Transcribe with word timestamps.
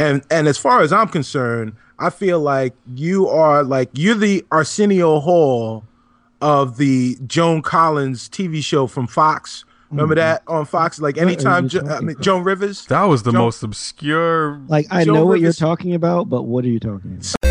And 0.00 0.22
and 0.30 0.48
as 0.48 0.56
far 0.56 0.80
as 0.80 0.92
I'm 0.94 1.08
concerned, 1.08 1.74
I 1.98 2.08
feel 2.08 2.40
like 2.40 2.74
you 2.86 3.28
are 3.28 3.62
like 3.62 3.90
you're 3.92 4.14
the 4.14 4.44
Arsenio 4.50 5.20
Hall 5.20 5.84
of 6.40 6.78
the 6.78 7.18
Joan 7.26 7.60
Collins 7.60 8.28
TV 8.30 8.64
show 8.64 8.86
from 8.86 9.06
Fox. 9.06 9.66
Remember 9.90 10.14
mm-hmm. 10.14 10.20
that 10.20 10.42
on 10.46 10.64
Fox? 10.64 11.00
Like 11.00 11.18
anytime, 11.18 11.68
jo- 11.68 11.86
I 11.86 12.00
mean, 12.00 12.16
Joan 12.20 12.44
Rivers. 12.44 12.86
That 12.86 13.04
was 13.04 13.24
the 13.24 13.32
Joan- 13.32 13.42
most 13.42 13.62
obscure. 13.62 14.58
Like 14.68 14.86
I 14.90 15.04
Joe 15.04 15.12
know 15.12 15.26
what 15.26 15.40
you're 15.40 15.52
talking 15.52 15.94
about, 15.94 16.30
but 16.30 16.44
what 16.44 16.64
are 16.64 16.68
you 16.68 16.80
talking 16.80 17.20
about? 17.20 17.49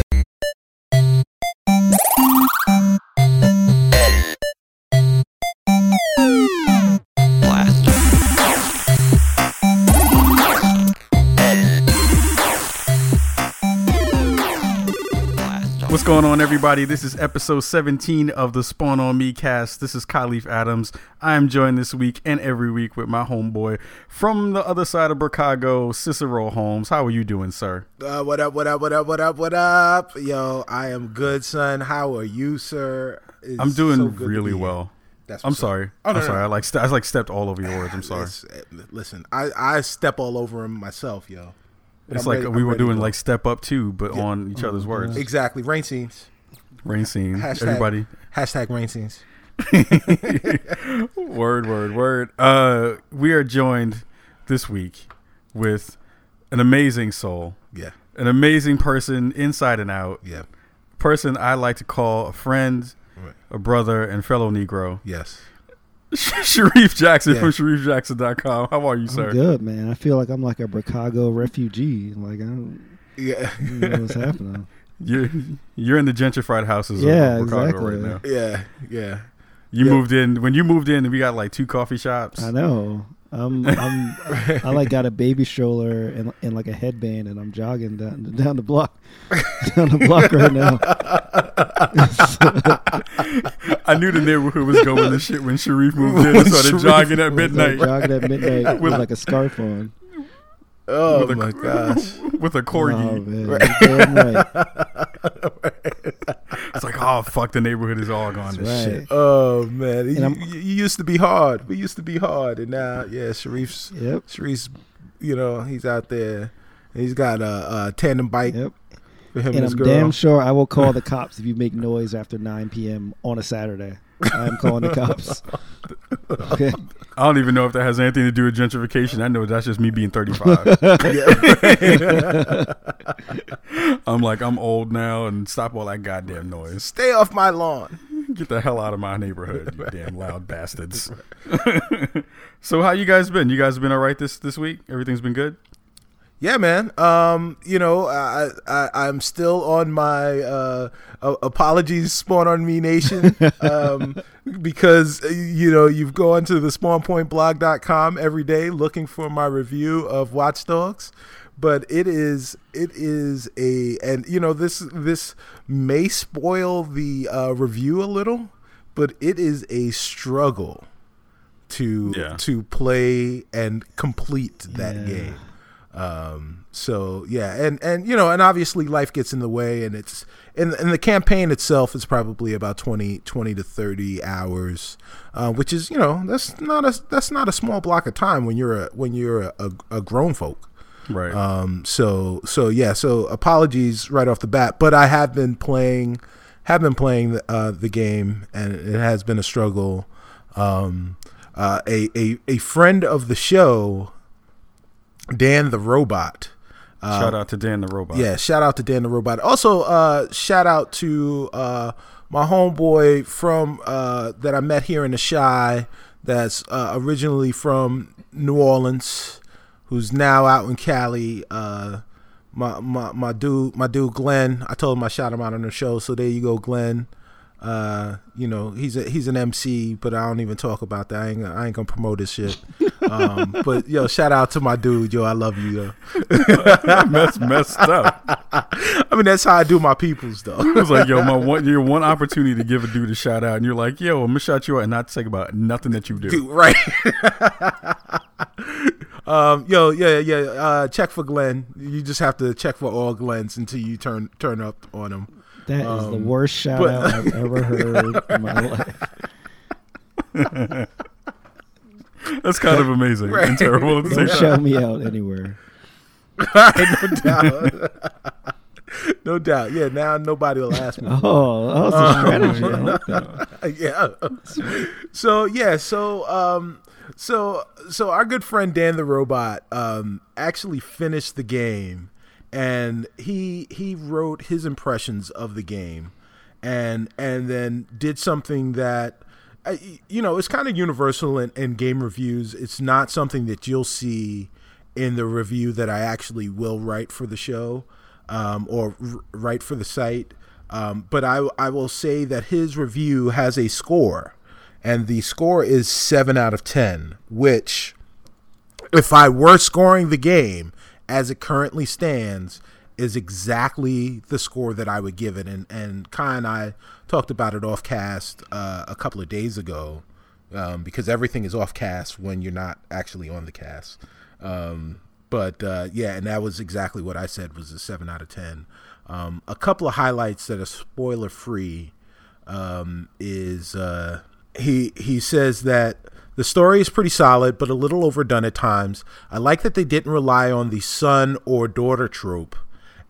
Going 16.09 16.25
on, 16.25 16.41
everybody? 16.41 16.85
This 16.85 17.03
is 17.03 17.15
episode 17.17 17.59
17 17.59 18.31
of 18.31 18.53
the 18.53 18.63
Spawn 18.63 18.99
on 18.99 19.19
Me 19.19 19.31
cast. 19.31 19.79
This 19.79 19.93
is 19.93 20.07
Kahlief 20.07 20.47
Adams. 20.47 20.91
I 21.21 21.35
am 21.35 21.47
joined 21.47 21.77
this 21.77 21.93
week 21.93 22.19
and 22.25 22.39
every 22.39 22.71
week 22.71 22.97
with 22.97 23.07
my 23.07 23.23
homeboy 23.23 23.79
from 24.07 24.53
the 24.53 24.67
other 24.67 24.85
side 24.85 25.11
of 25.11 25.19
Chicago, 25.21 25.91
Cicero 25.91 26.49
Holmes. 26.49 26.89
How 26.89 27.05
are 27.05 27.11
you 27.11 27.23
doing, 27.23 27.51
sir? 27.51 27.85
Uh, 28.03 28.23
what 28.23 28.39
up? 28.39 28.53
What 28.53 28.65
up? 28.65 28.81
What 28.81 28.91
up? 28.91 29.05
What 29.05 29.19
up? 29.19 29.37
What 29.37 29.53
up? 29.53 30.11
Yo, 30.15 30.65
I 30.67 30.89
am 30.89 31.09
good, 31.09 31.45
son. 31.45 31.81
How 31.81 32.15
are 32.15 32.23
you, 32.23 32.57
sir? 32.57 33.21
It's 33.43 33.59
I'm 33.59 33.71
doing 33.73 33.97
so 33.97 34.05
really 34.05 34.55
well. 34.55 34.91
That's 35.27 35.45
I'm 35.45 35.53
sorry. 35.53 35.91
Oh, 36.05 36.11
no, 36.11 36.17
I'm 36.17 36.21
no, 36.21 36.25
sorry. 36.25 36.39
no. 36.39 36.43
I 36.43 36.47
like 36.47 36.63
st- 36.63 36.83
I 36.83 36.87
like 36.87 37.05
stepped 37.05 37.29
all 37.29 37.51
over 37.51 37.61
your 37.61 37.77
words. 37.77 37.93
I'm 37.93 38.01
sorry. 38.01 38.23
It's- 38.23 38.45
uh, 38.45 38.81
listen, 38.89 39.27
I 39.31 39.49
I 39.55 39.81
step 39.81 40.19
all 40.19 40.39
over 40.39 40.65
him 40.65 40.71
myself, 40.71 41.29
yo. 41.29 41.53
It's 42.11 42.25
like 42.25 42.39
ready- 42.39 42.47
we 42.49 42.61
I'm 42.61 42.67
were 42.67 42.75
doing 42.75 42.97
like 42.97 43.13
step 43.13 43.45
up 43.47 43.61
too, 43.61 43.93
but 43.93 44.11
on 44.11 44.51
each 44.51 44.63
other's 44.63 44.85
words. 44.87 45.15
exactly 45.17 45.61
rain 45.63 45.83
scenes. 45.83 46.25
Rain 46.83 47.05
scenes. 47.05 47.41
Hashtag- 47.41 47.61
Everybody. 47.67 48.05
Hashtag 48.35 48.69
rain 48.69 48.87
scenes. 48.87 49.23
word, 51.15 51.65
word, 51.67 51.95
word. 51.95 52.29
Uh, 52.39 52.95
we 53.11 53.31
are 53.33 53.43
joined 53.43 54.03
this 54.47 54.69
week 54.69 55.07
with 55.53 55.97
an 56.51 56.59
amazing 56.59 57.11
soul, 57.11 57.55
Yeah, 57.73 57.91
an 58.15 58.27
amazing 58.27 58.77
person 58.77 59.31
inside 59.33 59.79
and 59.79 59.91
out, 59.91 60.19
yeah, 60.23 60.43
person 60.97 61.37
I 61.37 61.53
like 61.55 61.75
to 61.77 61.83
call 61.83 62.27
a 62.27 62.33
friend, 62.33 62.93
Right. 63.17 63.33
a 63.51 63.59
brother, 63.59 64.03
and 64.03 64.23
fellow 64.25 64.49
Negro. 64.49 64.99
yes. 65.03 65.41
Shareef 66.13 66.95
Jackson 66.95 67.35
Yeah. 67.35 67.39
from 67.41 67.49
ShareefJackson.com. 67.51 68.67
How 68.71 68.87
are 68.87 68.95
you, 68.95 69.03
I'm 69.03 69.07
sir? 69.07 69.31
good, 69.31 69.61
man. 69.61 69.89
I 69.89 69.93
feel 69.93 70.17
like 70.17 70.29
I'm 70.29 70.41
like 70.41 70.59
a 70.59 70.67
Chicago 70.71 71.29
refugee. 71.29 72.13
Like 72.15 72.35
I 72.41 72.45
don't, 72.45 72.81
Yeah, 73.17 73.51
I 73.57 73.63
don't 73.63 73.79
know 73.79 74.01
what's 74.01 74.13
happening. 74.15 74.67
You're 75.01 75.29
you're 75.77 75.97
in 75.97 76.03
the 76.05 76.11
gentrified 76.11 76.65
houses 76.65 77.01
Yeah, 77.01 77.37
of 77.37 77.47
Chicago 77.47 77.67
exactly. 77.69 77.95
right 77.95 78.01
now. 78.01 78.21
yeah, 78.25 78.63
yeah. 78.89 79.19
You 79.71 79.85
Yeah. 79.85 79.91
moved 79.91 80.11
in 80.11 80.41
when 80.41 80.53
you 80.53 80.63
moved 80.65 80.89
in. 80.89 81.09
We 81.09 81.19
got 81.19 81.35
like 81.35 81.51
two 81.53 81.65
coffee 81.67 81.95
shops. 81.97 82.41
I 82.43 82.51
know. 82.51 83.05
I'm, 83.31 83.65
I'm 83.67 84.15
I 84.63 84.71
like 84.71 84.89
got 84.89 85.05
a 85.05 85.11
baby 85.11 85.45
stroller 85.45 86.07
and, 86.07 86.33
and 86.41 86.53
like 86.53 86.67
a 86.67 86.73
headband, 86.73 87.27
and 87.27 87.39
I'm 87.39 87.51
jogging 87.51 87.97
down 87.97 88.23
down 88.35 88.55
the 88.55 88.63
block, 88.63 88.97
down 89.75 89.89
the 89.89 89.99
block 89.99 90.31
right 90.31 90.51
now. 90.51 90.79
I 93.85 93.95
knew 93.95 94.11
the 94.11 94.21
neighborhood 94.21 94.65
was 94.65 94.81
going 94.83 95.11
to 95.11 95.19
shit 95.19 95.43
when 95.43 95.55
Shareef 95.55 95.95
moved 95.95 96.25
in 96.25 96.35
and 96.35 96.47
started 96.47 96.73
Shareef 96.73 96.81
jogging 96.81 97.19
at 97.19 97.19
I 97.19 97.29
was, 97.29 97.51
like, 97.51 97.77
midnight 97.77 97.79
jogging 97.79 98.11
at 98.11 98.29
midnight 98.29 98.81
with 98.81 98.93
like 98.93 99.11
a 99.11 99.15
scarf 99.15 99.59
on. 99.59 99.91
Oh 100.91 101.19
With 101.25 101.31
a- 101.31 101.35
my 101.35 101.51
gosh. 101.51 102.17
with 102.39 102.55
a 102.55 102.59
Oh 102.59 102.61
corgi. 102.63 103.25
man, 103.25 103.47
you're 103.47 103.59
damn 103.81 104.15
right. 104.15 104.45
It's 106.75 106.83
like, 106.83 107.01
oh 107.01 107.21
fuck, 107.23 107.51
the 107.51 107.61
neighborhood 107.61 107.99
is 107.99 108.09
all 108.09 108.31
gone 108.31 108.53
to 108.55 108.61
That's 108.63 108.83
shit. 108.83 109.07
Oh 109.11 109.65
man, 109.65 110.05
you, 110.07 110.29
you- 110.45 110.59
you 110.59 110.75
used 110.75 110.97
to 110.97 111.03
be 111.03 111.17
hard. 111.17 111.67
We 111.67 111.75
used 111.77 111.95
to 111.97 112.01
be 112.03 112.17
hard, 112.17 112.59
and 112.59 112.71
now, 112.71 113.05
yeah, 113.05 113.29
Shareef's 113.29 113.91
Yep. 113.91 114.27
Shareef's, 114.27 114.69
you 115.19 115.35
know, 115.35 115.61
he's 115.61 115.85
out 115.85 116.09
there. 116.09 116.51
He's 116.93 117.13
got 117.13 117.41
a, 117.41 117.87
a 117.87 117.91
tandem 117.95 118.29
bike 118.29 118.55
Yep. 118.55 118.73
for 119.33 119.39
him 119.41 119.47
and, 119.47 119.55
And 119.57 119.63
his 119.63 119.73
I'm 119.73 119.77
girl. 119.77 119.87
damn 119.87 120.11
sure 120.11 120.41
I 120.41 120.51
will 120.51 120.67
call 120.67 120.91
the 120.93 121.01
cops 121.01 121.37
if 121.39 121.45
you 121.45 121.55
make 121.55 121.73
noise 121.73 122.15
after 122.15 122.37
9 122.37 122.69
p.m. 122.69 123.13
on 123.23 123.37
a 123.37 123.43
Saturday. 123.43 123.97
I'm 124.33 124.57
calling 124.57 124.83
the 124.83 124.93
cops. 124.93 125.41
Okay. 126.29 126.71
I 127.17 127.23
don't 127.23 127.39
even 127.39 127.55
know 127.55 127.65
if 127.65 127.73
that 127.73 127.83
has 127.83 127.99
anything 127.99 128.23
to 128.23 128.31
do 128.31 128.45
with 128.45 128.55
gentrification. 128.55 129.21
I 129.21 129.27
know 129.27 129.45
that's 129.45 129.65
just 129.65 129.79
me 129.79 129.89
being 129.89 130.11
35. 130.11 130.77
I'm 134.07 134.21
like, 134.21 134.41
I'm 134.41 134.59
old 134.59 134.91
now 134.91 135.25
and 135.25 135.49
stop 135.49 135.75
all 135.75 135.85
that 135.85 136.03
goddamn 136.03 136.49
noise. 136.49 136.83
Stay 136.83 137.11
off 137.11 137.33
my 137.33 137.49
lawn. 137.49 137.99
Get 138.33 138.49
the 138.49 138.61
hell 138.61 138.79
out 138.79 138.93
of 138.93 138.99
my 138.99 139.17
neighborhood, 139.17 139.75
you 139.77 139.85
damn 139.85 140.15
loud 140.15 140.47
bastards. 140.47 141.11
so 142.61 142.83
how 142.83 142.91
you 142.91 143.05
guys 143.05 143.31
been? 143.31 143.49
You 143.49 143.57
guys 143.57 143.79
been 143.79 143.91
all 143.91 143.97
right 143.97 144.17
this 144.17 144.37
this 144.37 144.57
week? 144.57 144.79
Everything's 144.87 145.21
been 145.21 145.33
good? 145.33 145.57
Yeah, 146.41 146.55
man. 146.57 146.91
Um, 146.97 147.57
you 147.65 147.79
know, 147.79 148.07
I, 148.07 148.47
I 148.65 148.89
I'm 148.93 149.19
still 149.19 149.61
on 149.63 149.91
my 149.91 150.39
uh, 150.39 150.89
uh, 151.21 151.35
apologies, 151.43 152.13
Spawn 152.13 152.47
on 152.47 152.65
Me 152.65 152.79
Nation, 152.79 153.35
um, 153.61 154.15
because 154.61 155.21
uh, 155.23 155.27
you 155.27 155.69
know 155.69 155.87
you've 155.87 156.13
gone 156.13 156.45
to 156.45 156.61
the 156.61 156.69
SpawnPointBlog.com 156.69 158.17
every 158.17 158.45
day 158.45 158.69
looking 158.69 159.05
for 159.05 159.29
my 159.29 159.47
review 159.47 160.05
of 160.07 160.31
Watch 160.33 160.63
Dogs, 160.63 161.11
but 161.57 161.83
it 161.89 162.07
is 162.07 162.57
it 162.73 162.91
is 162.93 163.49
a 163.57 163.97
and 164.01 164.25
you 164.25 164.39
know 164.39 164.53
this 164.53 164.79
this 164.93 165.35
may 165.67 166.07
spoil 166.07 166.83
the 166.83 167.27
uh, 167.29 167.51
review 167.51 168.01
a 168.01 168.05
little, 168.05 168.47
but 168.95 169.13
it 169.19 169.39
is 169.39 169.65
a 169.69 169.91
struggle 169.91 170.85
to 171.69 172.13
Yeah. 172.15 172.35
to 172.37 172.63
play 172.63 173.43
and 173.51 173.83
complete 173.97 174.59
that 174.71 174.95
Yeah. 174.95 175.03
game. 175.05 175.35
Um, 175.93 176.65
so 176.71 177.25
yeah, 177.27 177.55
and 177.55 177.81
and 177.83 178.07
you 178.07 178.15
know, 178.15 178.29
and 178.31 178.41
obviously 178.41 178.85
life 178.85 179.11
gets 179.11 179.33
in 179.33 179.39
the 179.39 179.49
way, 179.49 179.83
and 179.83 179.95
it's 179.95 180.25
and 180.55 180.73
and 180.73 180.91
the 180.91 180.97
campaign 180.97 181.51
itself 181.51 181.95
is 181.95 182.05
probably 182.05 182.53
about 182.53 182.77
20, 182.77 183.19
20 183.19 183.55
to 183.55 183.63
thirty 183.63 184.23
hours, 184.23 184.97
uh, 185.33 185.51
which 185.51 185.73
is 185.73 185.89
you 185.89 185.97
know 185.97 186.23
that's 186.25 186.59
not 186.61 186.85
a 186.85 187.01
that's 187.09 187.31
not 187.31 187.49
a 187.49 187.51
small 187.51 187.81
block 187.81 188.05
of 188.05 188.13
time 188.13 188.45
when 188.45 188.55
you're 188.55 188.85
a 188.85 188.89
when 188.93 189.13
you're 189.13 189.41
a, 189.41 189.53
a, 189.59 189.71
a 189.97 190.01
grown 190.01 190.33
folk. 190.33 190.69
Right. 191.09 191.33
Um, 191.33 191.83
so 191.85 192.41
so 192.45 192.69
yeah, 192.69 192.93
so 192.93 193.25
apologies 193.25 194.11
right 194.11 194.27
off 194.27 194.39
the 194.39 194.47
bat, 194.47 194.77
but 194.79 194.93
I 194.93 195.07
have 195.07 195.33
been 195.33 195.55
playing, 195.55 196.19
have 196.65 196.81
been 196.81 196.93
playing 196.93 197.31
the, 197.31 197.51
uh, 197.51 197.71
the 197.71 197.89
game, 197.89 198.45
and 198.53 198.75
it 198.75 198.99
has 198.99 199.23
been 199.23 199.39
a 199.39 199.43
struggle. 199.43 200.05
Um, 200.55 201.17
uh, 201.55 201.81
a 201.87 202.09
a 202.15 202.37
a 202.47 202.57
friend 202.57 203.03
of 203.03 203.27
the 203.27 203.35
show, 203.35 204.13
Dan 205.37 205.69
the 205.71 205.79
robot. 205.79 206.49
Uh, 207.01 207.19
Shout 207.21 207.33
out 207.33 207.47
to 207.49 207.57
Dan 207.57 207.79
the 207.81 207.87
robot. 207.87 208.17
yeah, 208.17 208.35
shout 208.35 208.61
out 208.61 208.75
to 208.75 208.83
Dan 208.83 209.03
the 209.03 209.09
Robot. 209.09 209.39
Also, 209.39 209.83
uh, 209.83 210.29
shout 210.33 210.67
out 210.67 210.91
to 210.93 211.49
uh, 211.53 211.93
my 212.29 212.45
homeboy 212.45 213.25
from 213.25 213.79
uh, 213.85 214.33
that 214.39 214.53
I 214.53 214.59
met 214.59 214.83
here 214.83 215.05
in 215.05 215.11
the 215.11 215.17
Chi. 215.17 215.87
That's 216.25 216.61
uh, 216.67 216.91
originally 216.95 217.53
from 217.53 218.13
New 218.33 218.57
Orleans, 218.59 219.39
who's 219.85 220.11
now 220.11 220.45
out 220.45 220.69
in 220.69 220.75
Cali. 220.75 221.45
Uh, 221.49 222.01
my 222.51 222.81
my 222.81 223.13
my 223.13 223.31
dude, 223.31 223.77
my 223.77 223.87
dude 223.87 224.13
Glenn. 224.15 224.65
I 224.67 224.73
told 224.73 224.97
him 224.97 225.03
I 225.05 225.07
shout 225.07 225.31
him 225.31 225.39
out 225.39 225.53
on 225.53 225.61
the 225.61 225.71
show. 225.71 225.99
So 225.99 226.15
there 226.15 226.27
you 226.27 226.41
go, 226.41 226.57
Glenn. 226.57 227.07
Uh, 227.61 228.15
you 228.37 228.47
know 228.47 228.71
he's 228.71 228.95
a, 228.95 229.09
he's 229.09 229.27
an 229.27 229.35
MC, 229.35 229.93
but 229.95 230.13
I 230.13 230.25
don't 230.27 230.39
even 230.39 230.55
talk 230.55 230.81
about 230.81 231.09
that. 231.09 231.21
I 231.21 231.29
ain't, 231.31 231.41
gonna- 231.41 231.55
I 231.55 231.65
ain't 231.67 231.75
gonna 231.75 231.85
promote 231.85 232.19
his 232.19 232.31
shit. 232.31 232.57
Um, 233.09 233.53
but 233.65 233.87
yo, 233.89 234.07
shout 234.07 234.31
out 234.31 234.51
to 234.51 234.61
my 234.61 234.77
dude, 234.77 235.13
yo. 235.13 235.23
I 235.23 235.33
love 235.33 235.57
you, 235.57 235.69
yo. 235.69 235.91
That's 236.85 237.37
messed 237.39 237.79
up. 237.79 238.23
I 239.11 239.15
mean, 239.15 239.25
that's 239.25 239.43
how 239.43 239.57
I 239.57 239.63
do 239.63 239.77
my 239.79 239.93
peoples, 239.93 240.43
though. 240.43 240.59
It 240.59 240.75
was 240.75 240.89
like, 240.89 241.07
yo, 241.09 241.21
my 241.23 241.35
one 241.35 241.65
your 241.65 241.81
one 241.81 242.03
opportunity 242.03 242.55
to 242.55 242.63
give 242.63 242.83
a 242.83 242.87
dude 242.87 243.09
a 243.11 243.15
shout 243.15 243.43
out, 243.43 243.57
and 243.57 243.65
you're 243.65 243.75
like, 243.75 243.99
yo, 243.99 244.21
I'm 244.21 244.27
gonna 244.27 244.39
shout 244.39 244.67
you 244.67 244.77
out 244.77 244.83
and 244.83 244.89
not 244.91 245.09
think 245.09 245.27
about 245.27 245.53
nothing 245.53 245.91
that 245.91 246.09
you 246.09 246.17
do. 246.19 246.29
Dude, 246.29 246.47
right. 246.49 246.75
um, 249.27 249.65
yo, 249.67 249.89
yeah, 249.91 250.19
yeah. 250.19 250.35
Uh, 250.37 250.87
check 250.87 251.11
for 251.11 251.23
Glenn. 251.23 251.65
You 251.77 252.01
just 252.01 252.19
have 252.19 252.37
to 252.37 252.53
check 252.53 252.77
for 252.77 252.91
all 252.91 253.13
Glens 253.13 253.57
until 253.57 253.79
you 253.79 253.97
turn 253.97 254.29
turn 254.39 254.61
up 254.61 254.87
on 254.93 255.11
him. 255.11 255.27
That 255.69 255.81
is 255.81 256.05
the 256.07 256.13
Um, 256.17 256.25
worst 256.25 256.53
shout 256.55 256.79
but- 256.79 256.89
out 256.93 257.13
I've 257.13 257.27
ever 257.35 257.63
heard 257.63 258.23
in 258.29 258.41
my 258.41 258.53
life. 258.59 258.95
That's 262.43 262.59
kind 262.59 262.79
of 262.79 262.89
amazing 262.89 263.33
and 263.33 263.57
terrible 263.57 263.99
at 263.99 264.03
the 264.05 264.09
same 264.11 264.25
Don't 264.27 264.27
time. 264.29 264.39
shout 264.39 264.61
me 264.61 264.77
out 264.77 265.05
anywhere. 265.05 265.57
no 266.55 267.07
doubt. 267.23 267.73
no 269.25 269.39
doubt. 269.39 269.71
Yeah, 269.71 269.87
now 269.89 270.17
nobody 270.17 270.61
will 270.61 270.73
ask 270.75 271.01
me. 271.01 271.07
Oh, 271.23 271.67
that 271.67 271.81
was 271.81 271.93
a 271.93 272.55
strategy. 272.55 272.63
I 273.13 273.65
like 273.67 273.79
yeah. 273.79 274.07
So 275.11 275.45
yeah, 275.45 275.77
so 275.77 276.27
um 276.29 276.79
so 277.15 277.63
so 277.89 278.09
our 278.11 278.25
good 278.25 278.43
friend 278.43 278.73
Dan 278.73 278.95
the 278.97 279.05
robot 279.05 279.63
um 279.71 280.21
actually 280.37 280.79
finished 280.79 281.35
the 281.35 281.43
game 281.43 282.09
and 282.51 283.07
he 283.17 283.67
he 283.69 283.95
wrote 283.95 284.43
his 284.43 284.65
impressions 284.65 285.29
of 285.31 285.55
the 285.55 285.63
game, 285.63 286.11
and 286.61 287.09
and 287.17 287.49
then 287.49 287.87
did 287.97 288.17
something 288.19 288.73
that. 288.73 289.17
uh, 289.65 289.75
You 290.07 290.21
know, 290.21 290.37
it's 290.37 290.47
kind 290.47 290.67
of 290.67 290.75
universal 290.77 291.37
in, 291.39 291.51
in 291.55 291.75
game 291.75 292.03
reviews. 292.03 292.53
It's 292.53 292.79
not 292.81 293.11
something 293.11 293.45
that 293.47 293.67
you'll 293.67 293.83
see 293.83 294.49
in 294.95 295.15
the 295.15 295.25
review 295.25 295.71
that 295.73 295.89
I 295.89 295.99
actually 295.99 296.49
will 296.49 296.79
write 296.79 297.11
for 297.11 297.25
the 297.27 297.37
show 297.37 297.83
um, 298.27 298.65
or 298.69 298.95
r- 299.01 299.19
write 299.31 299.63
for 299.63 299.75
the 299.75 299.85
site. 299.85 300.33
Um, 300.71 301.07
but 301.09 301.23
I, 301.23 301.47
I 301.57 301.69
will 301.69 301.87
say 301.89 302.25
that 302.25 302.45
his 302.45 302.77
review 302.77 303.29
has 303.29 303.57
a 303.57 303.67
score, 303.69 304.35
and 304.83 305.07
the 305.07 305.21
score 305.21 305.63
is 305.63 305.87
7 305.89 306.37
out 306.37 306.53
of 306.53 306.63
10, 306.63 307.17
which, 307.29 307.95
if 308.93 309.11
I 309.13 309.29
were 309.29 309.57
scoring 309.57 310.09
the 310.09 310.17
game 310.17 310.73
as 311.09 311.29
it 311.29 311.39
currently 311.39 311.85
stands, 311.85 312.61
is 312.97 313.15
exactly 313.15 314.21
the 314.27 314.37
score 314.37 314.73
that 314.73 314.87
I 314.87 314.99
would 314.99 315.15
give 315.15 315.37
it. 315.37 315.47
And, 315.47 315.65
and 315.69 316.09
Kai 316.11 316.37
and 316.37 316.47
I 316.47 316.73
talked 317.07 317.31
about 317.31 317.53
it 317.53 317.63
off 317.63 317.81
cast 317.81 318.43
uh, 318.51 318.85
a 318.87 318.95
couple 318.95 319.21
of 319.21 319.29
days 319.29 319.57
ago 319.57 320.03
um, 320.53 320.83
because 320.83 321.07
everything 321.07 321.45
is 321.45 321.55
off 321.55 321.73
cast 321.73 322.19
when 322.19 322.41
you're 322.41 322.51
not 322.51 322.79
actually 322.91 323.29
on 323.29 323.45
the 323.45 323.51
cast. 323.51 324.01
Um, 324.41 325.01
but 325.29 325.63
uh, 325.63 325.89
yeah, 325.93 326.15
and 326.15 326.27
that 326.27 326.41
was 326.41 326.59
exactly 326.59 327.01
what 327.01 327.15
I 327.15 327.25
said 327.25 327.55
was 327.55 327.71
a 327.71 327.79
seven 327.79 328.09
out 328.09 328.21
of 328.21 328.29
ten. 328.29 328.65
Um, 329.07 329.41
a 329.47 329.55
couple 329.55 329.87
of 329.87 329.95
highlights 329.95 330.47
that 330.47 330.59
are 330.59 330.65
spoiler 330.65 331.29
free 331.29 331.93
um, 332.47 333.09
is 333.19 333.75
uh, 333.75 334.21
he 334.57 334.91
he 334.97 335.19
says 335.19 335.63
that 335.63 335.97
the 336.39 336.45
story 336.45 336.79
is 336.79 336.89
pretty 336.89 337.09
solid, 337.09 337.57
but 337.57 337.69
a 337.69 337.73
little 337.73 338.05
overdone 338.05 338.45
at 338.45 338.55
times. 338.55 339.03
I 339.29 339.39
like 339.39 339.61
that 339.63 339.73
they 339.73 339.83
didn't 339.83 340.09
rely 340.09 340.49
on 340.49 340.69
the 340.69 340.79
son 340.79 341.37
or 341.43 341.67
daughter 341.67 342.07
trope 342.07 342.55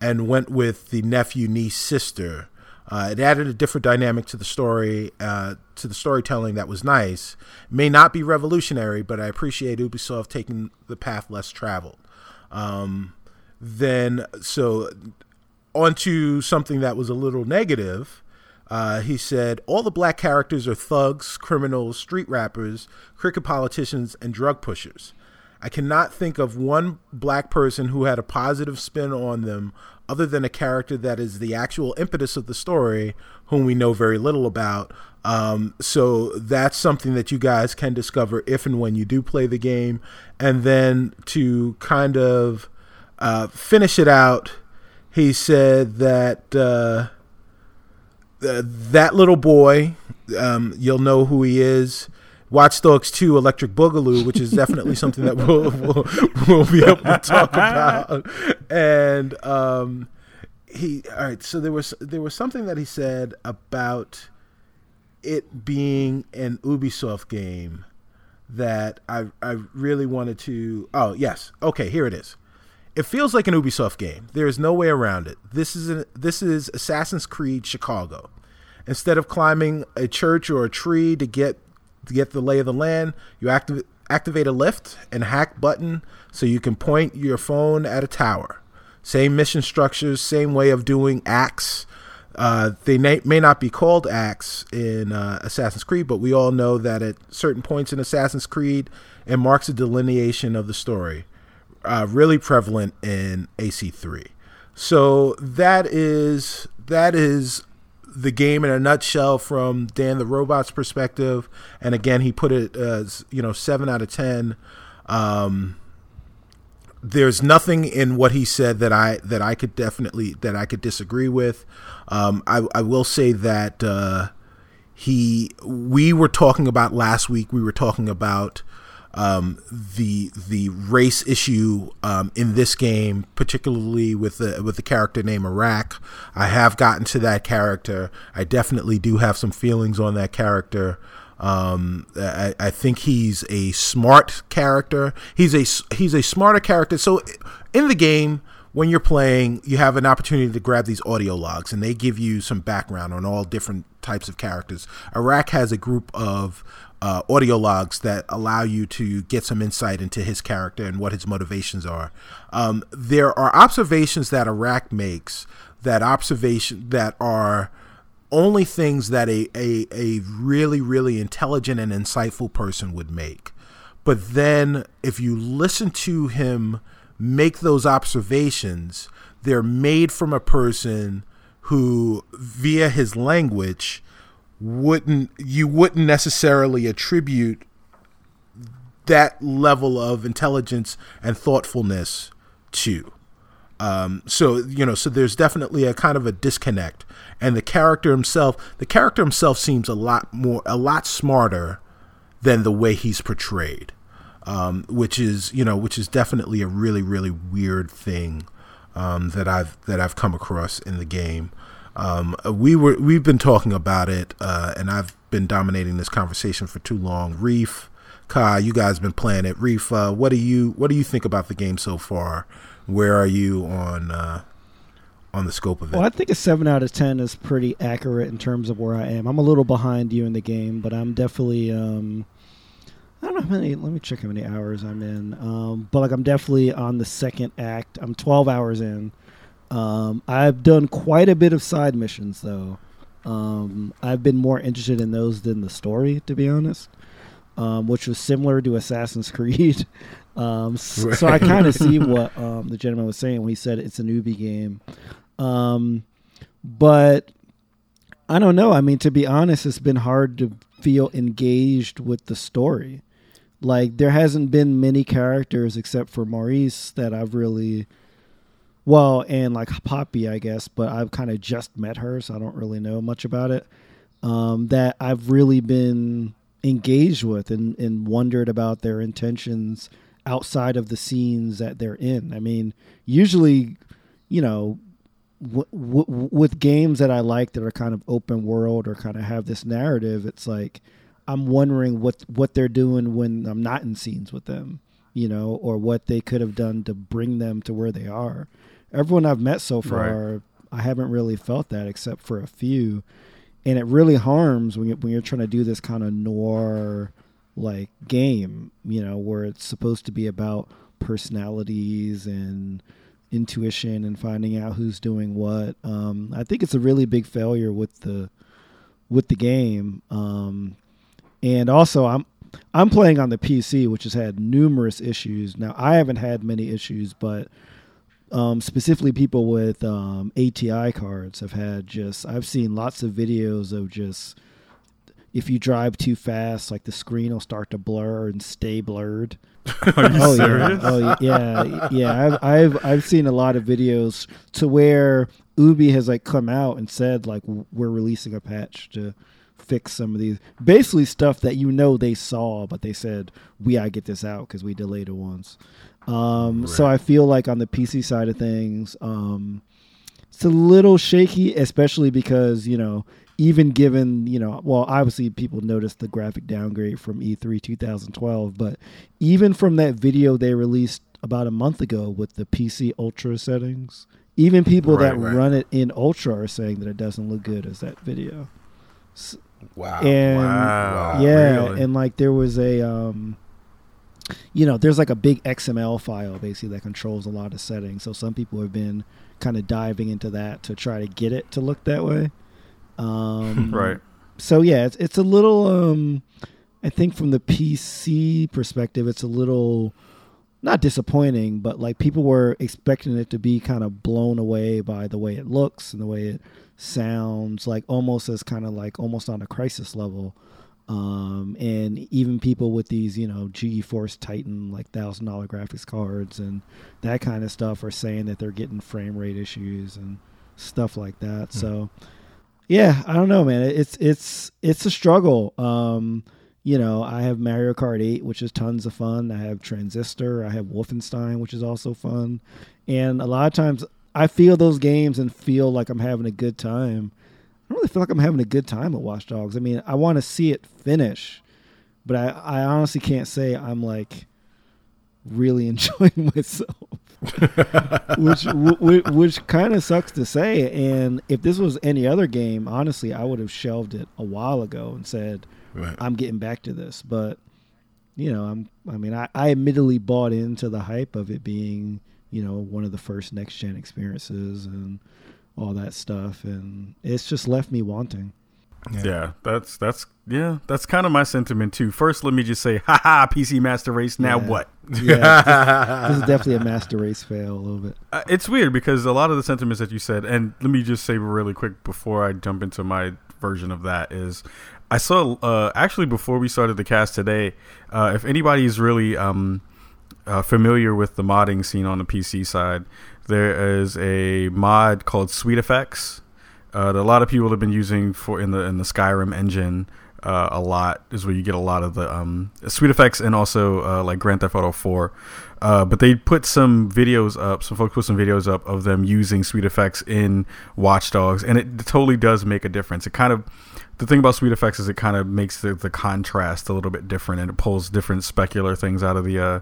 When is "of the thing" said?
513.33-514.19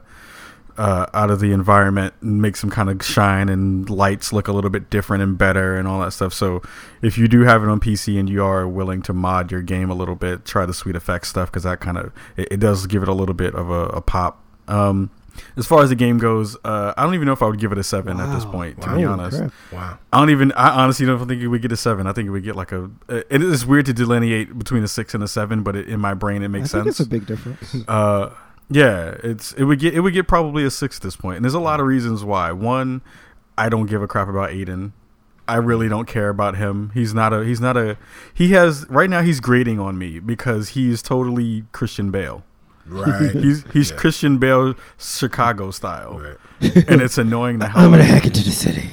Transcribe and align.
uh, 0.78 1.08
out 1.14 1.32
of 1.32 1.40
the 1.40 1.52
environment 1.52 2.14
and 2.22 2.42
makes 2.42 2.62
them 2.62 2.70
kind 2.70 2.90
of 2.90 3.04
shine 3.04 3.50
and 3.50 3.90
lights 3.90 4.32
look 4.32 4.48
a 4.48 4.52
little 4.52 4.70
bit 4.70 4.90
different 4.90 5.24
and 5.24 5.38
better 5.38 5.76
and 5.78 5.88
all 5.88 6.00
that 6.02 6.12
stuff. 6.12 6.34
So 6.34 6.62
if 7.02 7.18
you 7.18 7.28
do 7.28 7.42
have 7.42 7.64
it 7.64 7.70
on 7.70 7.80
PC 7.80 8.20
and 8.20 8.30
you 8.30 8.44
are 8.44 8.68
willing 8.68 9.02
to 9.04 9.14
mod 9.14 9.52
your 9.52 9.62
game 9.62 9.90
a 9.90 9.96
little 9.96 10.16
bit, 10.16 10.46
try 10.46 10.66
the 10.66 10.74
SweetFX 10.74 11.26
stuff 11.26 11.50
because 11.50 11.64
that 11.64 11.80
kind 11.80 11.98
of 11.98 12.12
it, 12.36 12.48
it, 12.52 12.60
does 12.60 12.86
give 12.88 13.02
it 13.04 13.10
a 13.10 13.14
little 13.14 13.36
bit 13.36 13.56
of 13.56 13.70
a, 13.70 13.86
a 13.88 14.02
pop. 14.02 14.44
Um, 14.68 15.10
As 15.56 15.66
far 15.68 15.84
as 15.84 15.90
the 15.90 15.96
game 15.96 16.18
goes, 16.18 16.58
uh, 16.66 16.94
I 16.98 17.04
don't 17.04 17.14
even 17.14 17.26
know 17.28 17.32
if 17.32 17.42
I 17.42 17.48
would 17.48 17.60
give 17.60 17.72
it 17.72 17.78
a 17.78 17.84
seven 17.84 18.20
at 18.20 18.34
this 18.34 18.44
point. 18.46 18.82
To 18.82 18.90
Wow. 18.90 18.96
be 18.98 19.06
honest, 19.06 19.38
crap. 19.38 19.52
Wow. 19.72 20.00
I 20.12 20.20
don't 20.20 20.30
even. 20.32 20.52
I 20.54 20.70
honestly 20.84 21.06
don't 21.06 21.28
think 21.28 21.42
it 21.42 21.48
would 21.48 21.62
get 21.62 21.72
a 21.72 21.78
seven. 21.78 22.08
I 22.08 22.12
think 22.14 22.28
it 22.28 22.32
would 22.32 22.44
get 22.44 22.56
like 22.56 22.72
a. 22.72 22.90
uh, 23.08 23.22
It 23.30 23.42
is 23.44 23.64
weird 23.66 23.86
to 23.86 23.94
delineate 23.94 24.58
between 24.58 24.84
a 24.84 24.88
six 24.88 25.14
and 25.14 25.24
a 25.24 25.28
seven, 25.28 25.62
but 25.64 25.76
it, 25.76 25.88
in 25.90 26.00
my 26.00 26.14
brain 26.16 26.42
it 26.42 26.46
I 26.46 26.48
makes 26.50 26.72
think 26.72 26.86
sense. 26.86 27.00
it's 27.00 27.08
a 27.08 27.10
big 27.10 27.26
difference. 27.28 27.76
Uh, 27.88 28.32
yeah, 28.70 29.16
it's 29.24 29.54
it 29.54 29.64
would 29.64 29.80
get 29.80 29.94
it 29.94 30.02
would 30.02 30.14
get 30.14 30.28
probably 30.28 30.64
a 30.66 30.72
six 30.72 30.98
at 30.98 31.04
this 31.04 31.16
point. 31.16 31.22
point, 31.22 31.36
and 31.38 31.46
there's 31.46 31.54
a 31.54 31.60
lot 31.60 31.80
of 31.80 31.86
reasons 31.86 32.24
why. 32.24 32.52
One, 32.52 33.02
I 33.58 33.70
don't 33.70 33.86
give 33.88 34.02
a 34.02 34.08
crap 34.08 34.28
about 34.28 34.50
Aiden. 34.52 34.92
I 35.48 35.56
really 35.56 35.88
don't 35.88 36.08
care 36.08 36.30
about 36.30 36.58
him. 36.58 36.92
He's 36.94 37.14
not 37.14 37.34
a. 37.34 37.44
He's 37.46 37.62
not 37.62 37.78
a. 37.78 37.98
He 38.34 38.50
has 38.50 38.86
right 38.90 39.10
now. 39.10 39.22
He's 39.22 39.40
grading 39.40 39.80
on 39.80 39.98
me 39.98 40.20
because 40.20 40.70
he's 40.70 41.02
totally 41.02 41.64
Christian 41.72 42.12
Bale. 42.12 42.44
Right. 42.86 43.32
He's 43.34 43.66
he's 43.74 43.92
Yeah. 43.92 43.98
Christian 43.98 44.38
Bale 44.38 44.76
Chicago 44.98 45.72
style, 45.72 46.20
right. 46.20 46.38
and 46.88 47.02
it's 47.02 47.18
annoying 47.18 47.60
the 47.60 47.68
hell. 47.70 47.86
I'm 47.86 47.92
gonna 47.92 48.04
hack 48.04 48.26
into 48.26 48.44
the 48.44 48.52
city. 48.52 48.90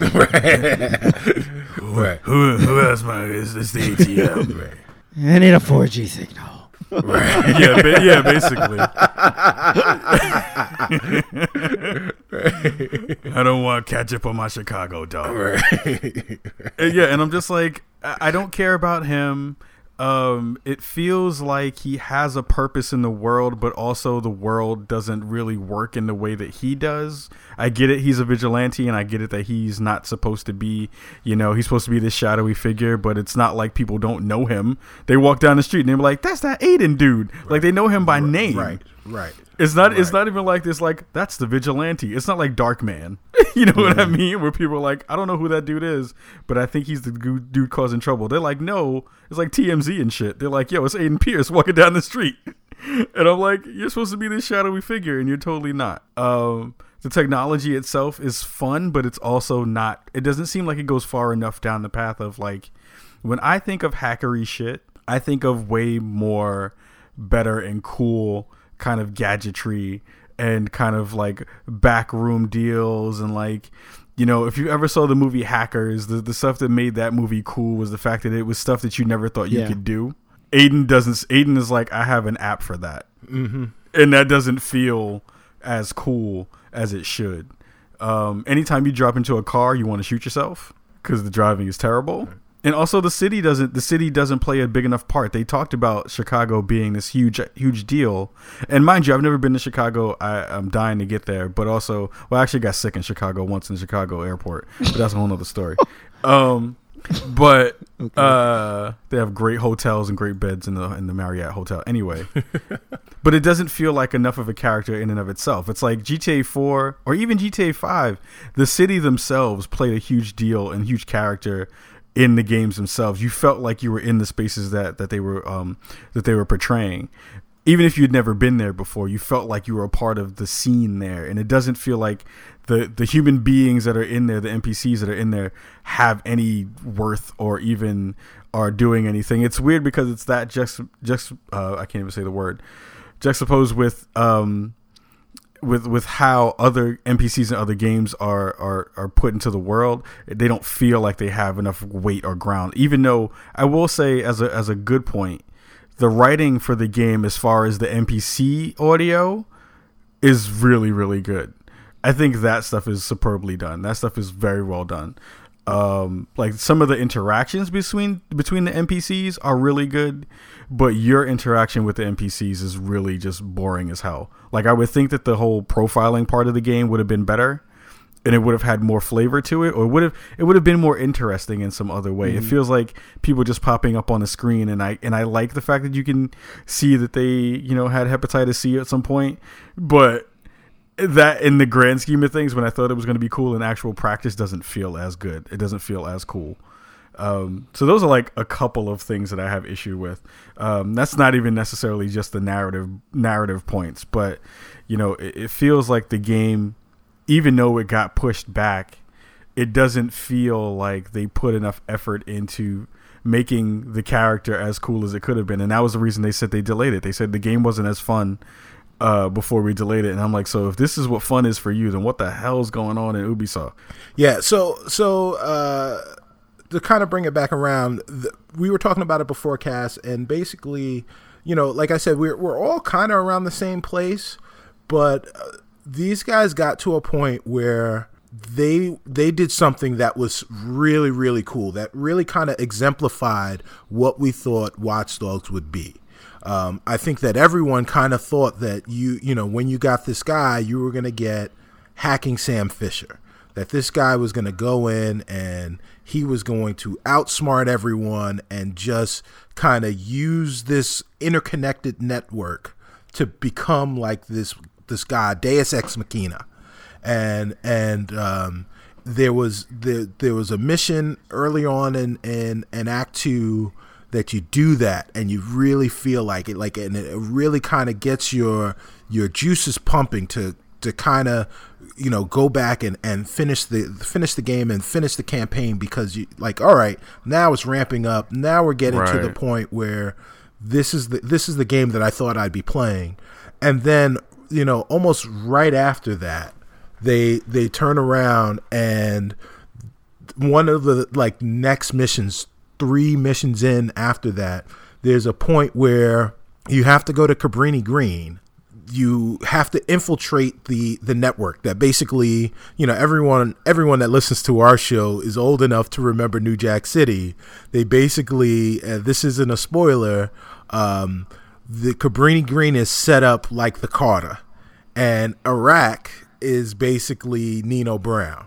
Right. 0.00 2.20
Who 2.22 2.56
who 2.58 2.80
else? 2.80 3.02
My 3.02 3.24
is 3.24 3.54
this 3.54 3.72
the 3.72 3.80
ATM? 3.80 4.60
Right. 4.60 5.34
I 5.34 5.38
need 5.38 5.50
a 5.52 5.58
4G 5.58 6.06
signal. 6.08 6.59
Right. 6.90 7.60
yeah, 7.60 7.82
ba- 7.82 8.02
yeah, 8.02 8.22
basically. 8.22 8.78
I 12.32 13.42
don't 13.42 13.62
want 13.62 13.86
ketchup 13.86 14.26
on 14.26 14.36
my 14.36 14.48
Chicago 14.48 15.06
dog. 15.06 15.34
Right. 15.36 16.38
Uh, 16.78 16.84
yeah, 16.84 17.04
and 17.06 17.20
I'm 17.22 17.30
just 17.30 17.50
like, 17.50 17.82
I 18.02 18.16
I 18.22 18.30
don't 18.30 18.52
care 18.52 18.74
about 18.74 19.06
him. 19.06 19.56
Um, 20.00 20.56
it 20.64 20.80
feels 20.80 21.42
like 21.42 21.80
he 21.80 21.98
has 21.98 22.34
a 22.34 22.42
purpose 22.42 22.90
in 22.94 23.02
the 23.02 23.10
world, 23.10 23.60
but 23.60 23.74
also 23.74 24.18
the 24.18 24.30
world 24.30 24.88
doesn't 24.88 25.28
really 25.28 25.58
work 25.58 25.94
in 25.94 26.06
the 26.06 26.14
way 26.14 26.34
that 26.34 26.54
he 26.54 26.74
does. 26.74 27.28
I 27.58 27.68
get 27.68 27.90
it; 27.90 28.00
he's 28.00 28.18
a 28.18 28.24
vigilante, 28.24 28.88
and 28.88 28.96
I 28.96 29.02
get 29.02 29.20
it 29.20 29.28
that 29.28 29.42
he's 29.42 29.78
not 29.78 30.06
supposed 30.06 30.46
to 30.46 30.54
be, 30.54 30.88
you 31.22 31.36
know, 31.36 31.52
he's 31.52 31.66
supposed 31.66 31.84
to 31.84 31.90
be 31.90 31.98
this 31.98 32.14
shadowy 32.14 32.54
figure. 32.54 32.96
But 32.96 33.18
it's 33.18 33.36
not 33.36 33.56
like 33.56 33.74
people 33.74 33.98
don't 33.98 34.26
know 34.26 34.46
him. 34.46 34.78
They 35.04 35.18
walk 35.18 35.38
down 35.38 35.58
the 35.58 35.62
street 35.62 35.80
and 35.80 35.90
they're 35.90 35.96
like, 35.98 36.22
"That's 36.22 36.40
that 36.40 36.62
Aiden 36.62 36.96
dude!" 36.96 37.30
Like 37.50 37.60
they 37.60 37.70
know 37.70 37.88
him 37.88 38.06
by 38.06 38.20
name. 38.20 38.56
Right. 38.56 38.80
Right. 39.04 39.34
It's 39.60 39.74
not. 39.74 39.98
It's 39.98 40.10
not 40.10 40.26
even 40.26 40.46
like 40.46 40.62
this. 40.62 40.80
Like 40.80 41.12
that's 41.12 41.36
the 41.36 41.46
vigilante. 41.46 42.14
It's 42.14 42.26
not 42.26 42.38
like 42.38 42.56
Darkman. 42.56 43.18
you 43.54 43.66
know 43.66 43.74
what 43.74 44.00
I 44.00 44.06
mean? 44.06 44.40
Where 44.40 44.50
people 44.50 44.76
are 44.76 44.78
like, 44.78 45.04
I 45.06 45.16
don't 45.16 45.26
know 45.26 45.36
who 45.36 45.48
that 45.48 45.66
dude 45.66 45.82
is, 45.82 46.14
but 46.46 46.56
I 46.56 46.64
think 46.64 46.86
he's 46.86 47.02
the 47.02 47.12
dude 47.12 47.68
causing 47.68 48.00
trouble. 48.00 48.26
They're 48.26 48.40
like, 48.40 48.58
no, 48.58 49.04
it's 49.28 49.36
like 49.36 49.50
TMZ 49.50 50.00
and 50.00 50.10
shit. 50.10 50.38
They're 50.38 50.48
like, 50.48 50.72
yo, 50.72 50.82
it's 50.86 50.94
Aiden 50.94 51.20
Pearce 51.20 51.50
walking 51.50 51.74
down 51.74 51.92
the 51.92 52.00
street, 52.00 52.36
and 52.86 53.28
I'm 53.28 53.38
like, 53.38 53.66
you're 53.66 53.90
supposed 53.90 54.12
to 54.12 54.16
be 54.16 54.28
this 54.28 54.46
shadowy 54.46 54.80
figure, 54.80 55.20
and 55.20 55.28
you're 55.28 55.36
totally 55.36 55.74
not. 55.74 56.04
Um, 56.16 56.74
the 57.02 57.10
technology 57.10 57.76
itself 57.76 58.18
is 58.18 58.42
fun, 58.42 58.92
but 58.92 59.04
it's 59.04 59.18
also 59.18 59.64
not. 59.64 60.10
It 60.14 60.22
doesn't 60.22 60.46
seem 60.46 60.64
like 60.64 60.78
it 60.78 60.86
goes 60.86 61.04
far 61.04 61.34
enough 61.34 61.60
down 61.60 61.82
the 61.82 61.90
path 61.90 62.18
of 62.18 62.38
like, 62.38 62.70
when 63.20 63.38
I 63.40 63.58
think 63.58 63.82
of 63.82 63.96
hackery 63.96 64.46
shit, 64.46 64.80
I 65.06 65.18
think 65.18 65.44
of 65.44 65.68
way 65.68 65.98
more 65.98 66.74
better 67.18 67.60
and 67.60 67.82
cool 67.82 68.48
kind 68.80 69.00
of 69.00 69.14
gadgetry 69.14 70.02
and 70.38 70.72
kind 70.72 70.96
of 70.96 71.14
like 71.14 71.46
backroom 71.68 72.48
deals 72.48 73.20
and 73.20 73.34
like 73.34 73.70
you 74.16 74.24
know 74.26 74.44
if 74.46 74.56
you 74.58 74.68
ever 74.70 74.88
saw 74.88 75.06
the 75.06 75.14
movie 75.14 75.42
hackers 75.44 76.06
the, 76.08 76.20
the 76.20 76.34
stuff 76.34 76.58
that 76.58 76.68
made 76.70 76.94
that 76.94 77.12
movie 77.14 77.42
cool 77.44 77.76
was 77.76 77.90
the 77.90 77.98
fact 77.98 78.22
that 78.24 78.32
it 78.32 78.42
was 78.42 78.58
stuff 78.58 78.80
that 78.82 78.98
you 78.98 79.04
never 79.04 79.28
thought 79.28 79.50
you 79.50 79.60
Yeah. 79.60 79.68
could 79.68 79.84
do. 79.84 80.14
Aiden 80.52 80.86
doesn't 80.86 81.28
aiden 81.28 81.56
is 81.58 81.70
like 81.70 81.92
i 81.92 82.04
have 82.04 82.26
an 82.26 82.36
app 82.38 82.62
for 82.62 82.76
that. 82.78 83.06
Mm-hmm. 83.26 83.66
and 83.94 84.12
that 84.12 84.26
doesn't 84.28 84.58
feel 84.60 85.22
as 85.62 85.92
cool 85.92 86.48
as 86.72 86.92
it 86.94 87.04
should. 87.06 87.50
Um, 88.00 88.42
anytime 88.46 88.86
you 88.86 88.92
drop 88.92 89.16
into 89.16 89.36
a 89.36 89.42
car 89.42 89.74
you 89.74 89.86
want 89.86 90.00
to 90.00 90.04
shoot 90.04 90.24
yourself 90.24 90.72
because 91.02 91.22
the 91.22 91.30
driving 91.30 91.68
is 91.68 91.76
terrible 91.78 92.28
and 92.62 92.74
also 92.74 93.00
the 93.00 93.10
city 93.10 93.40
doesn't 93.40 93.74
the 93.74 93.80
city 93.80 94.10
doesn't 94.10 94.40
play 94.40 94.60
a 94.60 94.68
big 94.68 94.84
enough 94.84 95.08
part. 95.08 95.32
They 95.32 95.44
talked 95.44 95.72
about 95.72 96.10
chicago 96.10 96.62
being 96.62 96.92
this 96.92 97.08
huge 97.08 97.40
huge 97.54 97.86
deal. 97.86 98.32
And 98.68 98.84
mind 98.84 99.06
you 99.06 99.14
i've 99.14 99.22
never 99.22 99.38
been 99.38 99.52
to 99.52 99.58
chicago. 99.58 100.16
I, 100.20 100.44
i'm 100.44 100.68
dying 100.68 100.98
to 100.98 101.06
get 101.06 101.26
there. 101.26 101.48
But 101.48 101.66
also 101.66 102.10
well 102.28 102.40
i 102.40 102.42
actually 102.42 102.60
got 102.60 102.74
sick 102.74 102.96
in 102.96 103.02
chicago 103.02 103.44
once 103.44 103.70
in 103.70 103.76
the 103.76 103.80
chicago 103.80 104.22
airport. 104.22 104.68
But 104.78 104.94
that's 104.94 105.12
a 105.12 105.16
whole 105.16 105.26
nother 105.26 105.44
story. 105.44 105.76
Um 106.22 106.76
but 107.28 107.78
uh 108.14 108.92
they 109.08 109.16
have 109.16 109.32
great 109.32 109.58
hotels 109.58 110.10
and 110.10 110.18
great 110.18 110.38
beds 110.38 110.68
in 110.68 110.74
the 110.74 110.92
in 110.92 111.06
the 111.06 111.14
marriott 111.14 111.52
hotel. 111.52 111.82
Anyway. 111.86 112.26
But 113.22 113.34
it 113.34 113.42
doesn't 113.42 113.68
feel 113.68 113.92
like 113.92 114.14
enough 114.14 114.38
of 114.38 114.48
a 114.48 114.54
character 114.54 114.98
in 114.98 115.10
and 115.10 115.20
of 115.20 115.28
itself. 115.28 115.68
It's 115.68 115.82
like 115.82 116.00
GTA 116.00 116.44
4 116.46 116.98
or 117.04 117.14
even 117.14 117.36
GTA 117.36 117.74
5, 117.74 118.18
the 118.54 118.66
city 118.66 118.98
themselves 118.98 119.66
played 119.66 119.94
a 119.94 119.98
huge 119.98 120.34
deal 120.34 120.70
and 120.70 120.86
huge 120.86 121.06
character 121.06 121.68
in 122.20 122.34
the 122.34 122.42
games 122.42 122.76
themselves. 122.76 123.22
You 123.22 123.30
felt 123.30 123.60
like 123.60 123.82
you 123.82 123.90
were 123.90 123.98
in 123.98 124.18
the 124.18 124.26
spaces 124.26 124.70
that 124.72 124.98
that 124.98 125.08
they 125.08 125.20
were 125.20 125.46
um 125.48 125.78
that 126.12 126.26
they 126.26 126.34
were 126.34 126.44
portraying. 126.44 127.08
Even 127.64 127.86
if 127.86 127.96
you'd 127.96 128.12
never 128.12 128.34
been 128.34 128.58
there 128.58 128.74
before, 128.74 129.08
you 129.08 129.18
felt 129.18 129.48
like 129.48 129.66
you 129.66 129.74
were 129.74 129.84
a 129.84 129.88
part 129.88 130.18
of 130.18 130.36
the 130.36 130.46
scene 130.46 130.98
there, 130.98 131.24
and 131.24 131.38
it 131.38 131.48
doesn't 131.48 131.76
feel 131.76 131.96
like 131.96 132.26
the 132.66 132.92
the 132.94 133.06
human 133.06 133.38
beings 133.38 133.84
that 133.84 133.96
are 133.96 134.02
in 134.02 134.26
there, 134.26 134.38
the 134.38 134.50
NPCs 134.50 135.00
that 135.00 135.08
are 135.08 135.14
in 135.14 135.30
there, 135.30 135.52
have 135.84 136.20
any 136.26 136.66
worth 136.84 137.32
or 137.38 137.58
even 137.58 138.14
are 138.52 138.70
doing 138.70 139.06
anything. 139.06 139.40
It's 139.40 139.58
weird 139.58 139.82
because 139.82 140.10
it's 140.10 140.24
that 140.24 140.48
just 140.48 140.80
just 141.02 141.32
uh, 141.54 141.76
I 141.76 141.86
can't 141.86 142.00
even 142.00 142.10
say 142.10 142.22
the 142.22 142.30
word 142.30 142.62
juxtaposed 143.20 143.74
with 143.74 144.08
um 144.14 144.74
with 145.62 145.86
with 145.86 146.04
how 146.04 146.54
other 146.58 147.00
NPCs 147.06 147.50
in 147.50 147.56
other 147.56 147.74
games 147.74 148.14
are 148.14 148.56
are 148.58 148.90
are 148.96 149.08
put 149.08 149.34
into 149.34 149.50
the 149.50 149.58
world, 149.58 150.02
they 150.26 150.48
don't 150.48 150.64
feel 150.64 151.00
like 151.00 151.18
they 151.18 151.28
have 151.28 151.58
enough 151.58 151.82
weight 151.82 152.24
or 152.24 152.34
ground. 152.34 152.72
Even 152.76 153.02
though 153.02 153.30
I 153.54 153.64
will 153.64 153.88
say 153.88 154.22
as 154.22 154.40
a 154.40 154.54
as 154.54 154.68
a 154.68 154.74
good 154.74 155.06
point, 155.06 155.42
the 155.98 156.08
writing 156.08 156.58
for 156.58 156.74
the 156.74 156.88
game 156.88 157.24
as 157.24 157.36
far 157.36 157.66
as 157.66 157.78
the 157.78 157.86
NPC 157.86 158.78
audio 158.80 159.46
is 160.22 160.50
really 160.50 160.90
really 160.90 161.20
good. 161.20 161.52
I 162.02 162.12
think 162.12 162.36
that 162.36 162.64
stuff 162.64 162.88
is 162.88 163.04
superbly 163.04 163.56
done. 163.56 163.82
That 163.82 163.96
stuff 163.96 164.16
is 164.16 164.30
very 164.30 164.62
well 164.62 164.84
done. 164.84 165.16
Um, 165.66 166.26
like 166.36 166.54
some 166.54 166.82
of 166.82 166.88
the 166.88 166.96
interactions 166.96 167.70
between 167.70 168.22
between 168.34 168.64
the 168.64 168.72
NPCs 168.72 169.38
are 169.42 169.56
really 169.56 169.86
good, 169.86 170.26
but 170.70 170.88
your 170.88 171.24
interaction 171.24 171.84
with 171.84 171.96
the 171.96 172.02
NPCs 172.02 172.62
is 172.62 172.78
really 172.78 173.18
just 173.18 173.42
boring 173.44 173.90
as 173.90 174.00
hell. 174.00 174.30
Like 174.52 174.66
I 174.66 174.72
would 174.72 174.88
think 174.88 175.10
that 175.10 175.24
the 175.24 175.36
whole 175.36 175.62
profiling 175.62 176.26
part 176.26 176.48
of 176.48 176.54
the 176.54 176.60
game 176.60 176.88
would 176.88 176.98
have 176.98 177.06
been 177.06 177.24
better, 177.24 177.62
and 178.24 178.34
it 178.34 178.38
would 178.38 178.52
have 178.52 178.62
had 178.62 178.82
more 178.82 179.00
flavor 179.00 179.40
to 179.42 179.64
it, 179.64 179.72
or 179.72 179.86
would 179.86 180.02
have 180.02 180.14
it 180.38 180.44
would 180.44 180.56
have 180.56 180.64
been 180.64 180.80
more 180.80 180.96
interesting 180.96 181.60
in 181.60 181.70
some 181.70 181.90
other 181.90 182.12
way. 182.12 182.34
It 182.36 182.42
feels 182.44 182.68
like 182.70 182.94
people 183.22 183.44
just 183.44 183.62
popping 183.62 183.96
up 183.96 184.10
on 184.10 184.20
the 184.20 184.26
screen, 184.26 184.68
and 184.68 184.82
I 184.82 184.98
and 185.02 185.14
I 185.14 185.24
like 185.24 185.54
the 185.54 185.60
fact 185.60 185.84
that 185.84 185.94
you 185.94 186.02
can 186.02 186.30
see 186.66 186.96
that 186.96 187.12
they 187.12 187.28
you 187.28 187.74
know 187.74 187.88
had 187.88 188.06
hepatitis 188.06 188.56
C 188.56 188.78
at 188.78 188.86
some 188.86 189.02
point, 189.02 189.38
but 189.76 190.29
that 190.96 191.42
in 191.42 191.58
the 191.58 191.66
grand 191.66 192.00
scheme 192.00 192.22
of 192.22 192.32
things, 192.32 192.54
when 192.54 192.64
I 192.64 192.70
thought 192.70 192.90
it 192.90 192.94
was 192.94 193.06
going 193.06 193.14
to 193.14 193.20
be 193.20 193.28
cool 193.28 193.56
in 193.56 193.62
actual 193.62 193.94
practice, 193.94 194.34
doesn't 194.34 194.64
feel 194.64 194.96
as 194.96 195.16
good. 195.16 195.46
It 195.50 195.56
doesn't 195.56 195.78
feel 195.80 196.06
as 196.06 196.24
cool. 196.24 196.56
Um, 197.16 197.68
so 197.74 197.86
those 197.86 198.02
are 198.02 198.08
like 198.08 198.32
a 198.36 198.44
couple 198.44 198.88
of 198.88 199.02
things 199.02 199.30
that 199.30 199.40
I 199.40 199.50
have 199.50 199.66
issue 199.66 199.98
with. 199.98 200.22
Um, 200.56 200.94
that's 200.94 201.16
not 201.16 201.34
even 201.34 201.54
necessarily 201.54 202.08
just 202.08 202.32
the 202.32 202.40
narrative 202.40 202.88
narrative 203.12 203.66
points, 203.66 204.04
but 204.04 204.38
you 204.86 204.96
know, 204.96 205.14
it, 205.14 205.36
it 205.36 205.50
feels 205.50 205.90
like 205.90 206.08
the 206.08 206.18
game, 206.18 206.76
even 207.26 207.56
though 207.56 207.78
it 207.78 207.88
got 207.88 208.16
pushed 208.16 208.52
back, 208.52 208.98
it 209.56 209.72
doesn't 209.72 210.10
feel 210.10 210.74
like 210.74 211.12
they 211.12 211.26
put 211.26 211.54
enough 211.54 211.82
effort 211.88 212.26
into 212.26 212.86
making 213.22 213.92
the 213.92 214.02
character 214.02 214.58
as 214.58 214.78
cool 214.78 215.04
as 215.04 215.12
it 215.12 215.20
could 215.20 215.36
have 215.36 215.46
been, 215.46 215.60
and 215.60 215.72
that 215.72 215.80
was 215.80 215.92
the 215.92 215.98
reason 215.98 216.22
they 216.22 216.32
said 216.32 216.50
they 216.50 216.62
delayed 216.62 216.94
it. 216.94 217.02
They 217.02 217.12
said 217.12 217.32
the 217.32 217.38
game 217.38 217.62
wasn't 217.62 217.88
as 217.88 218.00
fun 218.00 218.38
uh, 219.00 219.28
before 219.28 219.62
we 219.62 219.72
delayed 219.74 220.04
it, 220.04 220.10
and 220.10 220.20
I'm 220.20 220.32
like, 220.32 220.46
so 220.46 220.68
if 220.68 220.76
this 220.76 220.98
is 220.98 221.08
what 221.08 221.22
fun 221.22 221.46
is 221.46 221.58
for 221.58 221.72
you, 221.72 221.90
then 221.90 222.02
what 222.02 222.18
the 222.18 222.30
hell's 222.30 222.70
going 222.70 222.98
on 222.98 223.16
in 223.16 223.34
Ubisoft? 223.34 223.72
Yeah. 224.16 224.40
So 224.40 224.78
so 224.88 225.34
uh, 225.34 226.02
to 226.70 226.80
kind 226.80 227.02
of 227.02 227.10
bring 227.10 227.24
it 227.24 227.34
back 227.34 227.52
around, 227.52 228.02
we 228.56 228.70
were 228.70 228.78
talking 228.78 229.02
about 229.02 229.20
it 229.20 229.26
before, 229.26 229.56
Cass, 229.58 229.96
and 229.98 230.28
basically, 230.28 231.04
you 231.44 231.54
know, 231.54 231.70
like 231.70 231.90
I 231.90 231.96
said, 231.96 232.18
we're 232.18 232.36
we're 232.36 232.58
all 232.58 232.80
kind 232.80 233.10
of 233.10 233.18
around 233.18 233.44
the 233.44 233.50
same 233.50 233.80
place, 233.80 234.36
but 234.86 235.28
uh, 235.34 235.58
these 235.86 236.22
guys 236.22 236.52
got 236.54 236.78
to 236.80 236.94
a 236.94 237.00
point 237.00 237.46
where 237.46 238.10
they 238.32 238.98
they 239.06 239.30
did 239.30 239.50
something 239.50 239.96
that 239.96 240.16
was 240.16 240.44
really 240.50 241.10
really 241.10 241.42
cool 241.42 241.72
that 241.72 241.90
really 241.92 242.24
kind 242.24 242.48
of 242.48 242.54
exemplified 242.60 243.62
what 243.88 244.20
we 244.20 244.30
thought 244.30 244.78
Watch 244.78 245.18
Dogs 245.18 245.50
would 245.50 245.72
be. 245.72 245.96
Um, 246.42 246.80
I 246.86 246.96
think 246.96 247.20
that 247.20 247.36
everyone 247.36 247.84
kind 247.84 248.14
of 248.14 248.22
thought 248.22 248.60
that 248.60 248.88
you 248.88 249.18
you 249.22 249.34
know 249.34 249.46
when 249.46 249.68
you 249.68 249.78
got 249.78 250.06
this 250.06 250.22
guy 250.22 250.58
you 250.58 250.80
were 250.80 250.90
gonna 250.90 251.10
get 251.10 251.52
hacking 252.00 252.38
Sam 252.38 252.68
Fisher. 252.68 253.18
That 253.54 253.70
this 253.70 253.90
guy 253.90 254.16
was 254.16 254.32
going 254.32 254.44
to 254.44 254.52
go 254.52 254.86
in 254.86 255.22
and 255.28 255.80
he 256.02 256.24
was 256.24 256.42
going 256.42 256.76
to 256.76 256.98
outsmart 257.04 257.66
everyone 257.66 258.40
and 258.48 258.76
just 258.76 259.22
kind 259.54 259.84
of 259.84 259.98
use 259.98 260.62
this 260.62 261.02
interconnected 261.18 262.00
network 262.00 262.76
to 263.12 263.26
become 263.26 263.98
like 263.98 264.26
this 264.26 264.54
this 264.86 265.04
guy 265.04 265.34
Deus 265.34 265.72
Ex 265.74 265.96
Machina, 265.96 266.46
and 267.02 267.56
and 267.62 268.16
um, 268.16 268.66
there 269.04 269.32
was 269.32 269.66
there, 269.70 270.06
there 270.06 270.34
was 270.34 270.50
a 270.50 270.58
mission 270.58 271.16
early 271.30 271.66
on 271.66 271.94
in 271.94 272.18
in, 272.22 272.64
in 272.72 272.88
Act 272.88 273.14
Two 273.14 273.72
that 274.10 274.32
you 274.32 274.40
do 274.40 274.74
that 274.76 275.10
and 275.14 275.30
you 275.30 275.40
really 275.40 275.88
feel 275.88 276.24
like 276.24 276.48
it 276.48 276.56
like 276.56 276.76
and 276.76 276.96
it 276.96 277.16
really 277.16 277.60
kind 277.60 277.88
of 277.88 278.00
gets 278.00 278.32
your 278.32 278.76
your 279.08 279.28
juices 279.28 279.78
pumping 279.78 280.26
to 280.26 280.56
to 280.80 280.92
kind 280.92 281.28
of 281.28 281.46
you 281.96 282.10
know 282.10 282.24
go 282.24 282.48
back 282.48 282.82
and 282.82 282.96
and 283.02 283.28
finish 283.28 283.64
the 283.64 283.84
finish 284.02 284.34
the 284.34 284.42
game 284.42 284.70
and 284.70 284.84
finish 284.84 285.16
the 285.16 285.22
campaign 285.22 285.76
because 285.76 286.16
you 286.16 286.26
like 286.38 286.60
all 286.60 286.74
right 286.74 286.98
now 287.24 287.52
it's 287.52 287.66
ramping 287.66 288.06
up. 288.06 288.32
Now 288.32 288.64
we're 288.64 288.74
getting 288.74 289.04
to 289.04 289.18
the 289.18 289.30
point 289.30 289.72
where 289.72 290.16
this 290.60 290.94
is 290.94 291.08
the 291.08 291.20
this 291.20 291.48
is 291.48 291.56
the 291.56 291.64
game 291.64 291.90
that 291.90 292.02
I 292.02 292.10
thought 292.10 292.36
I'd 292.36 292.52
be 292.52 292.62
playing. 292.62 293.16
And 293.60 293.82
then 293.82 294.18
you 294.48 294.64
know 294.64 294.82
almost 294.82 295.26
right 295.26 295.74
after 295.74 296.14
that 296.16 296.54
they 297.00 297.38
they 297.40 297.68
turn 297.68 297.98
around 297.98 298.60
and 298.72 299.34
one 300.36 300.68
of 300.68 300.84
the 300.84 301.06
like 301.12 301.40
next 301.42 301.92
missions 301.92 302.46
three 302.80 303.14
missions 303.14 303.62
in 303.62 303.92
after 303.94 304.32
that 304.32 304.66
there's 305.02 305.26
a 305.26 305.32
point 305.32 305.74
where 305.74 306.34
you 306.68 306.84
have 306.84 307.04
to 307.06 307.12
go 307.12 307.26
to 307.26 307.34
cabrini 307.34 307.82
green. 307.82 308.40
You 308.92 309.38
have 309.46 309.70
to 309.70 309.92
infiltrate 309.92 310.64
the 310.64 310.98
the 311.00 311.14
network 311.14 311.62
that 311.62 311.78
basically 311.78 312.52
you 312.76 312.86
know 312.86 312.94
everyone 312.94 313.54
everyone 313.64 314.00
that 314.00 314.08
listens 314.08 314.42
to 314.44 314.58
our 314.60 314.76
show 314.76 315.20
is 315.20 315.38
old 315.38 315.62
enough 315.62 315.90
to 315.90 316.02
remember 316.02 316.40
new 316.40 316.56
jack 316.56 316.86
city. 316.86 317.36
They 317.70 317.84
basically 317.84 318.82
uh, 318.82 318.98
this 318.98 319.22
isn't 319.24 319.50
a 319.50 319.56
spoiler 319.56 320.32
um, 320.70 321.26
the 321.68 321.94
cabrini 321.94 322.44
green 322.44 322.74
is 322.74 322.90
set 322.90 323.22
up 323.22 323.50
like 323.50 323.78
the 323.78 323.88
carter 323.88 324.38
and 324.96 325.36
iraq 325.46 326.10
is 326.40 326.74
basically 326.74 327.62
nino 327.62 327.96
brown. 327.96 328.46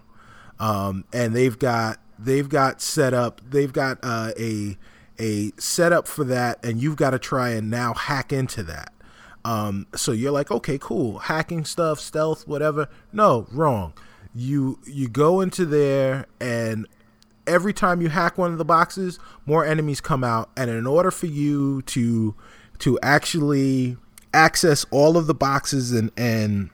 Um, 0.59 1.05
and 1.13 1.33
they've 1.33 1.57
got 1.57 1.99
they've 2.23 2.49
got 2.49 2.81
set 2.81 3.13
up 3.13 3.41
they've 3.49 3.73
got 3.73 3.99
uh, 4.03 4.31
a 4.39 4.77
a 5.19 5.51
setup 5.57 6.07
for 6.07 6.23
that 6.23 6.63
and 6.65 6.81
you've 6.81 6.95
got 6.95 7.11
to 7.11 7.19
try 7.19 7.49
and 7.49 7.69
now 7.69 7.93
hack 7.93 8.33
into 8.33 8.63
that. 8.63 8.91
Um, 9.45 9.87
so 9.95 10.11
you're 10.11 10.31
like 10.31 10.49
okay 10.51 10.77
cool 10.77 11.19
hacking 11.19 11.65
stuff 11.65 11.99
stealth 11.99 12.47
whatever. 12.47 12.89
No 13.11 13.47
wrong. 13.51 13.93
You 14.33 14.79
you 14.85 15.07
go 15.07 15.41
into 15.41 15.65
there 15.65 16.25
and 16.39 16.87
every 17.45 17.73
time 17.73 18.01
you 18.01 18.09
hack 18.09 18.37
one 18.37 18.51
of 18.51 18.57
the 18.57 18.65
boxes 18.65 19.19
more 19.45 19.65
enemies 19.65 19.99
come 19.99 20.23
out 20.23 20.49
and 20.55 20.69
in 20.69 20.87
order 20.87 21.11
for 21.11 21.25
you 21.25 21.81
to 21.83 22.33
to 22.79 22.97
actually 23.03 23.97
access 24.33 24.85
all 24.91 25.17
of 25.17 25.27
the 25.27 25.33
boxes 25.33 25.91
and 25.91 26.11
and 26.17 26.69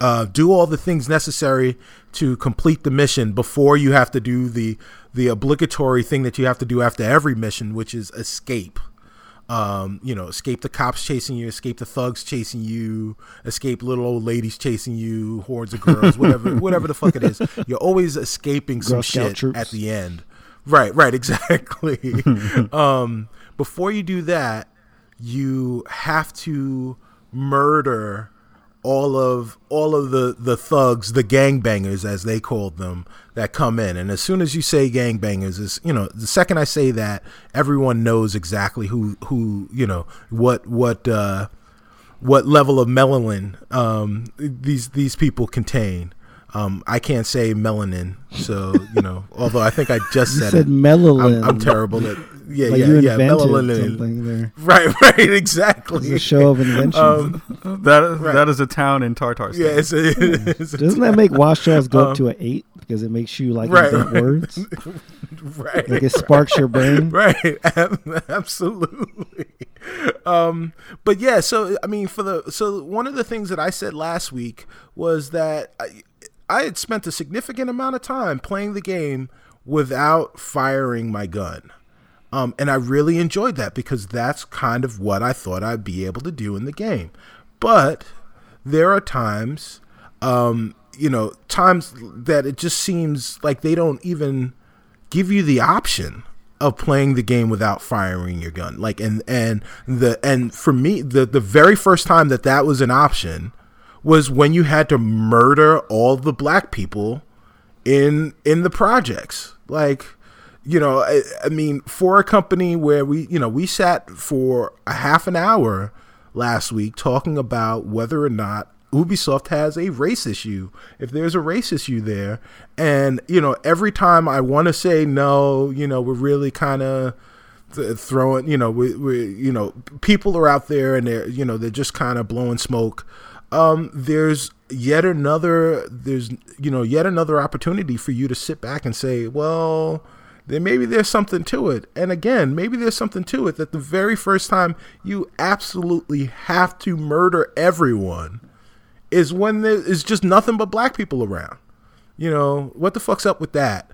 uh, 0.00 0.24
do 0.24 0.50
all 0.50 0.66
the 0.66 0.78
things 0.78 1.08
necessary 1.08 1.76
to 2.12 2.36
complete 2.36 2.82
the 2.82 2.90
mission 2.90 3.32
before 3.32 3.76
you 3.76 3.92
have 3.92 4.10
to 4.12 4.20
do 4.20 4.48
the 4.48 4.76
the 5.12 5.28
obligatory 5.28 6.02
thing 6.02 6.22
that 6.22 6.38
you 6.38 6.46
have 6.46 6.58
to 6.58 6.64
do 6.64 6.82
after 6.82 7.02
every 7.02 7.34
mission, 7.34 7.74
which 7.74 7.94
is 7.94 8.10
escape. 8.12 8.78
Um, 9.48 9.98
you 10.04 10.14
know, 10.14 10.28
escape 10.28 10.60
the 10.60 10.68
cops 10.68 11.04
chasing 11.04 11.34
you, 11.34 11.48
escape 11.48 11.78
the 11.78 11.86
thugs 11.86 12.22
chasing 12.22 12.62
you, 12.62 13.16
escape 13.44 13.82
little 13.82 14.04
old 14.04 14.22
ladies 14.22 14.56
chasing 14.56 14.94
you, 14.94 15.40
hordes 15.40 15.74
of 15.74 15.80
girls, 15.80 16.16
whatever, 16.16 16.54
whatever 16.60 16.86
the 16.86 16.94
fuck 16.94 17.16
it 17.16 17.24
is. 17.24 17.42
You're 17.66 17.78
always 17.78 18.16
escaping 18.16 18.80
some 18.80 18.96
Girl 18.98 19.02
shit 19.02 19.36
troops. 19.36 19.58
at 19.58 19.70
the 19.70 19.90
end. 19.90 20.22
Right, 20.64 20.94
right, 20.94 21.12
exactly. 21.20 21.98
um, 22.72 23.28
before 23.56 23.90
you 23.90 24.04
do 24.04 24.22
that, 24.22 24.68
you 25.18 25.82
have 25.88 26.32
to 26.34 26.96
murder 27.32 28.30
all 28.82 29.16
of 29.16 29.58
all 29.68 29.94
of 29.94 30.10
the 30.10 30.34
the 30.38 30.56
thugs, 30.56 31.12
the 31.12 31.24
gangbangers 31.24 32.04
as 32.04 32.22
they 32.22 32.40
called 32.40 32.78
them, 32.78 33.06
that 33.34 33.52
come 33.52 33.78
in. 33.78 33.96
And 33.96 34.10
as 34.10 34.20
soon 34.20 34.40
as 34.40 34.54
you 34.54 34.62
say 34.62 34.90
gangbangers, 34.90 35.58
is 35.58 35.80
you 35.84 35.92
know 35.92 36.08
the 36.14 36.26
second 36.26 36.58
I 36.58 36.64
say 36.64 36.90
that, 36.92 37.22
everyone 37.54 38.02
knows 38.02 38.34
exactly 38.34 38.86
who 38.86 39.16
who 39.26 39.68
you 39.72 39.86
know 39.86 40.06
what 40.30 40.66
what 40.66 41.06
uh, 41.06 41.48
what 42.20 42.46
level 42.46 42.80
of 42.80 42.88
melanin 42.88 43.56
um, 43.72 44.26
these 44.36 44.90
these 44.90 45.16
people 45.16 45.46
contain. 45.46 46.12
Um, 46.54 46.82
I 46.86 46.98
can't 46.98 47.26
say 47.26 47.54
melanin, 47.54 48.16
so 48.32 48.74
you 48.94 49.02
know. 49.02 49.24
although 49.32 49.60
I 49.60 49.70
think 49.70 49.90
I 49.90 49.98
just 50.12 50.34
You 50.34 50.40
said, 50.40 50.50
said 50.50 50.60
it. 50.66 50.68
melanin. 50.68 51.42
I'm, 51.42 51.48
I'm 51.50 51.58
terrible 51.60 52.04
at 52.06 52.16
yeah 52.48 52.68
Like 52.70 52.80
yeah 52.80 52.86
you 52.86 53.00
yeah 53.00 53.16
melanin. 53.16 53.88
something 53.90 54.24
there. 54.26 54.52
Right 54.58 54.86
right 55.00 55.18
It's 55.18 55.36
exactly. 55.38 56.12
a 56.12 56.18
show 56.18 56.48
of 56.50 56.60
inventions. 56.60 56.96
Um, 56.96 57.42
That 57.84 58.00
Right. 58.20 58.34
that 58.34 58.48
is 58.48 58.58
a 58.58 58.66
town 58.66 59.02
in 59.04 59.14
Tartarstan. 59.14 59.58
yeah, 59.58 59.66
it's 59.68 59.92
a, 59.92 60.08
it's 60.60 60.74
a 60.74 60.78
Doesn't 60.78 61.00
that 61.00 61.14
make 61.14 61.30
Watchdogs 61.30 61.86
go 61.86 62.00
um, 62.00 62.06
up 62.08 62.16
to 62.16 62.28
an 62.28 62.36
eight 62.40 62.66
because 62.80 63.04
it 63.04 63.10
makes 63.12 63.38
you 63.38 63.52
like 63.52 63.70
right, 63.70 63.92
right. 63.92 64.12
words? 64.22 64.58
right. 65.56 65.88
Like 65.88 66.02
it 66.02 66.10
sparks 66.12 66.56
your 66.58 66.66
brain. 66.68 67.10
right 67.10 67.58
absolutely 68.28 69.46
um 70.26 70.72
but 71.04 71.18
yeah 71.18 71.40
so 71.40 71.76
i 71.82 71.86
mean 71.86 72.06
for 72.06 72.22
the 72.22 72.50
so 72.50 72.82
one 72.82 73.06
of 73.06 73.14
the 73.14 73.24
things 73.24 73.48
that 73.48 73.58
i 73.58 73.70
said 73.70 73.94
last 73.94 74.30
week 74.32 74.66
was 74.94 75.30
that 75.30 75.72
i, 75.80 76.02
I 76.50 76.64
had 76.64 76.76
spent 76.76 77.06
a 77.06 77.12
significant 77.12 77.70
amount 77.70 77.96
of 77.96 78.02
time 78.02 78.40
playing 78.40 78.74
the 78.74 78.80
game 78.80 79.30
without 79.64 80.38
firing 80.38 81.12
my 81.12 81.26
gun 81.26 81.70
um, 82.32 82.54
and 82.58 82.70
I 82.70 82.74
really 82.74 83.18
enjoyed 83.18 83.56
that 83.56 83.74
because 83.74 84.06
that's 84.06 84.44
kind 84.44 84.84
of 84.84 85.00
what 85.00 85.22
I 85.22 85.32
thought 85.32 85.64
I'd 85.64 85.84
be 85.84 86.06
able 86.06 86.20
to 86.22 86.30
do 86.30 86.56
in 86.56 86.64
the 86.64 86.72
game. 86.72 87.10
But 87.58 88.04
there 88.64 88.92
are 88.92 89.00
times, 89.00 89.80
um, 90.22 90.74
you 90.96 91.10
know, 91.10 91.32
times 91.48 91.94
that 92.00 92.46
it 92.46 92.56
just 92.56 92.78
seems 92.78 93.42
like 93.42 93.62
they 93.62 93.74
don't 93.74 94.04
even 94.04 94.54
give 95.10 95.32
you 95.32 95.42
the 95.42 95.60
option 95.60 96.22
of 96.60 96.76
playing 96.76 97.14
the 97.14 97.22
game 97.22 97.48
without 97.48 97.82
firing 97.82 98.40
your 98.40 98.50
gun. 98.52 98.78
Like, 98.78 99.00
and 99.00 99.22
and 99.26 99.64
the 99.88 100.20
and 100.22 100.54
for 100.54 100.72
me, 100.72 101.02
the 101.02 101.26
the 101.26 101.40
very 101.40 101.74
first 101.74 102.06
time 102.06 102.28
that 102.28 102.44
that 102.44 102.64
was 102.64 102.80
an 102.80 102.90
option 102.90 103.52
was 104.02 104.30
when 104.30 104.52
you 104.52 104.62
had 104.64 104.88
to 104.88 104.98
murder 104.98 105.80
all 105.80 106.16
the 106.16 106.32
black 106.32 106.70
people 106.70 107.22
in 107.84 108.34
in 108.44 108.62
the 108.62 108.70
projects. 108.70 109.54
Like 109.68 110.04
you 110.64 110.80
know 110.80 111.00
I, 111.00 111.22
I 111.44 111.48
mean 111.48 111.80
for 111.82 112.18
a 112.18 112.24
company 112.24 112.76
where 112.76 113.04
we 113.04 113.26
you 113.28 113.38
know 113.38 113.48
we 113.48 113.66
sat 113.66 114.10
for 114.10 114.72
a 114.86 114.94
half 114.94 115.26
an 115.26 115.36
hour 115.36 115.92
last 116.34 116.72
week 116.72 116.96
talking 116.96 117.36
about 117.36 117.86
whether 117.86 118.24
or 118.24 118.30
not 118.30 118.72
Ubisoft 118.92 119.48
has 119.48 119.78
a 119.78 119.90
race 119.90 120.26
issue 120.26 120.70
if 120.98 121.10
there's 121.10 121.34
a 121.34 121.40
race 121.40 121.72
issue 121.72 122.00
there. 122.00 122.40
And 122.76 123.20
you 123.28 123.40
know 123.40 123.56
every 123.64 123.92
time 123.92 124.28
I 124.28 124.40
want 124.40 124.66
to 124.66 124.72
say 124.72 125.04
no 125.04 125.70
you 125.70 125.86
know 125.86 126.00
we're 126.00 126.14
really 126.14 126.50
kind 126.50 126.82
of 126.82 127.14
th- 127.74 127.96
throwing 127.98 128.48
you 128.48 128.56
know 128.56 128.70
we, 128.70 128.94
we 128.96 129.26
you 129.34 129.52
know 129.52 129.72
people 130.00 130.36
are 130.36 130.48
out 130.48 130.68
there 130.68 130.96
and 130.96 131.06
they're 131.06 131.28
you 131.28 131.44
know 131.44 131.56
they're 131.56 131.70
just 131.70 131.94
kind 131.94 132.18
of 132.18 132.28
blowing 132.28 132.58
smoke 132.58 133.06
um 133.52 133.90
there's 133.92 134.50
yet 134.70 135.04
another 135.04 135.86
there's 135.88 136.30
you 136.58 136.70
know 136.70 136.82
yet 136.82 137.06
another 137.06 137.40
opportunity 137.40 137.96
for 137.96 138.12
you 138.12 138.28
to 138.28 138.34
sit 138.34 138.60
back 138.60 138.84
and 138.84 138.94
say 138.94 139.26
well 139.26 140.04
then 140.50 140.64
maybe 140.64 140.84
there's 140.84 141.08
something 141.08 141.44
to 141.44 141.70
it. 141.70 141.86
And 141.94 142.10
again 142.10 142.54
maybe 142.54 142.76
there's 142.76 142.96
something 142.96 143.24
to 143.24 143.48
it 143.48 143.56
that 143.56 143.72
the 143.72 143.78
very 143.78 144.16
first 144.16 144.50
time 144.50 144.74
you 145.04 145.30
absolutely 145.38 146.26
have 146.26 146.78
to 146.80 146.96
murder 146.96 147.52
everyone 147.56 148.40
is 149.10 149.32
when 149.32 149.62
there 149.62 149.74
is 149.74 150.02
just 150.02 150.24
nothing 150.24 150.56
but 150.56 150.66
black 150.66 150.96
people 150.96 151.22
around. 151.24 151.58
You 152.16 152.30
know 152.30 152.72
what 152.74 152.94
the 152.94 153.00
fuck's 153.00 153.26
up 153.26 153.40
with 153.40 153.52
that? 153.52 153.90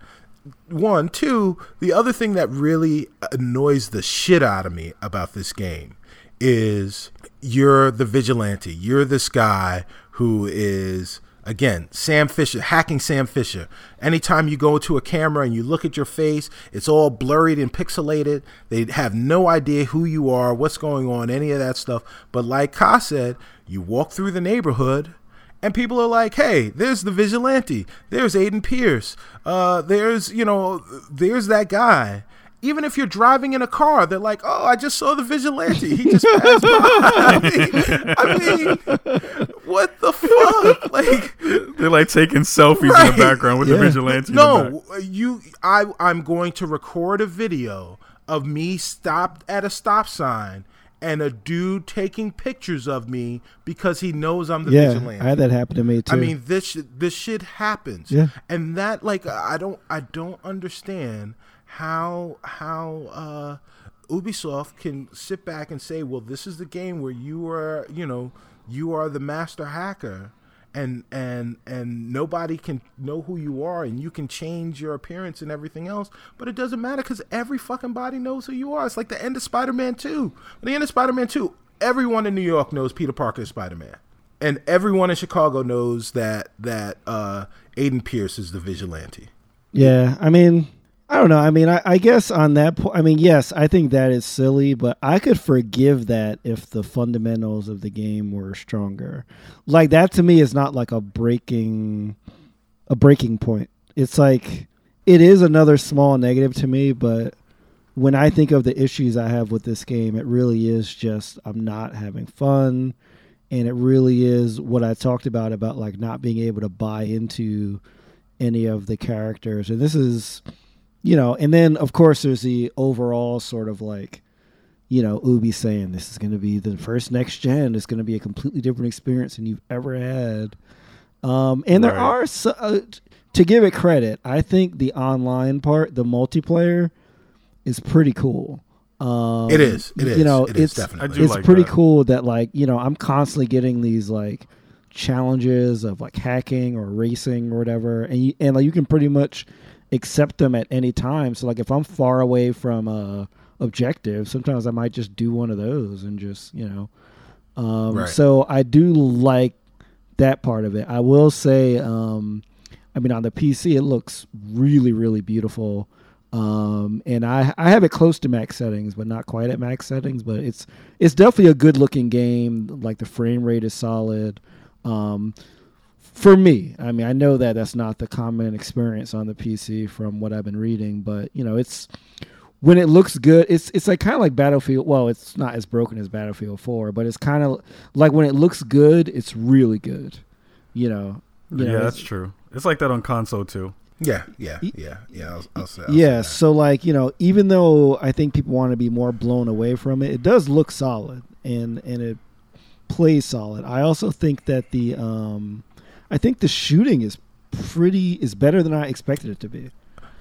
One 0.68 1.08
two 1.08 1.58
the 1.80 1.92
other 1.92 2.12
thing 2.12 2.32
that 2.34 2.48
really 2.48 3.08
annoys 3.32 3.90
the 3.90 4.02
shit 4.02 4.42
out 4.42 4.66
of 4.66 4.72
me 4.72 4.92
about 5.02 5.34
this 5.34 5.52
game 5.52 5.96
is 6.40 7.10
you're 7.46 7.90
the 7.90 8.04
vigilante 8.04 8.74
you're 8.74 9.04
this 9.04 9.28
guy 9.28 9.84
who 10.12 10.46
is 10.46 11.20
again 11.44 11.86
sam 11.92 12.26
fisher 12.26 12.60
hacking 12.60 12.98
sam 12.98 13.24
fisher 13.24 13.68
anytime 14.02 14.48
you 14.48 14.56
go 14.56 14.78
to 14.78 14.96
a 14.96 15.00
camera 15.00 15.44
and 15.44 15.54
you 15.54 15.62
look 15.62 15.84
at 15.84 15.96
your 15.96 16.04
face 16.06 16.50
it's 16.72 16.88
all 16.88 17.08
blurred 17.08 17.58
and 17.58 17.72
pixelated 17.72 18.42
they 18.68 18.84
have 18.86 19.14
no 19.14 19.46
idea 19.46 19.84
who 19.84 20.04
you 20.04 20.28
are 20.28 20.52
what's 20.52 20.76
going 20.76 21.08
on 21.08 21.30
any 21.30 21.52
of 21.52 21.60
that 21.60 21.76
stuff 21.76 22.02
but 22.32 22.44
like 22.44 22.72
ka 22.72 22.98
said 22.98 23.36
you 23.66 23.80
walk 23.80 24.10
through 24.10 24.32
the 24.32 24.40
neighborhood 24.40 25.14
and 25.62 25.74
people 25.74 26.00
are 26.00 26.06
like, 26.06 26.34
"Hey, 26.34 26.68
there's 26.68 27.02
the 27.02 27.10
vigilante. 27.10 27.86
There's 28.10 28.34
Aiden 28.34 28.62
Pearce. 28.62 29.16
Uh, 29.44 29.80
there's 29.82 30.30
you 30.30 30.44
know, 30.44 30.84
there's 31.10 31.46
that 31.46 31.68
guy." 31.68 32.24
Even 32.62 32.84
if 32.84 32.96
you're 32.96 33.06
driving 33.06 33.52
in 33.52 33.62
a 33.62 33.66
car, 33.66 34.06
they're 34.06 34.18
like, 34.18 34.40
"Oh, 34.44 34.64
I 34.64 34.76
just 34.76 34.96
saw 34.96 35.14
the 35.14 35.22
vigilante. 35.22 35.94
He 35.96 36.10
just 36.10 36.24
passed 36.24 36.62
by." 36.62 36.68
I 36.68 37.38
mean, 37.42 38.14
I 38.18 38.38
mean, 38.38 39.48
what 39.64 40.00
the 40.00 40.12
fuck? 40.12 40.92
Like, 40.92 41.38
They're 41.76 41.90
like 41.90 42.08
taking 42.08 42.40
selfies 42.40 42.82
in 42.82 43.12
the 43.12 43.14
background 43.18 43.58
with 43.58 43.68
the 43.68 43.76
vigilante. 43.76 44.30
in 44.30 44.36
the 44.36 44.42
no, 44.42 44.82
you. 44.98 45.42
I. 45.62 45.84
I'm 46.00 46.22
going 46.22 46.52
to 46.52 46.66
record 46.66 47.20
a 47.20 47.26
video 47.26 47.98
of 48.26 48.46
me 48.46 48.76
stopped 48.78 49.44
at 49.48 49.64
a 49.64 49.70
stop 49.70 50.08
sign 50.08 50.64
and 51.00 51.20
a 51.20 51.30
dude 51.30 51.86
taking 51.86 52.32
pictures 52.32 52.88
of 52.88 53.08
me 53.08 53.40
because 53.64 54.00
he 54.00 54.12
knows 54.12 54.48
I'm 54.50 54.64
the 54.64 54.72
yeah, 54.72 54.88
vigilante. 54.88 55.20
I 55.20 55.28
had 55.28 55.38
that 55.38 55.50
happen 55.50 55.76
to 55.76 55.84
me 55.84 56.02
too. 56.02 56.12
I 56.14 56.18
mean, 56.18 56.42
this 56.46 56.76
this 56.96 57.14
shit 57.14 57.42
happens. 57.42 58.10
Yeah. 58.10 58.28
And 58.48 58.76
that 58.76 59.02
like 59.04 59.26
I 59.26 59.58
don't 59.58 59.78
I 59.90 60.00
don't 60.00 60.40
understand 60.42 61.34
how 61.76 62.38
how 62.42 63.08
uh 63.12 63.56
Ubisoft 64.08 64.76
can 64.76 65.08
sit 65.12 65.44
back 65.44 65.70
and 65.70 65.82
say, 65.82 66.02
"Well, 66.02 66.20
this 66.20 66.46
is 66.46 66.58
the 66.58 66.64
game 66.64 67.02
where 67.02 67.12
you 67.12 67.48
are, 67.48 67.86
you 67.92 68.06
know, 68.06 68.32
you 68.68 68.92
are 68.92 69.08
the 69.08 69.20
master 69.20 69.66
hacker." 69.66 70.32
And, 70.74 71.04
and 71.10 71.56
and 71.66 72.12
nobody 72.12 72.58
can 72.58 72.82
know 72.98 73.22
who 73.22 73.38
you 73.38 73.62
are 73.62 73.82
and 73.82 73.98
you 73.98 74.10
can 74.10 74.28
change 74.28 74.78
your 74.78 74.92
appearance 74.92 75.40
and 75.40 75.50
everything 75.50 75.88
else 75.88 76.10
but 76.36 76.48
it 76.48 76.54
doesn't 76.54 76.82
matter 76.82 77.00
because 77.00 77.22
every 77.32 77.56
fucking 77.56 77.94
body 77.94 78.18
knows 78.18 78.44
who 78.44 78.52
you 78.52 78.74
are 78.74 78.84
it's 78.84 78.94
like 78.94 79.08
the 79.08 79.24
end 79.24 79.36
of 79.36 79.42
spider-man 79.42 79.94
2 79.94 80.34
the 80.62 80.74
end 80.74 80.82
of 80.82 80.90
spider-man 80.90 81.28
2 81.28 81.54
everyone 81.80 82.26
in 82.26 82.34
new 82.34 82.42
york 82.42 82.74
knows 82.74 82.92
peter 82.92 83.14
parker 83.14 83.40
is 83.40 83.48
spider-man 83.48 83.96
and 84.40 84.60
everyone 84.66 85.10
in 85.10 85.16
Chicago 85.16 85.62
knows 85.62 86.12
that 86.12 86.48
that 86.58 86.98
uh, 87.06 87.46
Aiden 87.76 88.04
Pearce 88.04 88.38
is 88.38 88.52
the 88.52 88.60
vigilante. 88.60 89.28
Yeah, 89.72 90.16
I 90.20 90.30
mean, 90.30 90.68
I 91.08 91.18
don't 91.18 91.28
know. 91.28 91.38
I 91.38 91.50
mean, 91.50 91.68
I, 91.68 91.80
I 91.84 91.98
guess 91.98 92.32
on 92.32 92.54
that 92.54 92.76
point, 92.76 92.96
I 92.96 93.02
mean, 93.02 93.18
yes, 93.18 93.52
I 93.52 93.68
think 93.68 93.92
that 93.92 94.10
is 94.10 94.24
silly, 94.24 94.74
but 94.74 94.98
I 95.00 95.20
could 95.20 95.38
forgive 95.38 96.06
that 96.06 96.40
if 96.42 96.68
the 96.68 96.82
fundamentals 96.82 97.68
of 97.68 97.80
the 97.80 97.90
game 97.90 98.32
were 98.32 98.54
stronger. 98.56 99.24
Like 99.66 99.90
that 99.90 100.10
to 100.12 100.22
me 100.24 100.40
is 100.40 100.52
not 100.52 100.74
like 100.74 100.90
a 100.90 101.00
breaking, 101.00 102.16
a 102.88 102.96
breaking 102.96 103.38
point. 103.38 103.70
It's 103.94 104.18
like 104.18 104.66
it 105.06 105.20
is 105.20 105.42
another 105.42 105.76
small 105.76 106.18
negative 106.18 106.54
to 106.54 106.66
me, 106.66 106.90
but 106.92 107.34
when 107.94 108.14
I 108.14 108.28
think 108.28 108.50
of 108.50 108.64
the 108.64 108.78
issues 108.80 109.16
I 109.16 109.28
have 109.28 109.52
with 109.52 109.62
this 109.62 109.84
game, 109.84 110.16
it 110.16 110.26
really 110.26 110.68
is 110.68 110.92
just 110.92 111.38
I'm 111.44 111.60
not 111.60 111.94
having 111.94 112.26
fun, 112.26 112.94
and 113.50 113.68
it 113.68 113.72
really 113.72 114.24
is 114.24 114.60
what 114.60 114.82
I 114.82 114.94
talked 114.94 115.26
about 115.26 115.52
about 115.52 115.78
like 115.78 115.98
not 115.98 116.20
being 116.20 116.38
able 116.38 116.60
to 116.62 116.68
buy 116.68 117.04
into 117.04 117.80
any 118.40 118.66
of 118.66 118.86
the 118.86 118.96
characters. 118.96 119.70
And 119.70 119.80
this 119.80 119.94
is, 119.94 120.42
you 121.06 121.14
know, 121.14 121.36
and 121.36 121.54
then 121.54 121.76
of 121.76 121.92
course 121.92 122.22
there's 122.22 122.42
the 122.42 122.72
overall 122.76 123.38
sort 123.38 123.68
of 123.68 123.80
like, 123.80 124.22
you 124.88 125.02
know, 125.02 125.20
Ubi 125.24 125.52
saying 125.52 125.92
this 125.92 126.10
is 126.10 126.18
going 126.18 126.32
to 126.32 126.38
be 126.38 126.58
the 126.58 126.76
first 126.76 127.12
next 127.12 127.38
gen. 127.38 127.74
It's 127.74 127.86
going 127.86 127.98
to 127.98 128.04
be 128.04 128.16
a 128.16 128.18
completely 128.18 128.60
different 128.60 128.88
experience 128.88 129.36
than 129.36 129.46
you've 129.46 129.62
ever 129.70 129.94
had. 129.96 130.56
Um, 131.22 131.62
and 131.66 131.84
there 131.84 131.96
are 131.96 132.26
so, 132.26 132.50
uh, 132.58 132.80
to 133.34 133.44
give 133.44 133.62
it 133.62 133.72
credit, 133.72 134.18
I 134.24 134.42
think 134.42 134.78
the 134.78 134.92
online 134.94 135.60
part, 135.60 135.94
the 135.94 136.04
multiplayer, 136.04 136.90
is 137.64 137.78
pretty 137.78 138.12
cool. 138.12 138.64
Um, 138.98 139.50
It 139.50 139.60
is. 139.60 139.92
It 139.96 140.08
is. 140.08 140.18
You 140.18 140.24
know, 140.24 140.46
it 140.46 140.56
is 140.56 140.64
it's 140.64 140.74
definitely. 140.74 141.22
It's 141.22 141.34
like 141.34 141.44
pretty 141.44 141.62
that. 141.62 141.70
cool 141.70 142.04
that 142.04 142.24
like 142.24 142.50
you 142.52 142.66
know 142.66 142.78
I'm 142.78 142.96
constantly 142.96 143.46
getting 143.46 143.80
these 143.80 144.08
like 144.08 144.46
challenges 144.90 145.84
of 145.84 146.00
like 146.00 146.16
hacking 146.16 146.76
or 146.76 146.86
racing 146.86 147.52
or 147.52 147.58
whatever, 147.58 148.04
and 148.04 148.24
you, 148.26 148.34
and 148.40 148.56
like 148.56 148.64
you 148.64 148.72
can 148.72 148.86
pretty 148.86 149.08
much 149.08 149.46
accept 149.92 150.38
them 150.38 150.54
at 150.54 150.66
any 150.70 150.92
time. 150.92 151.34
So 151.34 151.46
like 151.46 151.58
if 151.58 151.70
I'm 151.70 151.84
far 151.84 152.20
away 152.20 152.52
from 152.52 152.88
a 152.88 153.28
objective, 153.60 154.28
sometimes 154.28 154.66
I 154.66 154.70
might 154.70 154.92
just 154.92 155.16
do 155.16 155.32
one 155.32 155.50
of 155.50 155.56
those 155.58 156.02
and 156.04 156.18
just 156.18 156.54
you 156.54 156.68
know. 156.68 156.88
Um, 157.56 157.94
Right. 157.96 158.08
So 158.08 158.44
I 158.48 158.62
do 158.62 158.92
like 158.92 159.54
that 160.18 160.42
part 160.42 160.64
of 160.64 160.74
it. 160.74 160.86
I 160.88 161.00
will 161.00 161.30
say, 161.30 161.78
um, 161.78 162.42
I 162.94 162.98
mean, 162.98 163.12
on 163.12 163.22
the 163.22 163.30
PC, 163.30 163.76
it 163.76 163.82
looks 163.82 164.26
really, 164.52 164.92
really 164.92 165.20
beautiful. 165.20 165.88
Um, 166.32 167.02
and 167.06 167.24
I 167.24 167.54
I 167.56 167.70
have 167.70 167.84
it 167.84 167.90
close 167.90 168.18
to 168.20 168.28
max 168.28 168.56
settings, 168.56 168.94
but 168.94 169.06
not 169.06 169.26
quite 169.26 169.48
at 169.48 169.58
max 169.58 169.86
settings. 169.86 170.22
But 170.22 170.40
it's 170.40 170.66
it's 170.98 171.14
definitely 171.14 171.50
a 171.50 171.54
good 171.54 171.76
looking 171.78 172.08
game. 172.08 172.66
Like 172.82 172.98
the 172.98 173.06
frame 173.06 173.42
rate 173.42 173.64
is 173.64 173.72
solid. 173.72 174.40
Um, 174.84 175.34
for 176.16 176.36
me, 176.36 176.74
I 176.78 176.92
mean, 176.92 177.06
I 177.06 177.12
know 177.12 177.36
that 177.36 177.52
that's 177.54 177.74
not 177.76 177.98
the 177.98 178.06
common 178.06 178.54
experience 178.54 179.12
on 179.12 179.26
the 179.26 179.34
PC 179.34 179.88
from 179.88 180.18
what 180.18 180.32
I've 180.32 180.44
been 180.44 180.56
reading, 180.56 181.02
but 181.02 181.28
you 181.34 181.44
know, 181.44 181.56
it's 181.56 181.88
when 182.60 182.78
it 182.78 182.88
looks 182.88 183.18
good. 183.18 183.44
It's 183.50 183.70
it's 183.74 183.86
like 183.86 184.00
kind 184.00 184.14
of 184.14 184.20
like 184.20 184.34
Battlefield. 184.34 184.86
Well, 184.86 185.08
it's 185.08 185.36
not 185.36 185.54
as 185.54 185.66
broken 185.66 185.98
as 185.98 186.08
Battlefield 186.08 186.58
Four, 186.60 186.90
but 186.90 187.04
it's 187.04 187.18
kind 187.18 187.44
of 187.44 187.60
like 187.94 188.12
when 188.12 188.24
it 188.26 188.34
looks 188.34 188.62
good, 188.62 189.08
it's 189.10 189.36
really 189.36 189.78
good. 189.78 190.18
You 190.72 190.88
know. 190.88 191.22
You 191.50 191.58
know, 191.58 191.64
yeah, 191.64 191.70
it's- 191.78 191.94
that's 191.94 192.02
true. 192.02 192.32
It's 192.52 192.64
like 192.64 192.78
that 192.78 192.90
on 192.90 193.02
console 193.02 193.44
too. 193.44 193.74
yeah, 194.00 194.22
yeah, 194.38 194.58
yeah, 194.62 194.96
yeah. 195.10 195.30
I'll, 195.34 195.44
I'll 195.54 195.66
say. 195.66 195.82
I'll 195.86 195.94
yeah 195.94 196.16
that. 196.18 196.24
so 196.24 196.50
like 196.50 196.84
you 196.84 196.92
know 196.92 197.12
even 197.18 197.48
though 197.48 197.98
i 198.02 198.12
think 198.12 198.34
people 198.34 198.52
want 198.52 198.72
to 198.72 198.76
be 198.76 198.90
more 198.90 199.10
blown 199.12 199.48
away 199.48 199.74
from 199.74 200.02
it 200.02 200.10
it 200.10 200.22
does 200.22 200.48
look 200.50 200.70
solid 200.70 201.22
and 201.44 201.78
and 201.84 202.02
it 202.02 202.18
plays 202.88 203.24
solid 203.24 203.64
i 203.64 203.80
also 203.80 204.10
think 204.10 204.44
that 204.46 204.70
the 204.70 204.94
um 204.96 205.62
i 206.10 206.18
think 206.18 206.38
the 206.40 206.48
shooting 206.48 207.02
is 207.02 207.18
pretty 207.50 208.14
is 208.14 208.34
better 208.34 208.62
than 208.62 208.72
i 208.74 208.86
expected 208.86 209.30
it 209.30 209.40
to 209.40 209.48
be 209.48 209.70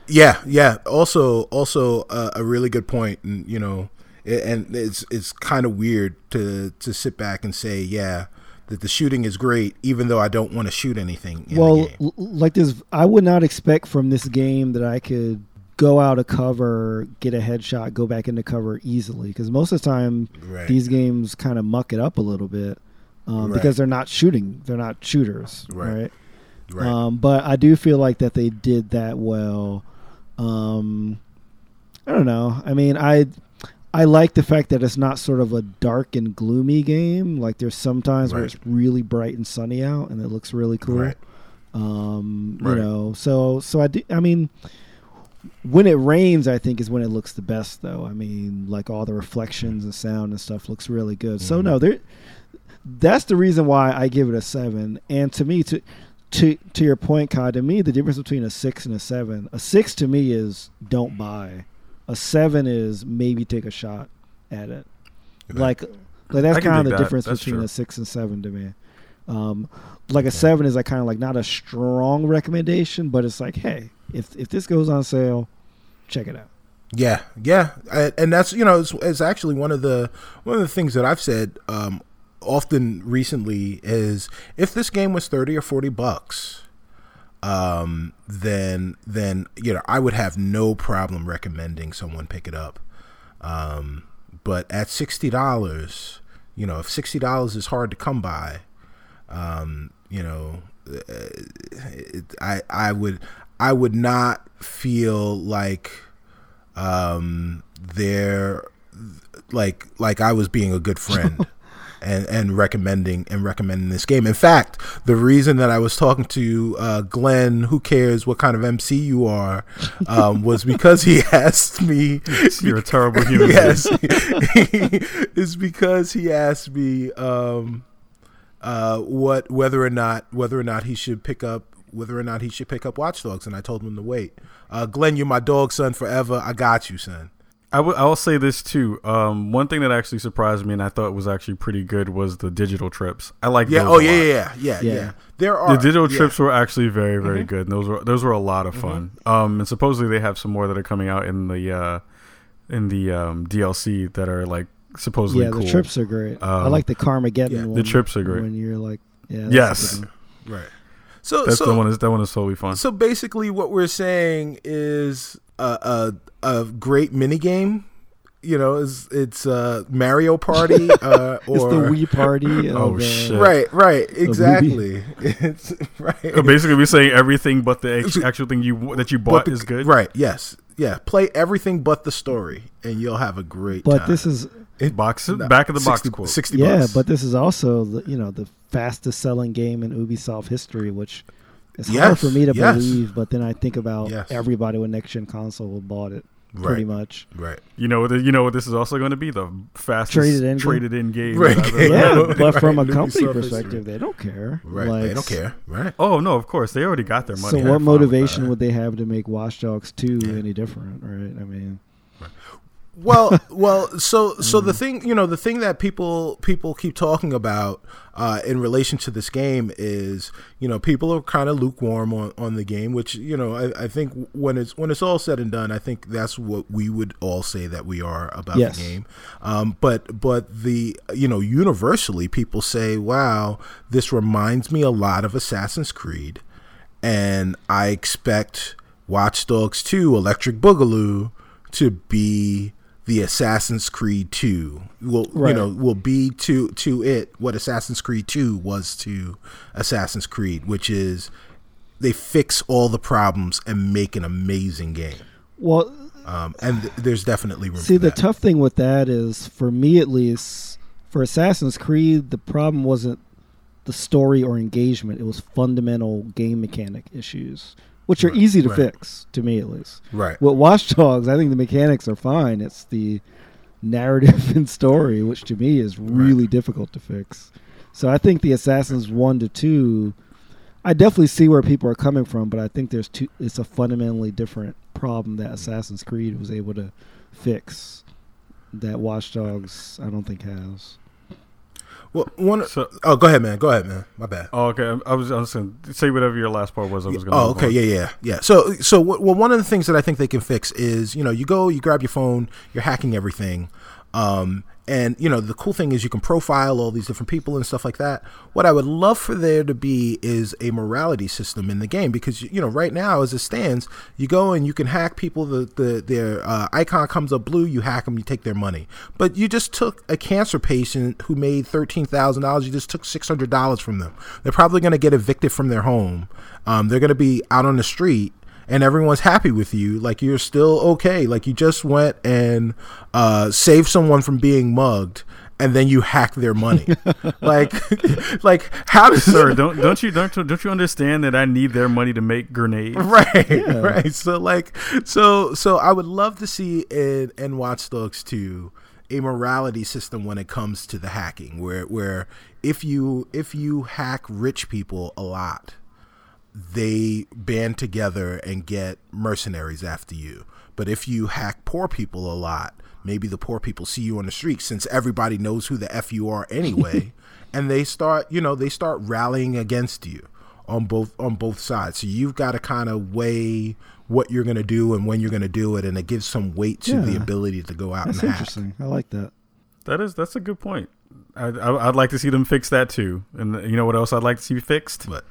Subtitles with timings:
[0.08, 0.78] Yeah, yeah.
[0.86, 3.90] Also, also uh, a really good point, and you know,
[4.24, 8.28] and it's it's kind of weird to to sit back and say, yeah,
[8.68, 11.48] that the shooting is great, even though I don't want to shoot anything.
[11.50, 11.98] In well the game.
[12.02, 15.44] l- like this i would not expect from this game that i could
[15.78, 19.82] go out of cover get a headshot go back into cover easily because most of
[19.82, 22.78] the time right, these games kind of muck it up a little bit
[23.28, 23.54] um, Right.
[23.54, 25.94] because they're not shooting they're not shooters Right.
[25.94, 26.12] right?
[26.74, 29.84] right, Um, but I do feel like that they did that well.
[30.38, 31.20] Um,
[32.08, 32.62] I don't know.
[32.66, 33.26] I mean, I
[33.94, 37.40] I like the fact that it's not sort of a dark and gloomy game.
[37.40, 40.98] Like there's sometimes where it's really bright and sunny out, and it looks really cool.
[40.98, 41.18] right,
[41.74, 42.76] Um, Right.
[42.78, 44.02] You know, so so I do.
[44.10, 44.50] I mean.
[45.62, 48.04] When it rains, I think is when it looks the best, though.
[48.10, 51.40] I mean, like all the reflections and sound and stuff looks really good.
[51.40, 51.64] So Mhm.
[51.66, 52.00] no, there.
[52.86, 55.00] That's the reason why I give it a seven.
[55.10, 55.82] And to me, to
[56.32, 59.50] to to your point, Kai, to me the difference between a six and a seven,
[59.52, 61.66] a six to me is don't buy.
[62.08, 64.10] A seven is maybe take a shot
[64.52, 64.86] at it.
[65.50, 65.60] right.
[65.60, 65.82] Like
[66.30, 66.98] like that's kind of the that.
[67.04, 67.66] difference That's between true.
[67.66, 68.74] a six and seven to me.
[69.28, 69.68] Um,
[70.10, 70.36] like a Okay.
[70.38, 74.36] seven is like kind of like not a strong recommendation, but it's like, hey, if
[74.36, 75.48] if this goes on sale,
[76.08, 76.50] check it out.
[76.96, 77.72] Yeah, yeah,
[78.18, 80.12] and that's you know it's, it's actually one of the
[80.44, 82.02] one of the things that I've said um,
[82.42, 86.64] often recently is if this game was thirty or forty bucks,
[87.44, 92.80] um, then then you know I would have no problem recommending someone pick it up.
[93.42, 94.04] Um,
[94.44, 96.22] but at sixty dollars,
[96.56, 98.60] you know, if sixty dollars is hard to come by,
[99.30, 103.20] um, you know, uh, it, I I would
[103.60, 105.92] I would not feel like
[106.76, 108.66] um they're
[109.52, 111.46] like like I was being a good friend
[112.02, 114.28] and and recommending and recommending this game.
[114.28, 118.56] In fact, the reason that I was talking to uh, Glenn, who cares what kind
[118.56, 119.66] of MC you are,
[120.08, 122.22] um, was because he asked me.
[122.62, 123.50] You're a terrible human.
[123.50, 123.88] yes,
[125.36, 127.84] is because he asked me um,
[128.62, 132.42] uh, what whether or not whether or not he should pick up whether or not
[132.42, 134.38] he should pick up Watch Dogs, and I told him to wait.
[134.70, 136.42] Uh, Glenn, you're my dog, son, forever.
[136.44, 137.32] I got you, son.
[137.76, 139.00] I w- I'll say this too.
[139.04, 142.38] Um, one thing that actually surprised me and I thought was actually pretty good was
[142.38, 143.34] the digital trips.
[143.44, 143.84] I like Yeah.
[143.84, 144.18] those Oh a yeah, lot.
[144.18, 144.94] yeah, yeah, yeah, Yeah.
[144.94, 145.12] yeah.
[145.38, 146.18] There are The digital yeah.
[146.18, 147.46] trips were actually very, very Mm-hmm.
[147.48, 147.62] good.
[147.68, 149.12] And those were those were a lot of fun.
[149.26, 152.00] Um, and supposedly they have some more that are coming out in the uh,
[152.70, 155.62] in the um, DLC that are like supposedly yeah, cool.
[155.62, 156.38] the trips are great.
[156.42, 157.62] I Um, like the Carmageddon yeah.
[157.64, 157.84] The one.
[157.84, 158.42] trips are great.
[158.44, 160.02] When you're like, yeah, Yes.
[160.48, 160.64] Right.
[161.22, 161.88] So That's so the one.
[161.88, 162.76] Is that one is totally fun.
[162.76, 166.14] so basically, what we're saying is a
[166.44, 167.86] a, a great mini game.
[168.42, 172.70] You know, is it's uh, Mario Party uh, or It's the Wii party.
[172.70, 173.40] Of, Oh, uh, shit.
[173.40, 175.04] Right, right, exactly.
[175.20, 176.16] it's right.
[176.22, 179.64] So basically, we're saying everything but the actual thing you that you bought the- is
[179.64, 179.88] good.
[179.88, 180.10] Right.
[180.14, 180.56] Yes.
[180.78, 181.00] Yeah.
[181.06, 183.84] Play everything but the story, and you'll have a great.
[183.84, 184.10] But time.
[184.12, 184.46] this is
[184.94, 186.30] Box No, back of the 60, box quote.
[186.30, 186.58] Sixty.
[186.60, 186.94] yeah, bucks.
[186.94, 191.26] but this is also the you know the fastest selling game in Ubisoft history, which
[191.78, 192.76] is hard for me to yes.
[192.76, 193.16] believe.
[193.16, 194.30] But then I think about Yes.
[194.32, 196.26] everybody with next gen console bought it
[196.62, 197.28] pretty right, much.
[197.36, 197.60] right.
[197.76, 200.14] You know, what the- you know what this is also going to be the fastest
[200.14, 200.58] Traded in game?
[200.58, 201.38] traded in game.
[201.38, 201.56] Right.
[201.58, 204.62] that I've Yeah, Right, but from a company perspective, they don't care.
[204.64, 204.88] Right.
[204.88, 205.56] Like, they don't care.
[205.68, 205.94] Right.
[206.00, 207.62] Oh no, of course they already got their money.
[207.62, 210.34] So what motivation would they have to make Watch Dogs two Yeah.
[210.40, 211.04] any different?
[211.04, 211.42] Right?
[211.42, 211.80] I mean,
[212.96, 214.66] well well so so Mm.
[214.66, 218.98] the thing you know the thing that people people keep talking about uh, in relation
[219.00, 222.94] to this game is you know people are kind of lukewarm on, on the game
[222.94, 225.80] which you know I, I think when it's when it's all said and done I
[225.80, 228.78] think that's what we would all say that we are about Yes.
[228.78, 229.06] the game
[229.42, 235.26] um, but but the you know universally people say wow this reminds me a lot
[235.26, 236.40] of Assassin's Creed
[237.04, 238.76] and I expect
[239.08, 241.32] Watch Dogs 2 Electric Boogaloo
[241.72, 242.72] to be
[243.06, 248.28] the Assassin's Creed 2 will you know will be to to it what Assassin's Creed
[248.28, 249.38] 2 was to
[249.74, 251.30] Assassin's Creed which is
[252.00, 255.16] they fix all the problems and make an amazing game.
[255.58, 255.94] Well,
[256.26, 258.16] um, and th- there's definitely room see, the that.
[258.16, 263.20] tough thing with that is, for me at least, for Assassin's Creed, the problem wasn't
[263.86, 268.70] the story or engagement; it was fundamental game mechanic issues, which are Right, easy to
[268.70, 268.76] right.
[268.76, 270.02] fix, to me at least.
[270.12, 272.62] right With Watch Dogs, I think the mechanics are fine.
[272.62, 273.22] It's the
[273.82, 277.52] narrative and story, which to me is really difficult to fix.
[277.92, 280.14] So I think the Assassins one to two,
[280.84, 283.28] I definitely see where people are coming from, but I think there's two.
[283.40, 286.92] It's a fundamentally different problem that Assassin's Creed was able to
[287.32, 288.04] fix
[288.74, 290.98] that Watch Dogs I don't think has.
[292.16, 295.14] Well one So, oh go ahead man go ahead man my bad oh, okay, I
[295.14, 297.06] was, I was going to say whatever your last part was.
[297.06, 297.36] I was going.
[297.38, 298.40] Oh, okay, yeah, yeah, yeah.
[298.42, 301.24] So, so well, one of the things that I think they can fix is, you
[301.24, 303.70] know, you go, you grab your phone, you're hacking everything,
[304.14, 307.56] um, and you know, the cool thing is you can profile all these different people
[307.56, 308.24] and stuff like that.
[308.54, 312.12] What I would love for there to be is a morality system in the game
[312.12, 315.46] because you know, right now as it stands, you go and you can hack people.
[315.46, 318.88] The the their uh, icon comes up blue, you hack them, you take their money.
[319.18, 322.66] But you just took a cancer patient who made thirteen thousand dollars.
[322.66, 324.16] You just took six hundred dollars from them.
[324.44, 326.30] They're probably going to get evicted from their home.
[326.68, 328.34] Um, they're going to be out on the street
[328.68, 331.28] and everyone's happy with you like you're still okay.
[331.28, 332.74] Like you just went and
[333.14, 335.24] uh, saved someone from being mugged
[335.60, 336.86] and then you hack their money.
[337.42, 337.74] Like
[338.44, 341.90] like how does Sir, don't don't you don't don't you understand that I need their
[341.90, 342.96] money to make grenades?
[343.06, 344.14] right right.
[344.14, 348.72] So like so so i would love to see in in watch dogs 2
[349.12, 352.28] a morality system when it comes to the hacking where where
[352.64, 355.76] if you if you hack rich people a lot
[356.56, 360.46] they band together and get mercenaries after you.
[360.76, 364.26] But if you hack poor people a lot, maybe the poor people see you on
[364.26, 367.14] the street since everybody knows who the F you are anyway,
[367.54, 370.28] and they start, you know, they start rallying against you
[370.68, 372.00] on both on both sides.
[372.00, 373.76] So you've got to kind of weigh
[374.08, 376.26] what you're going to do and when you're going to do it and it gives
[376.26, 378.40] some weight to the ability to go out That's and hack.
[378.40, 378.74] interesting.
[378.80, 379.32] I like that.
[379.86, 380.90] That is that's a good point.
[381.36, 383.24] I, I I'd like to see them fix that too.
[383.34, 385.10] And you know what else I'd like to see fixed?
[385.10, 385.26] But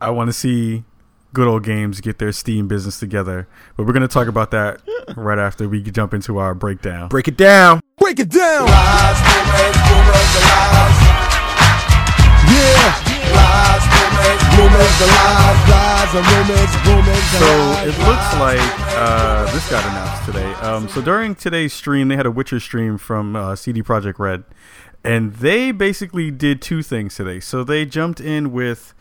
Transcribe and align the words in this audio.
I 0.00 0.10
want 0.10 0.28
to 0.28 0.32
see 0.32 0.84
good 1.32 1.46
old 1.46 1.62
games 1.62 2.00
get 2.00 2.18
their 2.18 2.32
Steam 2.32 2.68
business 2.68 2.98
together. 2.98 3.46
But 3.76 3.86
we're 3.86 3.92
going 3.92 4.00
to 4.00 4.08
talk 4.08 4.28
about 4.28 4.50
that 4.52 4.80
right 5.16 5.38
after 5.38 5.68
we 5.68 5.82
jump 5.82 6.14
into 6.14 6.38
our 6.38 6.54
breakdown. 6.54 7.08
break 7.08 7.28
it 7.28 7.36
down. 7.36 7.80
Break 7.98 8.18
it 8.18 8.30
down. 8.30 8.66
Lies, 8.66 9.20
rumors, 9.20 9.76
rumors, 9.76 10.30
the 10.32 10.40
lies. 10.40 10.96
Yeah. 12.48 12.96
Lies, 13.30 13.84
rumors, 13.92 14.42
rumors, 14.56 14.98
the 14.98 15.06
lies, 15.06 15.68
lies, 15.68 16.14
and 16.16 16.26
rumors, 16.32 16.72
rumors, 16.88 17.24
So 17.36 17.50
it 17.84 17.96
looks 18.08 18.28
like 18.40 18.60
uh, 18.96 19.52
this 19.52 19.68
got 19.70 19.84
announced 19.84 20.24
today. 20.24 20.52
Um, 20.66 20.88
so 20.88 21.02
during 21.02 21.34
today's 21.34 21.72
stream, 21.72 22.08
they 22.08 22.16
had 22.16 22.26
a 22.26 22.30
Witcher 22.30 22.58
stream 22.58 22.96
from 22.98 23.36
uh, 23.36 23.54
CD 23.54 23.82
Projekt 23.82 24.18
Red, 24.18 24.44
and 25.04 25.34
they 25.34 25.70
basically 25.72 26.30
did 26.30 26.60
two 26.62 26.82
things 26.82 27.14
today. 27.16 27.38
So 27.38 27.62
they 27.62 27.84
jumped 27.84 28.20
in 28.20 28.50
with 28.50 28.94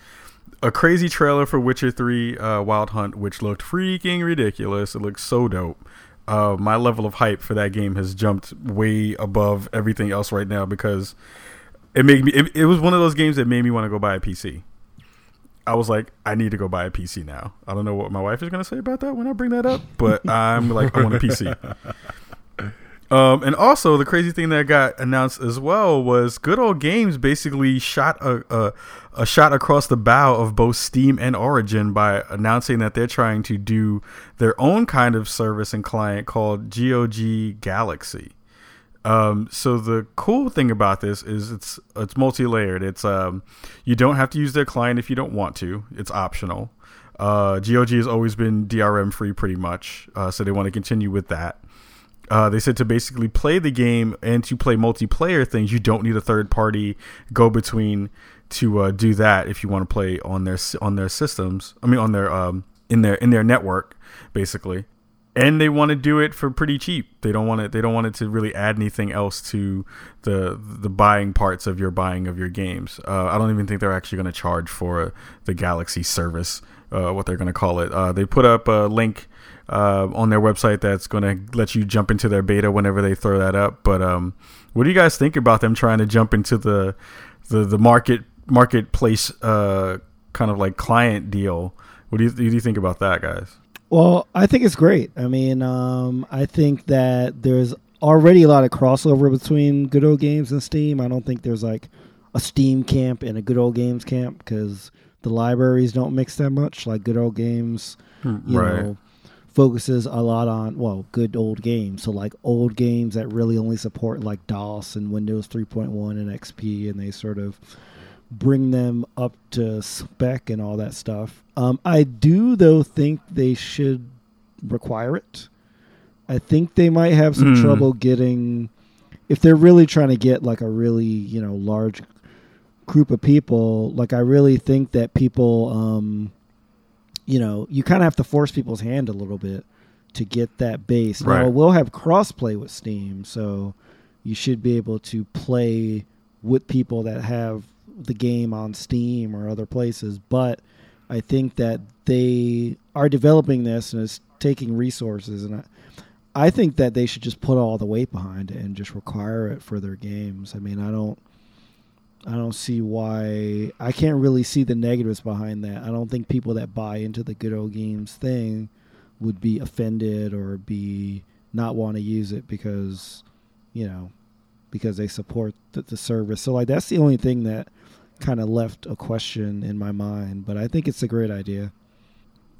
a 0.61 0.71
crazy 0.71 1.09
trailer 1.09 1.45
for 1.45 1.59
Witcher 1.59 1.91
Three 1.91 2.37
uh, 2.37 2.61
Wild 2.61 2.91
Hunt, 2.91 3.15
which 3.15 3.41
looked 3.41 3.61
freaking 3.61 4.23
ridiculous. 4.23 4.95
It 4.95 4.99
looked 4.99 5.19
so 5.19 5.47
dope. 5.47 5.87
Uh, 6.27 6.55
my 6.59 6.75
level 6.75 7.05
of 7.05 7.15
hype 7.15 7.41
for 7.41 7.53
that 7.55 7.71
game 7.71 7.95
has 7.95 8.13
jumped 8.13 8.53
way 8.53 9.15
above 9.15 9.67
everything 9.73 10.11
else 10.11 10.31
right 10.31 10.47
now 10.47 10.65
because 10.65 11.15
it 11.95 12.05
made 12.05 12.23
me. 12.23 12.31
It, 12.33 12.55
it 12.55 12.65
was 12.65 12.79
one 12.79 12.93
of 12.93 12.99
those 12.99 13.15
games 13.15 13.35
that 13.37 13.45
made 13.45 13.63
me 13.63 13.71
want 13.71 13.85
to 13.85 13.89
go 13.89 13.99
buy 13.99 14.15
a 14.15 14.19
PC. 14.19 14.63
I 15.65 15.75
was 15.75 15.87
like, 15.87 16.11
I 16.25 16.35
need 16.35 16.51
to 16.51 16.57
go 16.57 16.67
buy 16.67 16.85
a 16.85 16.91
PC 16.91 17.25
now. 17.25 17.53
I 17.67 17.73
don't 17.73 17.85
know 17.85 17.93
what 17.93 18.11
my 18.11 18.21
wife 18.21 18.41
is 18.41 18.49
going 18.49 18.63
to 18.63 18.67
say 18.67 18.79
about 18.79 19.01
that 19.01 19.15
when 19.15 19.27
I 19.27 19.33
bring 19.33 19.51
that 19.51 19.67
up, 19.67 19.81
but 19.97 20.27
I'm 20.27 20.69
like, 20.69 20.95
I 20.97 21.03
want 21.03 21.15
a 21.15 21.19
PC. 21.19 21.55
Um, 23.11 23.41
and 23.41 23.55
also 23.55 23.97
the 23.97 24.05
crazy 24.05 24.31
thing 24.31 24.49
that 24.49 24.67
got 24.67 24.99
announced 24.99 25.41
as 25.41 25.59
well 25.59 26.01
was 26.03 26.37
Good 26.37 26.59
Old 26.59 26.79
Games 26.79 27.17
basically 27.17 27.79
shot 27.79 28.17
a, 28.21 28.43
a 28.55 28.73
a 29.13 29.25
shot 29.25 29.51
across 29.51 29.87
the 29.87 29.97
bow 29.97 30.35
of 30.35 30.55
both 30.55 30.75
Steam 30.75 31.17
and 31.19 31.35
Origin 31.35 31.91
by 31.91 32.23
announcing 32.29 32.79
that 32.79 32.93
they're 32.93 33.07
trying 33.07 33.41
to 33.43 33.57
do 33.57 34.01
their 34.37 34.59
own 34.61 34.85
kind 34.85 35.15
of 35.15 35.27
service 35.27 35.73
and 35.73 35.83
client 35.83 36.27
called 36.27 36.69
GOG 36.69 37.59
Galaxy. 37.59 38.31
Um, 39.03 39.47
so 39.51 39.77
the 39.77 40.05
cool 40.15 40.49
thing 40.49 40.69
about 40.69 41.01
this 41.01 41.23
is 41.23 41.51
it's 41.51 41.79
it's 41.95 42.15
multi-layered. 42.15 42.83
It's 42.83 43.03
um, 43.03 43.43
you 43.85 43.95
don't 43.95 44.17
have 44.17 44.29
to 44.31 44.37
use 44.37 44.53
their 44.53 44.65
client 44.65 44.99
if 44.99 45.09
you 45.09 45.15
don't 45.15 45.33
want 45.33 45.55
to. 45.57 45.83
It's 45.95 46.11
optional. 46.11 46.71
Uh, 47.17 47.59
GOG 47.59 47.89
has 47.89 48.07
always 48.07 48.35
been 48.35 48.67
DRM 48.67 49.11
free 49.11 49.33
pretty 49.33 49.55
much, 49.55 50.07
uh, 50.15 50.31
so 50.31 50.43
they 50.43 50.51
want 50.51 50.67
to 50.67 50.71
continue 50.71 51.11
with 51.11 51.27
that. 51.27 51.61
Uh, 52.29 52.49
they 52.49 52.59
said 52.59 52.77
to 52.77 52.85
basically 52.85 53.27
play 53.27 53.59
the 53.59 53.71
game 53.71 54.15
and 54.21 54.43
to 54.43 54.55
play 54.55 54.75
multiplayer 54.75 55.47
things, 55.47 55.71
you 55.71 55.79
don't 55.79 56.03
need 56.03 56.15
a 56.15 56.21
third 56.21 56.51
party 56.51 56.95
go 57.33 57.49
between 57.49 58.09
to 58.49 58.79
uh, 58.79 58.91
do 58.91 59.13
that 59.13 59.47
if 59.47 59.63
you 59.63 59.69
want 59.69 59.87
to 59.87 59.93
play 59.93 60.19
on 60.21 60.43
their 60.43 60.57
on 60.81 60.95
their 60.95 61.09
systems. 61.09 61.75
I 61.81 61.87
mean, 61.87 61.99
on 61.99 62.11
their 62.11 62.31
um, 62.31 62.65
in 62.89 63.01
their 63.01 63.15
in 63.15 63.29
their 63.29 63.43
network, 63.43 63.97
basically. 64.33 64.85
And 65.35 65.61
they 65.61 65.69
want 65.69 65.89
to 65.89 65.95
do 65.95 66.19
it 66.19 66.33
for 66.33 66.49
pretty 66.49 66.77
cheap. 66.77 67.21
They 67.21 67.31
don't 67.31 67.47
want 67.47 67.61
it. 67.61 67.71
They 67.71 67.81
don't 67.81 67.93
want 67.93 68.07
it 68.07 68.15
to 68.15 68.27
really 68.27 68.53
add 68.53 68.75
anything 68.75 69.11
else 69.11 69.41
to 69.51 69.85
the 70.23 70.59
the 70.59 70.89
buying 70.89 71.33
parts 71.33 71.67
of 71.67 71.79
your 71.79 71.91
buying 71.91 72.27
of 72.27 72.37
your 72.37 72.49
games. 72.49 72.99
Uh, 73.07 73.27
I 73.27 73.37
don't 73.37 73.51
even 73.51 73.67
think 73.67 73.79
they're 73.79 73.93
actually 73.93 74.17
going 74.17 74.25
to 74.25 74.31
charge 74.31 74.69
for 74.69 75.13
the 75.45 75.53
Galaxy 75.53 76.03
service. 76.03 76.61
Uh, 76.91 77.11
what 77.11 77.25
they're 77.25 77.37
going 77.37 77.47
to 77.47 77.53
call 77.53 77.79
it. 77.79 77.91
Uh, 77.91 78.11
they 78.11 78.25
put 78.25 78.45
up 78.45 78.67
a 78.67 78.87
link 78.87 79.27
uh, 79.69 80.07
on 80.13 80.29
their 80.29 80.41
website 80.41 80.81
that's 80.81 81.05
going 81.07 81.23
to 81.23 81.57
let 81.57 81.75
you 81.75 81.85
jump 81.85 82.09
into 82.09 82.27
their 82.27 82.41
beta 82.41 82.71
whenever 82.71 83.01
they 83.01 83.13
throw 83.13 83.37
that 83.37 83.55
up. 83.55 83.83
But 83.83 84.01
um, 84.01 84.33
what 84.73 84.85
do 84.85 84.89
you 84.89 84.95
guys 84.95 85.17
think 85.17 85.35
about 85.35 85.61
them 85.61 85.75
trying 85.75 85.99
to 85.99 86.05
jump 86.05 86.33
into 86.33 86.57
the 86.57 86.95
the, 87.49 87.65
the 87.65 87.77
market 87.77 88.21
marketplace 88.47 89.31
uh, 89.43 89.99
kind 90.33 90.49
of 90.49 90.57
like 90.57 90.77
client 90.77 91.29
deal? 91.29 91.73
What 92.09 92.17
do 92.17 92.23
you, 92.23 92.31
do 92.31 92.43
you 92.43 92.59
think 92.59 92.77
about 92.77 92.99
that, 92.99 93.21
guys? 93.21 93.57
Well, 93.89 94.27
I 94.35 94.47
think 94.47 94.63
it's 94.63 94.75
great. 94.75 95.11
I 95.15 95.27
mean, 95.27 95.61
um, 95.61 96.25
I 96.31 96.45
think 96.45 96.87
that 96.87 97.41
there's 97.41 97.73
already 98.01 98.43
a 98.43 98.47
lot 98.47 98.63
of 98.63 98.69
crossover 98.69 99.31
between 99.31 99.87
Good 99.87 100.03
Old 100.03 100.19
Games 100.19 100.51
and 100.51 100.61
Steam. 100.61 101.01
I 101.01 101.07
don't 101.07 101.25
think 101.25 101.41
there's 101.41 101.63
like 101.63 101.89
a 102.33 102.39
Steam 102.39 102.83
camp 102.83 103.23
and 103.23 103.37
a 103.37 103.41
Good 103.41 103.57
Old 103.57 103.75
Games 103.75 104.05
camp 104.05 104.39
because 104.39 104.91
the 105.21 105.29
libraries 105.29 105.91
don't 105.91 106.15
mix 106.15 106.35
that 106.37 106.49
much. 106.51 106.87
Like 106.87 107.03
Good 107.03 107.17
Old 107.17 107.35
Games, 107.35 107.97
you 108.23 108.59
Right. 108.59 108.83
know, 108.83 108.97
focuses 109.53 110.05
a 110.05 110.21
lot 110.21 110.47
on 110.47 110.77
well, 110.77 111.05
good 111.11 111.35
old 111.35 111.61
games. 111.61 112.03
So 112.03 112.11
like 112.11 112.33
old 112.43 112.75
games 112.75 113.15
that 113.15 113.27
really 113.27 113.57
only 113.57 113.75
support 113.77 114.23
like 114.23 114.45
DOS 114.47 114.95
and 114.95 115.11
Windows 115.11 115.47
3.1 115.47 116.11
and 116.17 116.29
XP, 116.29 116.89
and 116.89 116.99
they 116.99 117.11
sort 117.11 117.37
of 117.37 117.59
bring 118.31 118.71
them 118.71 119.05
up 119.17 119.33
to 119.51 119.81
spec 119.81 120.49
and 120.49 120.61
all 120.61 120.77
that 120.77 120.93
stuff. 120.93 121.43
Um, 121.57 121.79
I 121.83 122.03
do 122.03 122.55
though 122.55 122.83
think 122.83 123.19
they 123.29 123.53
should 123.55 124.05
require 124.65 125.17
it. 125.17 125.49
I 126.27 126.37
think 126.37 126.75
they 126.75 126.89
might 126.91 127.13
have 127.13 127.35
some 127.35 127.55
Mm. 127.55 127.61
trouble 127.61 127.93
getting 127.93 128.69
if 129.29 129.39
they're 129.39 129.55
really 129.55 129.85
trying 129.87 130.09
to 130.09 130.15
get 130.17 130.43
like 130.43 130.61
a 130.61 130.69
really 130.69 131.03
you 131.05 131.41
know 131.41 131.55
large 131.55 132.01
group 132.89 133.11
of 133.11 133.21
people. 133.21 133.91
Like 133.91 134.13
I 134.13 134.19
really 134.19 134.57
think 134.57 134.91
that 134.91 135.13
people, 135.13 135.69
um, 135.69 136.31
you 137.25 137.39
know, 137.39 137.67
you 137.69 137.83
kind 137.83 138.01
of 138.01 138.05
have 138.05 138.15
to 138.17 138.23
force 138.23 138.51
people's 138.51 138.81
hand 138.81 139.09
a 139.09 139.13
little 139.13 139.37
bit 139.37 139.63
to 140.13 140.25
get 140.25 140.57
that 140.57 140.87
base. 140.87 141.21
Now 141.21 141.49
we'll 141.49 141.71
have 141.71 141.91
crossplay 141.91 142.59
with 142.59 142.71
Steam, 142.71 143.23
so 143.23 143.75
you 144.23 144.33
should 144.33 144.63
be 144.63 144.75
able 144.75 144.97
to 144.99 145.23
play 145.25 146.05
with 146.41 146.67
people 146.67 147.03
that 147.03 147.21
have 147.21 147.63
the 147.95 148.15
game 148.15 148.53
on 148.53 148.73
Steam 148.73 149.35
or 149.35 149.47
other 149.47 149.67
places. 149.67 150.17
But 150.17 150.59
I 151.09 151.21
think 151.21 151.57
that 151.57 151.81
they 152.05 152.77
are 152.95 153.07
developing 153.07 153.65
this 153.65 153.93
and 153.93 154.01
it's 154.01 154.19
taking 154.39 154.75
resources, 154.75 155.45
and 155.45 155.63
I, 156.35 156.45
I 156.47 156.49
think 156.49 156.77
that 156.77 156.95
they 156.95 157.05
should 157.05 157.21
just 157.21 157.39
put 157.39 157.57
all 157.57 157.77
the 157.77 157.85
weight 157.85 158.11
behind 158.11 158.49
it 158.49 158.57
and 158.57 158.75
just 158.75 158.95
require 158.95 159.47
it 159.47 159.61
for 159.61 159.79
their 159.79 159.95
games. 159.95 160.55
I 160.55 160.59
mean, 160.59 160.79
I 160.79 160.89
don't. 160.89 161.19
I 162.27 162.31
don't 162.31 162.53
see 162.53 162.81
why 162.81 163.71
I 163.79 163.91
can't 163.91 164.17
really 164.17 164.43
see 164.43 164.63
the 164.63 164.75
negatives 164.75 165.21
behind 165.21 165.63
that. 165.63 165.83
I 165.83 165.87
don't 165.87 166.09
think 166.09 166.27
people 166.27 166.53
that 166.55 166.75
buy 166.75 166.97
into 166.97 167.23
the 167.23 167.33
good 167.33 167.53
old 167.53 167.73
games 167.73 168.13
thing 168.13 168.69
would 169.19 169.39
be 169.39 169.59
offended 169.59 170.33
or 170.33 170.57
be 170.57 171.23
not 171.53 171.75
want 171.75 171.95
to 171.95 172.01
use 172.01 172.31
it 172.31 172.47
because 172.47 173.23
you 173.73 173.87
know 173.87 174.11
because 174.71 174.97
they 174.97 175.07
support 175.07 175.55
the, 175.71 175.81
the 175.81 175.97
service. 175.97 176.41
So 176.41 176.53
like 176.53 176.67
that's 176.67 176.89
the 176.89 176.97
only 176.97 177.17
thing 177.17 177.43
that 177.43 177.69
kind 178.19 178.39
of 178.39 178.49
left 178.49 178.85
a 178.85 178.95
question 178.95 179.63
in 179.63 179.77
my 179.77 179.91
mind, 179.91 180.45
but 180.45 180.57
I 180.57 180.67
think 180.67 180.87
it's 180.87 181.01
a 181.03 181.07
great 181.07 181.31
idea. 181.31 181.71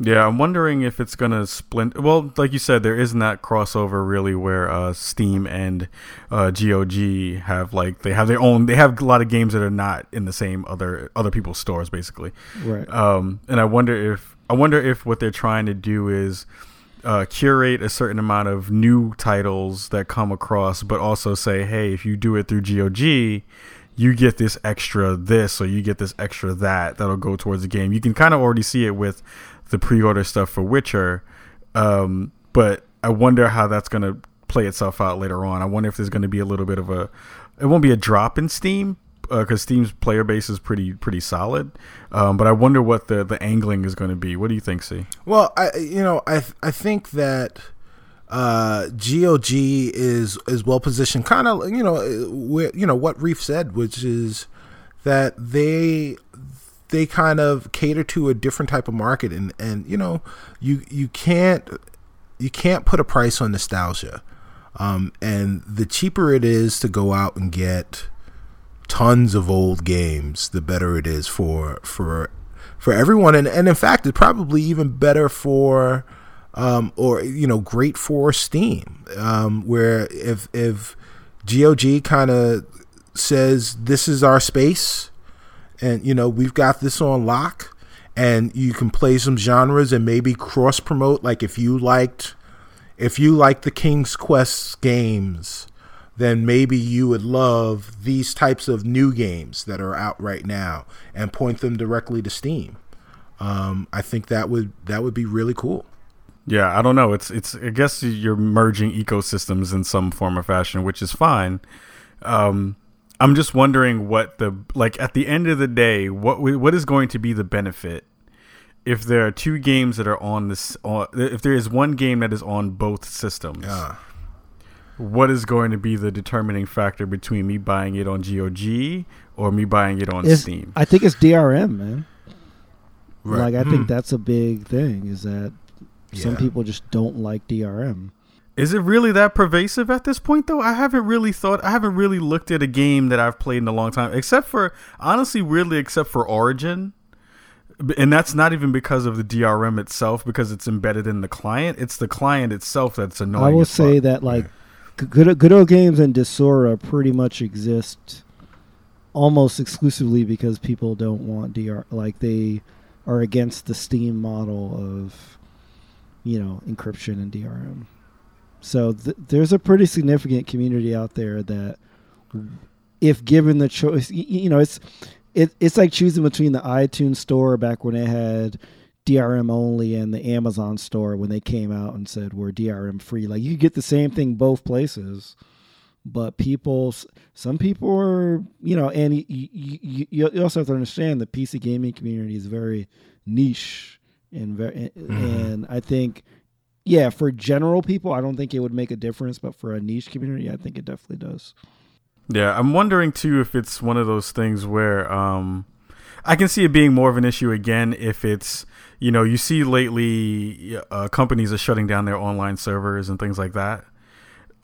Yeah, 0.02 0.26
I'm 0.26 0.38
wondering 0.38 0.82
if 0.82 1.02
it's 1.02 1.16
gonna 1.16 1.46
splint. 1.46 2.00
Well, 2.02 2.32
like 2.38 2.54
you 2.54 2.60
said, 2.60 2.84
there 2.84 2.98
isn't 2.98 3.20
that 3.20 3.42
crossover 3.42 4.08
really 4.08 4.34
where 4.34 4.72
uh, 4.72 4.94
Steam 4.94 5.46
and 5.46 5.90
uh, 6.32 6.52
GOG 6.52 7.40
have 7.42 7.74
like 7.74 8.04
they 8.04 8.14
have 8.14 8.30
their 8.30 8.40
own. 8.40 8.66
They 8.66 8.76
have 8.76 9.02
a 9.02 9.06
lot 9.06 9.22
of 9.22 9.28
games 9.28 9.52
that 9.54 9.62
are 9.62 9.70
not 9.70 10.08
in 10.14 10.24
the 10.24 10.32
same 10.32 10.64
other 10.70 11.12
other 11.18 11.32
people's 11.32 11.58
stores, 11.58 11.90
basically. 11.90 12.32
Right. 12.64 12.90
Um, 12.90 13.42
and 13.50 13.60
I 13.60 13.66
wonder 13.66 14.14
if 14.14 14.38
I 14.50 14.54
wonder 14.54 14.82
if 14.82 15.06
what 15.06 15.20
they're 15.20 15.32
trying 15.32 15.66
to 15.66 15.74
do 15.74 16.08
is 16.08 16.46
uh, 17.04 17.26
curate 17.30 17.82
a 17.82 17.90
certain 17.90 18.20
amount 18.20 18.48
of 18.48 18.72
new 18.72 19.14
titles 19.16 19.90
that 19.90 20.08
come 20.08 20.32
across, 20.32 20.82
but 20.82 21.00
also 21.02 21.36
say, 21.36 21.66
hey, 21.66 21.94
if 21.94 22.06
you 22.06 22.16
do 22.16 22.36
it 22.36 22.48
through 22.48 22.62
GOG, 22.62 23.44
you 23.96 24.16
get 24.16 24.38
this 24.38 24.58
extra 24.64 25.18
this 25.18 25.60
or 25.60 25.66
you 25.66 25.82
get 25.82 25.98
this 25.98 26.14
extra 26.18 26.54
that 26.54 26.98
that'll 26.98 27.18
go 27.18 27.36
towards 27.36 27.62
the 27.64 27.68
game. 27.68 27.92
You 27.92 28.00
can 28.00 28.14
kind 28.14 28.34
of 28.34 28.40
already 28.40 28.64
see 28.64 28.86
it 28.86 28.96
with 28.96 29.22
the 29.70 29.80
pre-order 29.80 30.24
stuff 30.24 30.50
for 30.50 30.62
Witcher, 30.62 31.24
um, 31.76 32.32
but 32.54 32.86
I 33.04 33.10
wonder 33.10 33.50
how 33.50 33.68
that's 33.68 33.90
going 33.90 34.02
to 34.02 34.20
play 34.48 34.66
itself 34.66 35.00
out 35.00 35.20
later 35.20 35.46
on. 35.46 35.62
I 35.62 35.66
wonder 35.66 35.90
if 35.90 35.98
there's 35.98 36.10
going 36.10 36.24
to 36.24 36.28
be 36.28 36.40
a 36.40 36.46
little 36.46 36.66
bit 36.66 36.78
of 36.78 36.90
a. 36.90 37.10
It 37.60 37.66
won't 37.66 37.84
be 37.84 37.92
a 37.92 37.98
drop 37.98 38.38
in 38.38 38.50
Steam 38.50 38.98
because 39.30 39.62
Steam's 39.62 39.92
player 39.92 40.24
base 40.24 40.50
is 40.50 40.60
pretty 40.60 40.94
pretty 40.94 41.20
solid. 41.20 41.72
Um, 42.12 42.38
but 42.38 42.48
I 42.48 42.52
wonder 42.52 42.82
what 42.82 43.08
the 43.08 43.24
the 43.24 43.42
angling 43.42 43.86
is 43.86 43.96
going 43.96 44.10
to 44.10 44.16
be. 44.16 44.36
What 44.36 44.50
do 44.50 44.56
you 44.56 44.62
think, 44.62 44.88
Chi? 44.88 45.06
Well, 45.26 45.54
I 45.56 45.78
you 45.78 46.04
know 46.04 46.22
I 46.28 46.44
I 46.62 46.72
think 46.72 47.12
that 47.12 47.60
uh, 48.30 48.88
GOG 48.90 49.52
is 49.52 50.38
is 50.48 50.64
well 50.66 50.80
positioned, 50.80 51.26
kind 51.26 51.48
of 51.48 51.70
you 51.70 51.84
know 51.84 52.28
where 52.30 52.72
you 52.74 52.86
know 52.86 52.96
what 52.96 53.22
Reef 53.22 53.42
said, 53.42 53.76
which 53.76 54.04
is 54.04 54.48
that 55.04 55.34
they 55.38 56.18
they 56.90 57.06
kind 57.06 57.40
of 57.40 57.72
cater 57.72 58.04
to 58.04 58.30
a 58.30 58.34
different 58.34 58.70
type 58.70 58.88
of 58.88 58.94
market, 58.94 59.32
and 59.32 59.54
and 59.60 59.86
you 59.88 59.98
know 59.98 60.22
you 60.60 60.84
you 60.90 61.08
can't 61.10 61.68
you 62.38 62.50
can't 62.50 62.86
put 62.86 63.00
a 63.00 63.04
price 63.04 63.42
on 63.42 63.52
nostalgia, 63.52 64.22
um, 64.78 65.12
and 65.22 65.64
the 65.68 65.86
cheaper 65.86 66.34
it 66.34 66.44
is 66.44 66.80
to 66.80 66.88
go 66.88 67.14
out 67.14 67.36
and 67.36 67.52
get 67.52 68.08
tons 68.88 69.36
of 69.36 69.50
old 69.50 69.86
games, 69.86 70.50
the 70.50 70.62
better 70.62 70.98
it 70.98 71.08
is 71.08 71.28
for 71.28 71.80
for 71.84 72.30
for 72.78 72.94
everyone, 72.94 73.36
and 73.36 73.48
and 73.48 73.68
in 73.68 73.76
fact, 73.76 74.06
it's 74.06 74.18
probably 74.18 74.62
even 74.62 74.90
better 74.98 75.30
for, 75.30 76.06
um, 76.54 76.92
or 76.96 77.22
you 77.22 77.46
know, 77.46 77.60
great 77.60 77.98
for 77.98 78.34
Steam, 78.34 79.06
um, 79.18 79.66
where 79.68 80.08
if 80.12 80.48
if 80.54 80.96
GOG 81.46 82.04
kind 82.04 82.32
of 82.32 82.66
says 83.14 83.76
this 83.76 84.08
is 84.08 84.24
our 84.24 84.40
space, 84.40 85.09
and 85.82 86.06
you 86.06 86.14
know 86.14 86.30
we've 86.30 86.54
got 86.54 86.80
this 86.80 87.02
on 87.02 87.26
lock, 87.26 87.78
and 88.16 88.56
you 88.56 88.74
can 88.74 88.90
play 88.90 89.18
some 89.18 89.38
genres 89.38 89.94
and 89.94 90.06
maybe 90.06 90.34
cross 90.34 90.80
promote, 90.80 91.24
like 91.24 91.44
if 91.44 91.58
you 91.58 91.78
liked, 91.78 92.36
if 92.98 93.20
you 93.20 93.36
like 93.36 93.62
the 93.62 93.72
King's 93.72 94.16
Quest 94.16 94.82
games 94.82 95.68
then 96.20 96.46
maybe 96.46 96.78
you 96.78 97.08
would 97.08 97.24
love 97.24 98.04
these 98.04 98.34
types 98.34 98.68
of 98.68 98.86
new 98.86 99.14
games 99.14 99.64
that 99.64 99.80
are 99.80 99.96
out 99.96 100.22
right 100.22 100.46
now 100.46 100.86
and 101.16 101.32
point 101.32 101.62
them 101.62 101.78
directly 101.78 102.22
to 102.22 102.30
Steam. 102.30 102.76
Um, 103.40 103.88
I 103.94 104.02
think 104.02 104.28
that 104.28 104.50
would 104.50 104.74
that 104.86 105.02
would 105.02 105.14
be 105.14 105.24
really 105.24 105.54
cool. 105.54 105.86
Yeah, 106.46 106.78
I 106.78 106.82
don't 106.82 106.96
know. 106.96 107.14
It's 107.14 107.32
it's. 107.32 107.56
I 107.56 107.70
guess 107.70 108.04
you're 108.04 108.36
merging 108.36 108.92
ecosystems 108.92 109.74
in 109.74 109.86
some 109.86 110.12
form 110.12 110.38
or 110.38 110.44
fashion, 110.44 110.84
which 110.84 111.02
is 111.02 111.14
fine. 111.14 111.62
Um, 112.22 112.76
I'm 113.20 113.36
just 113.36 113.54
wondering 113.54 114.08
what 114.08 114.38
the 114.38 114.56
like 114.74 115.00
at 115.00 115.14
the 115.14 115.28
end 115.28 115.48
of 115.48 115.58
the 115.58 115.68
day, 115.68 116.10
what 116.10 116.40
what 116.40 116.74
is 116.74 116.86
going 116.86 117.10
to 117.10 117.20
be 117.20 117.34
the 117.34 117.44
benefit 117.44 118.06
if 118.86 119.04
there 119.04 119.26
are 119.28 119.32
two 119.32 119.60
games 119.60 119.98
that 119.98 120.08
are 120.08 120.22
on 120.22 120.48
this? 120.48 120.78
On, 120.84 121.08
if 121.14 121.42
there 121.42 121.54
is 121.54 121.70
one 121.70 121.94
game 121.94 122.20
that 122.20 122.32
is 122.32 122.42
on 122.42 122.72
both 122.72 123.06
systems, 123.06 123.66
Yeah. 123.66 123.96
what 124.98 125.30
is 125.30 125.46
going 125.46 125.72
to 125.72 125.78
be 125.78 125.96
the 125.96 126.12
determining 126.12 126.66
factor 126.66 127.06
between 127.06 127.46
me 127.46 127.58
buying 127.58 127.96
it 127.96 128.08
on 128.08 128.22
GOG 128.22 129.06
or 129.36 129.52
me 129.52 129.66
buying 129.66 130.02
it 130.02 130.14
on 130.14 130.26
It's- 130.26 130.42
Steam? 130.42 130.72
I 130.76 130.86
think 130.86 131.04
it's 131.04 131.16
DRM, 131.16 131.78
man. 131.78 132.06
Right. 133.24 133.52
Like 133.52 133.56
I 133.56 133.70
think 133.70 133.82
hmm. 133.82 133.88
that's 133.88 134.14
a 134.14 134.18
big 134.18 134.66
thing 134.66 135.08
is 135.08 135.24
that 135.24 135.52
some 136.14 136.38
people 136.38 136.64
just 136.64 136.90
don't 136.90 137.18
like 137.18 137.48
DRM. 137.48 138.12
Is 138.60 138.74
it 138.74 138.80
really 138.80 139.14
that 139.14 139.36
pervasive 139.36 139.90
at 139.90 140.04
this 140.04 140.20
point, 140.20 140.48
though? 140.48 140.60
I 140.60 140.74
haven't 140.74 141.06
really 141.06 141.32
thought. 141.32 141.64
I 141.64 141.72
haven't 141.72 141.96
really 141.96 142.20
looked 142.20 142.52
at 142.52 142.62
a 142.62 142.68
game 142.68 143.08
that 143.08 143.18
I've 143.18 143.40
played 143.40 143.60
in 143.60 143.70
a 143.70 143.72
long 143.72 143.92
time, 143.92 144.14
except 144.14 144.50
for 144.50 144.74
honestly, 145.00 145.42
really, 145.42 145.78
except 145.78 146.10
for 146.10 146.28
Origin, 146.28 146.92
and 147.98 148.12
that's 148.12 148.34
not 148.34 148.52
even 148.52 148.74
because 148.74 149.06
of 149.06 149.16
the 149.16 149.24
DRM 149.24 149.80
itself, 149.80 150.26
because 150.26 150.52
it's 150.52 150.68
embedded 150.68 151.08
in 151.08 151.22
the 151.22 151.30
client. 151.30 151.80
It's 151.80 151.96
the 151.96 152.10
client 152.10 152.52
itself 152.52 152.98
that's 152.98 153.22
annoying. 153.22 153.46
I 153.46 153.50
will 153.50 153.64
say 153.64 153.96
fuck. 153.96 154.04
that 154.04 154.24
like 154.24 154.46
g- 155.00 155.06
good 155.06 155.40
good 155.40 155.54
old 155.54 155.70
games 155.70 155.98
and 155.98 156.14
Desura 156.14 156.78
pretty 156.78 157.14
much 157.14 157.42
exist 157.42 158.24
almost 159.14 159.62
exclusively 159.62 160.26
because 160.26 160.60
people 160.60 160.96
don't 160.96 161.26
want 161.26 161.54
DR 161.54 161.86
like 161.92 162.20
they 162.20 162.62
are 163.08 163.22
against 163.22 163.68
the 163.68 163.74
Steam 163.74 164.22
model 164.22 164.76
of 164.76 165.38
you 166.26 166.44
know 166.44 166.62
encryption 166.68 167.14
and 167.14 167.32
DRM. 167.32 167.86
So 168.62 168.94
th- 168.94 169.16
there's 169.18 169.54
a 169.54 169.60
pretty 169.60 169.86
significant 169.86 170.48
community 170.48 170.96
out 170.96 171.16
there 171.16 171.42
that 171.44 171.78
if 173.02 173.24
given 173.24 173.58
the 173.60 173.70
choice 173.70 174.12
y- 174.12 174.18
y- 174.18 174.26
you 174.28 174.50
know 174.50 174.60
it's 174.60 174.80
it, 175.34 175.52
it's 175.60 175.78
like 175.78 175.92
choosing 175.92 176.24
between 176.24 176.52
the 176.52 176.60
iTunes 176.60 177.18
store 177.18 177.56
back 177.58 177.84
when 177.84 177.96
it 177.96 178.08
had 178.08 178.60
DRM 179.06 179.52
only 179.52 179.96
and 179.96 180.14
the 180.14 180.34
Amazon 180.34 180.78
store 180.78 181.16
when 181.16 181.30
they 181.30 181.40
came 181.40 181.72
out 181.72 181.94
and 181.94 182.08
said 182.08 182.34
we're 182.34 182.52
DRM 182.52 183.02
free. 183.02 183.28
Like 183.28 183.42
you 183.42 183.58
get 183.58 183.74
the 183.74 183.82
same 183.82 184.12
thing 184.12 184.36
both 184.36 184.64
places, 184.64 185.36
but 186.06 186.38
people, 186.38 186.94
some 187.34 187.58
people 187.58 187.90
are, 187.90 188.44
you 188.62 188.76
know, 188.76 188.90
and 188.90 189.16
you, 189.16 189.26
you, 189.28 190.08
you 190.10 190.44
also 190.44 190.60
have 190.60 190.68
to 190.68 190.74
understand 190.74 191.22
the 191.22 191.28
PC 191.28 191.60
gaming 191.60 191.94
community 191.94 192.36
is 192.36 192.46
very 192.46 192.88
niche 193.26 194.00
and 194.32 194.56
very, 194.56 194.92
mm-hmm. 194.98 195.12
and 195.12 195.66
I 195.70 195.80
think, 195.80 196.24
yeah, 196.90 197.12
for 197.12 197.32
general 197.32 197.84
people, 197.84 198.12
I 198.12 198.20
don't 198.20 198.36
think 198.36 198.52
it 198.56 198.60
would 198.62 198.74
make 198.74 198.90
a 198.90 198.96
difference, 198.96 199.38
but 199.38 199.54
for 199.54 199.76
a 199.76 199.80
niche 199.80 200.10
community, 200.10 200.50
I 200.50 200.56
think 200.56 200.76
it 200.76 200.86
definitely 200.86 201.28
does. 201.28 201.54
Yeah, 202.28 202.58
I'm 202.58 202.74
wondering 202.74 203.12
too 203.12 203.40
if 203.40 203.54
it's 203.54 203.80
one 203.80 203.96
of 203.96 204.08
those 204.08 204.32
things 204.32 204.66
where 204.66 205.12
um, 205.12 205.66
I 206.26 206.36
can 206.36 206.48
see 206.48 206.64
it 206.64 206.72
being 206.72 206.94
more 206.94 207.12
of 207.12 207.18
an 207.18 207.26
issue 207.26 207.52
again 207.52 207.96
if 207.98 208.26
it's 208.26 208.66
you 208.98 209.12
know 209.12 209.22
you 209.22 209.38
see 209.38 209.64
lately 209.64 210.80
uh, 210.90 211.08
companies 211.10 211.54
are 211.54 211.60
shutting 211.60 211.86
down 211.86 212.06
their 212.06 212.18
online 212.18 212.58
servers 212.58 213.08
and 213.08 213.20
things 213.20 213.38
like 213.38 213.54
that. 213.54 213.86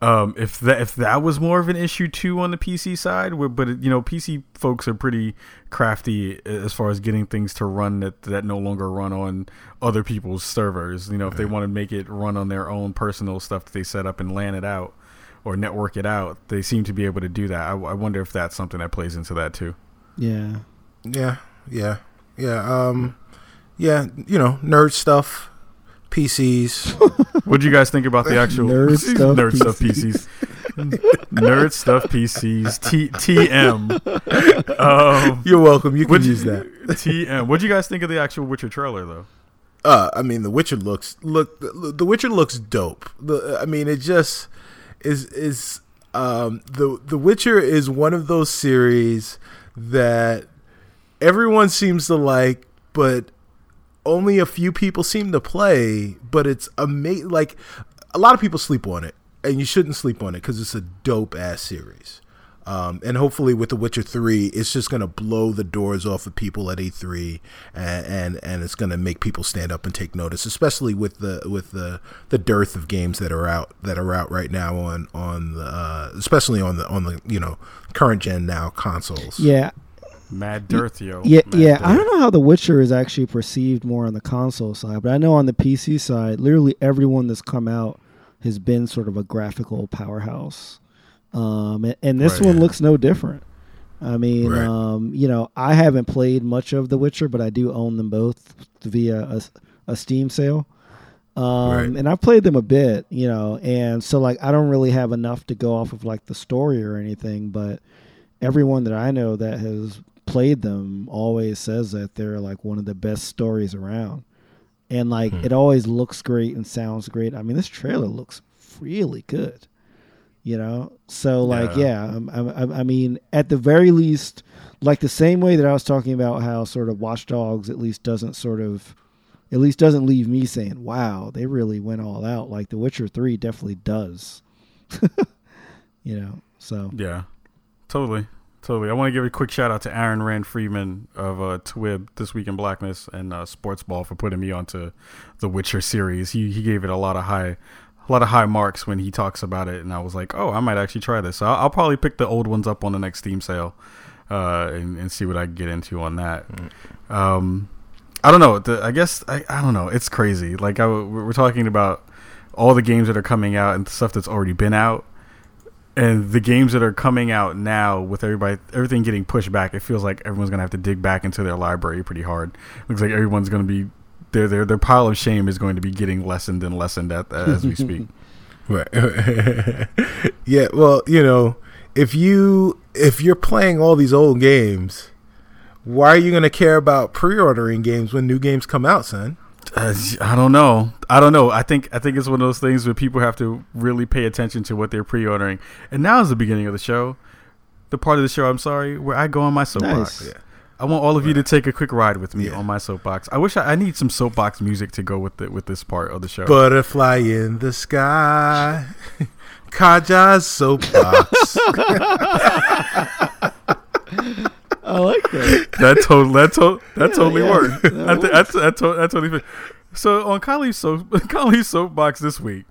Um, 0.02 0.34
if 0.36 0.60
that 0.60 0.80
if 0.82 0.94
that 0.96 1.22
was 1.22 1.40
more 1.40 1.58
of 1.58 1.70
an 1.70 1.76
issue 1.76 2.06
too 2.06 2.38
on 2.40 2.50
the 2.50 2.58
PC 2.58 2.98
side, 2.98 3.32
but 3.54 3.68
you 3.82 3.88
know 3.88 4.02
PC 4.02 4.42
folks 4.54 4.86
are 4.86 4.94
pretty 4.94 5.34
crafty 5.70 6.40
as 6.44 6.74
far 6.74 6.90
as 6.90 7.00
getting 7.00 7.26
things 7.26 7.54
to 7.54 7.64
run 7.64 8.00
that 8.00 8.22
that 8.22 8.44
no 8.44 8.58
longer 8.58 8.90
run 8.90 9.12
on 9.12 9.48
other 9.80 10.04
people's 10.04 10.44
servers. 10.44 11.08
You 11.08 11.16
know, 11.16 11.28
if 11.28 11.36
they 11.36 11.46
want 11.46 11.64
to 11.64 11.68
make 11.68 11.92
it 11.92 12.08
run 12.10 12.36
on 12.36 12.48
their 12.48 12.68
own 12.70 12.92
personal 12.92 13.40
stuff 13.40 13.64
that 13.64 13.72
they 13.72 13.82
set 13.82 14.06
up 14.06 14.20
and 14.20 14.34
LAN 14.34 14.54
it 14.54 14.64
out 14.64 14.94
or 15.44 15.56
network 15.56 15.96
it 15.96 16.04
out, 16.04 16.36
they 16.48 16.60
seem 16.60 16.84
to 16.84 16.92
be 16.92 17.06
able 17.06 17.22
to 17.22 17.28
do 17.28 17.48
that. 17.48 17.60
I, 17.60 17.72
I 17.72 17.94
wonder 17.94 18.20
if 18.20 18.32
that's 18.32 18.54
something 18.54 18.80
that 18.80 18.92
plays 18.92 19.16
into 19.16 19.32
that 19.34 19.54
too. 19.54 19.74
Yeah. 20.18 20.58
Yeah, 21.10 21.36
yeah, 21.70 21.98
yeah. 22.36 22.88
Um, 22.88 23.16
yeah, 23.78 24.06
you 24.26 24.38
know, 24.38 24.58
nerd 24.62 24.92
stuff, 24.92 25.50
PCs. 26.16 26.96
What 27.46 27.60
do 27.60 27.66
you 27.68 27.72
guys 27.72 27.90
think 27.90 28.06
about 28.06 28.24
the 28.24 28.36
actual 28.40 28.68
Nerd 28.68 28.98
stuff 28.98 29.36
nerd 29.36 29.54
stuff 29.54 29.78
PCs? 29.78 30.26
nerd 31.30 31.72
stuff 31.72 32.04
PCs. 32.04 32.90
T 32.90 33.08
TM. 33.08 34.80
Um, 34.80 35.42
You're 35.44 35.60
welcome. 35.60 35.96
You 35.96 36.06
can 36.06 36.24
use 36.24 36.42
that. 36.42 36.66
TM. 36.88 37.46
What 37.46 37.60
do 37.60 37.66
you 37.66 37.72
guys 37.72 37.86
think 37.86 38.02
of 38.02 38.08
the 38.08 38.18
actual 38.18 38.46
Witcher 38.46 38.68
trailer 38.68 39.04
though? 39.04 39.26
Uh, 39.84 40.10
I 40.14 40.22
mean, 40.22 40.42
The 40.42 40.50
Witcher 40.50 40.74
looks 40.74 41.16
look. 41.22 41.60
The 41.60 42.04
Witcher 42.04 42.28
looks 42.30 42.58
dope. 42.58 43.08
The 43.20 43.58
I 43.62 43.64
mean, 43.64 43.86
it 43.86 43.98
just 43.98 44.48
is 45.02 45.26
is 45.26 45.80
um 46.14 46.62
the 46.68 47.00
The 47.06 47.18
Witcher 47.18 47.60
is 47.60 47.88
one 47.88 48.12
of 48.12 48.26
those 48.26 48.50
series 48.50 49.38
that 49.76 50.46
everyone 51.20 51.68
seems 51.68 52.08
to 52.08 52.16
like, 52.16 52.66
but 52.92 53.30
only 54.06 54.38
a 54.38 54.46
few 54.46 54.72
people 54.72 55.02
seem 55.02 55.32
to 55.32 55.40
play. 55.40 56.16
But 56.30 56.46
it's 56.46 56.68
amazing. 56.78 57.28
Like 57.28 57.56
a 58.14 58.18
lot 58.18 58.34
of 58.34 58.40
people 58.40 58.58
sleep 58.58 58.86
on 58.86 59.04
it, 59.04 59.14
and 59.44 59.58
you 59.58 59.64
shouldn't 59.64 59.96
sleep 59.96 60.22
on 60.22 60.34
it 60.34 60.38
because 60.38 60.60
it's 60.60 60.74
a 60.74 60.80
dope 60.80 61.34
ass 61.34 61.60
series. 61.60 62.20
Um, 62.66 63.00
and 63.06 63.16
hopefully 63.16 63.54
with 63.54 63.68
The 63.68 63.76
Witcher 63.76 64.02
Three, 64.02 64.46
it's 64.46 64.72
just 64.72 64.90
gonna 64.90 65.06
blow 65.06 65.52
the 65.52 65.62
doors 65.62 66.04
off 66.04 66.26
of 66.26 66.34
people 66.34 66.68
at 66.70 66.78
E3, 66.78 67.38
and 67.72 68.06
and, 68.06 68.40
and 68.42 68.64
it's 68.64 68.74
gonna 68.74 68.96
make 68.96 69.20
people 69.20 69.44
stand 69.44 69.70
up 69.70 69.86
and 69.86 69.94
take 69.94 70.16
notice, 70.16 70.44
especially 70.46 70.92
with 70.92 71.18
the 71.18 71.42
with 71.48 71.70
the 71.70 72.00
the 72.30 72.38
dearth 72.38 72.74
of 72.74 72.88
games 72.88 73.20
that 73.20 73.30
are 73.30 73.46
out 73.46 73.72
that 73.82 73.98
are 73.98 74.12
out 74.12 74.32
right 74.32 74.50
now 74.50 74.76
on 74.76 75.06
on 75.14 75.52
the 75.52 75.64
uh, 75.64 76.10
especially 76.18 76.60
on 76.60 76.76
the 76.76 76.88
on 76.88 77.04
the 77.04 77.20
you 77.24 77.38
know 77.38 77.56
current 77.92 78.20
gen 78.22 78.46
now 78.46 78.70
consoles. 78.70 79.38
Yeah. 79.38 79.70
Mad 80.30 80.66
Dearth, 80.68 81.00
yo. 81.00 81.22
Yeah, 81.24 81.42
Mad 81.46 81.54
yeah. 81.60 81.78
I 81.82 81.94
don't 81.96 82.06
know 82.12 82.18
how 82.20 82.30
The 82.30 82.40
Witcher 82.40 82.80
is 82.80 82.90
actually 82.90 83.26
perceived 83.26 83.84
more 83.84 84.06
on 84.06 84.14
the 84.14 84.20
console 84.20 84.74
side, 84.74 85.02
but 85.02 85.12
I 85.12 85.18
know 85.18 85.34
on 85.34 85.46
the 85.46 85.52
PC 85.52 86.00
side, 86.00 86.40
literally 86.40 86.74
everyone 86.80 87.26
that's 87.28 87.42
come 87.42 87.68
out 87.68 88.00
has 88.42 88.58
been 88.58 88.86
sort 88.86 89.08
of 89.08 89.16
a 89.16 89.22
graphical 89.22 89.86
powerhouse. 89.88 90.80
Um, 91.32 91.84
and, 91.84 91.96
and 92.02 92.20
this 92.20 92.40
Right. 92.40 92.46
one 92.48 92.58
looks 92.60 92.80
no 92.80 92.96
different. 92.96 93.42
I 94.00 94.16
mean, 94.18 94.50
Right. 94.50 94.66
um, 94.66 95.12
you 95.14 95.26
know, 95.28 95.50
I 95.56 95.74
haven't 95.74 96.04
played 96.06 96.42
much 96.42 96.72
of 96.72 96.88
The 96.88 96.98
Witcher, 96.98 97.28
but 97.28 97.40
I 97.40 97.50
do 97.50 97.72
own 97.72 97.96
them 97.96 98.10
both 98.10 98.54
via 98.82 99.20
a, 99.22 99.40
a 99.86 99.96
Steam 99.96 100.28
sale. 100.28 100.66
Um, 101.36 101.70
Right. 101.70 101.86
and 101.96 102.08
I've 102.08 102.20
played 102.20 102.44
them 102.44 102.56
a 102.56 102.62
bit, 102.62 103.06
you 103.10 103.28
know, 103.28 103.58
and 103.62 104.02
so 104.02 104.18
like 104.18 104.38
I 104.42 104.50
don't 104.52 104.68
really 104.68 104.90
have 104.90 105.12
enough 105.12 105.46
to 105.48 105.54
go 105.54 105.74
off 105.74 105.92
of 105.92 106.04
like 106.04 106.26
the 106.26 106.34
story 106.34 106.82
or 106.82 106.96
anything, 106.96 107.50
but 107.50 107.80
everyone 108.40 108.84
that 108.84 108.92
I 108.94 109.10
know 109.10 109.36
that 109.36 109.58
has 109.60 110.00
played 110.26 110.62
them 110.62 111.08
always 111.08 111.58
says 111.58 111.92
that 111.92 112.14
they're 112.16 112.40
like 112.40 112.64
one 112.64 112.78
of 112.78 112.84
the 112.84 112.94
best 112.94 113.24
stories 113.24 113.74
around. 113.74 114.24
And 114.90 115.08
like 115.10 115.32
Hmm. 115.32 115.44
it 115.44 115.52
always 115.52 115.86
looks 115.86 116.22
great 116.22 116.54
and 116.54 116.66
sounds 116.66 117.08
great. 117.08 117.34
I 117.34 117.42
mean, 117.42 117.56
this 117.56 117.66
trailer 117.68 118.06
looks 118.08 118.42
really 118.80 119.24
good. 119.26 119.66
You 120.42 120.58
know? 120.58 120.92
So 121.08 121.44
like 121.44 121.76
Yeah. 121.76 121.84
yeah, 121.86 122.04
I'm- 122.12 122.30
I'm- 122.32 122.48
I'm- 122.54 122.72
I 122.72 122.82
mean, 122.84 123.18
at 123.32 123.48
the 123.48 123.56
very 123.56 123.90
least 123.90 124.42
like 124.82 125.00
the 125.00 125.08
same 125.08 125.40
way 125.40 125.56
that 125.56 125.64
I 125.66 125.72
was 125.72 125.82
talking 125.84 126.12
about 126.12 126.42
how 126.42 126.64
sort 126.64 126.88
of 126.88 127.00
Watch 127.00 127.26
Dogs 127.26 127.70
at 127.70 127.78
least 127.78 128.02
doesn't 128.02 128.36
sort 128.36 128.60
of 128.60 128.94
at 129.52 129.58
least 129.60 129.78
doesn't 129.78 130.04
leave 130.06 130.26
me 130.28 130.44
saying, 130.44 130.82
"Wow, 130.84 131.30
they 131.32 131.46
really 131.46 131.78
went 131.80 132.00
all 132.00 132.24
out." 132.24 132.50
Like 132.50 132.68
The 132.68 132.76
Witcher 132.78 133.06
3 133.08 133.36
definitely 133.36 133.76
does. 133.76 134.42
you 136.02 136.20
know. 136.20 136.40
So 136.58 136.90
Yeah, 136.96 137.22
totally, 137.88 138.26
totally. 138.66 138.90
I 138.90 138.92
want 138.92 139.08
to 139.08 139.12
give 139.12 139.24
a 139.24 139.30
quick 139.30 139.50
shout 139.50 139.70
out 139.70 139.82
to 139.82 139.96
Aaron 139.96 140.22
Rand 140.22 140.46
Freeman 140.46 141.08
of 141.14 141.40
uh, 141.40 141.58
Twib 141.58 142.08
This 142.16 142.34
Week 142.34 142.48
in 142.48 142.56
Blackness 142.56 143.08
and 143.12 143.32
uh, 143.32 143.46
Sports 143.46 143.82
Ball 143.82 144.04
for 144.04 144.16
putting 144.16 144.40
me 144.40 144.50
onto 144.50 144.90
the 145.38 145.48
Witcher 145.48 145.80
series. 145.80 146.32
He 146.32 146.50
he 146.50 146.62
gave 146.62 146.84
it 146.84 146.90
a 146.90 146.96
lot 146.96 147.16
of 147.16 147.24
high. 147.24 147.56
A 148.08 148.12
lot 148.12 148.22
of 148.22 148.28
high 148.28 148.46
marks 148.46 148.86
when 148.86 149.00
he 149.00 149.10
talks 149.10 149.42
about 149.42 149.66
it, 149.66 149.80
and 149.80 149.92
I 149.92 149.98
was 149.98 150.14
like, 150.14 150.32
"Oh, 150.32 150.52
I 150.52 150.60
might 150.60 150.78
actually 150.78 151.00
try 151.00 151.20
this." 151.20 151.38
So 151.38 151.46
I'll, 151.46 151.56
I'll 151.56 151.70
probably 151.70 151.96
pick 151.96 152.18
the 152.18 152.26
old 152.28 152.46
ones 152.46 152.68
up 152.68 152.84
on 152.84 152.92
the 152.92 153.00
next 153.00 153.18
Steam 153.18 153.40
sale, 153.40 153.74
uh, 154.30 154.70
and, 154.72 154.96
and 154.96 155.10
see 155.10 155.26
what 155.26 155.36
I 155.36 155.46
can 155.46 155.56
get 155.56 155.68
into 155.68 156.00
on 156.00 156.14
that. 156.14 156.46
Um, 157.10 157.68
I 158.22 158.30
don't 158.30 158.38
know. 158.38 158.60
The, 158.60 158.80
I 158.80 158.92
guess 158.92 159.24
I, 159.26 159.44
I 159.48 159.60
don't 159.60 159.74
know. 159.74 159.88
It's 159.88 160.08
crazy. 160.08 160.54
Like 160.54 160.78
I, 160.78 160.86
we're 160.86 161.32
talking 161.32 161.66
about 161.66 162.08
all 162.54 162.74
the 162.74 162.82
games 162.82 163.08
that 163.08 163.16
are 163.16 163.22
coming 163.22 163.56
out 163.56 163.74
and 163.74 163.88
stuff 163.88 164.12
that's 164.12 164.28
already 164.28 164.52
been 164.52 164.72
out, 164.72 165.04
and 165.96 166.30
the 166.30 166.40
games 166.40 166.72
that 166.72 166.82
are 166.82 166.92
coming 166.92 167.30
out 167.30 167.56
now 167.56 168.00
with 168.00 168.22
everybody, 168.22 168.58
everything 168.72 169.02
getting 169.02 169.24
pushed 169.24 169.50
back. 169.50 169.74
It 169.74 169.80
feels 169.80 170.04
like 170.04 170.22
everyone's 170.24 170.50
gonna 170.50 170.62
have 170.62 170.70
to 170.70 170.76
dig 170.76 171.00
back 171.00 171.24
into 171.24 171.42
their 171.42 171.56
library 171.56 172.04
pretty 172.04 172.22
hard. 172.22 172.56
Looks 172.88 173.00
like 173.00 173.10
everyone's 173.10 173.48
gonna 173.48 173.64
be 173.64 173.88
their 174.32 174.48
their 174.48 174.64
their 174.64 174.78
pile 174.78 175.08
of 175.08 175.16
shame 175.16 175.48
is 175.48 175.58
going 175.58 175.76
to 175.76 175.82
be 175.82 175.90
getting 175.90 176.26
lessened 176.26 176.62
and 176.62 176.76
lessened 176.76 177.10
at, 177.12 177.32
uh, 177.32 177.44
as 177.46 177.66
we 177.66 177.74
speak. 177.74 178.06
Right. 178.68 178.88
yeah. 180.44 180.66
Well, 180.72 181.00
you 181.06 181.22
know, 181.22 181.54
if 181.94 182.16
you 182.16 182.80
if 182.96 183.20
you're 183.20 183.36
playing 183.36 183.80
all 183.80 183.94
these 183.94 184.12
old 184.12 184.40
games, 184.40 185.10
why 185.84 186.08
are 186.08 186.16
you 186.16 186.32
going 186.32 186.42
to 186.42 186.50
care 186.50 186.74
about 186.74 187.12
pre-ordering 187.12 187.82
games 187.82 188.12
when 188.12 188.26
new 188.26 188.40
games 188.40 188.66
come 188.66 188.84
out, 188.84 189.06
son? 189.06 189.36
Uh, 189.74 189.94
I 190.20 190.34
don't 190.36 190.52
know. 190.52 190.92
I 191.10 191.18
don't 191.20 191.32
know. 191.32 191.50
I 191.50 191.62
think 191.62 191.88
I 191.92 191.98
think 191.98 192.16
it's 192.16 192.28
one 192.28 192.40
of 192.40 192.46
those 192.46 192.58
things 192.58 192.86
where 192.86 192.94
people 192.94 193.20
have 193.20 193.36
to 193.36 193.64
really 193.74 194.06
pay 194.06 194.24
attention 194.24 194.62
to 194.64 194.76
what 194.76 194.90
they're 194.90 195.04
pre-ordering. 195.04 195.58
And 195.90 196.02
now 196.02 196.20
is 196.20 196.28
the 196.28 196.36
beginning 196.36 196.66
of 196.66 196.72
the 196.72 196.78
show, 196.78 197.16
the 197.90 197.98
part 197.98 198.18
of 198.18 198.22
the 198.22 198.28
show. 198.28 198.46
I'm 198.48 198.58
sorry, 198.58 198.98
where 198.98 199.16
I 199.16 199.26
go 199.28 199.40
on 199.42 199.52
my 199.54 199.64
soapbox. 199.64 200.20
Nice. 200.22 200.28
Yeah. 200.34 200.40
I 200.78 200.84
want 200.84 201.02
all 201.02 201.16
of 201.16 201.26
you 201.26 201.32
to 201.32 201.42
take 201.42 201.66
a 201.66 201.72
quick 201.72 201.90
ride 201.90 202.18
with 202.18 202.34
me 202.34 202.46
Yeah. 202.48 202.56
on 202.58 202.66
my 202.66 202.76
soapbox. 202.76 203.30
I 203.32 203.38
wish 203.38 203.56
I, 203.56 203.72
I 203.72 203.76
need 203.76 203.96
some 203.96 204.10
soapbox 204.10 204.60
music 204.60 204.92
to 204.92 205.02
go 205.02 205.18
with 205.18 205.38
the, 205.38 205.50
with 205.50 205.64
this 205.64 205.82
part 205.82 206.10
of 206.12 206.20
the 206.20 206.28
show. 206.28 206.44
Butterfly 206.46 207.16
in 207.16 207.60
the 207.60 207.72
sky, 207.72 208.86
Kahlief's 209.70 210.46
soapbox. 210.46 211.56
I 214.86 214.98
like 214.98 215.22
that. 215.32 215.68
that 215.80 215.98
totally 216.04 216.32
that, 216.34 216.52
to, 216.54 216.80
that 216.96 217.14
totally 217.14 217.42
yeah. 217.42 217.50
worked. 217.50 217.82
That 217.82 217.92
That, 217.92 218.20
that's 218.20 218.52
that, 218.52 218.76
to, 218.78 218.94
that 218.94 219.10
totally 219.10 219.30
fit. 219.40 219.44
So 219.92 220.26
on 220.30 220.40
Kahlief's 220.40 220.78
so 220.78 220.98
Kahlief's 221.28 221.68
soapbox 221.68 222.20
this 222.20 222.38
week, 222.40 222.64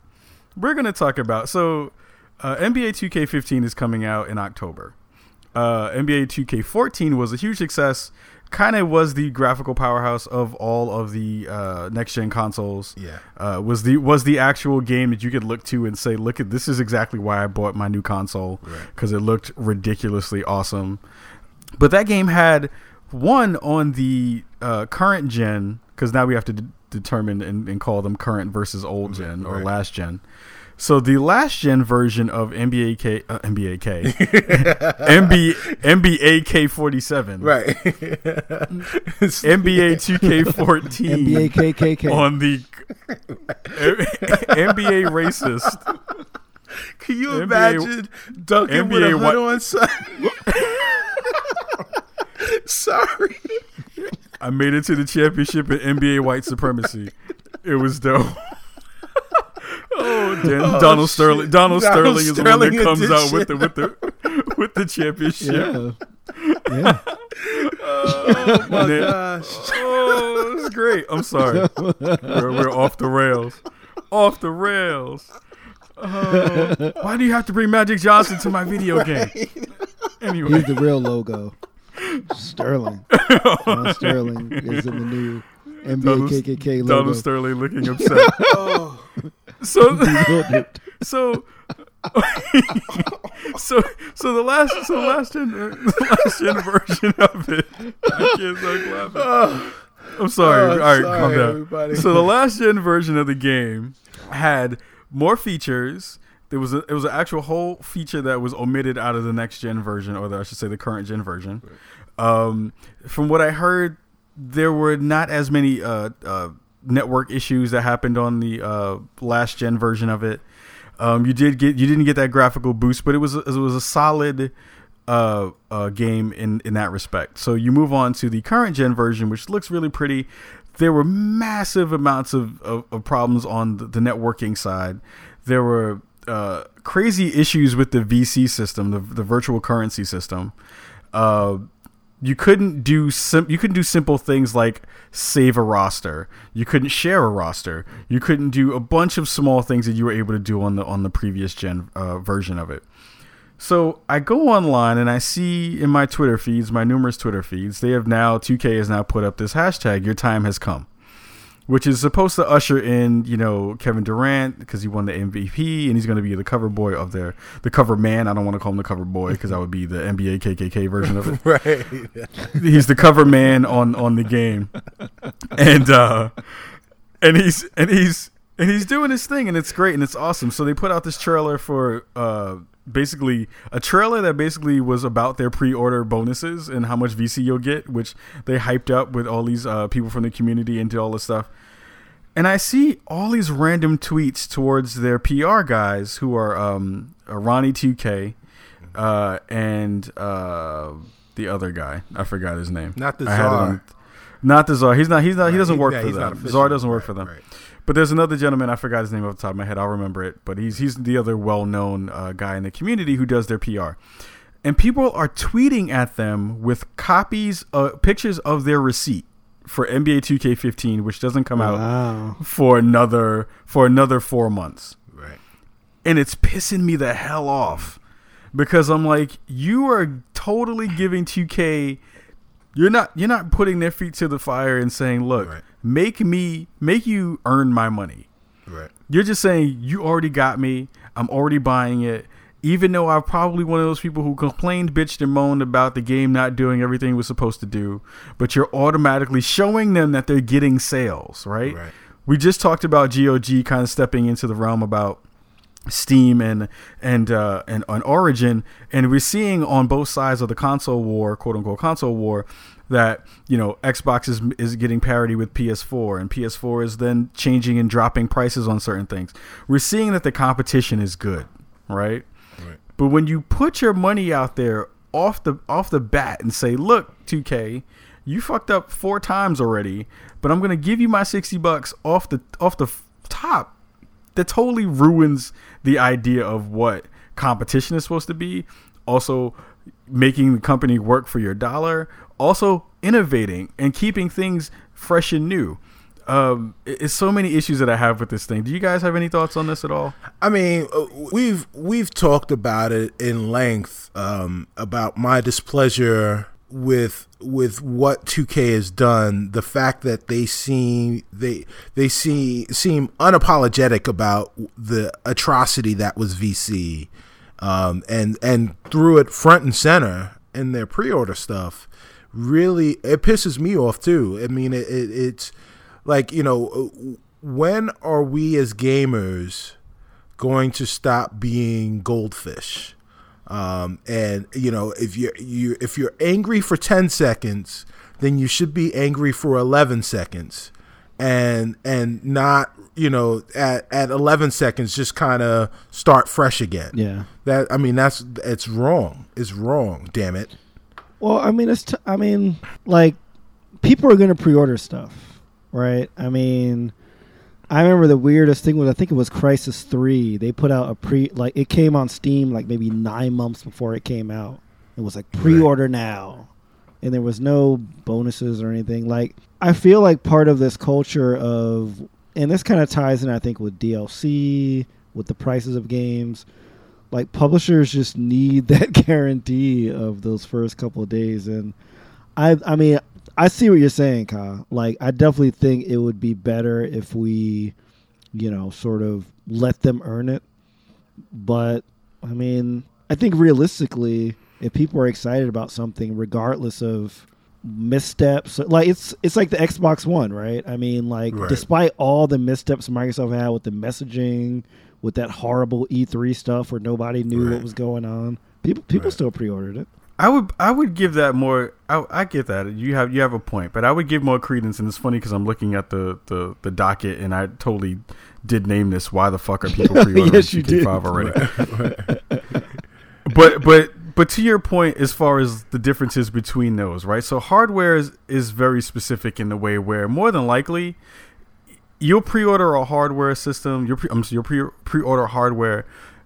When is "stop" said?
98.58-98.86, 330.86-331.39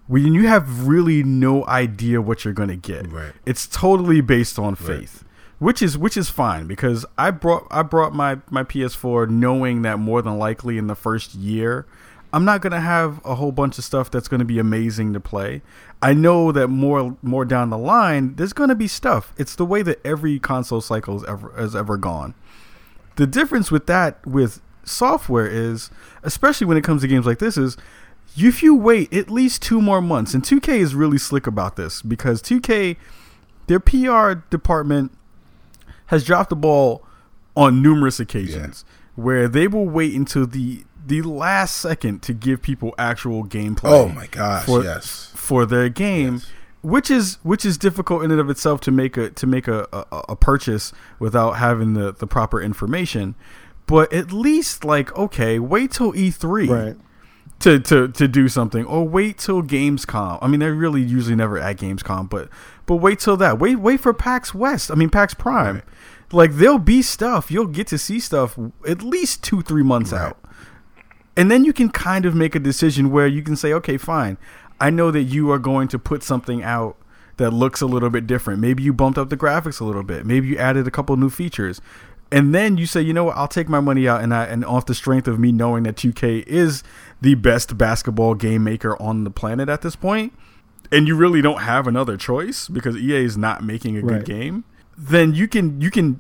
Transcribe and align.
when 0.09 0.33
you 0.33 0.47
have 0.47 0.87
really 0.87 1.23
no 1.23 1.65
idea 1.67 2.19
what 2.21 2.43
you're 2.43 2.53
going 2.53 2.69
to 2.69 2.75
get. 2.75 3.09
Right. 3.11 3.31
It's 3.45 3.67
totally 3.67 4.19
based 4.21 4.59
on 4.59 4.69
Right. 4.73 4.77
faith. 4.99 5.23
Which 5.59 5.81
is 5.81 5.97
which 5.97 6.15
is 6.17 6.29
fine 6.29 6.67
because 6.67 7.05
I 7.17 7.31
brought 7.31 7.67
I 7.69 7.81
brought 7.83 8.13
my 8.15 8.39
my 8.49 8.63
PS4 8.63 9.29
knowing 9.29 9.81
that 9.83 9.99
more 9.99 10.21
than 10.21 10.37
likely 10.37 10.77
in 10.77 10.87
the 10.87 10.95
first 10.95 11.35
year 11.35 11.85
I'm 12.31 12.45
not 12.45 12.61
gonna 12.61 12.79
have 12.79 13.19
a 13.25 13.35
whole 13.35 13.51
bunch 13.51 13.77
of 13.77 13.83
stuff 13.83 14.09
that's 14.09 14.27
gonna 14.29 14.45
be 14.45 14.57
amazing 14.57 15.11
to 15.13 15.19
play. 15.19 15.61
I 16.01 16.13
know 16.13 16.51
that 16.53 16.69
more 16.69 17.17
more 17.21 17.43
down 17.43 17.71
the 17.71 17.77
line, 17.77 18.35
there's 18.35 18.53
gonna 18.53 18.73
be 18.75 18.87
stuff. 18.87 19.33
It's 19.37 19.53
the 19.55 19.65
way 19.65 19.81
that 19.81 19.99
every 20.05 20.39
console 20.39 20.79
cycle 20.79 21.15
has 21.19 21.27
ever 21.27 21.51
has 21.57 21.75
ever 21.75 21.97
gone. 21.97 22.35
The 23.17 23.27
difference 23.27 23.69
with 23.69 23.85
that 23.87 24.25
with 24.25 24.61
software 24.85 25.45
is, 25.47 25.89
especially 26.23 26.67
when 26.67 26.77
it 26.77 26.85
comes 26.85 27.01
to 27.01 27.07
games 27.09 27.25
like 27.25 27.39
this, 27.39 27.57
is 27.57 27.75
if 28.37 28.63
you 28.63 28.75
wait 28.75 29.13
at 29.13 29.29
least 29.29 29.61
two 29.61 29.81
more 29.81 30.01
months, 30.01 30.33
and 30.33 30.43
2K 30.43 30.69
is 30.79 30.95
really 30.95 31.17
slick 31.17 31.47
about 31.47 31.75
this 31.75 32.01
because 32.01 32.41
2K, 32.41 32.97
their 33.67 33.79
PR 33.79 34.33
department 34.49 35.11
has 36.07 36.23
dropped 36.23 36.49
the 36.49 36.55
ball 36.55 37.03
on 37.55 37.81
numerous 37.81 38.19
occasions 38.19 38.85
where 39.15 39.47
they 39.47 39.67
will 39.67 39.85
wait 39.87 40.13
until 40.15 40.45
the 40.47 40.83
the 41.05 41.21
last 41.23 41.75
second 41.77 42.21
to 42.21 42.33
give 42.33 42.61
people 42.61 42.93
actual 42.97 43.43
gameplay. 43.43 43.89
Oh 43.89 44.09
my 44.09 44.27
gosh, 44.27 44.65
for, 44.65 44.83
yes. 44.83 45.31
for 45.35 45.65
their 45.65 45.89
game, 45.89 46.35
Yes. 46.35 46.47
which 46.81 47.09
is 47.11 47.37
which 47.43 47.65
is 47.65 47.77
difficult 47.77 48.23
in 48.23 48.31
and 48.31 48.39
of 48.39 48.49
itself 48.49 48.79
to 48.81 48.91
make 48.91 49.17
a 49.17 49.29
to 49.31 49.47
make 49.47 49.67
a, 49.67 49.87
a, 49.91 50.05
a 50.29 50.35
purchase 50.35 50.93
without 51.17 51.53
having 51.53 51.93
the, 51.93 52.13
the 52.13 52.27
proper 52.27 52.61
information. 52.61 53.35
But 53.87 54.13
at 54.13 54.31
least 54.31 54.85
like 54.85 55.15
okay, 55.17 55.57
wait 55.59 55.91
till 55.91 56.15
E 56.15 56.29
three 56.31 56.67
Right. 56.67 56.95
To, 57.59 57.79
to 57.79 58.07
to 58.07 58.27
do 58.27 58.47
something, 58.47 58.85
or 58.85 59.07
wait 59.07 59.37
till 59.37 59.61
Gamescom. 59.61 60.39
I 60.41 60.47
mean, 60.47 60.59
they're 60.59 60.73
really 60.73 61.01
usually 61.01 61.35
never 61.35 61.57
at 61.59 61.77
Gamescom, 61.77 62.29
but 62.29 62.49
but 62.85 62.97
wait 62.97 63.19
till 63.19 63.37
that. 63.37 63.59
Wait 63.59 63.77
wait 63.77 63.99
for 63.99 64.13
PAX 64.13 64.53
West. 64.53 64.89
I 64.91 64.95
mean 64.95 65.09
PAX 65.09 65.33
Prime. 65.33 65.75
Right. 65.75 65.83
Like 66.31 66.51
there'll 66.53 66.79
be 66.79 67.01
stuff. 67.01 67.51
You'll 67.51 67.65
get 67.67 67.87
to 67.87 67.97
see 67.97 68.19
stuff 68.19 68.57
at 68.87 69.01
least 69.01 69.43
two 69.43 69.61
three 69.61 69.83
months 69.83 70.11
Right. 70.13 70.21
out, 70.21 70.37
and 71.35 71.49
then 71.51 71.65
you 71.65 71.73
can 71.73 71.89
kind 71.89 72.25
of 72.25 72.35
make 72.35 72.55
a 72.55 72.59
decision 72.59 73.11
where 73.11 73.27
you 73.27 73.41
can 73.41 73.55
say, 73.55 73.73
okay, 73.73 73.97
fine. 73.97 74.37
I 74.79 74.89
know 74.89 75.11
that 75.11 75.23
you 75.23 75.51
are 75.51 75.59
going 75.59 75.87
to 75.89 75.99
put 75.99 76.23
something 76.23 76.63
out 76.63 76.95
that 77.37 77.51
looks 77.51 77.81
a 77.81 77.85
little 77.85 78.09
bit 78.09 78.27
different. 78.27 78.59
Maybe 78.59 78.83
you 78.83 78.93
bumped 78.93 79.17
up 79.17 79.29
the 79.29 79.37
graphics 79.37 79.79
a 79.81 79.85
little 79.85 80.03
bit. 80.03 80.25
Maybe 80.25 80.47
you 80.49 80.57
added 80.57 80.87
a 80.87 80.91
couple 80.91 81.15
new 81.17 81.29
features. 81.29 81.81
And 82.31 82.53
then 82.53 82.77
you 82.77 82.85
say, 82.85 83.01
you 83.01 83.13
know 83.13 83.23
what, 83.23 83.37
I'll 83.37 83.47
take 83.47 83.67
my 83.67 83.79
money 83.79 84.07
out 84.07 84.21
and 84.21 84.33
I 84.33 84.45
and 84.45 84.63
off 84.63 84.85
the 84.85 84.93
strength 84.93 85.27
of 85.27 85.39
me 85.39 85.51
knowing 85.51 85.83
that 85.83 85.95
2K 85.95 86.45
is 86.45 86.83
the 87.21 87.35
best 87.35 87.77
basketball 87.77 88.35
game 88.35 88.63
maker 88.63 89.01
on 89.01 89.23
the 89.23 89.31
planet 89.31 89.67
at 89.67 89.81
this 89.81 89.95
point, 89.95 90.33
and 90.91 91.07
you 91.07 91.15
really 91.15 91.41
don't 91.41 91.61
have 91.61 91.87
another 91.87 92.17
choice 92.17 92.67
because 92.67 92.95
EA 92.95 93.23
is 93.23 93.37
not 93.37 93.63
making 93.63 93.97
a 93.97 94.01
good 94.01 94.25
game, 94.25 94.63
then 94.97 95.33
you 95.33 95.47
can 95.47 95.81
you 95.81 95.89
can 95.89 96.19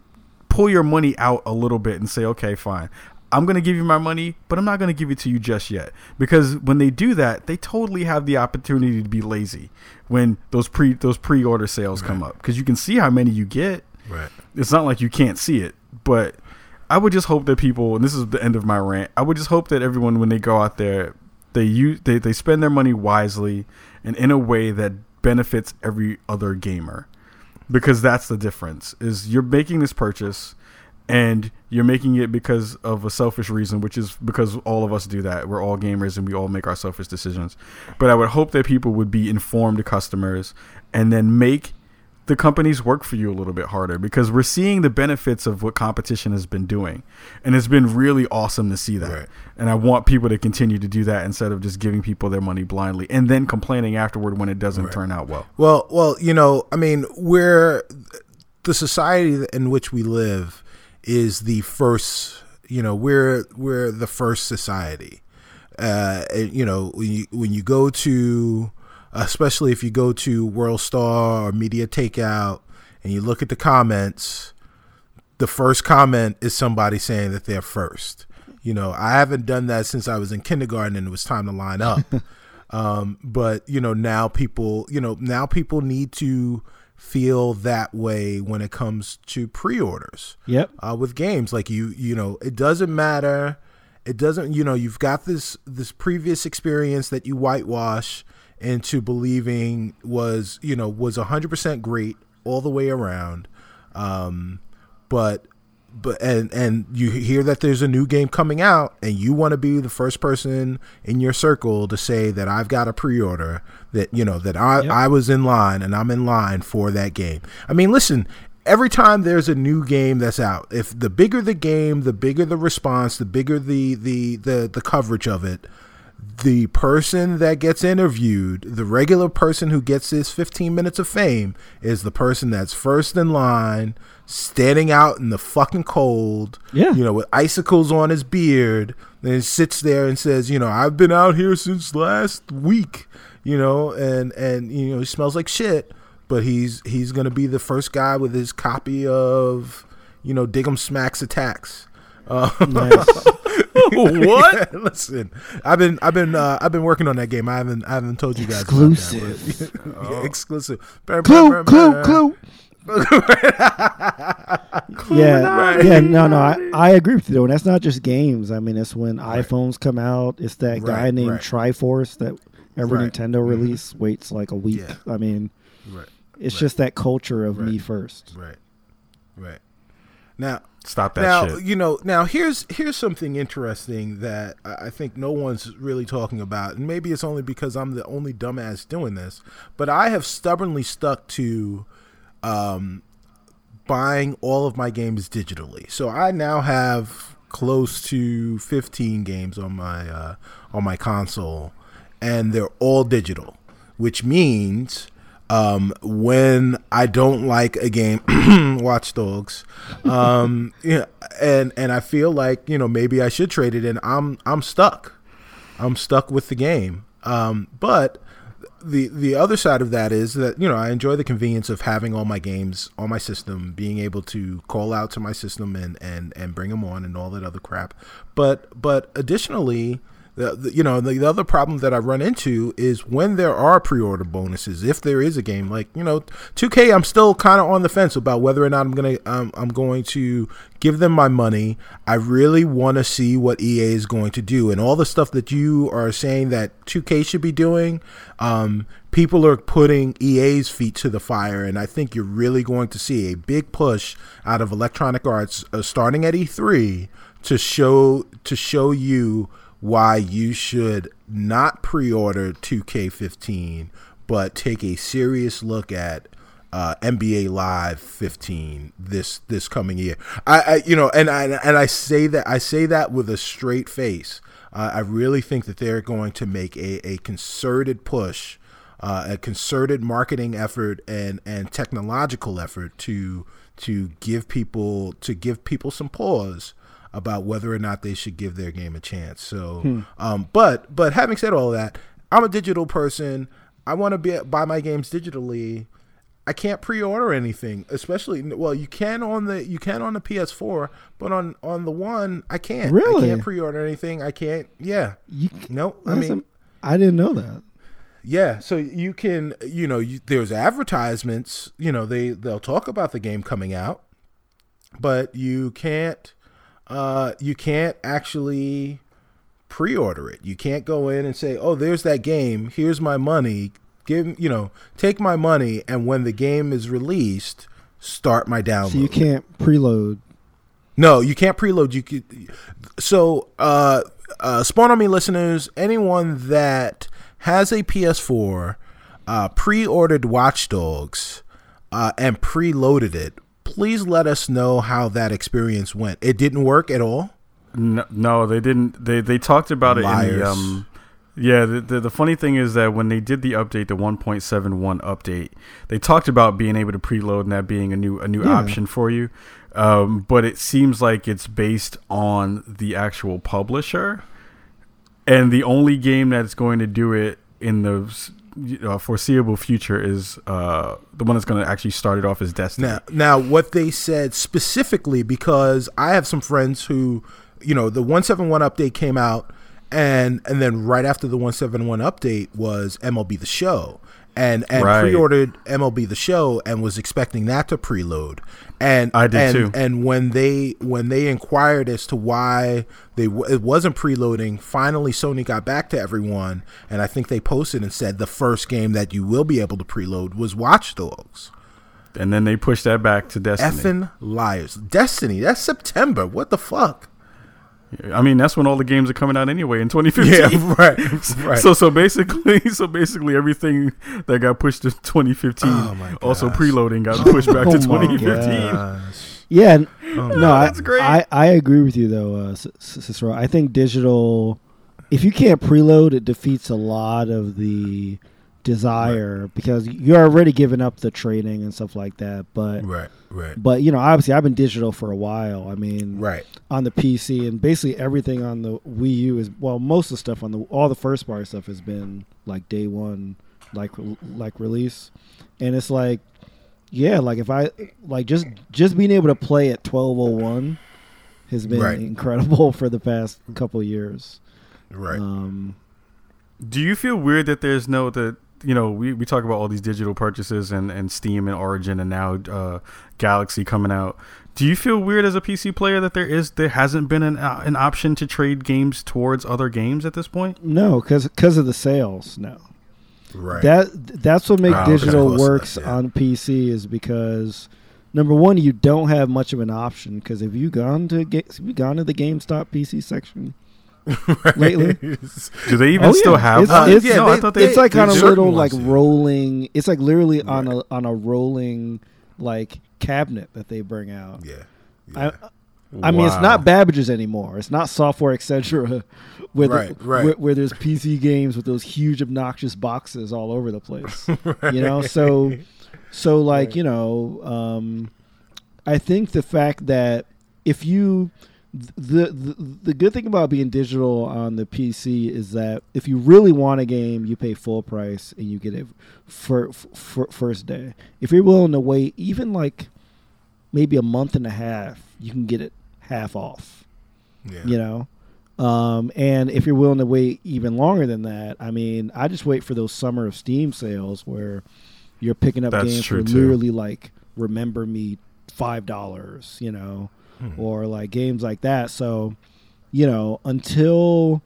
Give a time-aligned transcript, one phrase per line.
[0.49, 2.89] pull your money out a little bit and say, okay, fine.
[3.31, 5.29] I'm going to give you my money, but I'm not going to give it to
[5.29, 5.91] you just yet.
[6.17, 9.69] Because when they do that, they totally have the opportunity to be lazy
[10.07, 13.45] when those pre those pre-order sales come up because you can see how many you
[13.45, 13.83] get.
[14.09, 14.29] Right.
[14.55, 16.35] It's not like you can't see it, but
[16.89, 19.11] I would just hope that people, and this is the end of my rant.
[19.15, 21.15] I would just hope that everyone, when they go out there,
[21.53, 23.65] they use they, they spend their money wisely
[24.03, 27.07] and in a way that benefits every other gamer,
[27.69, 28.95] because that's the difference.
[28.99, 30.55] Is you're making this purchase,
[31.09, 35.07] and you're making it because of a selfish reason, which is because all of us
[35.07, 35.49] do that.
[35.49, 37.57] We're all gamers and we all make our selfish decisions.
[37.97, 40.53] But I would hope that people would be informed customers
[40.93, 41.73] and then make
[42.29, 45.61] the companies work for you a little bit harder because we're seeing the benefits of
[45.63, 47.03] what competition has been doing.
[47.43, 49.11] And it's been really awesome to see that.
[49.11, 49.27] Right.
[49.57, 52.39] And I want people to continue to do that instead of just giving people their
[52.39, 54.93] money blindly and then complaining afterward when it doesn't Right.
[54.93, 55.47] turn out well.
[55.57, 57.83] Well, well, you know, I mean, we're
[58.63, 60.63] the society in which we live
[61.03, 65.21] is the first, You know, we're we're the first society.
[65.79, 68.71] Uh, and, you know, when you when you go to,
[69.13, 72.61] especially if you go to World Star or Media Takeout,
[73.03, 74.53] and you look at the comments,
[75.37, 78.25] the first comment is somebody saying that they're first.
[78.61, 81.45] You know, I haven't done that since I was in kindergarten and it was time
[81.45, 82.01] to line up.
[82.71, 86.61] um, but you know, now people, you know, now people need to
[86.97, 90.35] feel that way when it comes to pre-orders.
[90.45, 90.71] Yep.
[90.79, 93.57] Uh, with games like you, you know, it doesn't matter.
[94.05, 98.25] It doesn't, you know, you've got this this previous experience that you whitewash
[98.61, 103.47] into believing was, you know, was hundred percent great all the way around.
[103.95, 104.59] Um,
[105.09, 105.45] but
[105.91, 109.51] but and and you hear that there's a new game coming out and you want
[109.51, 113.63] to be the first person in your circle to say that I've got a pre-order
[113.91, 114.91] that you know that I Yep.
[114.91, 117.41] I was in line and I'm in line for that game.
[117.67, 118.27] I mean, listen,
[118.65, 122.45] every time there's a new game that's out, if the bigger the game, the bigger
[122.45, 125.65] the response, the bigger the the the, the coverage of it,
[126.43, 131.53] the person that gets interviewed, the regular person who gets this 15 minutes of fame,
[131.81, 133.93] is the person that's first in line,
[134.25, 136.91] standing out in the fucking cold, Yeah.
[136.93, 140.95] you know, with icicles on his beard, and sits there and says, you know, I've
[140.95, 143.07] been out here since last week,
[143.43, 145.91] you know, and and you know, he smells like shit,
[146.29, 149.85] but he's he's gonna be the first guy with his copy of,
[150.23, 151.87] you know, Dig'em Smacks Attacks.
[152.29, 153.25] Uh, Nice.
[153.91, 154.73] what?
[154.83, 155.31] Listen,
[155.65, 157.49] I've been I've been uh, I've been working on that game.
[157.49, 159.21] I haven't I haven't told you guys Exclusive.
[159.73, 161.01] About that, but- Yeah, exclusive.
[161.05, 162.35] Brr, brr, clue, brr, clue, brr.
[164.95, 165.17] clue.
[165.19, 165.83] yeah, Right.
[165.85, 167.43] yeah, no, no, I, I agree with you though.
[167.45, 168.51] And that's not just games.
[168.51, 170.39] I mean, it's when iPhones come out.
[170.39, 171.41] It's that guy named right.
[171.41, 172.37] Triforce that
[172.77, 173.11] every Right.
[173.13, 173.49] Nintendo Mhm.
[173.49, 174.79] release waits like a week.
[174.79, 174.95] Yeah.
[175.07, 175.49] I mean,
[175.91, 176.05] Right,
[176.39, 176.59] it's Right.
[176.59, 178.33] just that culture of me first.
[178.37, 178.55] right,
[179.37, 179.59] right.
[180.37, 181.63] Now, Stop that now shit.
[181.63, 181.99] you know.
[182.03, 187.11] Now here's here's something interesting that I think no one's really talking about, and maybe
[187.11, 189.41] it's only because I'm the only dumbass doing this.
[189.77, 191.85] But I have stubbornly stuck to
[192.43, 193.03] um,
[193.87, 195.89] buying all of my games digitally.
[195.91, 200.35] So I now have close to 15 games on my uh,
[200.73, 201.73] on my console,
[202.21, 203.57] and they're all digital,
[203.97, 205.07] which means
[205.49, 208.21] um, when I don't like a game,
[208.81, 209.65] Watch Dogs,
[210.03, 210.73] um,
[211.41, 213.99] and and I feel like you know maybe I should trade it in.
[214.03, 215.13] I'm I'm stuck.
[215.79, 217.05] I'm stuck with the game.
[217.23, 218.21] Um, but
[218.83, 221.81] the the other side of that is that you know I enjoy the convenience of
[221.81, 225.75] having all my games on my system, being able to call out to my system
[225.75, 227.93] and and and bring them on and all that other crap.
[228.35, 229.99] But but additionally,
[230.39, 233.79] the, you know the, the other problem that I run into is when there are
[233.81, 234.83] pre-order bonuses.
[234.83, 236.21] If there is a game like you know
[236.55, 239.51] 2K, I'm still kind of on the fence about whether or not I'm gonna um,
[239.55, 240.47] I'm going to
[240.79, 241.77] give them my money.
[242.07, 245.31] I really want to see what EA is going to do, and all the stuff
[245.31, 248.01] that you are saying that 2K should be doing.
[248.39, 252.87] Um, people are putting EA's feet to the fire, and I think you're really going
[252.89, 254.15] to see a big push
[254.45, 257.09] out of Electronic Arts uh, starting at E3
[257.43, 259.49] to show to show you
[259.81, 263.89] why you should not pre-order 2K15,
[264.27, 266.27] but take a serious look at
[266.71, 270.17] uh, NBA Live 15 this this coming year.
[270.45, 273.37] I, I you know, and I and I say that I say that with a
[273.37, 274.39] straight face.
[274.71, 278.59] Uh, I really think that they're going to make a, a concerted push,
[278.99, 285.63] uh, a concerted marketing effort and and technological effort to to give people to give
[285.63, 286.75] people some pause
[287.13, 289.41] about whether or not they should give their game a chance.
[289.41, 291.97] So, um, but but having said all that,
[292.31, 293.47] I'm a digital person.
[293.87, 295.87] I want to be buy my games digitally.
[296.47, 300.89] I can't pre-order anything, especially well, you can on the you can on the PS4,
[301.19, 302.91] but on on the one I can't.
[302.91, 303.25] Really?
[303.25, 304.21] I can't pre-order anything.
[304.23, 304.67] I can't.
[304.79, 305.15] Yeah.
[305.27, 306.43] You, No, I mean,
[306.81, 307.61] I didn't know that.
[308.23, 311.71] yeah, so you can, you know, you, there's advertisements.
[311.77, 314.03] You know, they they'll talk about the game coming out,
[314.99, 316.33] but you can't,
[316.89, 318.99] uh, you can't actually
[319.67, 320.39] pre-order it.
[320.43, 322.71] You can't go in and say, "Oh, there's that game.
[322.75, 323.71] Here's my money.
[324.05, 327.67] Give you know, take my money." And when the game is released,
[327.99, 328.91] start my download.
[328.93, 330.19] So you can't preload.
[330.97, 331.93] No, you can't preload.
[331.93, 332.51] You could.
[332.99, 334.01] So, uh,
[334.39, 337.07] uh, Spawn on Me listeners, anyone that
[337.39, 338.75] has a PS4,
[339.27, 341.41] uh, pre-ordered Watch Dogs,
[341.91, 343.33] uh, and preloaded it,
[343.79, 346.17] please let us know how that experience went.
[346.21, 347.29] It didn't work at all.
[347.73, 349.03] No, no, they didn't.
[349.05, 350.85] They they talked about it in the um.
[351.37, 354.99] Yeah, the, the the funny thing is that when they did the update, the 1.71
[354.99, 355.51] update,
[355.87, 358.51] they talked about being able to preload and that being a new a new Yeah.
[358.59, 359.29] option for you.
[359.73, 364.23] Um, but it seems like it's based on the actual publisher,
[365.25, 368.13] and the only game that's going to do it in the
[368.83, 372.53] uh, foreseeable future is uh, the one that's going to actually start it off as
[372.53, 372.87] Destiny.
[372.87, 377.23] Now, now, what they said specifically, because I have some friends who,
[377.61, 379.51] you know, the 171 update came out,
[379.91, 383.99] and and then right after the 171 update was MLB The Show,
[384.35, 385.01] and and Right.
[385.01, 388.39] pre-ordered MLB The Show and was expecting that to preload,
[388.79, 389.71] and I did and, too.
[389.79, 395.11] And when they when they inquired as to why they w- it wasn't preloading, finally
[395.11, 398.93] Sony got back to everyone, and I think they posted and said the first game
[398.93, 401.51] that you will be able to preload was Watch Dogs.
[402.17, 403.71] and then they pushed that back to Destiny.
[403.71, 404.75] Effing liars.
[404.75, 406.25] Destiny, that's September.
[406.25, 407.08] What the fuck?
[408.13, 410.33] I mean, that's when all the games are coming out anyway in 2015.
[410.61, 410.97] Yeah, right.
[411.39, 411.57] right.
[411.59, 413.93] So so basically so basically everything
[414.27, 418.05] that got pushed to 2015 Oh my also preloading got pushed back to Oh my
[418.05, 418.71] 2015.
[418.71, 419.45] Gosh.
[419.49, 421.01] Yeah, n- Oh no, I, that's great.
[421.01, 423.31] I I agree with you though, uh, C- C- Cicero.
[423.33, 424.59] I think digital,
[425.11, 428.19] if you can't preload, it defeats a lot of the
[428.73, 432.45] desire because you're already giving up the trading and stuff like that.
[432.53, 435.67] But Right, right, but you know, obviously, I've been digital for a while.
[435.67, 436.45] I mean, right.
[436.69, 440.17] on the PC and basically everything on the Wii U is well, most of the
[440.17, 443.35] stuff on the all the first party stuff has been like day one,
[443.73, 443.91] like
[444.37, 445.09] like release,
[445.59, 446.19] and it's like,
[446.91, 447.71] yeah, like if I
[448.07, 450.77] like just just being able to play at twelve oh one
[451.49, 451.97] has been Right.
[451.99, 454.39] incredible for the past couple years.
[454.91, 455.19] Right.
[455.19, 455.75] Um,
[456.67, 459.67] Do you feel weird that there's no that you know we, we talk about all
[459.67, 462.79] these digital purchases and, and Steam and Origin and now uh,
[463.17, 464.17] Galaxy coming out.
[464.55, 467.37] Do you feel weird as a PC player that there is there hasn't been an
[467.37, 470.63] uh, an option to trade games towards other games at this point?
[470.63, 472.37] no, because because of the sales.
[472.37, 472.57] No,
[473.33, 473.61] right.
[473.63, 473.87] That
[474.21, 474.91] that's what makes Ah, okay.
[474.91, 475.95] digital Close works enough, yeah.
[475.95, 477.69] on PC is because
[478.13, 481.55] number one, you don't have much of an option because if you gone to get
[481.55, 483.53] have you gone to the GameStop PC section
[484.55, 484.93] lately?
[484.93, 486.37] Do they even Oh, still yeah.
[486.39, 486.63] have?
[486.63, 486.89] It's- that?
[486.95, 487.65] it's- no, yeah, I thought they.
[487.65, 489.69] it's like on a little like rolling.
[489.73, 491.99] It's like literally on a on a rolling
[492.37, 494.45] like cabinet that they bring out.
[494.45, 494.63] yeah.
[495.15, 495.31] I, yeah.
[496.03, 497.57] I mean, it's not Babbage's anymore.
[497.57, 499.03] It's not Software Etc.
[499.53, 500.25] Where, the- Right, right.
[500.25, 504.27] Where, where there's PC games with those huge obnoxious boxes all over the place.
[504.71, 505.53] You know, so
[506.11, 506.75] so like Right.
[506.75, 508.11] you know, um,
[508.85, 510.25] I think the fact that
[510.65, 511.31] if you
[511.73, 516.17] the, the the good thing about being digital on the PC is that if you
[516.17, 518.87] really want a game, you pay full price and you get it
[519.27, 520.95] for, for first day.
[521.21, 522.87] If you're willing to wait even like
[523.71, 526.85] maybe a month and a half, you can get it half off.
[527.45, 527.63] yeah.
[527.65, 528.07] You know,
[528.63, 532.45] um, and if you're willing to wait even longer than that, I mean, I just
[532.45, 534.63] wait for those summer of Steam sales where
[535.19, 538.17] you're picking up That's games for literally like remember me
[538.47, 540.09] five dollars, you know,
[540.39, 540.59] Hmm.
[540.59, 541.89] or like games like that.
[541.91, 542.35] So,
[542.91, 544.41] you know, until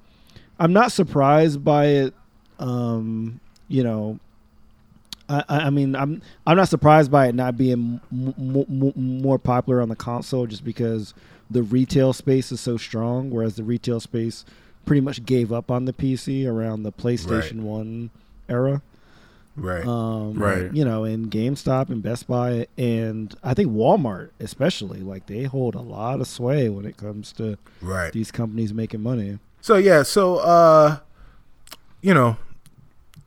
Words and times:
I'm 0.59 0.73
not 0.73 0.91
surprised 0.91 1.63
by 1.63 1.85
it, 1.87 2.13
um, 2.59 3.39
you 3.67 3.83
know. 3.83 4.19
I, 5.29 5.43
I 5.47 5.69
mean, 5.69 5.95
I'm 5.95 6.21
I'm 6.45 6.57
not 6.57 6.67
surprised 6.67 7.09
by 7.09 7.27
it 7.27 7.35
not 7.35 7.57
being 7.57 8.01
m- 8.11 8.33
m- 8.37 8.93
more 9.21 9.39
popular 9.39 9.81
on 9.81 9.87
the 9.87 9.95
console, 9.95 10.45
just 10.47 10.65
because 10.65 11.13
the 11.49 11.63
retail 11.63 12.11
space 12.11 12.51
is 12.51 12.59
so 12.59 12.75
strong. 12.75 13.29
Whereas 13.31 13.55
the 13.55 13.63
retail 13.63 13.99
space 14.01 14.43
pretty 14.85 14.99
much 14.99 15.25
gave 15.25 15.53
up 15.53 15.71
on 15.71 15.85
the 15.85 15.93
PC 15.93 16.45
around 16.45 16.83
the 16.83 16.91
PlayStation 16.91 17.61
One 17.61 18.09
era. 18.49 18.81
Right. 19.55 19.85
Um, 19.85 20.33
Right. 20.33 20.73
You 20.73 20.83
know, 20.83 21.03
in 21.03 21.29
GameStop 21.29 21.89
and 21.89 22.01
Best 22.01 22.27
Buy, 22.27 22.67
and 22.77 23.33
I 23.43 23.53
think 23.53 23.71
Walmart, 23.71 24.29
especially, 24.39 25.01
like 25.01 25.27
they 25.27 25.43
hold 25.43 25.75
a 25.75 25.81
lot 25.81 26.21
of 26.21 26.27
sway 26.27 26.69
when 26.69 26.85
it 26.85 26.97
comes 26.97 27.31
to 27.33 27.57
right. 27.81 28.11
these 28.11 28.31
companies 28.31 28.73
making 28.73 29.01
money. 29.01 29.39
So 29.61 29.75
yeah, 29.75 30.03
so 30.03 30.37
uh 30.37 30.97
you 32.01 32.13
know, 32.13 32.37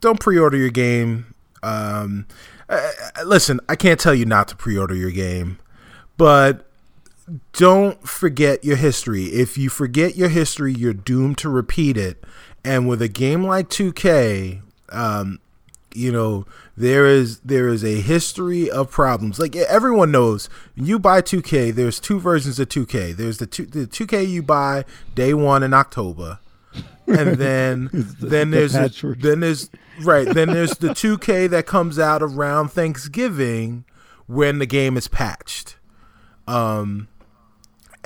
don't 0.01 0.21
pre-order 0.21 0.57
your 0.57 0.71
game. 0.71 1.35
Um 1.63 2.27
uh, 2.69 2.91
uh, 3.19 3.23
listen, 3.25 3.61
I 3.69 3.77
can't 3.77 4.01
tell 4.01 4.15
you 4.15 4.27
not 4.27 4.49
to 4.49 4.57
pre-order 4.57 4.95
your 4.95 5.13
game, 5.13 5.59
but 6.17 6.69
don't 7.53 8.07
forget 8.07 8.65
your 8.65 8.77
history. 8.77 9.27
If 9.27 9.57
you 9.57 9.69
forget 9.69 10.17
your 10.17 10.29
history, 10.29 10.75
you're 10.75 10.93
doomed 10.93 11.39
to 11.39 11.49
repeat 11.49 11.97
it. 11.97 12.23
And 12.65 12.89
with 12.89 13.01
a 13.01 13.09
game 13.09 13.45
like 13.45 13.69
2K, 13.69 14.63
um 14.91 15.39
you 15.97 16.13
know 16.13 16.47
there 16.77 17.07
is 17.07 17.41
there 17.41 17.69
is 17.69 17.83
a 17.85 18.01
history 18.01 18.71
of 18.71 18.91
problems. 18.91 19.39
Like 19.39 19.57
everyone 19.57 20.11
knows 20.11 20.49
when 20.75 20.87
you 20.87 20.99
buy 20.99 21.23
2k 21.23 21.75
there's 21.75 21.99
two 21.99 22.21
versions 22.21 22.59
of 22.59 22.69
2k 22.69 23.17
there's 23.17 23.39
the, 23.39 23.47
two, 23.47 23.67
the 23.67 23.87
2k 23.87 24.29
you 24.29 24.43
buy 24.43 24.85
day 25.15 25.33
one 25.35 25.63
in 25.63 25.73
october. 25.73 26.39
And 27.07 27.35
then 27.39 27.89
then 27.93 28.51
the 28.51 28.57
there's 28.57 28.75
a, 28.75 28.91
then 29.19 29.41
there's 29.41 29.71
right 30.03 30.29
then 30.29 30.49
there's 30.49 30.73
the 30.73 30.89
2k 30.89 31.49
that 31.51 31.67
comes 31.67 31.99
out 31.99 32.23
around 32.23 32.69
thanksgiving 32.69 33.85
when 34.27 34.59
the 34.59 34.67
game 34.67 34.97
is 34.97 35.09
patched. 35.09 35.77
Um 36.47 37.09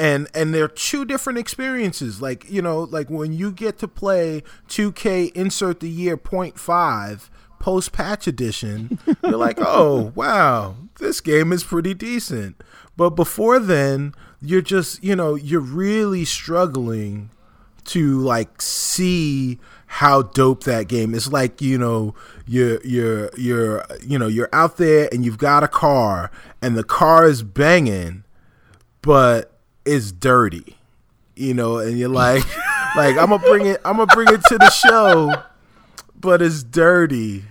and 0.01 0.29
and 0.35 0.55
they're 0.55 0.69
two 0.69 1.05
different 1.05 1.39
experiences. 1.39 2.23
Like 2.23 2.51
you 2.51 2.63
know 2.63 2.85
like 2.85 3.11
when 3.11 3.33
you 3.33 3.53
get 3.53 3.79
to 3.79 3.89
play 3.89 4.43
2k 4.69 5.33
insert 5.33 5.81
the 5.81 5.91
year 5.91 6.17
0.5 6.17 7.29
post 7.61 7.93
patch 7.93 8.27
edition 8.27 8.99
you're 9.23 9.37
like 9.37 9.59
oh 9.61 10.13
wow 10.17 10.75
this 10.99 11.21
game 11.21 11.53
is 11.53 11.63
pretty 11.63 11.95
decent 11.95 12.61
but 12.97 13.11
before 13.11 13.61
then 13.61 14.13
you're 14.43 14.63
just 14.63 15.03
you 15.05 15.15
know 15.15 15.37
you're 15.37 15.61
really 15.61 16.25
struggling 16.25 17.31
to 17.85 18.19
like 18.21 18.61
see 18.61 19.59
how 19.87 20.23
dope 20.23 20.65
that 20.65 20.89
game 20.89 21.15
is 21.15 21.33
like 21.33 21.61
you 21.61 21.79
know 21.79 22.15
you're 22.47 22.81
you're 22.85 23.31
you're 23.37 23.85
you 24.05 24.19
know 24.19 24.27
you're 24.27 24.49
out 24.53 24.77
there 24.77 25.09
and 25.13 25.25
you've 25.25 25.39
got 25.39 25.63
a 25.63 25.69
car 25.69 26.31
and 26.61 26.77
the 26.77 26.85
car 26.85 27.27
is 27.27 27.43
banging 27.43 28.25
but 29.03 29.53
it's 29.85 30.13
dirty 30.13 30.77
you 31.37 31.55
know 31.55 31.79
and 31.79 31.99
you're 31.99 32.09
like 32.09 32.45
like 32.97 33.17
i'm 33.17 33.29
gonna 33.29 33.39
bring 33.39 33.67
it 33.67 33.81
i'm 33.85 33.97
gonna 33.97 34.15
bring 34.15 34.29
it 34.33 34.43
to 34.45 34.57
the 34.59 34.71
show 34.71 35.33
but 36.21 36.43
it's 36.43 36.63
dirty. 36.63 37.45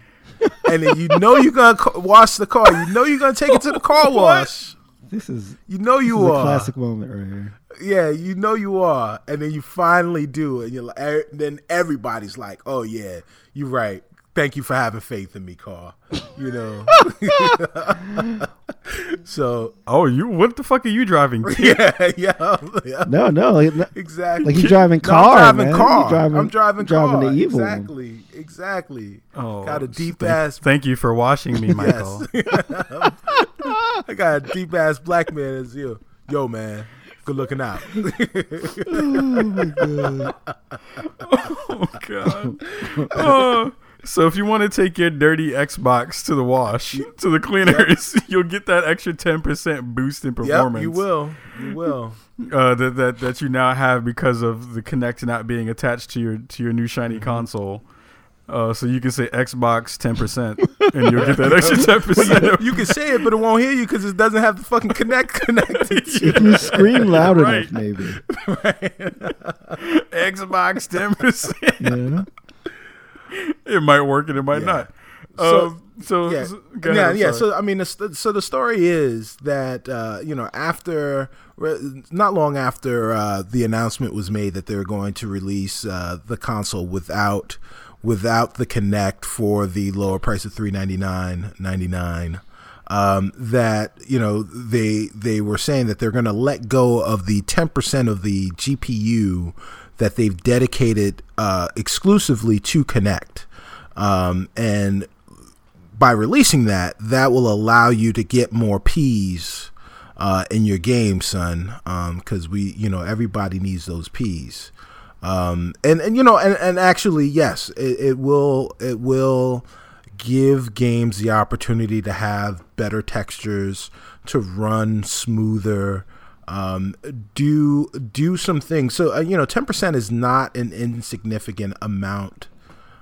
And 0.70 0.84
then 0.84 0.98
you 1.00 1.08
know 1.20 1.36
you're 1.38 1.52
gonna 1.52 1.78
ca- 1.78 2.00
wash 2.00 2.38
the 2.38 2.46
car. 2.48 2.66
You 2.72 2.94
know 2.94 3.04
you're 3.04 3.20
gonna 3.20 3.34
take 3.34 3.52
it 3.54 3.62
to 3.62 3.72
the 3.72 3.80
car 3.80 4.12
wash. 4.12 4.76
This 5.10 5.30
is 5.30 5.56
You 5.68 5.80
know 5.80 6.00
you 6.00 6.18
this 6.20 6.28
a 6.28 6.34
are. 6.34 6.44
classic 6.44 6.78
moment 6.78 7.12
right 7.12 7.28
here. 7.28 7.54
Yeah, 7.82 8.10
you 8.10 8.36
know 8.36 8.56
you 8.56 8.82
are, 8.82 9.20
and 9.28 9.42
then 9.42 9.52
you 9.52 9.62
finally 9.62 10.28
do 10.28 10.62
it. 10.62 10.66
And 10.66 10.74
you're 10.74 10.84
like, 10.84 11.00
eh, 11.00 11.22
then 11.32 11.60
everybody's 11.70 12.38
like, 12.38 12.62
"Oh 12.66 12.84
yeah, 12.84 13.22
you're 13.54 13.70
right. 13.70 14.04
Thank 14.40 14.56
you 14.56 14.64
for 14.64 14.74
having 14.74 15.02
faith 15.02 15.36
in 15.36 15.44
me, 15.44 15.56
Carl. 15.56 15.96
You 16.38 16.50
know. 16.54 16.86
so 19.26 19.74
Oh, 19.86 20.06
you 20.06 20.30
what 20.30 20.56
the 20.56 20.64
fuck 20.64 20.86
are 20.86 20.90
you 20.90 21.04
driving? 21.04 21.44
yeah, 21.60 21.92
yeah, 22.16 22.56
yeah. 22.86 23.04
No, 23.10 23.28
no, 23.30 23.52
like, 23.52 23.76
no- 23.76 23.86
Exactly. 23.96 24.54
Like 24.54 24.64
you 24.64 24.70
driving 24.70 25.02
car, 25.02 25.36
No, 25.36 25.42
I'm 25.42 25.56
driving 25.58 25.66
man. 25.72 25.76
car. 25.76 26.04
You 26.04 26.10
driving- 26.10 26.38
I'm 26.38 26.48
driving 26.48 26.86
driving 26.86 27.20
car. 27.22 27.32
the 27.32 27.38
evil 27.38 27.60
one. 27.60 27.68
Exactly. 27.70 28.20
Exactly. 28.34 29.22
Oh, 29.36 29.66
Got 29.66 29.84
a 29.84 29.90
deep 29.90 30.20
thank, 30.20 30.32
ass. 30.32 30.58
Thank 30.58 30.86
you 30.86 30.96
for 30.96 31.14
washing 31.14 31.60
me, 31.60 31.74
Michael. 31.74 32.26
I 32.34 34.14
got 34.16 34.38
a 34.38 34.40
deep 34.54 34.74
ass 34.74 35.00
black 35.00 35.34
man 35.34 35.56
as 35.56 35.76
you. 35.76 36.00
Yo, 36.30 36.48
man. 36.48 36.86
Good 37.26 37.36
looking 37.36 37.60
out. 37.60 37.82
Oh 37.94 38.16
my 39.52 39.74
god. 39.76 40.36
Oh 41.70 41.86
god. 42.08 42.58
Oh. 43.16 43.74
So 44.10 44.26
if 44.26 44.36
you 44.36 44.44
want 44.44 44.64
to 44.64 44.70
take 44.70 44.98
your 44.98 45.12
dirty 45.12 45.52
Xbox 45.52 46.26
to 46.26 46.34
the 46.34 46.44
wash, 46.44 47.00
to 47.18 47.30
the 47.30 47.40
cleaners, 47.40 48.16
you'll 48.28 48.42
get 48.44 48.66
that 48.66 48.84
extra 48.84 49.14
ten 49.14 49.42
percent 49.42 49.94
boost 49.94 50.26
in 50.26 50.34
performance. 50.34 50.76
yep, 50.78 50.82
you 50.82 50.90
will. 50.92 51.30
You 51.62 51.76
will. 51.76 52.14
Uh, 52.54 52.74
that, 52.74 52.96
that 52.96 53.20
that 53.20 53.42
you 53.42 53.50
now 53.50 53.74
have 53.74 54.06
because 54.06 54.42
of 54.42 54.74
the 54.74 54.82
Kinect 54.82 55.26
not 55.26 55.46
being 55.46 55.68
attached 55.68 56.10
to 56.12 56.22
your 56.22 56.38
to 56.38 56.64
your 56.64 56.72
new 56.72 56.88
shiny 56.88 57.16
Mm-hmm. 57.16 57.24
console. 57.26 57.84
Uh, 58.48 58.74
so 58.74 58.86
you 58.88 59.02
can 59.02 59.12
say 59.12 59.28
Xbox 59.28 59.98
ten 59.98 60.16
percent, 60.16 60.58
and 60.94 61.12
you'll 61.12 61.26
get 61.26 61.36
that 61.36 61.52
extra 61.52 61.76
ten 61.78 62.00
percent. 62.02 62.42
You 62.62 62.68
you 62.68 62.74
can 62.74 62.86
say 62.86 63.12
it, 63.12 63.24
but 63.26 63.34
it 63.34 63.36
won't 63.36 63.62
hear 63.62 63.74
you 63.74 63.86
because 63.86 64.06
it 64.06 64.16
doesn't 64.16 64.42
have 64.42 64.58
the 64.58 64.64
fucking 64.64 64.92
Kinect 64.92 65.28
connected. 65.34 66.06
to 66.06 66.28
if 66.30 66.42
you 66.42 66.58
scream 66.58 67.08
loud 67.10 67.42
Right. 67.42 67.70
enough, 67.70 67.72
maybe. 67.74 68.06
Xbox 70.12 70.88
ten 70.88 71.14
percent. 71.16 71.76
Yeah. 71.82 72.24
It 73.66 73.82
might 73.84 74.02
work 74.02 74.30
and 74.30 74.38
it 74.38 74.44
might 74.44 74.60
Yeah. 74.62 74.66
not. 74.66 74.92
So- 75.38 75.68
um, 75.68 75.84
so 76.02 76.30
yeah, 76.32 76.46
so- 76.46 76.62
go 76.80 76.94
yeah, 76.94 77.12
yeah. 77.12 77.32
So 77.32 77.54
I 77.54 77.62
mean, 77.62 77.78
the, 77.80 78.12
so 78.14 78.32
the 78.32 78.42
story 78.42 78.88
is 78.88 79.36
that 79.44 79.88
uh, 79.90 80.20
you 80.24 80.34
know 80.34 80.50
after 80.54 81.30
not 82.10 82.34
long 82.34 82.56
after 82.58 83.12
uh, 83.14 83.44
the 83.44 83.64
announcement 83.66 84.14
was 84.14 84.32
made 84.32 84.54
that 84.54 84.66
they 84.68 84.76
were 84.76 84.86
going 84.86 85.14
to 85.16 85.28
release 85.28 85.84
uh, 85.86 86.18
the 86.26 86.38
console 86.38 86.88
without 86.88 87.58
without 88.02 88.54
the 88.56 88.66
Kinect 88.66 89.26
for 89.26 89.68
the 89.68 89.92
lower 89.92 90.20
price 90.20 90.46
of 90.46 90.54
three 90.54 90.72
ninety 90.72 90.96
nine 90.98 91.52
ninety 91.60 91.88
nine. 91.88 92.40
Um, 92.88 93.34
that 93.36 93.92
you 94.08 94.18
know 94.20 94.42
they 94.44 95.10
they 95.14 95.42
were 95.42 95.58
saying 95.58 95.88
that 95.88 96.00
they're 96.00 96.12
going 96.12 96.26
to 96.26 96.32
let 96.34 96.70
go 96.70 97.02
of 97.02 97.26
the 97.26 97.42
ten 97.42 97.68
percent 97.68 98.08
of 98.08 98.24
the 98.24 98.52
GPU 98.52 99.54
that 100.00 100.16
they've 100.16 100.42
dedicated 100.44 101.22
uh, 101.38 101.70
exclusively 101.78 102.60
to 102.60 102.84
Kinect, 102.84 103.46
um, 103.96 104.50
and 104.58 105.08
by 105.98 106.12
releasing 106.12 106.66
that, 106.66 106.96
that 107.00 107.32
will 107.32 107.52
allow 107.52 107.90
you 107.90 108.12
to 108.14 108.24
get 108.24 108.52
more 108.52 108.80
P's 108.80 109.72
uh, 110.18 110.46
in 110.50 110.66
your 110.66 110.78
game, 110.78 111.22
son. 111.22 111.76
Because 111.86 112.50
we, 112.50 112.74
you 112.74 112.90
know, 112.90 113.02
everybody 113.02 113.60
needs 113.60 113.86
those 113.86 114.10
P's. 114.10 114.72
Um, 115.22 115.74
and 115.84 116.00
and 116.00 116.16
you 116.16 116.24
know, 116.24 116.38
and, 116.38 116.56
and 116.58 116.80
actually, 116.80 117.28
yes, 117.28 117.70
it, 117.72 118.00
it 118.00 118.18
will 118.18 118.76
it 118.80 119.00
will 119.00 119.66
give 120.18 120.74
games 120.74 121.18
the 121.18 121.30
opportunity 121.30 122.02
to 122.02 122.14
have 122.14 122.64
better 122.76 123.02
textures, 123.02 123.92
to 124.28 124.40
run 124.40 125.04
smoother. 125.04 126.06
Um, 126.50 126.96
do 127.36 127.90
do 127.90 128.36
some 128.36 128.60
things. 128.60 128.96
So 128.96 129.14
uh, 129.16 129.20
you 129.22 129.38
know, 129.38 129.46
ten 129.46 129.66
percent 129.66 129.96
is 129.96 130.12
not 130.12 130.58
an 130.58 130.74
insignificant 130.74 131.76
amount 131.82 132.48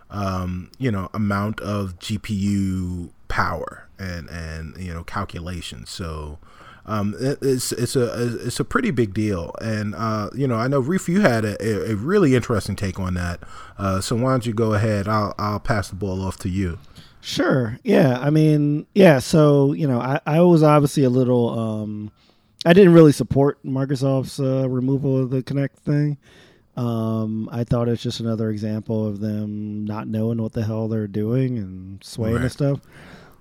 um, 0.10 0.72
you 0.78 0.92
know 0.92 1.10
amount 1.14 1.60
of 1.62 2.00
GPU 2.00 3.10
power 3.28 3.88
and 4.00 4.30
and 4.30 4.76
you 4.78 4.94
know 4.94 5.04
calculations. 5.04 5.90
So 5.90 6.40
um, 6.86 7.16
it, 7.20 7.40
it's 7.42 7.72
it's 7.72 7.96
a 7.96 8.46
it's 8.46 8.60
a 8.60 8.66
pretty 8.66 8.92
big 8.92 9.14
deal. 9.14 9.54
And 9.62 9.96
uh, 9.96 10.30
you 10.34 10.48
know 10.48 10.56
I 10.56 10.68
know 10.68 10.80
Reef, 10.80 11.10
you 11.10 11.22
had 11.22 11.46
a, 11.46 11.92
a 11.92 11.96
really 11.96 12.36
interesting 12.36 12.76
take 12.76 13.00
on 13.00 13.14
that. 13.16 13.42
Uh, 13.78 14.02
so 14.02 14.16
why 14.16 14.32
don't 14.32 14.46
you 14.46 14.54
go 14.54 14.74
ahead? 14.74 15.08
I'll 15.08 15.34
I'll 15.38 15.60
pass 15.60 15.90
the 15.90 15.96
ball 15.96 16.22
off 16.24 16.38
to 16.40 16.50
you. 16.50 16.80
Sure. 17.20 17.78
Yeah. 17.84 18.20
I 18.22 18.30
mean, 18.30 18.86
yeah. 18.94 19.20
So 19.20 19.74
you 19.74 19.88
know, 19.88 20.00
I, 20.00 20.20
I 20.26 20.42
was 20.42 20.64
obviously 20.64 21.04
a 21.04 21.10
little. 21.10 21.58
Um, 21.58 22.12
I 22.66 22.74
didn't 22.74 22.94
really 22.94 23.12
support 23.12 23.60
Microsoft's 23.66 24.40
uh, 24.40 24.68
removal 24.70 25.22
of 25.22 25.30
the 25.30 25.44
Kinect 25.44 25.74
thing. 25.86 26.18
Um, 26.76 27.50
I 27.52 27.64
thought 27.64 27.88
it's 27.90 28.04
just 28.04 28.20
another 28.20 28.50
example 28.50 29.08
of 29.08 29.20
them 29.20 29.86
not 29.86 30.08
knowing 30.08 30.42
what 30.42 30.54
the 30.54 30.64
hell 30.64 30.88
they're 30.88 31.08
doing 31.08 31.58
and 31.58 32.04
swaying 32.04 32.36
Right. 32.36 32.44
and 32.44 32.52
stuff. 32.52 32.80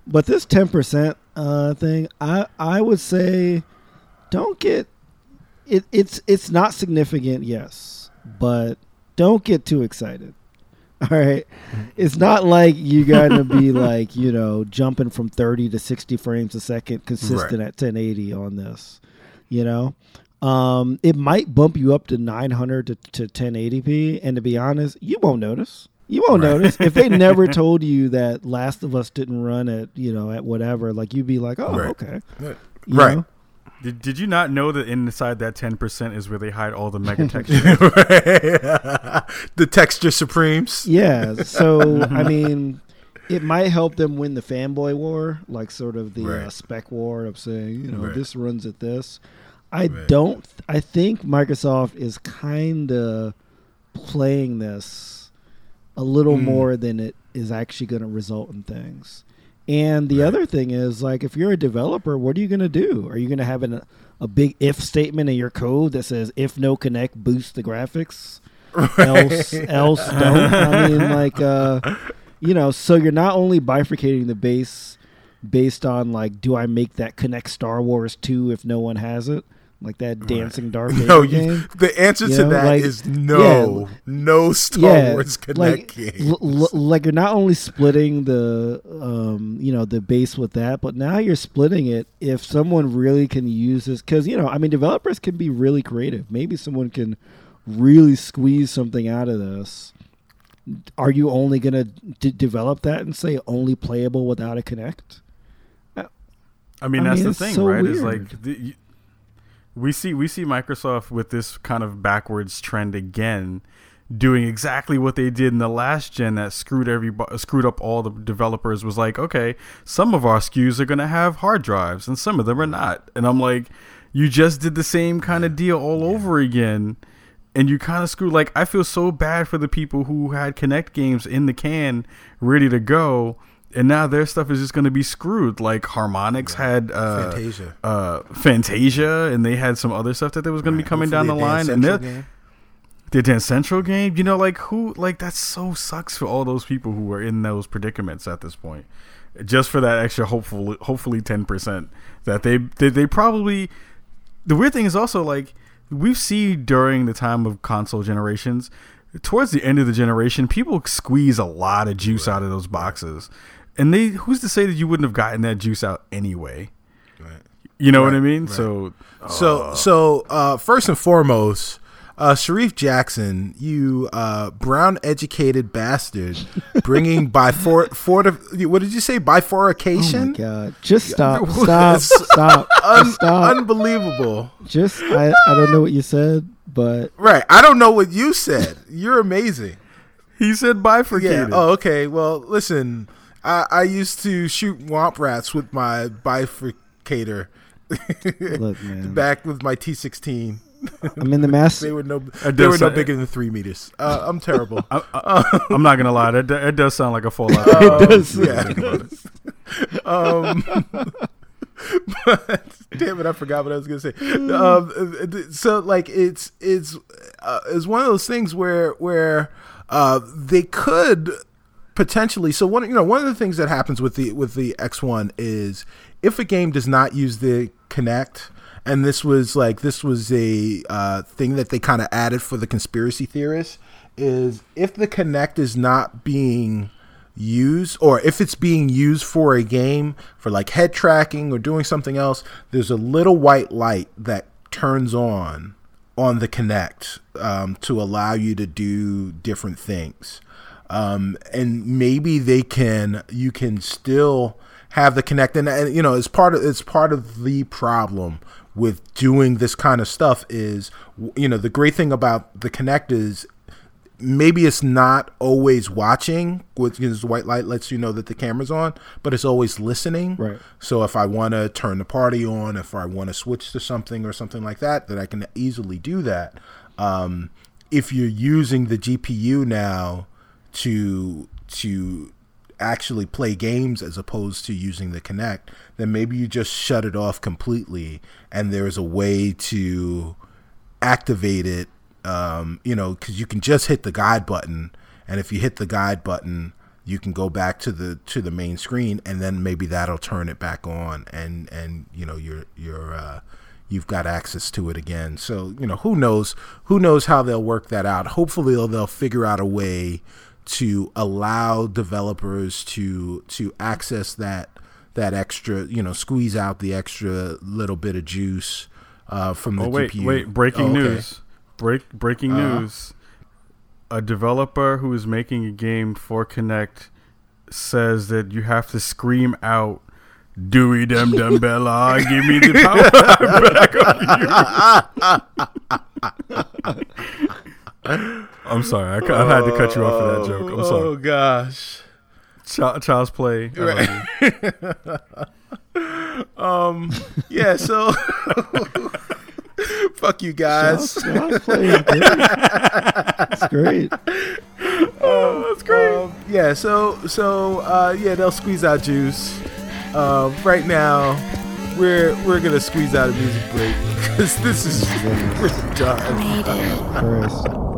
But 0.07 0.25
this 0.25 0.45
ten 0.45 0.67
percent 0.69 1.17
uh, 1.35 1.73
thing, 1.73 2.07
I 2.21 2.47
I 2.57 2.81
would 2.81 2.99
say, 2.99 3.61
don't 4.31 4.57
get 4.59 4.87
it. 5.67 5.83
It's 5.91 6.21
it's 6.27 6.49
not 6.49 6.73
significant, 6.73 7.43
yes, 7.43 8.09
but 8.39 8.77
don't 9.17 9.43
get 9.43 9.65
too 9.65 9.81
excited. 9.83 10.33
All 11.11 11.15
right. 11.19 11.45
It's 11.95 12.15
not 12.15 12.43
like 12.45 12.73
you're 12.77 13.05
going 13.05 13.29
to 13.31 13.43
be 13.43 13.71
like, 13.71 14.15
you 14.15 14.31
know, 14.31 14.63
jumping 14.63 15.11
from 15.11 15.29
30 15.29 15.69
to 15.69 15.77
60 15.77 16.17
frames 16.17 16.55
a 16.55 16.59
second 16.59 17.05
consistent 17.05 17.61
at 17.61 17.79
1080 17.79 18.33
on 18.33 18.55
this, 18.55 18.99
you 19.49 19.63
know? 19.63 19.93
Um, 20.41 20.99
it 21.01 21.15
might 21.15 21.55
bump 21.55 21.77
you 21.77 21.93
up 21.95 22.07
to 22.07 22.17
900 22.17 22.87
to, 22.87 22.95
to 23.13 23.27
1080p. 23.27 24.19
And 24.21 24.35
to 24.35 24.41
be 24.41 24.57
honest, 24.57 24.97
you 25.01 25.17
won't 25.21 25.39
notice. 25.39 25.87
You 26.07 26.23
won't 26.27 26.43
Right. 26.43 26.51
notice. 26.51 26.77
If 26.79 26.93
they 26.93 27.09
never 27.27 27.47
told 27.47 27.83
you 27.83 28.09
that 28.09 28.45
Last 28.45 28.83
of 28.83 28.95
Us 28.95 29.09
didn't 29.09 29.41
run 29.43 29.67
at, 29.67 29.89
you 29.95 30.13
know, 30.13 30.31
at 30.31 30.45
whatever, 30.45 30.93
like 30.93 31.13
you'd 31.13 31.27
be 31.27 31.39
like, 31.39 31.59
oh, 31.59 31.73
Right. 31.75 31.89
okay. 31.89 32.21
You 32.39 32.55
Right. 32.87 33.15
know? 33.17 33.25
Did, 33.83 34.01
did 34.01 34.17
you 34.17 34.25
not 34.25 34.49
know 34.51 34.71
that 34.71 34.87
inside 34.87 35.37
that 35.39 35.53
ten 35.53 35.77
percent 35.77 36.15
is 36.15 36.27
where 36.29 36.39
they 36.39 36.49
hide 36.49 36.73
all 36.73 36.89
the 36.89 36.99
mega 36.99 37.27
textures? 37.27 37.61
the 39.55 39.67
texture 39.69 40.09
supremes. 40.11 40.85
Yeah. 40.87 41.35
So 41.43 42.01
I 42.09 42.23
mean, 42.23 42.81
it 43.29 43.43
might 43.43 43.67
help 43.67 43.95
them 43.95 44.15
win 44.17 44.33
the 44.35 44.41
fanboy 44.41 44.95
war, 44.95 45.39
like 45.47 45.71
sort 45.71 45.95
of 45.95 46.13
the 46.13 46.25
uh, 46.45 46.49
spec 46.49 46.91
war 46.91 47.25
of 47.25 47.37
saying, 47.37 47.81
you 47.85 47.91
know, 47.91 48.03
Right. 48.05 48.13
this 48.13 48.35
runs 48.35 48.65
at 48.65 48.79
this. 48.79 49.19
I 49.71 49.87
Right. 49.87 50.07
don't. 50.07 50.45
I 50.69 50.79
think 50.79 51.23
Microsoft 51.23 51.95
is 51.95 52.17
kind 52.17 52.91
of 52.91 53.33
playing 53.93 54.59
this 54.59 55.31
a 55.95 56.03
little 56.03 56.37
Mm. 56.37 56.43
more 56.43 56.77
than 56.77 56.99
it 56.99 57.15
is 57.33 57.51
actually 57.51 57.87
going 57.87 58.01
to 58.01 58.07
result 58.07 58.49
in 58.51 58.63
things. 58.63 59.23
And 59.67 60.07
the 60.07 60.19
Right. 60.19 60.27
other 60.27 60.45
thing 60.45 60.71
is, 60.71 61.03
like, 61.03 61.23
if 61.23 61.35
you're 61.35 61.51
a 61.51 61.57
developer, 61.57 62.17
what 62.17 62.37
are 62.37 62.39
you 62.39 62.47
going 62.47 62.61
to 62.61 62.69
do? 62.69 63.07
Are 63.09 63.17
you 63.17 63.27
going 63.27 63.39
to 63.39 63.43
have 63.43 63.63
an, 63.63 63.81
a 64.21 64.27
big 64.27 64.55
if 64.61 64.79
statement 64.81 65.29
in 65.29 65.35
your 65.35 65.49
code 65.49 65.91
that 65.91 66.03
says, 66.03 66.31
if 66.37 66.57
no 66.57 66.77
Kinect, 66.77 67.15
boost 67.15 67.55
the 67.55 67.63
graphics? 67.63 68.39
else 68.99 69.53
else 69.53 70.07
don't. 70.11 70.53
I 70.53 70.87
mean, 70.87 71.09
like, 71.09 71.41
uh, 71.41 71.81
you 72.39 72.53
know, 72.53 72.71
so 72.71 72.95
you're 72.95 73.11
not 73.11 73.35
only 73.35 73.59
bifurcating 73.59 74.27
the 74.27 74.35
base 74.35 74.97
based 75.47 75.85
on 75.85 76.11
like, 76.11 76.41
do 76.41 76.55
I 76.55 76.65
make 76.65 76.93
that 76.95 77.15
Kinect 77.15 77.47
Star 77.47 77.81
Wars 77.81 78.15
two 78.15 78.51
if 78.51 78.65
no 78.65 78.79
one 78.79 78.95
has 78.97 79.29
it, 79.29 79.45
like 79.81 79.99
that 79.99 80.25
dancing 80.25 80.71
Vader 80.71 80.89
No, 80.91 81.21
you, 81.21 81.57
the 81.77 81.93
answer 81.99 82.25
You 82.25 82.35
to 82.37 82.43
know, 82.43 82.49
that 82.49 82.65
like- 82.65 82.83
is 82.83 83.05
no, 83.05 83.87
no 84.07 84.51
Star 84.51 85.13
Wars 85.13 85.37
Kinect 85.37 85.57
like, 85.57 85.97
l- 86.19 86.39
l- 86.41 86.69
like 86.73 87.05
you're 87.05 87.11
not 87.11 87.33
only 87.35 87.53
splitting 87.53 88.23
the, 88.23 88.81
um, 89.01 89.57
you 89.59 89.71
know, 89.71 89.85
the 89.85 90.01
base 90.01 90.37
with 90.37 90.53
that, 90.53 90.81
but 90.81 90.95
now 90.95 91.19
you're 91.19 91.35
splitting 91.35 91.85
it. 91.85 92.07
If 92.19 92.43
someone 92.43 92.93
really 92.95 93.27
can 93.27 93.47
use 93.47 93.85
this, 93.85 94.01
because 94.01 94.27
you 94.27 94.35
know, 94.37 94.47
I 94.47 94.57
mean, 94.57 94.71
developers 94.71 95.19
can 95.19 95.37
be 95.37 95.49
really 95.51 95.83
creative. 95.83 96.29
Maybe 96.31 96.55
someone 96.55 96.89
can 96.89 97.15
really 97.67 98.15
squeeze 98.15 98.71
something 98.71 99.07
out 99.07 99.27
of 99.29 99.39
this. 99.39 99.93
Are 100.97 101.11
you 101.11 101.29
only 101.29 101.59
gonna 101.59 101.85
d- 101.85 102.31
develop 102.31 102.81
that 102.81 103.01
and 103.01 103.15
say 103.15 103.39
only 103.47 103.75
playable 103.75 104.25
without 104.25 104.57
a 104.57 104.61
Kinect? 104.61 105.21
I 106.81 106.87
mean, 106.87 107.07
I 107.07 107.09
that's 107.09 107.21
mean, 107.21 107.29
the 107.29 107.33
thing, 107.33 107.55
so 107.55 107.67
right? 107.67 107.85
Is 107.85 108.03
like 108.03 108.41
the, 108.41 108.75
we 109.75 109.91
see 109.91 110.13
we 110.13 110.27
see 110.27 110.45
Microsoft 110.45 111.11
with 111.11 111.29
this 111.29 111.57
kind 111.57 111.83
of 111.83 112.01
backwards 112.01 112.61
trend 112.61 112.93
again, 112.93 113.61
doing 114.15 114.43
exactly 114.43 114.97
what 114.97 115.15
they 115.15 115.29
did 115.29 115.53
in 115.53 115.57
the 115.57 115.69
last 115.69 116.13
gen 116.13 116.35
that 116.35 116.53
screwed 116.53 116.87
every 116.87 117.11
screwed 117.37 117.65
up 117.65 117.81
all 117.81 118.03
the 118.03 118.11
developers. 118.11 118.85
Was 118.85 118.97
like, 118.97 119.17
okay, 119.17 119.55
some 119.85 120.13
of 120.13 120.25
our 120.25 120.39
SKUs 120.39 120.79
are 120.79 120.85
going 120.85 120.99
to 120.99 121.07
have 121.07 121.37
hard 121.37 121.63
drives, 121.63 122.07
and 122.07 122.17
some 122.17 122.39
of 122.39 122.45
them 122.45 122.61
are 122.61 122.67
not. 122.67 123.09
And 123.15 123.25
I'm 123.25 123.39
like, 123.39 123.69
you 124.13 124.29
just 124.29 124.61
did 124.61 124.75
the 124.75 124.83
same 124.83 125.19
kind 125.19 125.45
of 125.45 125.55
deal 125.55 125.79
all 125.79 126.03
over 126.03 126.37
again. 126.39 126.97
And 127.57 127.69
you 127.71 127.79
kind 127.79 128.03
of 128.03 128.09
screw. 128.09 128.29
Like 128.29 128.51
I 128.55 128.65
feel 128.65 128.83
so 128.83 129.11
bad 129.11 129.47
for 129.47 129.57
the 129.57 129.67
people 129.67 130.03
who 130.03 130.31
had 130.31 130.55
Kinect 130.55 130.93
games 130.93 131.25
in 131.25 131.47
the 131.47 131.53
can 131.53 132.05
ready 132.39 132.69
to 132.69 132.79
go. 132.79 133.35
And 133.73 133.87
now 133.87 134.05
their 134.05 134.25
stuff 134.25 134.51
is 134.51 134.59
just 134.59 134.73
going 134.73 134.85
to 134.85 134.91
be 134.91 135.03
screwed. 135.03 135.59
Like 135.59 135.81
Harmonix 135.81 136.53
had 136.53 136.91
uh, 136.91 137.31
Fantasia. 137.31 137.75
uh, 137.83 138.19
Fantasia, 138.33 139.31
and 139.33 139.45
they 139.45 139.55
had 139.55 139.77
some 139.77 139.91
other 139.91 140.13
stuff 140.13 140.33
that 140.33 140.43
they 140.43 140.51
was 140.51 140.61
going 140.61 140.77
to 140.77 140.83
be 140.83 140.87
coming 140.87 141.09
down 141.09 141.27
the 141.27 141.35
line. 141.35 141.69
And 141.69 141.83
they're, 141.83 142.25
the 143.11 143.21
Dance 143.23 143.45
Central 143.45 143.81
game, 143.81 144.17
you 144.17 144.23
know, 144.23 144.37
like 144.37 144.57
who, 144.57 144.93
like 144.95 145.19
that 145.19 145.33
so 145.33 145.73
sucks 145.73 146.17
for 146.17 146.25
all 146.25 146.45
those 146.45 146.65
people 146.65 146.91
who 146.93 147.11
are 147.11 147.21
in 147.21 147.41
those 147.41 147.65
predicaments 147.65 148.27
at 148.27 148.41
this 148.41 148.55
point. 148.55 148.85
Just 149.43 149.69
for 149.69 149.81
that 149.81 149.99
extra, 149.99 150.25
hopefully, 150.25 150.77
hopefully 150.81 151.21
ten 151.21 151.45
percent 151.45 151.89
that 152.25 152.43
they, 152.43 152.57
they 152.57 152.89
they 152.89 153.07
probably. 153.07 153.69
The 154.45 154.55
weird 154.55 154.73
thing 154.73 154.85
is 154.85 154.95
also 154.95 155.23
like 155.23 155.53
we've 155.89 156.17
seen 156.17 156.65
during 156.65 157.05
the 157.05 157.13
time 157.13 157.45
of 157.45 157.61
console 157.61 158.03
generations, 158.03 158.69
towards 159.21 159.51
the 159.51 159.63
end 159.63 159.79
of 159.79 159.87
the 159.87 159.93
generation, 159.93 160.47
people 160.47 160.81
squeeze 160.85 161.39
a 161.39 161.45
lot 161.45 161.87
of 161.87 161.97
juice 161.97 162.27
out 162.27 162.43
of 162.43 162.49
those 162.49 162.67
boxes, 162.67 163.29
and 163.77 163.93
they 163.93 164.07
who's 164.07 164.39
to 164.41 164.49
say 164.49 164.65
that 164.65 164.73
you 164.73 164.87
wouldn't 164.87 165.05
have 165.05 165.13
gotten 165.13 165.41
that 165.41 165.57
juice 165.57 165.83
out 165.83 166.03
anyway? 166.11 166.69
Right. 167.19 167.41
You 167.79 167.91
know 167.91 168.01
what 168.01 168.13
I 168.15 168.19
mean? 168.19 168.45
right. 168.45 168.55
So 168.55 168.93
So 169.29 169.73
so 169.75 170.25
uh, 170.29 170.57
first 170.57 170.89
and 170.89 170.97
foremost, 170.97 171.79
uh, 172.17 172.33
Shareef 172.33 172.73
Jackson, 172.75 173.53
you 173.59 174.09
uh, 174.11 174.49
brown 174.51 174.97
educated 175.03 175.71
bastard, 175.71 176.37
bringing 176.83 177.27
by 177.39 177.51
for 177.51 177.87
for 177.87 178.23
what 178.23 178.81
did 178.81 178.93
you 178.93 178.99
say 178.99 179.17
Oh 179.17 179.19
my 179.19 179.25
bifurcation? 179.39 180.33
god! 180.33 180.75
Just 180.81 181.09
stop! 181.11 181.47
Stop! 181.49 182.01
Stop! 182.01 182.67
Un- 182.83 183.11
stop! 183.11 183.55
unbelievable. 183.55 184.51
Just 184.65 185.01
I, 185.03 185.29
I 185.47 185.53
don't 185.53 185.71
know 185.71 185.81
what 185.81 185.91
you 185.91 186.01
said, 186.01 186.47
but 186.67 187.11
Right. 187.17 187.43
I 187.49 187.61
don't 187.61 187.77
know 187.79 187.91
what 187.91 188.11
you 188.11 188.33
said. 188.33 188.77
You're 188.89 189.19
amazing. 189.19 189.77
he 190.39 190.55
said 190.55 190.77
Yeah. 190.77 190.81
bifurcated. 190.81 191.49
Oh, 191.51 191.69
okay. 191.73 192.07
Well, 192.07 192.39
listen. 192.39 193.09
I, 193.43 193.65
I 193.71 193.83
used 193.83 194.21
to 194.23 194.47
shoot 194.49 194.79
womp 194.87 195.19
rats 195.19 195.53
with 195.53 195.71
my 195.71 196.07
bifurcator 196.09 197.47
look, 197.89 198.81
man, 198.83 199.13
back 199.13 199.45
with 199.45 199.63
my 199.63 199.75
T16. 199.75 200.57
I'm 201.17 201.33
in 201.33 201.41
the 201.41 201.79
They 201.81 201.91
were 201.91 202.03
no. 202.03 202.19
They 202.19 202.67
were 202.67 202.77
no 202.77 202.89
bigger 202.89 203.15
than 203.15 203.25
three 203.25 203.49
meters. 203.49 203.91
Uh, 203.97 204.23
I'm 204.25 204.39
terrible. 204.39 204.85
I, 204.91 205.01
I, 205.13 205.59
I'm 205.69 205.81
not 205.81 205.97
gonna 205.97 206.11
lie, 206.11 206.31
that 206.31 206.49
it 206.51 206.75
does 206.75 206.93
sound 206.93 207.13
like 207.13 207.25
a 207.25 207.31
Fallout. 207.31 207.67
Um, 207.77 208.03
It 208.03 208.09
does. 208.09 208.35
Yeah. 208.37 208.63
um, 210.05 210.63
but, 212.25 212.65
damn 212.97 213.19
it, 213.19 213.25
I 213.25 213.33
forgot 213.33 213.63
what 213.65 213.73
I 213.73 213.77
was 213.77 213.87
gonna 213.87 213.99
say. 213.99 214.13
Um, 214.53 215.51
so 215.51 215.79
like 215.79 216.09
it's 216.09 216.51
it's 216.59 216.97
uh, 217.39 217.59
it's 217.69 217.87
one 217.87 218.01
of 218.01 218.07
those 218.07 218.27
things 218.27 218.55
where 218.55 218.91
where 218.93 219.51
uh, 219.89 220.19
they 220.35 220.63
could 220.63 221.31
potentially. 221.95 222.51
So 222.51 222.65
one 222.67 222.83
you 222.83 222.95
know 222.95 223.03
one 223.03 223.19
of 223.19 223.25
the 223.25 223.35
things 223.35 223.57
that 223.57 223.69
happens 223.69 224.01
with 224.01 224.15
the 224.15 224.31
with 224.33 224.53
the 224.53 224.75
X1 224.79 225.31
is 225.37 225.85
if 226.21 226.39
a 226.39 226.43
game 226.43 226.71
does 226.71 226.87
not 226.87 227.13
use 227.13 227.39
the 227.39 227.71
Kinect. 227.89 228.49
And 228.87 229.03
this 229.03 229.23
was 229.23 229.55
like 229.55 229.81
this 229.81 230.03
was 230.03 230.31
a 230.31 230.81
uh, 230.89 231.21
thing 231.23 231.55
that 231.57 231.69
they 231.69 231.77
kind 231.79 232.01
of 232.01 232.07
added 232.11 232.41
for 232.41 232.55
the 232.55 232.65
conspiracy 232.65 233.25
theorists 233.25 233.79
is 234.15 234.63
if 234.75 234.93
the 234.93 235.07
Kinect 235.07 235.59
is 235.59 235.75
not 235.75 236.23
being 236.23 236.89
used 237.35 237.97
or 238.01 238.19
if 238.21 238.39
it's 238.41 238.55
being 238.55 238.89
used 238.89 239.23
for 239.23 239.55
a 239.55 239.61
game 239.61 240.15
for 240.37 240.49
like 240.49 240.71
head 240.71 240.93
tracking 240.93 241.53
or 241.53 241.59
doing 241.59 241.83
something 241.83 242.17
else 242.17 242.43
there's 242.71 242.89
a 242.89 242.95
little 242.95 243.37
white 243.37 243.71
light 243.71 244.07
that 244.17 244.47
turns 244.71 245.13
on 245.13 245.75
on 246.17 246.39
the 246.39 246.47
Kinect 246.47 247.19
um, 247.39 247.75
to 247.81 248.01
allow 248.01 248.33
you 248.33 248.55
to 248.55 248.65
do 248.65 249.31
different 249.33 249.77
things. 249.77 250.41
Um, 250.89 251.37
and 251.53 251.85
maybe 251.85 252.39
they 252.39 252.61
can 252.63 253.23
you 253.29 253.51
can 253.51 253.81
still 253.81 254.57
have 254.91 255.15
the 255.15 255.23
Kinect 255.23 255.55
and, 255.55 255.67
and 255.67 255.93
you 255.93 256.01
know 256.01 256.13
it's 256.13 256.29
part 256.29 256.55
of 256.55 256.63
it's 256.63 256.81
part 256.81 257.11
of 257.11 257.43
the 257.43 257.65
problem 257.65 258.39
with 258.77 259.13
doing 259.15 259.55
this 259.55 259.75
kind 259.75 259.99
of 259.99 260.07
stuff 260.07 260.45
is 260.49 260.91
you 261.35 261.49
know 261.49 261.57
the 261.57 261.69
great 261.69 261.95
thing 261.95 262.11
about 262.11 262.59
the 262.61 262.69
Kinect 262.69 263.11
is 263.11 263.45
maybe 264.19 264.65
it's 264.65 264.81
not 264.81 265.33
always 265.39 265.89
watching 265.89 266.63
because 266.75 267.21
the 267.21 267.27
white 267.27 267.45
light 267.45 267.65
lets 267.65 267.91
you 267.91 267.97
know 267.97 268.11
that 268.11 268.25
the 268.27 268.33
camera's 268.33 268.71
on 268.71 268.93
but 269.21 269.31
it's 269.33 269.45
always 269.45 269.79
listening 269.79 270.35
Right. 270.37 270.57
so 270.79 271.03
if 271.03 271.15
i 271.15 271.25
want 271.27 271.51
to 271.53 271.69
turn 271.69 271.99
the 271.99 272.05
party 272.05 272.43
on 272.43 272.77
if 272.77 272.95
i 272.95 273.05
want 273.05 273.27
to 273.27 273.33
switch 273.35 273.71
to 273.73 273.79
something 273.79 274.25
or 274.25 274.33
something 274.33 274.63
like 274.63 274.79
that 274.79 275.07
that 275.07 275.19
i 275.19 275.27
can 275.27 275.45
easily 275.53 275.99
do 275.99 276.23
that 276.23 276.55
um, 276.97 277.51
if 277.91 278.11
you're 278.11 278.27
using 278.27 278.85
the 278.85 278.97
gpu 278.97 279.65
now 279.67 280.25
to 280.73 281.47
to 281.67 282.33
actually 282.79 283.25
play 283.25 283.55
games 283.55 284.01
as 284.01 284.17
opposed 284.17 284.65
to 284.65 284.73
using 284.73 285.11
the 285.11 285.21
Kinect 285.21 285.69
then 285.97 286.11
maybe 286.11 286.37
you 286.37 286.47
just 286.47 286.71
shut 286.71 287.05
it 287.05 287.15
off 287.15 287.41
completely 287.41 288.21
and 288.51 288.73
there's 288.73 288.97
a 288.97 289.03
way 289.03 289.51
to 289.53 290.35
activate 291.01 291.65
it 291.65 291.87
um, 292.23 292.79
you 292.83 292.95
know 292.95 293.15
because 293.15 293.39
you 293.39 293.45
can 293.45 293.61
just 293.61 293.87
hit 293.87 294.03
the 294.03 294.11
guide 294.11 294.45
button 294.45 294.91
and 295.27 295.39
if 295.39 295.51
you 295.51 295.59
hit 295.59 295.77
the 295.77 295.85
guide 295.85 296.23
button 296.23 296.73
you 297.05 297.19
can 297.19 297.31
go 297.31 297.49
back 297.49 297.79
to 297.79 297.91
the 297.91 298.19
to 298.25 298.41
the 298.41 298.51
main 298.51 298.77
screen 298.77 299.21
and 299.25 299.41
then 299.41 299.63
maybe 299.63 299.85
that'll 299.85 300.17
turn 300.17 300.49
it 300.49 300.59
back 300.59 300.85
on 300.85 301.25
and 301.31 301.71
and 301.71 302.05
you 302.13 302.25
know 302.25 302.35
you're 302.35 302.65
you're 302.75 303.13
uh, 303.13 303.39
you've 303.89 304.07
got 304.07 304.25
access 304.25 304.69
to 304.71 304.89
it 304.89 304.97
again. 304.97 305.37
So 305.37 305.73
you 305.79 305.87
know 305.87 305.97
who 305.97 306.15
knows? 306.15 306.55
Who 306.85 306.99
knows 306.99 307.25
how 307.25 307.41
they'll 307.41 307.63
work 307.63 307.87
that 307.87 308.05
out? 308.05 308.27
Hopefully 308.27 308.75
they'll, 308.75 308.87
they'll 308.87 309.07
figure 309.07 309.45
out 309.45 309.59
a 309.59 309.65
way 309.65 310.21
to 310.67 311.11
allow 311.15 311.87
developers 311.87 312.83
to 312.85 313.41
to 313.47 313.73
access 313.79 314.33
that 314.35 314.69
that 315.13 315.33
extra 315.33 315.85
you 315.85 316.03
know 316.03 316.13
squeeze 316.13 316.55
out 316.55 316.79
the 316.79 316.93
extra 316.93 317.55
little 317.61 317.95
bit 317.95 318.15
of 318.15 318.25
juice 318.25 318.87
uh, 319.29 319.53
from 319.53 319.77
the 319.77 319.83
Oh 319.83 319.89
wait, 319.89 320.11
GPU. 320.11 320.25
wait! 320.25 320.53
Breaking 320.53 320.85
Oh, 320.87 320.91
okay. 320.91 320.99
news! 320.99 321.41
Break 321.77 322.09
breaking 322.13 322.51
Uh-huh. 322.53 322.79
news! 322.81 323.13
A 324.11 324.21
developer 324.21 324.97
who 324.97 325.11
is 325.13 325.25
making 325.27 325.65
a 325.65 325.71
game 325.71 326.15
for 326.15 326.45
Kinect 326.45 327.07
says 327.69 328.27
that 328.29 328.51
you 328.53 328.61
have 328.63 328.87
to 328.91 328.99
scream 328.99 329.55
out 329.61 330.01
"Dewey 330.69 331.05
Dum 331.05 331.31
Dum 331.31 331.57
Bella, 331.61 332.19
give 332.27 332.45
me 332.45 332.59
the 332.59 332.73
power 332.83 333.09
back 333.73 333.95
on 334.05 334.17
you." 337.63 337.73
I'm 338.65 338.83
sorry, 338.83 339.17
I, 339.17 339.19
ca- 339.25 339.45
I 339.45 339.55
had 339.55 339.65
to 339.65 339.71
cut 339.77 339.95
you 339.95 340.03
off 340.05 340.19
for 340.19 340.27
that 340.39 340.45
joke. 340.47 340.71
I'm 340.71 340.83
sorry. 340.85 341.01
Oh 341.03 341.15
gosh. 341.15 342.01
Child, 342.65 343.01
child's 343.01 343.29
play. 343.31 343.71
I 343.77 343.79
love 343.79 343.99
you. 345.95 347.09
Yeah. 347.49 347.75
So. 347.77 348.11
Fuck 350.15 350.41
you 350.41 350.53
guys. 350.53 351.15
Y'all 351.23 351.59
playing 351.59 352.01
good. 352.03 352.23
It's 353.51 353.67
great. 353.67 354.09
that's 354.09 355.83
great. 355.83 356.15
Um, 356.15 356.33
yeah, 356.49 356.73
so 356.73 357.15
so 357.27 357.79
uh, 357.81 358.15
yeah, 358.19 358.33
they'll 358.35 358.49
squeeze 358.51 358.83
out 358.83 359.03
juice. 359.03 359.59
Um, 360.15 360.55
right 360.63 360.85
now, 360.87 361.35
we're 361.99 362.33
we're 362.45 362.59
gonna 362.59 362.79
squeeze 362.79 363.13
out 363.13 363.29
a 363.29 363.33
music 363.33 363.71
break 363.71 363.95
because 364.15 364.57
this 364.63 364.85
is 364.85 365.05
we're 365.61 365.69
done. 365.95 367.96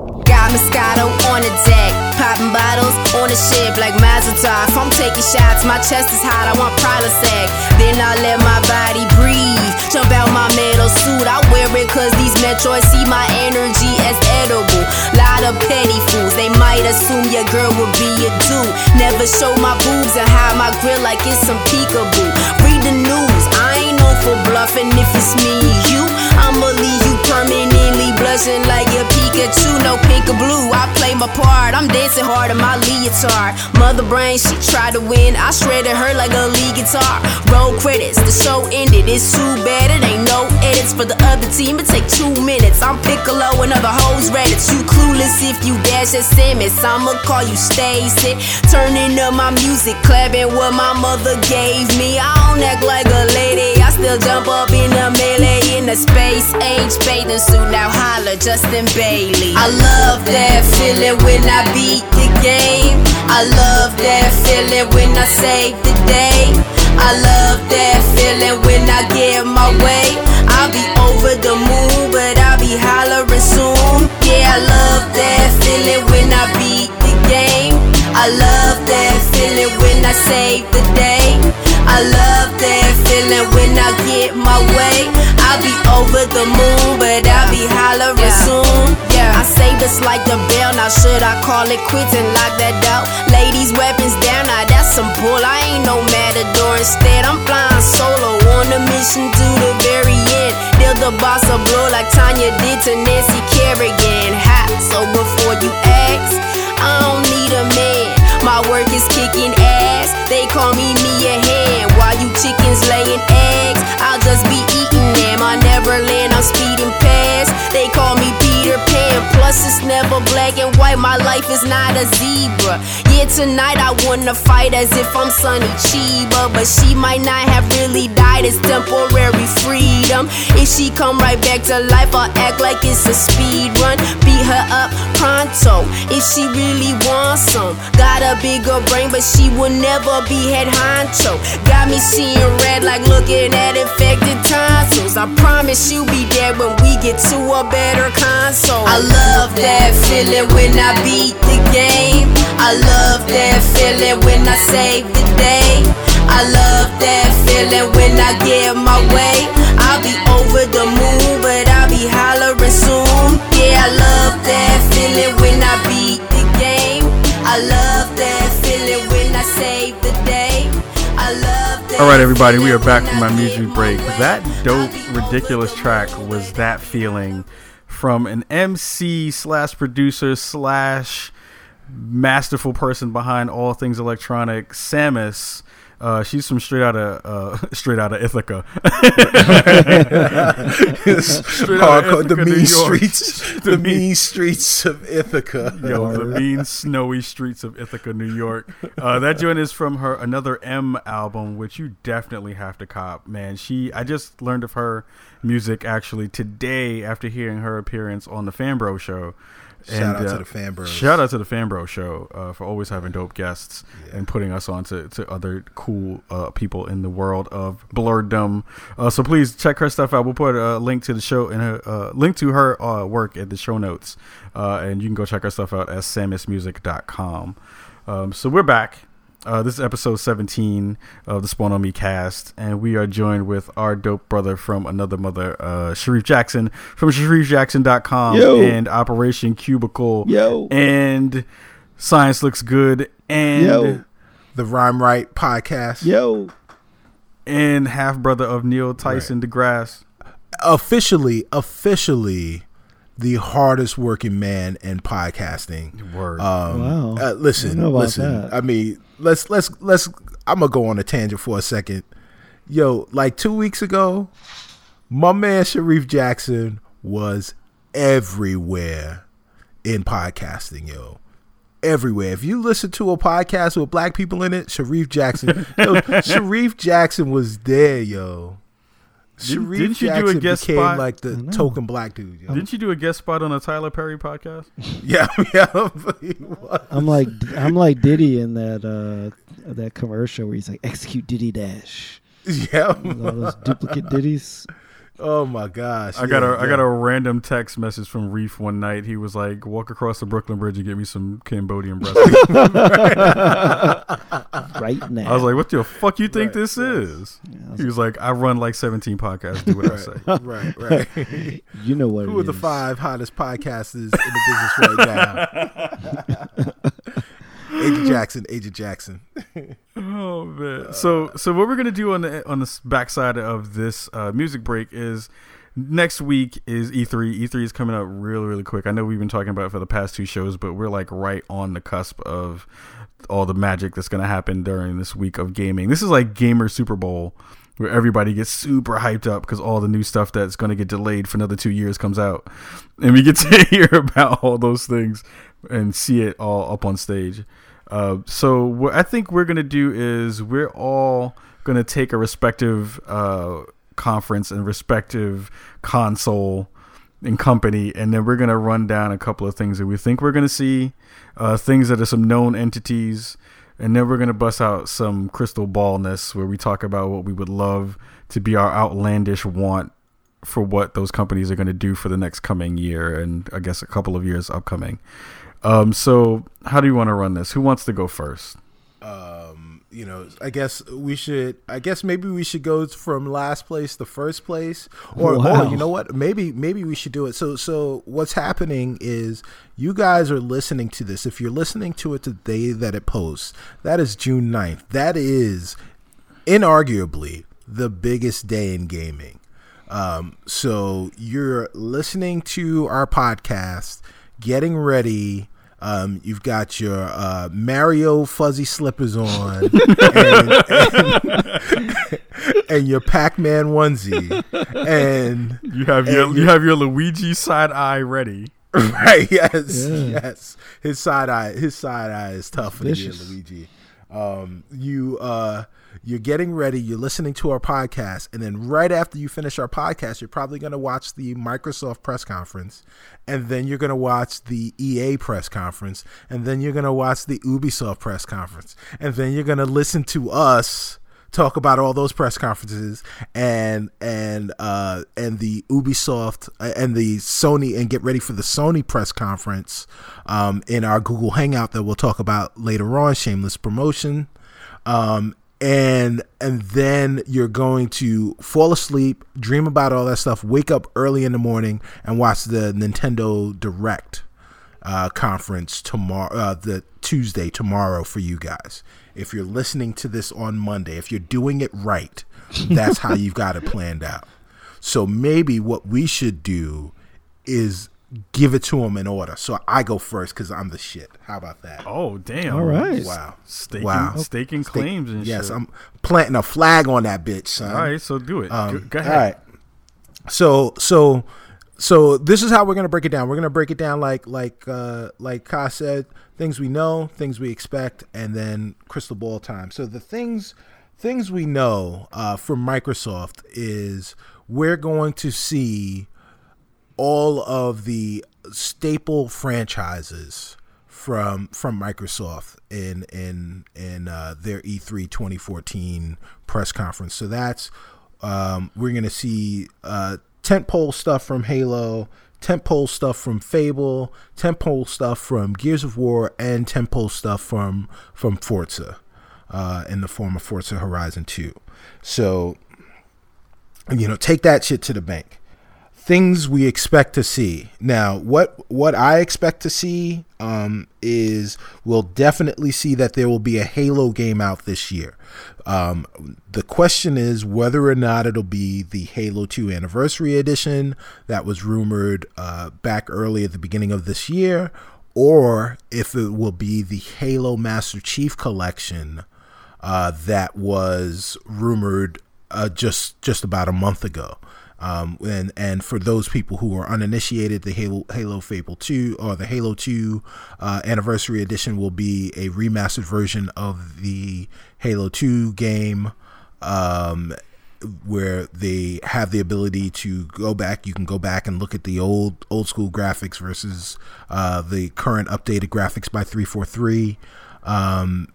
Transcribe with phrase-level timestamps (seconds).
[0.50, 4.74] Moscato on the deck, popping bottles on the ship like Mazel Tov.
[4.78, 7.48] I'm taking shots, my chest is hot, I want Prilosec.
[7.78, 9.74] Then I let my body breathe.
[9.90, 14.18] Jump out my metal suit, I wear it cause these Metroids see my energy as
[14.46, 14.86] edible.
[15.18, 18.74] Lot of petty fools, they might assume your girl would be a dude.
[19.02, 22.30] Never show my boobs and hide my grill like it's some peekaboo.
[22.62, 25.58] Read the news, I ain't known for bluffing if it's me
[25.90, 26.06] you.
[26.38, 29.09] I'ma leave you permanently blushing like a
[29.40, 30.68] Pikachu, no pink or blue.
[30.76, 33.56] I play my part, I'm dancing hard in my leotard.
[33.80, 37.24] Mother brain, she tried to win, I shredded her like a lead guitar.
[37.48, 41.48] Roll credits, the show ended, it's too bad, it ain't no edits for the other
[41.56, 41.80] team.
[41.80, 42.84] It take two minutes.
[42.84, 44.68] I'm Piccolo and other hoes Reddits.
[44.76, 46.76] You clueless if you dash at Simmons.
[46.84, 48.36] I'ma call you Stacy.
[48.68, 52.20] Turning up my music, clapping what my mother gave me.
[52.20, 55.39] I don't act like a lady, I still jump up in the melee
[55.98, 57.66] space age bathing suit.
[57.74, 59.58] Now holla, Justin Bailey.
[59.58, 63.02] I love that feeling when I beat the game.
[63.26, 66.54] I love that feeling when I save the day.
[67.00, 70.14] I love that feeling when I get my way.
[70.46, 74.06] I'll be over the moon, but I'll be hollering soon.
[74.28, 77.78] Yeah, I love that feeling when I beat the game.
[78.14, 81.19] I love that feeling when I save the day.
[81.90, 85.10] I love that feeling when I get my way.
[85.50, 88.46] I'll be over the moon, but I'll be hollering Yeah.
[88.46, 88.86] soon.
[89.16, 90.72] Yeah, I say this like the bell.
[90.78, 93.06] Now should I call it quits and lock that out?
[93.34, 94.46] Ladies, weapons down.
[94.48, 95.42] Now that's some bull.
[95.44, 96.78] I ain't no matador.
[96.78, 100.54] Instead, I'm flying solo on a mission to the very end.
[100.80, 104.32] Deal the boss a blow like Tonya did to Nancy Kerrigan.
[104.46, 104.60] Ha!
[104.80, 106.38] So before you ask,
[106.80, 108.08] I don't need a man.
[108.46, 109.52] My work is kicking
[110.10, 110.30] ass.
[110.30, 111.90] They call me Mia Hamm.
[111.98, 115.42] While you chickens laying eggs, I'll just be eating them.
[115.42, 117.54] I never land, I'm speeding past.
[117.72, 118.78] They call me Peter
[119.34, 120.98] Plus, it's never black and white.
[120.98, 122.80] My life is not a zebra.
[123.14, 126.54] Yeah, tonight I wanna fight as if I'm Sonny Chiba.
[126.54, 128.46] But she might not have really died.
[128.46, 130.28] It's temporary freedom.
[130.56, 133.98] If she come right back to life, I'll act like it's a speed run.
[134.24, 135.84] Beat her up pronto.
[136.08, 137.76] If she really wants some.
[138.00, 141.36] Got a bigger brain, but she will never be head honcho.
[141.68, 145.18] Got me seeing red like looking at infected tonsils.
[145.18, 148.88] I promise you'll be dead when we get to a better console.
[148.88, 152.28] I love that feeling when I beat the game.
[152.60, 155.84] I love that feeling when I save the day.
[156.28, 159.48] I love that feeling when I get my way.
[159.80, 163.40] I'll be over the moon, but I'll be hollering soon.
[163.56, 167.08] Yeah, I love that feeling when I beat the game.
[167.48, 170.68] I love that feeling when I save the day.
[171.16, 173.98] I love that All right, everybody, we are back from I our music break.
[174.20, 177.46] That dope, ridiculous track was that feeling
[177.90, 181.34] from an MC slash producer slash
[181.90, 185.64] masterful person behind all things electronic, Samus.
[186.02, 188.64] Uh, she's from straight out of uh, straight out of Ithaca.
[191.22, 195.78] Straight out of the Ithaca, New mean streets, The the mean- mean streets of Ithaca.
[195.84, 198.72] Yo, the mean snowy streets of Ithaca, New York.
[198.98, 203.28] Uh, that joint is from her another M album, which you definitely have to cop.
[203.28, 205.06] Man, she I just learned of her
[205.44, 209.34] music actually today after hearing her appearance on the Fanbro show.
[209.88, 210.88] Shout out to the Fanbros.
[210.88, 214.70] Shout out to the Fanbro show uh, for always having dope guests and putting us
[214.70, 218.64] on to, to other cool uh, people in the world of blurredom.
[218.98, 220.26] Uh, so please check her stuff out.
[220.26, 223.38] We'll put a link to the show and her uh, link to her uh, work
[223.38, 224.18] at the show notes,
[224.56, 227.56] uh, and you can go check her stuff out at samusmusic.com.
[228.08, 229.09] Um, so we're back.
[229.46, 233.48] Uh, this is episode 17 of the Spawn on Me cast, and we are joined
[233.48, 238.62] with our dope brother from another mother, uh, Shareef Jackson from ShareefJackson.com Yo.
[238.62, 240.68] and Operation Cubicle Yo.
[240.72, 241.46] and
[241.98, 244.04] Science Looks Good and Yo.
[244.56, 246.04] The Rhyme Right podcast.
[246.06, 246.50] Yo.
[247.48, 250.04] and half brother of Neil Tyson DeGrasse.
[250.62, 252.64] Officially, officially,
[253.18, 256.14] the hardest working man in podcasting.
[256.14, 256.42] Word.
[256.42, 257.16] Um, Wow.
[257.22, 258.42] uh, listen, don't know about listen.
[258.42, 258.54] that.
[258.54, 260.08] I mean, let's let's let's.
[260.48, 262.04] I'm gonna go on a tangent for a second.
[262.68, 264.30] Yo, like two weeks ago,
[265.10, 267.54] my man Shareef Jackson was
[267.94, 269.26] everywhere
[269.84, 270.88] in podcasting.
[270.88, 271.20] Yo,
[271.84, 272.32] everywhere.
[272.34, 276.78] If you listen to a podcast with black people in it, Shareef Jackson, yo, Shareef
[276.78, 278.02] Jackson was there.
[278.02, 278.58] Yo,
[279.40, 280.98] Shareef didn't you do a guest became spot?
[280.98, 282.42] like the token black dude.
[282.42, 282.54] Yo.
[282.54, 284.66] Didn't you do a guest spot on a Tyler Perry podcast?
[285.04, 286.78] Yeah, yeah.
[286.92, 289.36] I'm like I'm like Diddy in that uh
[289.66, 292.22] that commercial where he's like execute Diddy dash.
[292.46, 292.88] Yeah.
[292.88, 294.66] All those duplicate Diddies.
[295.20, 296.18] Oh my gosh.
[296.18, 299.06] I got yeah, a I got a random text message from Reef one night.
[299.06, 302.16] He was like, "Walk across the Brooklyn Bridge and get me some Cambodian breast."
[304.80, 305.30] Right now.
[305.30, 306.94] I was like, "What the fuck you think Right, this right.
[306.96, 307.42] is?"
[307.78, 309.66] He was like, "I run like 17 podcasts.
[309.66, 311.64] Do what I say." right, right.
[311.84, 314.98] you know what Who it are the five hottest podcasters in the business right
[316.84, 316.89] now?
[317.72, 319.22] Agent Jackson, Agent Jackson.
[319.96, 320.94] Oh man.
[320.94, 324.64] So so what we're gonna do on the on the backside of this uh, music
[324.64, 325.30] break is
[325.76, 327.40] next week is E E3.
[327.42, 328.88] E3 is coming up really really quick.
[328.88, 331.12] I know we've been talking about it for the past two shows, but we're like
[331.12, 332.66] right on the cusp of
[333.30, 335.90] all the magic that's gonna happen during this week of gaming.
[335.90, 337.36] This is like gamer Super Bowl.
[337.78, 340.90] Where everybody gets super hyped up because all the new stuff that's going to get
[340.90, 342.46] delayed for another two years comes out,
[343.02, 345.24] and we get to hear about all those things
[345.70, 347.46] and see it all up on stage.
[347.90, 353.00] Uh, so what I think we're gonna do is we're all gonna take a respective
[353.08, 353.62] uh,
[353.96, 355.50] conference and respective
[355.82, 356.70] console
[357.24, 360.22] and company, and then we're gonna run down a couple of things that we think
[360.22, 360.94] we're gonna see,
[361.38, 363.38] uh, things that are some known entities,
[363.78, 367.34] and then we're gonna bust out some crystal ballness where we talk about what we
[367.34, 367.98] would love
[368.30, 369.92] to be our outlandish want
[370.44, 373.60] for what those companies are going to do for the next coming year and I
[373.60, 375.00] guess a couple of years upcoming.
[375.64, 377.52] Um, so how do you want to run this?
[377.52, 378.58] Who wants to go first?
[379.02, 381.58] Um, you know, I guess we should.
[381.68, 385.66] I guess maybe we should go from last place to first place, or, Wow.
[385.68, 386.14] or you know what?
[386.14, 387.34] Maybe maybe we should do it.
[387.34, 389.42] So so what's happening is
[389.78, 391.26] you guys are listening to this.
[391.26, 393.54] If you're listening to it the day that it posts,
[393.84, 394.88] that is June 9th.
[394.90, 395.76] That is
[396.46, 399.40] inarguably the biggest day in gaming.
[399.90, 404.02] Um, so you're listening to our podcast,
[404.40, 405.50] getting ready.
[405.82, 409.64] Um, you've got your uh, Mario fuzzy slippers on,
[410.14, 412.20] and, and,
[412.70, 414.44] and your Pac-Man onesie,
[414.76, 418.48] and You have your you have your Luigi side eye ready.
[418.74, 419.96] right, yes, Yeah.
[420.22, 420.58] yes.
[420.82, 423.68] His side eye, his side eye is tough for the year, Luigi.
[424.12, 425.64] Um, you uh,
[426.04, 426.80] you're getting ready.
[426.80, 430.60] You're listening to our podcast, and then right after you finish our podcast, you're probably
[430.60, 432.84] going to watch the Microsoft press conference,
[433.28, 436.94] and then you're going to watch the EA press conference, and then you're going to
[436.94, 441.00] watch the Ubisoft press conference, and then you're going to listen to us
[441.32, 443.04] talk about all those press conferences
[443.36, 448.86] and and uh and the Ubisoft and the Sony and get ready for the Sony
[448.86, 449.86] press conference
[450.26, 453.14] um in our Google Hangout that we'll talk about later on.
[453.14, 454.28] Shameless promotion.
[454.86, 460.72] Um and and then you're going to fall asleep dream about all that stuff wake
[460.72, 464.24] up early in the morning and watch the Nintendo Direct
[464.82, 468.84] uh, conference tomorrow, uh, the Tuesday tomorrow for you guys.
[469.16, 472.24] If you're listening to this on Monday, if you're doing it right,
[472.70, 474.28] that's how you've got it planned out.
[474.80, 476.94] So maybe what we should do
[477.46, 477.90] is
[478.32, 479.36] give it to them in order.
[479.38, 481.10] So I go first because I'm the shit.
[481.22, 481.84] How about that?
[481.86, 482.56] Oh damn!
[482.56, 483.04] All right.
[483.04, 483.36] Wow.
[483.46, 484.16] staking Wow.
[484.18, 485.56] staking claims and yes, shit.
[485.56, 485.68] I'm
[486.02, 487.76] planting a flag on that bitch, son.
[487.76, 488.52] All right, so do it.
[488.52, 489.16] Um, go, go ahead.
[489.16, 489.38] right.
[490.30, 491.24] So so
[491.78, 493.30] so this is how we're gonna break it down.
[493.30, 496.06] We're gonna break it down like like uh, like Ka said,
[496.38, 499.72] things we know, things we expect, and then crystal ball time.
[499.72, 500.56] So the things
[500.98, 504.16] things we know uh, from Microsoft is
[504.48, 506.08] we're going to see
[507.00, 516.18] all of the staple franchises from from Microsoft in in in uh, their E3 2014
[516.46, 517.16] press conference.
[517.16, 517.72] So that's
[518.22, 522.10] um, we're gonna see uh, tentpole stuff from Halo,
[522.42, 528.36] tentpole stuff from Fable, tentpole stuff from Gears of War, and tentpole stuff from from
[528.36, 528.98] Forza
[529.50, 531.54] uh, in the form of Forza Horizon 2.
[532.02, 532.58] So
[533.90, 535.39] you know, take that shit to the bank
[536.10, 541.56] things we expect to see now what what i expect to see um is
[541.86, 545.16] we'll definitely see that there will be a halo game out this year
[545.68, 546.08] um
[546.52, 550.96] the question is whether or not it'll be the halo 2 anniversary edition
[551.28, 554.72] that was rumored uh back early at the beginning of this year
[555.14, 559.24] or if it will be the halo master chief collection
[559.82, 562.20] uh, that was rumored
[562.52, 564.38] uh, just just about a month ago.
[564.80, 569.36] Um, and and for those people who are uninitiated, the Halo Halo Fable Two or
[569.36, 570.24] the Halo Two
[570.60, 574.48] uh, Anniversary Edition will be a remastered version of the
[574.80, 576.12] Halo Two game.
[576.62, 577.34] Um,
[578.06, 581.86] where they have the ability to go back you can go back and look at
[581.86, 583.98] the old old school graphics versus
[584.30, 587.18] uh, the current updated graphics by 343
[587.64, 588.28] um,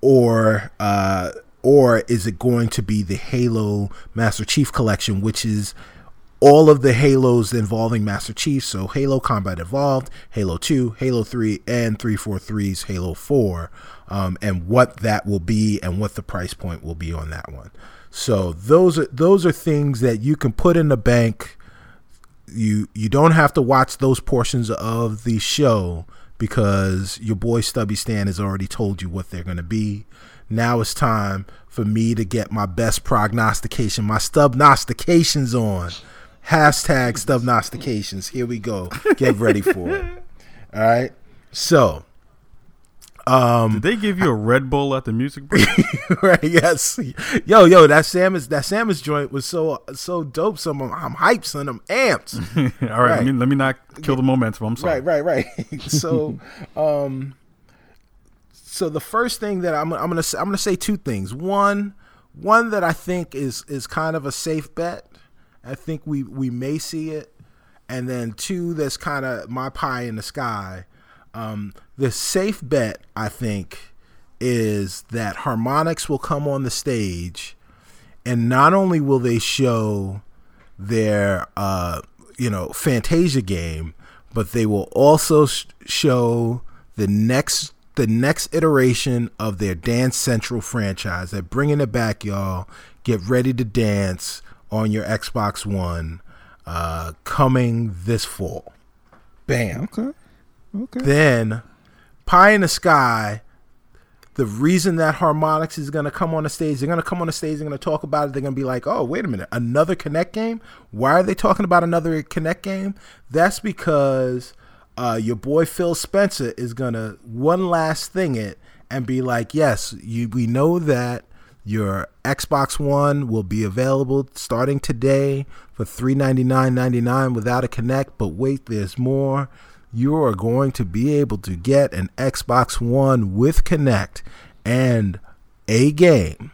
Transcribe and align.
or 0.00 0.70
uh, 0.78 1.30
or 1.62 2.00
is 2.00 2.26
it 2.26 2.38
going 2.38 2.68
to 2.70 2.82
be 2.82 3.02
the 3.02 3.16
Halo 3.16 3.90
Master 4.14 4.44
Chief 4.44 4.72
collection, 4.72 5.20
which 5.20 5.44
is 5.44 5.74
all 6.40 6.68
of 6.68 6.82
the 6.82 6.92
Halos 6.92 7.52
involving 7.52 8.04
Master 8.04 8.32
Chief? 8.32 8.64
So 8.64 8.86
Halo 8.88 9.20
Combat 9.20 9.58
Evolved, 9.58 10.10
Halo 10.30 10.56
Two, 10.56 10.90
Halo 10.98 11.24
Three, 11.24 11.60
and 11.66 11.98
343's 11.98 12.84
Halo 12.84 13.14
Four, 13.14 13.70
um, 14.08 14.36
and 14.42 14.68
what 14.68 14.98
that 14.98 15.26
will 15.26 15.40
be 15.40 15.80
and 15.82 16.00
what 16.00 16.14
the 16.14 16.22
price 16.22 16.54
point 16.54 16.82
will 16.82 16.94
be 16.94 17.12
on 17.12 17.30
that 17.30 17.52
one. 17.52 17.70
So 18.10 18.52
those 18.52 18.98
are 18.98 19.06
those 19.06 19.46
are 19.46 19.52
things 19.52 20.00
that 20.00 20.20
you 20.20 20.36
can 20.36 20.52
put 20.52 20.76
in 20.76 20.88
the 20.88 20.96
bank 20.96 21.56
you 22.54 22.88
you 22.94 23.08
don't 23.08 23.32
have 23.32 23.52
to 23.54 23.62
watch 23.62 23.98
those 23.98 24.20
portions 24.20 24.70
of 24.70 25.24
the 25.24 25.38
show 25.38 26.06
because 26.38 27.18
your 27.22 27.36
boy 27.36 27.60
Stubby 27.60 27.94
Stan 27.94 28.26
has 28.26 28.40
already 28.40 28.66
told 28.66 29.02
you 29.02 29.08
what 29.08 29.30
they're 29.30 29.44
going 29.44 29.56
to 29.56 29.62
be. 29.62 30.06
Now 30.52 30.80
it's 30.80 30.92
time 30.92 31.46
for 31.66 31.84
me 31.84 32.14
to 32.14 32.24
get 32.24 32.52
my 32.52 32.66
best 32.66 33.04
prognostication, 33.04 34.04
my 34.04 34.18
stubnostications 34.18 35.54
on. 35.58 35.92
Hashtag 36.48 37.14
stubnostications. 37.14 38.30
Here 38.30 38.44
we 38.44 38.58
go. 38.58 38.90
Get 39.16 39.36
ready 39.36 39.62
for 39.62 39.96
it. 39.96 40.04
All 40.74 40.82
right. 40.82 41.12
So, 41.52 42.04
um, 43.26 43.74
Did 43.74 43.82
they 43.82 43.96
give 43.96 44.18
you 44.18 44.28
a 44.28 44.34
Red 44.34 44.68
Bull 44.68 44.94
at 44.94 45.04
the 45.04 45.12
music 45.12 45.44
break? 45.44 45.66
right? 46.22 46.42
Yes. 46.42 46.98
Yo, 47.46 47.64
yo, 47.64 47.86
that 47.86 48.04
Samus, 48.04 48.48
that 48.48 48.64
Samus 48.64 49.02
joint 49.02 49.30
was 49.30 49.46
so 49.46 49.82
so 49.94 50.24
dope. 50.24 50.58
So 50.58 50.72
I'm, 50.72 50.82
I'm 50.82 51.14
hyped, 51.14 51.44
son. 51.44 51.68
I'm 51.68 51.80
amped. 51.88 52.34
All 52.90 53.02
right, 53.02 53.18
let 53.18 53.26
me 53.26 53.32
let 53.32 53.48
me 53.48 53.56
not 53.56 53.76
kill 54.02 54.16
the 54.16 54.22
momentum. 54.22 54.66
I'm 54.66 54.76
sorry. 54.76 55.00
Right, 55.00 55.22
right, 55.22 55.46
right. 55.46 55.82
so, 55.82 56.38
um, 56.76 57.34
so 58.72 58.88
the 58.88 59.00
first 59.00 59.38
thing 59.38 59.60
that 59.60 59.74
I'm, 59.74 59.92
I'm 59.92 60.08
gonna 60.08 60.22
I'm 60.38 60.46
gonna 60.46 60.56
say 60.56 60.76
two 60.76 60.96
things. 60.96 61.34
One, 61.34 61.92
one 62.32 62.70
that 62.70 62.82
I 62.82 62.94
think 62.94 63.34
is 63.34 63.66
is 63.68 63.86
kind 63.86 64.16
of 64.16 64.24
a 64.24 64.32
safe 64.32 64.74
bet. 64.74 65.06
I 65.62 65.74
think 65.74 66.00
we 66.06 66.22
we 66.22 66.48
may 66.48 66.78
see 66.78 67.10
it, 67.10 67.34
and 67.86 68.08
then 68.08 68.32
two 68.32 68.72
that's 68.72 68.96
kind 68.96 69.26
of 69.26 69.50
my 69.50 69.68
pie 69.68 70.04
in 70.04 70.16
the 70.16 70.22
sky. 70.22 70.86
Um, 71.34 71.74
the 71.98 72.10
safe 72.10 72.60
bet 72.62 73.02
I 73.14 73.28
think 73.28 73.78
is 74.40 75.02
that 75.10 75.36
Harmonix 75.36 76.08
will 76.08 76.18
come 76.18 76.48
on 76.48 76.62
the 76.62 76.70
stage, 76.70 77.54
and 78.24 78.48
not 78.48 78.72
only 78.72 79.02
will 79.02 79.18
they 79.18 79.38
show 79.38 80.22
their 80.78 81.46
uh, 81.58 82.00
you 82.38 82.48
know 82.48 82.68
Fantasia 82.68 83.42
game, 83.42 83.92
but 84.32 84.52
they 84.52 84.64
will 84.64 84.88
also 84.92 85.44
sh- 85.44 85.66
show 85.84 86.62
the 86.96 87.06
next 87.06 87.71
the 87.94 88.06
next 88.06 88.54
iteration 88.54 89.30
of 89.38 89.58
their 89.58 89.74
Dance 89.74 90.16
Central 90.16 90.60
franchise. 90.60 91.30
They're 91.30 91.42
bringing 91.42 91.80
it 91.80 91.92
back, 91.92 92.24
y'all. 92.24 92.68
Get 93.04 93.20
ready 93.28 93.52
to 93.52 93.64
dance 93.64 94.42
on 94.70 94.90
your 94.90 95.04
Xbox 95.04 95.66
One, 95.66 96.20
uh, 96.66 97.12
coming 97.24 97.94
this 98.04 98.24
fall. 98.24 98.72
Bam. 99.46 99.82
Okay. 99.84 100.12
Okay. 100.74 101.00
Then, 101.00 101.62
Pie 102.24 102.50
in 102.50 102.62
the 102.62 102.68
Sky. 102.68 103.42
The 104.34 104.46
reason 104.46 104.96
that 104.96 105.16
Harmonix 105.16 105.76
is 105.76 105.90
going 105.90 106.06
to 106.06 106.10
come 106.10 106.32
on 106.32 106.44
the 106.44 106.48
stage, 106.48 106.80
they're 106.80 106.86
going 106.86 106.96
to 106.96 107.02
come 107.02 107.20
on 107.20 107.26
the 107.26 107.34
stage, 107.34 107.58
they're 107.58 107.68
going 107.68 107.78
to 107.78 107.84
talk 107.84 108.02
about 108.02 108.30
it. 108.30 108.32
They're 108.32 108.40
going 108.40 108.54
to 108.54 108.58
be 108.58 108.64
like, 108.64 108.86
oh, 108.86 109.04
wait 109.04 109.26
a 109.26 109.28
minute, 109.28 109.48
another 109.52 109.94
Kinect 109.94 110.32
game? 110.32 110.62
Why 110.90 111.12
are 111.12 111.22
they 111.22 111.34
talking 111.34 111.66
about 111.66 111.84
another 111.84 112.22
Kinect 112.22 112.62
game? 112.62 112.94
That's 113.30 113.60
because 113.60 114.54
uh, 114.96 115.18
your 115.20 115.36
boy 115.36 115.64
Phil 115.64 115.94
Spencer 115.94 116.52
is 116.56 116.74
to 116.94 117.18
one 117.22 117.68
last 117.68 118.12
thing 118.12 118.34
it 118.34 118.58
and 118.90 119.06
be 119.06 119.22
like, 119.22 119.54
yes, 119.54 119.94
you, 120.02 120.28
we 120.28 120.46
know 120.46 120.78
that 120.78 121.24
your 121.64 122.08
Xbox 122.24 122.78
One 122.78 123.28
will 123.28 123.42
be 123.42 123.64
available 123.64 124.28
starting 124.34 124.80
today 124.80 125.46
for 125.72 125.84
$399.99 125.84 127.34
without 127.34 127.64
a 127.64 127.68
Kinect, 127.68 128.10
but 128.18 128.28
wait, 128.28 128.66
there's 128.66 128.98
more. 128.98 129.48
You 129.92 130.16
are 130.16 130.34
going 130.34 130.72
to 130.72 130.84
be 130.84 131.14
able 131.14 131.38
to 131.38 131.54
get 131.54 131.92
an 131.92 132.10
Xbox 132.16 132.80
One 132.80 133.34
with 133.34 133.64
Kinect 133.64 134.22
and 134.64 135.20
a 135.68 135.92
game, 135.92 136.50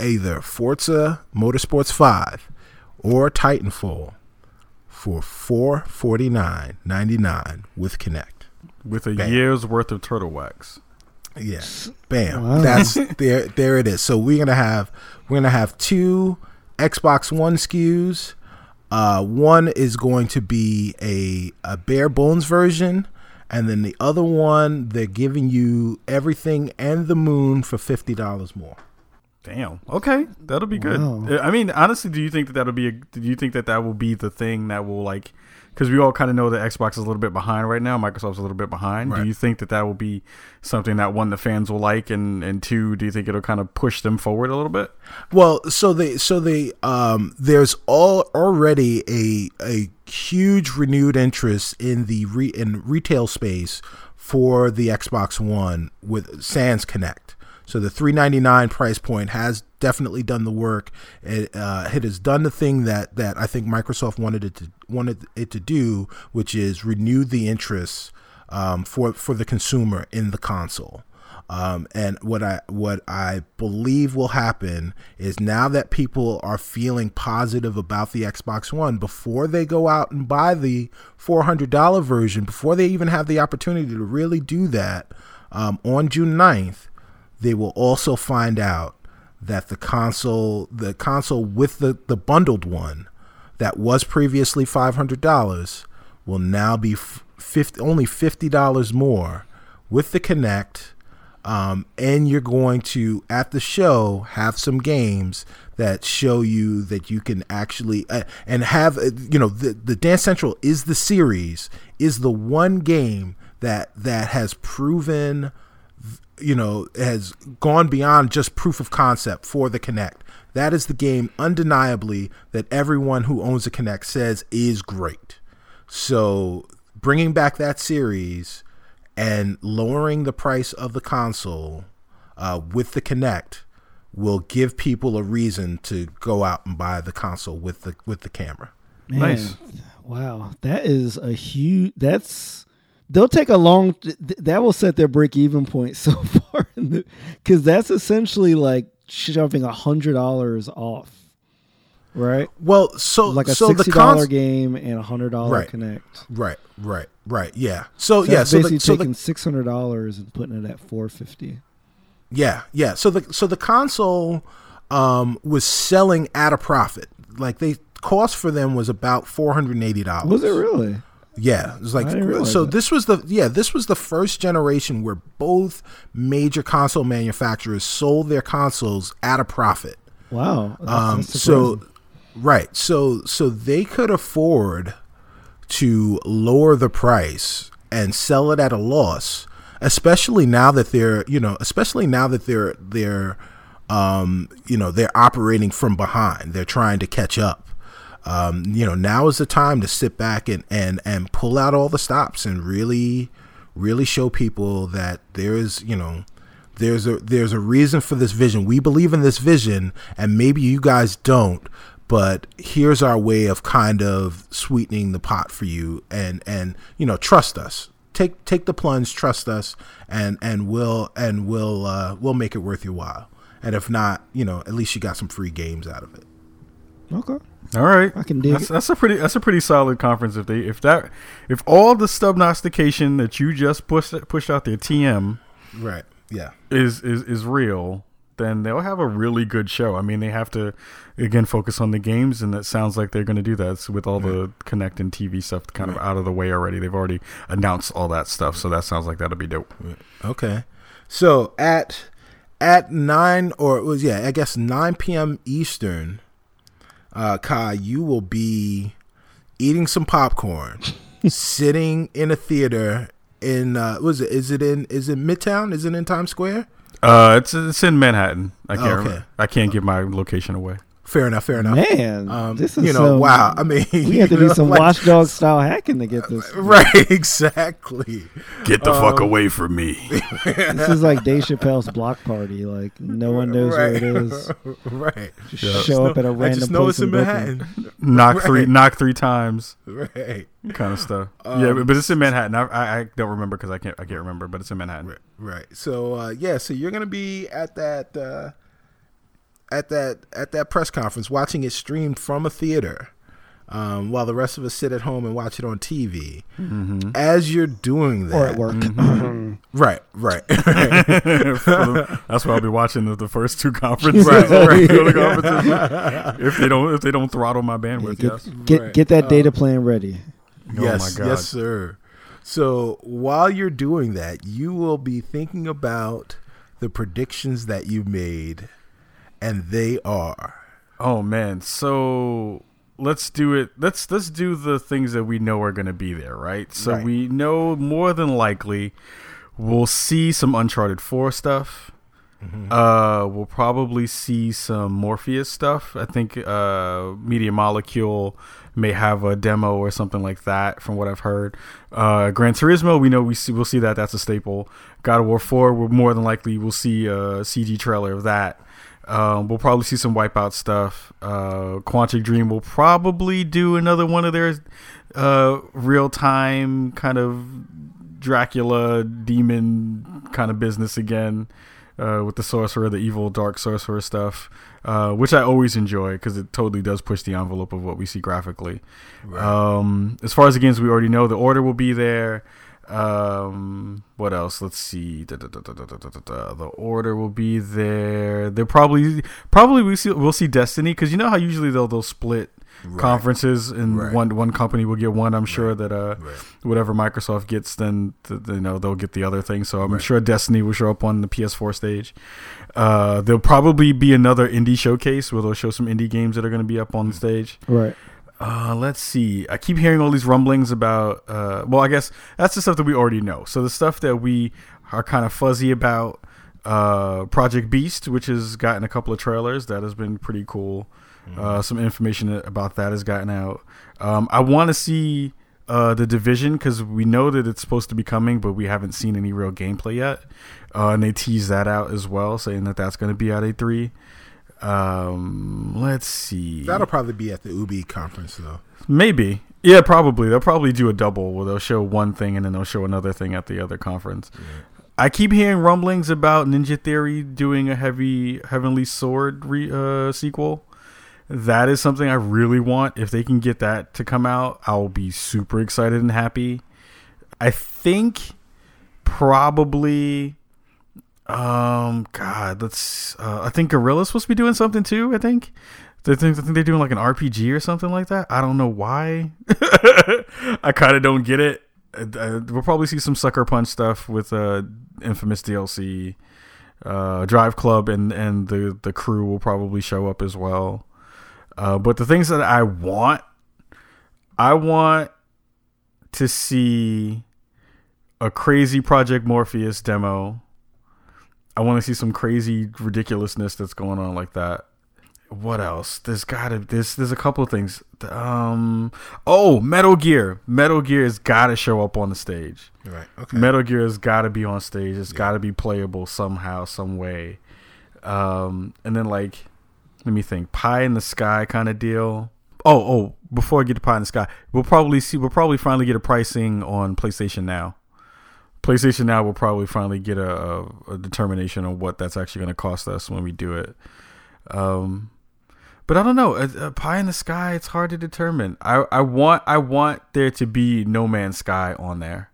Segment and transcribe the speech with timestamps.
[0.00, 2.50] either Forza Motorsports 5
[2.98, 4.14] or Titanfall,
[5.04, 8.46] for four forty nine ninety nine with Kinect.
[8.82, 9.30] with a Bam.
[9.30, 10.80] year's worth of turtle wax.
[11.38, 11.60] Yeah,
[12.08, 12.42] bam.
[12.48, 12.60] Wow.
[12.62, 13.48] That's there.
[13.48, 14.00] There it is.
[14.00, 14.90] So we're gonna have
[15.28, 16.38] we're gonna have two
[16.78, 18.32] Xbox One SKUs.
[18.90, 23.06] Uh, one is going to be a a bare bones version,
[23.50, 28.56] and then the other one they're giving you everything and the moon for fifty dollars
[28.56, 28.76] more.
[29.44, 29.80] Damn.
[29.90, 30.98] Okay, that'll be good.
[30.98, 31.38] Wow.
[31.38, 32.88] I mean, honestly, do you think that that'll be?
[32.88, 35.32] A, do you think that that will be the thing that will like?
[35.68, 37.98] Because we all kind of know that Xbox is a little bit behind right now.
[37.98, 39.10] Microsoft's a little bit behind.
[39.10, 39.22] Right.
[39.22, 40.22] Do you think that that will be
[40.62, 43.60] something that one the fans will like, and and two, do you think it'll kind
[43.60, 44.90] of push them forward a little bit?
[45.30, 52.06] Well, so they so they um there's all already a a huge renewed interest in
[52.06, 53.82] the re, in retail space
[54.16, 57.34] for the Xbox One with Sans Kinect.
[57.66, 60.90] So the 399 price point has definitely done the work.
[61.22, 64.70] It, uh, it has done the thing that, that I think Microsoft wanted it to
[64.88, 68.12] wanted it to do, which is renew the interest
[68.50, 71.02] um, for for the consumer in the console.
[71.50, 77.10] Um, and what I what I believe will happen is now that people are feeling
[77.10, 82.00] positive about the Xbox One, before they go out and buy the four hundred dollar
[82.00, 85.12] version, before they even have the opportunity to really do that
[85.52, 86.88] um, on June 9th,
[87.44, 88.96] they will also find out
[89.40, 93.06] that the console the console with the, the bundled one
[93.58, 95.86] that was previously five hundred dollars
[96.26, 99.46] will now be 50, only fifty dollars more
[99.90, 100.94] with the Kinect
[101.44, 105.44] um, and you're going to at the show have some games
[105.76, 109.96] that show you that you can actually uh, and have uh, you know the the
[109.96, 111.68] Dance Central is the series
[111.98, 115.52] is the one game that that has proven
[116.40, 120.20] you know has gone beyond just proof of concept for the Kinect.
[120.54, 125.40] That is the game undeniably that everyone who owns a Kinect says is great.
[125.86, 128.62] So bringing back that series
[129.16, 131.84] and lowering the price of the console
[132.36, 133.62] uh, with the Kinect
[134.12, 138.20] will give people a reason to go out and buy the console with the with
[138.20, 138.72] the camera.
[139.08, 139.56] Man, Nice.
[140.02, 141.92] Wow, that is a huge.
[141.96, 142.63] That's
[143.10, 143.94] they'll take a long.
[143.94, 149.62] th- That will set their break even point so far, because that's essentially like shoving
[149.64, 151.10] a hundred dollars off,
[152.14, 152.48] right?
[152.60, 155.68] Well, so Like a so sixty dollar cons- game and a hundred dollar Right.
[155.68, 156.02] Kinect.
[156.30, 157.52] Right, right, right.
[157.56, 157.84] Yeah.
[157.96, 160.70] So, So yeah, so basically the, so taking the six hundred dollars and putting it
[160.70, 161.58] at four fifty.
[162.30, 162.94] yeah, yeah.
[162.94, 164.42] So the so the console
[164.90, 167.08] um was selling at a profit.
[167.36, 170.30] Like they cost for them was about four hundred and eighty dollars.
[170.30, 170.96] Was it really?
[171.36, 172.64] Yeah, it was like I didn't realize so.
[172.64, 172.70] that.
[172.70, 173.48] This was the yeah.
[173.48, 175.82] This was the first generation where both
[176.12, 179.98] major console manufacturers sold their consoles at a profit.
[180.30, 180.76] Wow.
[180.80, 181.82] Um, so
[182.36, 184.94] right, so so they could afford
[185.68, 189.46] to lower the price and sell it at a loss,
[189.80, 193.36] especially now that they're you know, especially now that they're they're
[193.90, 196.52] um, you know they're operating from behind.
[196.52, 197.63] They're trying to catch up.
[198.26, 201.74] Um, you know, now is the time to sit back and and and pull out
[201.74, 203.30] all the stops and really
[203.74, 206.24] really show people that there is you know
[206.76, 208.64] there's a there's a reason for this vision.
[208.64, 211.68] We believe in this vision, and maybe you guys don't.
[212.06, 217.06] But here's our way of kind of sweetening the pot for you, and and you
[217.06, 217.90] know trust us.
[218.12, 219.76] Take take the plunge, trust us,
[220.08, 223.28] and and we'll and we'll uh, we'll make it worth your while.
[223.62, 226.24] and if not, you know, at least you got some free games out of it.
[227.14, 227.38] Okay.
[227.76, 228.72] All right, I can dig that's, it.
[228.72, 230.36] that's a pretty that's a pretty solid conference.
[230.36, 231.10] If they if that
[231.48, 235.38] if all the stubnostication that you just pushed pushed out there, TM
[235.78, 236.04] Right.
[236.30, 236.50] Yeah.
[236.70, 238.04] is is is real,
[238.36, 239.96] then they'll have a really good show.
[239.96, 240.72] I mean, they have to
[241.18, 243.92] again focus on the games, and it sounds like they're going to do that So
[243.92, 246.78] with all the Kinect and TV stuff kind of out of the way already.
[246.78, 249.74] They've already announced all that stuff, so that sounds like that'll be dope.
[250.24, 250.64] Okay.
[251.08, 252.04] So at
[252.60, 255.38] at nine or it was yeah, I guess nine p.m.
[255.44, 256.20] Eastern,
[257.14, 258.94] uh, Chi, you will be
[259.58, 260.80] eating some popcorn,
[261.28, 263.08] sitting in a theater
[263.40, 264.30] in uh, was it?
[264.30, 264.84] Is it in?
[264.86, 265.72] Is it Midtown?
[265.72, 266.66] Is it in Times Square?
[267.02, 268.52] Uh, it's it's in Manhattan.
[268.68, 269.22] I can't Oh, okay.
[269.38, 270.78] I can't give my location away.
[271.04, 271.44] Fair enough.
[271.44, 271.76] Fair enough.
[271.76, 273.54] Man, Um, this is you know, some- wow.
[273.56, 276.50] I mean, We have to do know, some like- watchdog style hacking to get this.
[276.56, 278.24] Right, exactly.
[278.64, 279.98] Get the Um, fuck away from me.
[280.44, 282.64] This is like Dave Chappelle's block party.
[282.64, 284.50] Like no one knows where it is.
[284.86, 285.32] right.
[285.50, 287.58] Just show up at a random just know place it's in Brooklyn.
[287.58, 287.92] Manhattan.
[288.00, 290.46] knock three, knock three times, right.
[290.72, 291.28] kind of stuff.
[291.44, 292.54] Um, yeah, but, but it's in Manhattan.
[292.54, 295.06] I, I, I don't remember because I can't I can't remember, but it's in Manhattan.
[295.08, 295.66] Right, right.
[295.72, 298.50] So uh, yeah, so you're gonna be at that uh,
[299.78, 303.08] at that at that press conference, watching it streamed from a theater,
[303.68, 306.42] um, while the rest of us sit at home and watch it on TV.
[306.58, 307.10] Mm-hmm.
[307.14, 308.76] As you're doing that, or at work.
[309.72, 314.26] right, right, That's where I'll be watching the, the first two conferences.
[314.26, 314.88] Right, all right.
[314.88, 316.46] the conferences.
[316.46, 318.48] if they don't if they don't throttle my bandwidth, get yes.
[318.64, 318.94] get, Right.
[318.94, 320.20] get that data plan ready.
[320.72, 321.30] yes, oh my god.
[321.30, 321.96] yes, sir.
[322.46, 326.36] So while you're doing that, you will be thinking about
[326.80, 328.68] the predictions that you made,
[329.44, 330.54] and they are
[331.00, 331.60] Oh man.
[331.60, 332.62] So
[332.98, 333.70] let's do it.
[333.76, 336.72] Let's let's do the things that we know are going to be there, right?
[336.72, 337.04] So Right.
[337.04, 338.92] we know more than likely
[339.58, 341.90] we'll see some Uncharted 4 stuff.
[342.70, 345.96] Uh, we'll probably see some Morpheus stuff.
[345.96, 348.36] I think uh, Media Molecule
[348.76, 351.56] may have a demo or something like that, from what I've heard.
[351.90, 353.96] Uh, Gran Turismo, we know we see we'll see that.
[353.96, 354.68] That's a staple.
[355.02, 358.60] God of War Four, we're more than likely we'll see a CG trailer of that.
[359.06, 361.12] Um, we'll probably see some Wipeout stuff.
[361.20, 364.54] Uh, Quantic Dream will probably do another one of their
[365.14, 371.46] uh, real time kind of Dracula demon kind of business again
[371.98, 374.50] uh, with the sorcerer, the evil dark sorcerer stuff,
[374.84, 378.06] uh, which I always enjoy because it totally does push the envelope of what we
[378.06, 378.80] see graphically.
[379.36, 382.44] Um, as far as the games we already know, the order will be there.
[382.88, 384.60] Um, what else?
[384.60, 385.24] Let's see.
[385.24, 388.50] Da, da, da, the order will be there.
[388.50, 392.02] They'll probably probably we see we'll see Destiny because you know how usually they'll they'll
[392.02, 392.50] split
[392.84, 393.00] right.
[393.00, 394.12] conferences and right.
[394.12, 395.34] one one company will get one.
[395.34, 395.78] I'm sure right.
[395.78, 396.16] that uh
[396.62, 399.64] whatever Microsoft gets, then th- you know they'll get the other thing.
[399.64, 402.14] So I'm sure Destiny will show up on the PS4 stage.
[402.74, 406.50] Uh, there'll probably be another indie showcase where they'll show some indie games that are
[406.50, 407.12] going to be up on hmm.
[407.12, 407.58] stage.
[407.68, 407.94] Right.
[408.40, 409.46] Uh, let's see.
[409.48, 411.24] I keep hearing all these rumblings about.
[411.28, 413.44] Uh, well, I guess that's the stuff that we already know.
[413.44, 414.52] So the stuff that we
[414.92, 416.20] are kind of fuzzy about.
[416.64, 420.86] Uh, Project Beast, which has gotten a couple of trailers, that has been pretty cool.
[421.36, 423.62] Uh, some information about that has gotten out.
[424.00, 425.32] Um, I want to see
[425.68, 428.92] uh, the Division because we know that it's supposed to be coming, but we haven't
[428.92, 430.20] seen any real gameplay yet.
[430.74, 433.42] Uh, and they tease that out as well, saying that that's going to be at
[433.42, 433.90] E3.
[434.64, 436.62] Um, let's see.
[436.62, 438.60] That'll probably be at the Ubi conference though.
[438.88, 439.42] Maybe.
[439.62, 440.28] Yeah, probably.
[440.28, 443.12] They'll probably do a double where they'll show one thing and then they'll show another
[443.12, 444.30] thing at the other conference.
[444.96, 450.64] I keep hearing rumblings about Ninja Theory doing a heavy Heavenly Sword re- uh, sequel.
[451.28, 452.96] That is something I really want.
[452.96, 456.60] If they can get that to come out, I'll be super excited and happy.
[457.40, 458.20] I think
[459.04, 460.36] probably
[461.26, 465.52] um god, let's uh, I think Guerrilla's supposed to be doing something too, I think.
[466.04, 468.26] They think, I think they're doing like an RPG or something like that.
[468.28, 469.32] I don't know why.
[470.62, 471.62] I kind of don't get it.
[471.94, 474.62] Uh, we'll probably see some Sucker Punch stuff with uh,
[475.02, 476.16] Infamous DLC.
[476.84, 480.86] Uh, Drive Club and, and the, the crew will probably show up as well.
[481.56, 483.22] Uh, but the things that I want,
[484.38, 485.10] I want
[486.12, 487.22] to see
[488.20, 490.42] a crazy Project Morpheus demo.
[491.56, 494.66] I want to see some crazy ridiculousness that's going on like that
[495.42, 495.98] what else?
[495.98, 497.82] There's gotta there's there's a couple of things.
[498.08, 498.92] Um
[499.26, 500.40] oh, Metal Gear.
[500.46, 502.70] Metal Gear has gotta show up on the stage.
[502.84, 503.06] Right.
[503.18, 503.36] Okay.
[503.36, 504.96] Metal Gear has gotta be on stage.
[504.96, 507.38] It's gotta be playable somehow, some way.
[508.02, 509.46] Um and then like
[510.04, 512.30] let me think, pie in the sky kind of deal.
[512.66, 515.56] Oh, oh, before I get to pie in the sky, we'll probably see we'll probably
[515.56, 517.76] finally get a pricing on PlayStation now.
[518.64, 522.54] PlayStation Now will probably finally get a, a, determination on what that's actually going to
[522.54, 523.76] cost us when we do it.
[524.50, 525.10] Um,
[525.86, 526.34] but I don't know.
[526.36, 528.56] A, a pie in the sky, it's hard to determine.
[528.62, 532.30] I, I want I want there to be No Man's Sky on there.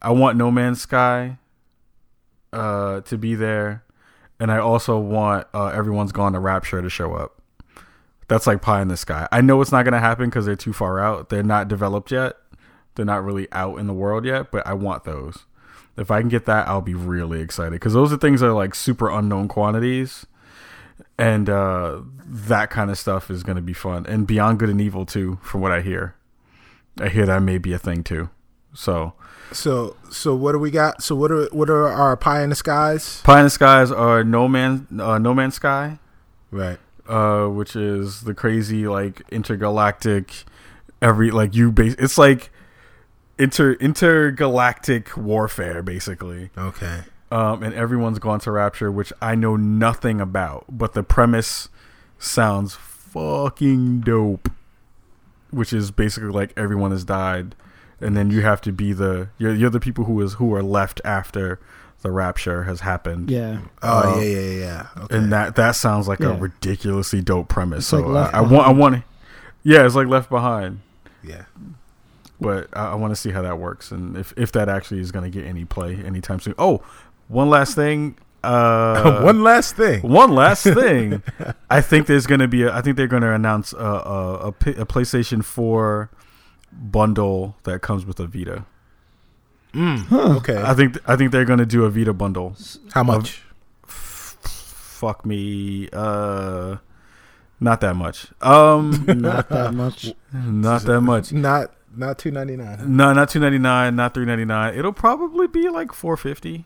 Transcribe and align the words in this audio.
I 0.00 0.10
want 0.12 0.38
No 0.38 0.50
Man's 0.50 0.80
Sky 0.80 1.36
uh, 2.54 3.02
to 3.02 3.18
be 3.18 3.34
there, 3.34 3.84
and 4.40 4.50
I 4.50 4.56
also 4.56 4.98
want 4.98 5.48
uh, 5.52 5.66
Everyone's 5.66 6.12
Gone 6.12 6.32
to 6.32 6.40
Rapture 6.40 6.80
to 6.80 6.88
show 6.88 7.12
up. 7.12 7.42
That's 8.28 8.46
like 8.46 8.62
pie 8.62 8.80
in 8.80 8.88
the 8.88 8.96
sky. 8.96 9.28
I 9.30 9.42
know 9.42 9.60
it's 9.60 9.70
not 9.70 9.84
going 9.84 9.92
to 9.92 10.00
happen 10.00 10.30
because 10.30 10.46
they're 10.46 10.56
too 10.56 10.72
far 10.72 10.98
out. 10.98 11.28
They're 11.28 11.42
not 11.42 11.68
developed 11.68 12.10
yet. 12.10 12.36
They're 12.96 13.04
not 13.04 13.24
really 13.24 13.46
out 13.52 13.78
in 13.78 13.86
the 13.86 13.92
world 13.92 14.24
yet. 14.24 14.50
But 14.50 14.66
I 14.66 14.72
want 14.74 15.04
those. 15.04 15.44
If 15.96 16.10
I 16.10 16.20
can 16.20 16.28
get 16.28 16.44
that, 16.46 16.68
I'll 16.68 16.82
be 16.82 16.94
really 16.94 17.40
excited 17.40 17.72
because 17.72 17.94
those 17.94 18.12
are 18.12 18.16
things 18.18 18.40
that 18.40 18.48
are 18.48 18.52
like 18.52 18.74
super 18.74 19.08
unknown 19.08 19.48
quantities, 19.48 20.26
and 21.16 21.48
uh, 21.48 22.00
that 22.26 22.68
kind 22.70 22.90
of 22.90 22.98
stuff 22.98 23.30
is 23.30 23.42
going 23.42 23.56
to 23.56 23.62
be 23.62 23.72
fun. 23.72 24.04
And 24.06 24.26
Beyond 24.26 24.58
Good 24.58 24.68
and 24.68 24.80
Evil 24.80 25.06
too, 25.06 25.38
from 25.42 25.60
what 25.62 25.72
I 25.72 25.80
hear. 25.80 26.14
I 27.00 27.08
hear 27.08 27.24
that 27.26 27.42
may 27.42 27.58
be 27.58 27.72
a 27.72 27.78
thing 27.78 28.02
too. 28.02 28.28
So 28.74 29.14
So 29.52 29.96
so 30.10 30.34
what 30.34 30.52
do 30.52 30.58
we 30.58 30.70
got? 30.70 31.02
So 31.02 31.14
what 31.14 31.30
are 31.30 31.46
what 31.46 31.70
are 31.70 31.88
our 31.88 32.14
pie 32.16 32.42
in 32.42 32.50
the 32.50 32.56
skies? 32.56 33.22
Pie 33.22 33.38
in 33.38 33.44
the 33.44 33.50
Skies 33.50 33.90
are 33.90 34.22
No 34.24 34.48
Man, 34.48 34.86
uh, 35.00 35.16
No 35.18 35.32
Man's 35.32 35.54
Sky, 35.54 35.98
Right. 36.50 36.78
uh, 37.08 37.46
which 37.46 37.74
is 37.76 38.22
the 38.22 38.34
crazy 38.34 38.86
like 38.86 39.22
intergalactic, 39.30 40.44
every 41.00 41.30
like 41.30 41.54
you 41.54 41.72
base. 41.72 41.94
It's 41.98 42.18
like 42.18 42.50
inter 43.38 43.72
intergalactic 43.74 45.16
warfare 45.16 45.82
basically. 45.82 46.50
Okay. 46.56 47.00
Um, 47.30 47.62
and 47.62 47.74
everyone's 47.74 48.18
gone 48.20 48.38
to 48.40 48.52
Rapture, 48.52 48.90
which 48.92 49.12
I 49.20 49.34
know 49.34 49.56
nothing 49.56 50.20
about, 50.20 50.64
but 50.68 50.92
the 50.94 51.02
premise 51.02 51.68
sounds 52.18 52.74
fucking 52.74 54.00
dope. 54.00 54.50
Which 55.50 55.72
is 55.72 55.90
basically 55.90 56.30
like 56.30 56.52
everyone 56.56 56.90
has 56.90 57.04
died, 57.04 57.54
and 58.00 58.16
then 58.16 58.30
you 58.30 58.42
have 58.42 58.60
to 58.62 58.72
be 58.72 58.92
the 58.92 59.28
you're, 59.38 59.54
you're 59.54 59.70
the 59.70 59.80
people 59.80 60.04
who 60.04 60.20
is 60.20 60.34
who 60.34 60.52
are 60.54 60.62
left 60.62 61.00
after 61.04 61.60
the 62.02 62.10
rapture 62.10 62.64
has 62.64 62.80
happened. 62.80 63.30
Yeah. 63.30 63.60
Oh 63.82 64.14
Uh, 64.16 64.20
yeah 64.20 64.22
yeah 64.24 64.38
yeah. 64.40 64.58
yeah. 64.96 65.02
Okay. 65.04 65.16
and 65.16 65.32
that 65.32 65.54
that 65.56 65.72
sounds 65.76 66.08
like 66.08 66.20
a 66.20 66.34
ridiculously 66.34 67.22
dope 67.22 67.48
premise. 67.48 67.78
It's 67.78 67.86
so 67.88 67.98
like 67.98 68.06
Left 68.06 68.34
I, 68.34 68.38
I 68.38 68.40
want 68.42 68.52
I 68.54 68.58
Behind. 68.72 68.78
want 68.78 69.04
yeah, 69.62 69.86
it's 69.86 69.94
like 69.94 70.08
Left 70.08 70.28
Behind, 70.28 70.80
yeah. 71.24 71.44
But 72.40 72.68
I, 72.72 72.92
I 72.92 72.94
want 72.94 73.12
to 73.12 73.16
see 73.16 73.30
how 73.30 73.42
that 73.42 73.58
works 73.58 73.90
and 73.90 74.16
if 74.16 74.32
if 74.36 74.52
that 74.52 74.68
actually 74.68 75.00
is 75.00 75.10
going 75.12 75.30
to 75.30 75.30
get 75.30 75.46
any 75.48 75.64
play 75.64 75.96
anytime 75.96 76.40
soon. 76.40 76.54
Oh, 76.58 76.82
one 77.28 77.48
last 77.50 77.74
thing. 77.74 78.16
Uh, 78.44 79.22
One 79.24 79.42
last 79.42 79.74
thing. 79.74 80.02
one 80.02 80.30
last 80.32 80.62
thing. 80.80 81.20
I 81.68 81.80
think 81.80 82.06
there's 82.06 82.28
going 82.28 82.38
to 82.38 82.46
be. 82.46 82.62
A, 82.62 82.72
I 82.72 82.80
think 82.80 82.96
they're 82.96 83.08
going 83.08 83.22
to 83.22 83.32
announce 83.32 83.72
a 83.72 83.76
a 83.78 84.52
PlayStation 84.52 85.42
4 85.44 86.08
bundle 86.72 87.56
that 87.64 87.80
comes 87.82 88.06
with 88.06 88.20
a 88.20 88.26
Vita. 88.28 88.64
Mm, 89.72 90.36
Okay. 90.36 90.62
I 90.62 90.74
think 90.74 90.96
I 91.08 91.16
think 91.16 91.32
they're 91.32 91.44
going 91.44 91.58
to 91.58 91.66
do 91.66 91.84
a 91.86 91.90
Vita 91.90 92.12
bundle. 92.12 92.54
How 92.92 93.02
much? 93.02 93.42
Fuck 93.86 95.26
me. 95.26 95.88
Uh, 95.92 96.76
not 97.58 97.80
that 97.80 97.96
much. 97.96 98.28
Um, 98.42 99.04
Not 99.08 99.48
that 99.48 99.74
much. 99.74 100.12
not 100.32 100.82
that 100.82 101.00
much. 101.00 101.32
Not 101.32 101.72
not 101.96 102.18
two 102.18 102.30
ninety 102.30 102.56
nine. 102.56 102.96
No, 102.96 103.12
not 103.12 103.28
two 103.30 103.40
ninety 103.40 103.58
nine, 103.58 103.96
not 103.96 104.14
three 104.14 104.24
ninety 104.24 104.44
nine. 104.44 104.74
It'll 104.74 104.92
probably 104.92 105.46
be 105.46 105.68
like 105.68 105.92
four 105.92 106.16
fifty. 106.16 106.64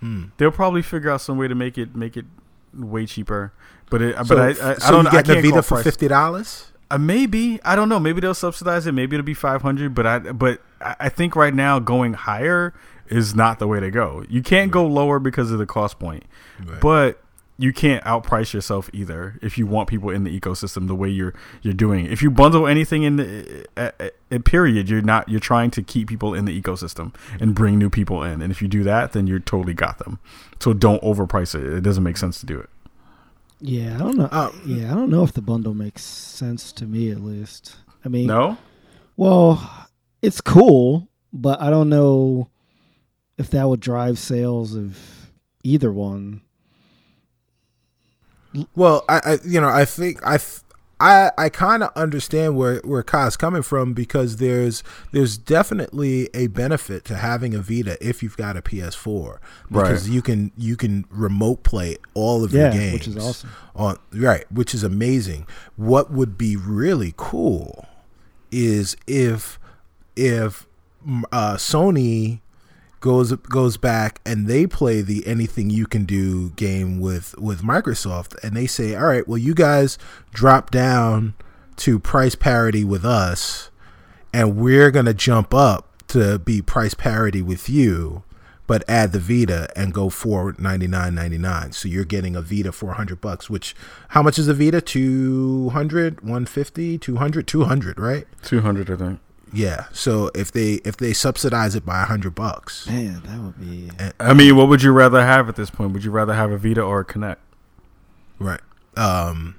Hmm. 0.00 0.24
They'll 0.36 0.50
probably 0.50 0.82
figure 0.82 1.10
out 1.10 1.20
some 1.20 1.38
way 1.38 1.48
to 1.48 1.54
make 1.54 1.78
it 1.78 1.94
make 1.94 2.16
it 2.16 2.26
way 2.74 3.06
cheaper. 3.06 3.52
But 3.90 4.02
it, 4.02 4.16
So, 4.16 4.24
but 4.24 4.38
I, 4.60 4.72
I, 4.72 4.76
I 4.82 4.90
don't 4.90 5.04
you 5.04 5.10
get 5.10 5.26
the 5.26 5.40
Vita 5.40 5.62
for 5.62 5.82
fifty 5.82 6.08
dollars? 6.08 6.72
Uh, 6.90 6.98
maybe 6.98 7.60
I 7.64 7.76
don't 7.76 7.88
know. 7.88 8.00
Maybe 8.00 8.20
they'll 8.20 8.34
subsidize 8.34 8.86
it. 8.86 8.92
Maybe 8.92 9.16
it'll 9.16 9.24
be 9.24 9.34
five 9.34 9.62
hundred. 9.62 9.94
But 9.94 10.06
I 10.06 10.18
but 10.18 10.60
I 10.80 10.96
I 11.00 11.08
think 11.08 11.36
right 11.36 11.54
now 11.54 11.78
going 11.78 12.14
higher 12.14 12.74
is 13.06 13.34
not 13.34 13.58
the 13.58 13.66
way 13.66 13.80
to 13.80 13.90
go. 13.90 14.24
You 14.28 14.42
can't 14.42 14.70
go 14.70 14.86
lower 14.86 15.18
because 15.18 15.52
of 15.52 15.58
the 15.58 15.66
cost 15.66 15.98
point, 15.98 16.24
but 16.80 17.21
you 17.62 17.72
can't 17.72 18.02
outprice 18.04 18.52
yourself 18.52 18.90
either 18.92 19.38
if 19.40 19.56
you 19.56 19.66
want 19.66 19.88
people 19.88 20.10
in 20.10 20.24
the 20.24 20.40
ecosystem 20.40 20.88
the 20.88 20.94
way 20.94 21.08
you're 21.08 21.32
you're 21.62 21.72
doing. 21.74 22.06
If 22.06 22.20
you 22.22 22.30
bundle 22.30 22.66
anything 22.66 23.04
in 23.04 23.16
the 23.16 23.64
uh, 23.76 23.90
uh, 24.00 24.38
period, 24.44 24.88
you're 24.90 25.00
not 25.02 25.28
you're 25.28 25.40
trying 25.40 25.70
to 25.72 25.82
keep 25.82 26.08
people 26.08 26.34
in 26.34 26.44
the 26.44 26.60
ecosystem 26.60 27.14
and 27.40 27.54
bring 27.54 27.78
new 27.78 27.88
people 27.88 28.22
in. 28.24 28.42
And 28.42 28.50
if 28.50 28.60
you 28.60 28.68
do 28.68 28.82
that, 28.82 29.12
then 29.12 29.26
you're 29.26 29.38
totally 29.38 29.74
got 29.74 29.98
them. 29.98 30.18
So 30.58 30.72
don't 30.72 31.00
overprice 31.02 31.54
it. 31.54 31.62
It 31.72 31.82
doesn't 31.82 32.02
make 32.02 32.16
sense 32.16 32.40
to 32.40 32.46
do 32.46 32.58
it. 32.58 32.68
Yeah, 33.60 33.94
I 33.94 33.98
don't 33.98 34.16
know. 34.16 34.28
Uh, 34.32 34.50
yeah, 34.66 34.90
I 34.90 34.94
don't 34.94 35.10
know 35.10 35.22
if 35.22 35.32
the 35.32 35.40
bundle 35.42 35.72
makes 35.74 36.02
sense 36.02 36.72
to 36.72 36.84
me 36.84 37.12
at 37.12 37.20
least. 37.20 37.76
I 38.04 38.08
mean, 38.08 38.26
No. 38.26 38.56
well, 39.16 39.86
it's 40.20 40.40
cool, 40.40 41.08
but 41.32 41.60
I 41.60 41.70
don't 41.70 41.88
know 41.88 42.48
if 43.38 43.50
that 43.50 43.68
would 43.68 43.78
drive 43.78 44.18
sales 44.18 44.74
of 44.74 44.98
either 45.62 45.92
one. 45.92 46.40
Well, 48.74 49.04
I, 49.08 49.20
I 49.24 49.38
you 49.44 49.60
know 49.60 49.68
I 49.68 49.84
think 49.84 50.20
I 50.26 50.38
th- 50.38 50.60
I 51.00 51.30
I 51.36 51.48
kind 51.48 51.82
of 51.82 51.90
understand 51.96 52.56
where 52.56 52.80
where 52.84 53.02
Kai's 53.02 53.36
coming 53.36 53.62
from 53.62 53.92
because 53.92 54.36
there's 54.36 54.84
there's 55.10 55.36
definitely 55.36 56.28
a 56.34 56.46
benefit 56.46 57.04
to 57.06 57.16
having 57.16 57.54
a 57.54 57.58
Vita 57.58 57.96
if 58.06 58.22
you've 58.22 58.36
got 58.36 58.56
a 58.56 58.62
PS4 58.62 59.38
because 59.70 60.06
Right. 60.06 60.14
you 60.14 60.22
can 60.22 60.52
you 60.56 60.76
can 60.76 61.04
remote 61.10 61.64
play 61.64 61.96
all 62.14 62.44
of 62.44 62.52
Yeah, 62.52 62.64
your 62.64 62.72
games, 62.72 62.92
which 62.92 63.08
is 63.08 63.16
awesome. 63.16 63.50
On 63.74 63.98
right, 64.12 64.44
which 64.52 64.74
is 64.74 64.84
amazing. 64.84 65.46
What 65.76 66.12
would 66.12 66.36
be 66.38 66.54
really 66.56 67.14
cool 67.16 67.86
is 68.52 68.96
if 69.08 69.58
if 70.14 70.66
uh, 71.32 71.56
Sony 71.56 72.41
goes 73.02 73.32
goes 73.32 73.76
back 73.76 74.20
and 74.24 74.46
they 74.46 74.66
play 74.66 75.02
the 75.02 75.26
anything 75.26 75.68
you 75.68 75.86
can 75.86 76.06
do 76.06 76.50
game 76.50 77.00
with 77.00 77.36
with 77.36 77.60
Microsoft. 77.60 78.42
And 78.42 78.56
they 78.56 78.66
say 78.66 78.94
all 78.94 79.06
right 79.06 79.28
well 79.28 79.36
you 79.36 79.54
guys 79.54 79.98
drop 80.32 80.70
down 80.70 81.34
to 81.76 81.98
price 81.98 82.34
parity 82.34 82.84
with 82.84 83.04
us 83.04 83.70
and 84.32 84.56
we're 84.56 84.90
going 84.90 85.06
to 85.06 85.14
jump 85.14 85.52
up 85.52 85.88
to 86.08 86.38
be 86.38 86.62
price 86.62 86.94
parity 86.94 87.42
with 87.42 87.68
you 87.68 88.22
but 88.66 88.84
add 88.88 89.12
the 89.12 89.18
Vita 89.18 89.68
and 89.74 89.92
go 89.92 90.08
for 90.08 90.52
99.99 90.52 91.74
so 91.74 91.88
you're 91.88 92.04
getting 92.04 92.36
a 92.36 92.40
Vita 92.40 92.70
for 92.70 92.86
100 92.86 93.20
bucks 93.20 93.50
which 93.50 93.74
how 94.08 94.22
much 94.22 94.38
is 94.38 94.48
a 94.48 94.54
Vita? 94.54 94.80
200 94.80 96.20
150 96.20 96.98
200 96.98 97.46
200 97.46 97.98
right? 97.98 98.26
Two 98.42 98.60
hundred, 98.60 98.90
I 98.90 98.96
think. 98.96 99.20
Yeah 99.52 99.86
so 99.92 100.30
if 100.34 100.50
they 100.50 100.74
if 100.84 100.96
they 100.96 101.12
subsidize 101.12 101.74
it 101.74 101.84
by 101.84 101.96
a 101.96 102.08
100 102.08 102.34
bucks 102.34 102.86
Man, 102.86 103.22
that 103.26 103.38
would 103.40 103.60
be. 103.60 103.90
I 104.18 104.32
mean, 104.32 104.56
what 104.56 104.68
would 104.68 104.82
you 104.82 104.92
rather 104.92 105.24
have 105.24 105.48
at 105.48 105.56
this 105.56 105.70
point? 105.70 105.92
Would 105.92 106.04
you 106.04 106.10
rather 106.10 106.34
have 106.34 106.50
a 106.50 106.58
Vita 106.58 106.82
or 106.82 107.00
a 107.00 107.04
Kinect? 107.04 107.36
Right. 108.38 108.60
Um 108.96 109.56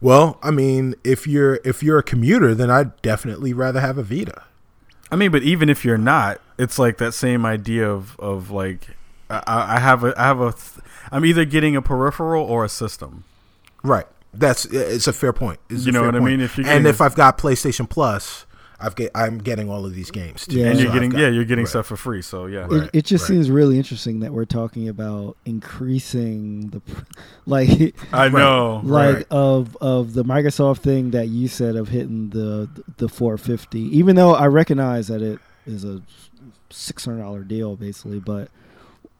well, 0.00 0.38
I 0.42 0.50
mean, 0.50 0.94
if 1.02 1.26
you're 1.26 1.60
if 1.64 1.82
you're 1.82 1.98
a 1.98 2.02
commuter, 2.02 2.54
then 2.54 2.70
I'd 2.70 3.00
definitely 3.00 3.54
rather 3.54 3.80
have 3.80 3.96
a 3.96 4.02
Vita. 4.02 4.42
I 5.10 5.16
mean, 5.16 5.30
but 5.30 5.42
even 5.42 5.68
if 5.68 5.84
you're 5.84 5.96
not, 5.96 6.40
it's 6.58 6.78
like 6.78 6.98
that 6.98 7.14
same 7.14 7.46
idea 7.46 7.88
of 7.88 8.18
of 8.18 8.50
like 8.50 8.96
I, 9.30 9.76
I 9.76 9.80
have 9.80 10.04
a 10.04 10.12
I 10.20 10.24
have 10.24 10.40
a 10.40 10.52
th- 10.52 10.84
I'm 11.10 11.24
either 11.24 11.44
getting 11.44 11.76
a 11.76 11.82
peripheral 11.82 12.44
or 12.44 12.64
a 12.64 12.68
system. 12.68 13.24
Right. 13.82 14.06
That's 14.32 14.64
it's 14.66 15.06
a 15.06 15.12
fair 15.12 15.32
point. 15.32 15.60
It's 15.70 15.86
You 15.86 15.92
know 15.92 16.00
fair 16.00 16.08
what 16.12 16.16
I 16.16 16.20
mean? 16.20 16.40
If 16.40 16.58
you're 16.58 16.66
and 16.66 16.82
getting 16.82 16.86
if 16.86 17.00
I've 17.00 17.14
got 17.14 17.38
PlayStation 17.38 17.88
Plus, 17.88 18.43
I've 18.80 18.96
get 18.96 19.10
I'm 19.14 19.38
getting 19.38 19.70
all 19.70 19.86
of 19.86 19.94
these 19.94 20.10
games 20.10 20.46
too. 20.46 20.58
Yeah. 20.58 20.66
and 20.70 20.78
you're 20.78 20.88
I've 20.88 20.94
getting 20.94 21.10
got- 21.10 21.20
yeah, 21.20 21.28
you're 21.28 21.44
getting 21.44 21.64
right. 21.64 21.70
stuff 21.70 21.86
for 21.86 21.96
free. 21.96 22.22
So 22.22 22.46
yeah, 22.46 22.66
Right. 22.68 22.82
It, 22.84 22.90
it 22.92 23.04
just 23.04 23.22
right. 23.28 23.34
seems 23.36 23.50
really 23.50 23.76
interesting 23.78 24.20
that 24.20 24.32
we're 24.32 24.44
talking 24.44 24.88
about 24.88 25.36
increasing 25.44 26.68
the, 26.70 26.82
like, 27.46 27.94
I 28.12 28.28
know. 28.28 28.80
like 28.84 29.14
Right. 29.16 29.26
of 29.30 29.76
of 29.80 30.14
the 30.14 30.24
Microsoft 30.24 30.78
thing 30.78 31.10
that 31.12 31.28
you 31.28 31.48
said 31.48 31.76
of 31.76 31.88
hitting 31.88 32.30
the 32.30 32.68
the 32.96 33.08
450. 33.08 33.78
Even 33.96 34.16
though 34.16 34.34
I 34.34 34.46
recognize 34.48 35.08
that 35.08 35.22
it 35.22 35.38
is 35.66 35.84
a 35.84 36.02
six 36.70 37.04
hundred 37.04 37.20
dollar 37.22 37.42
deal 37.44 37.76
basically, 37.76 38.18
but 38.18 38.48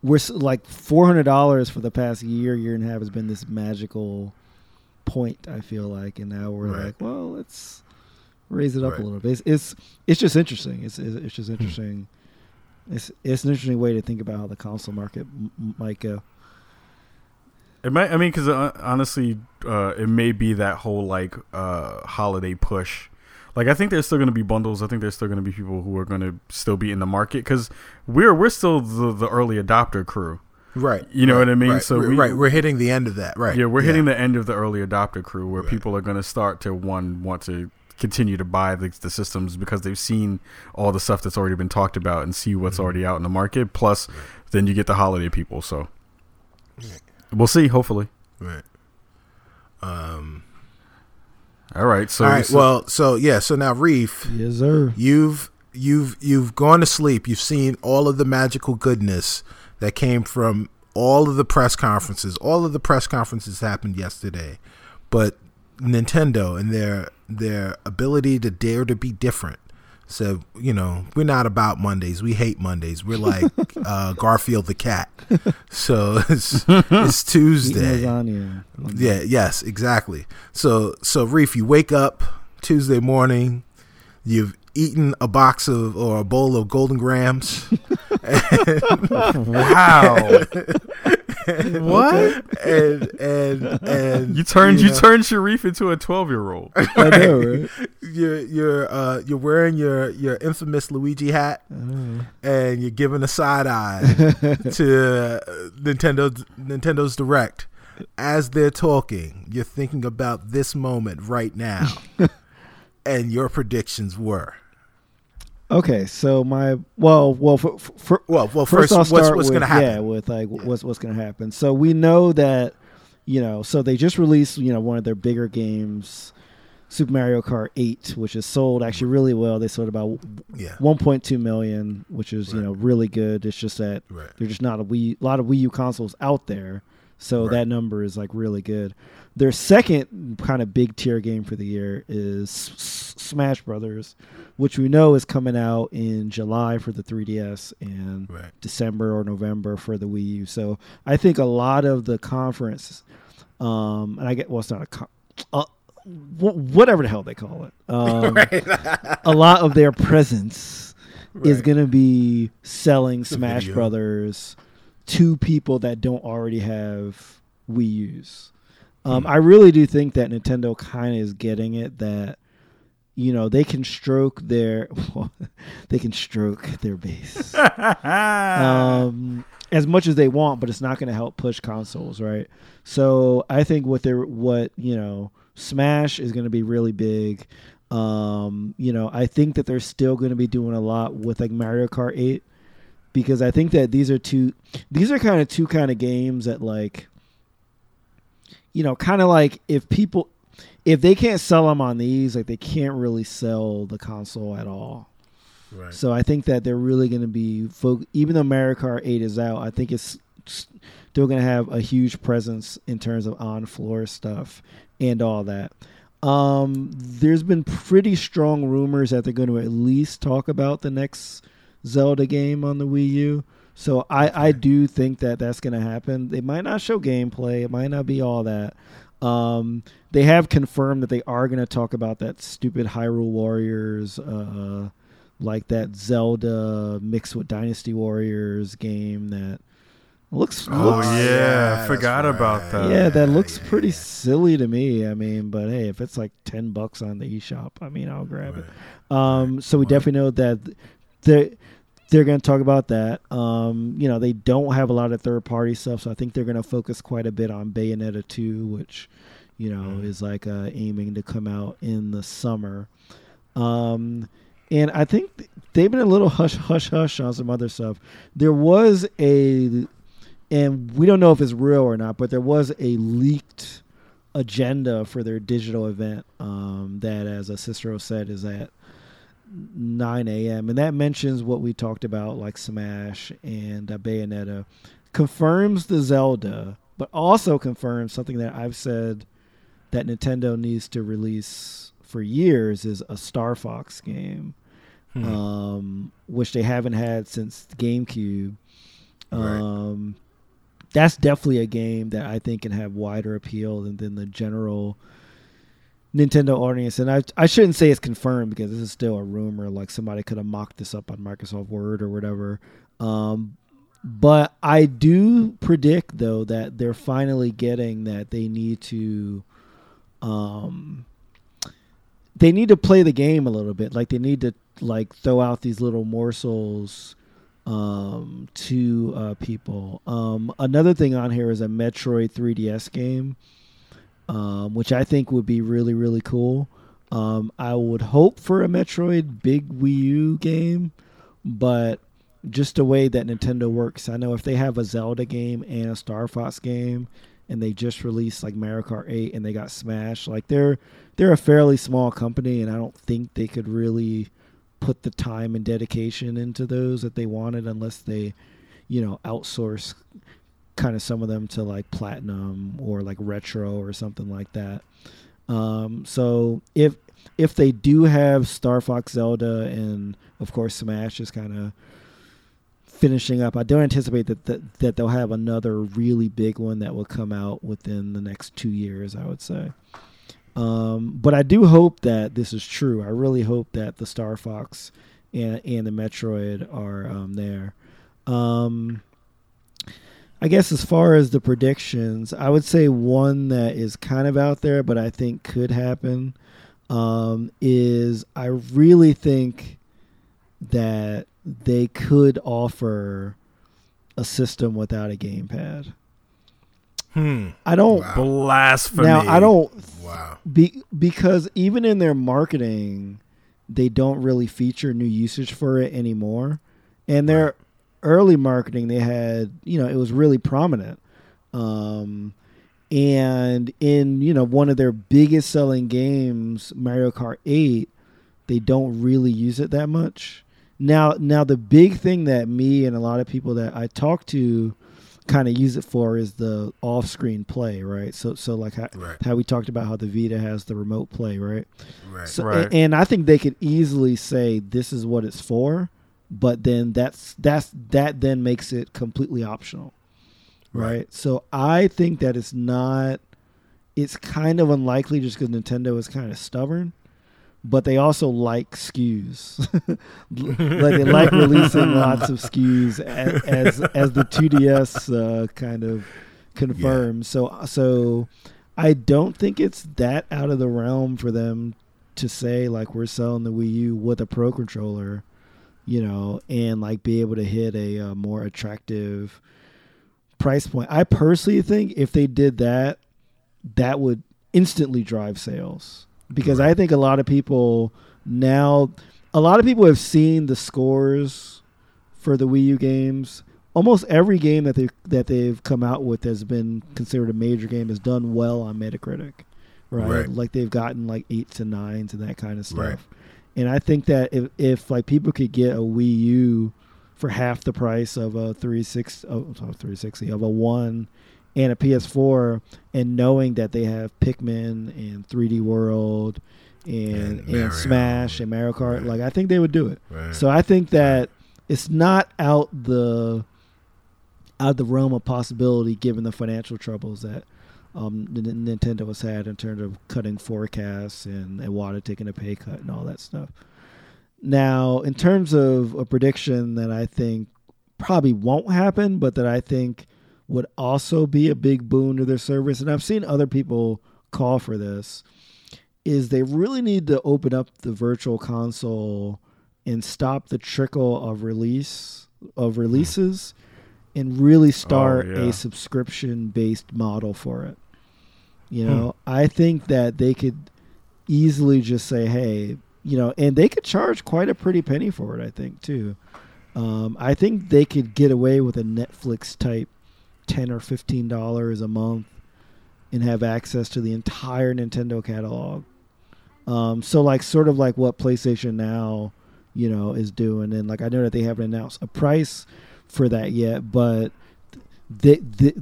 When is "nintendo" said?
65.79-66.59, 170.31-170.77, 290.07-290.59, 306.15-306.59, 343.27-343.71, 455.55-455.97, 528.29-529.07, 574.75-575.25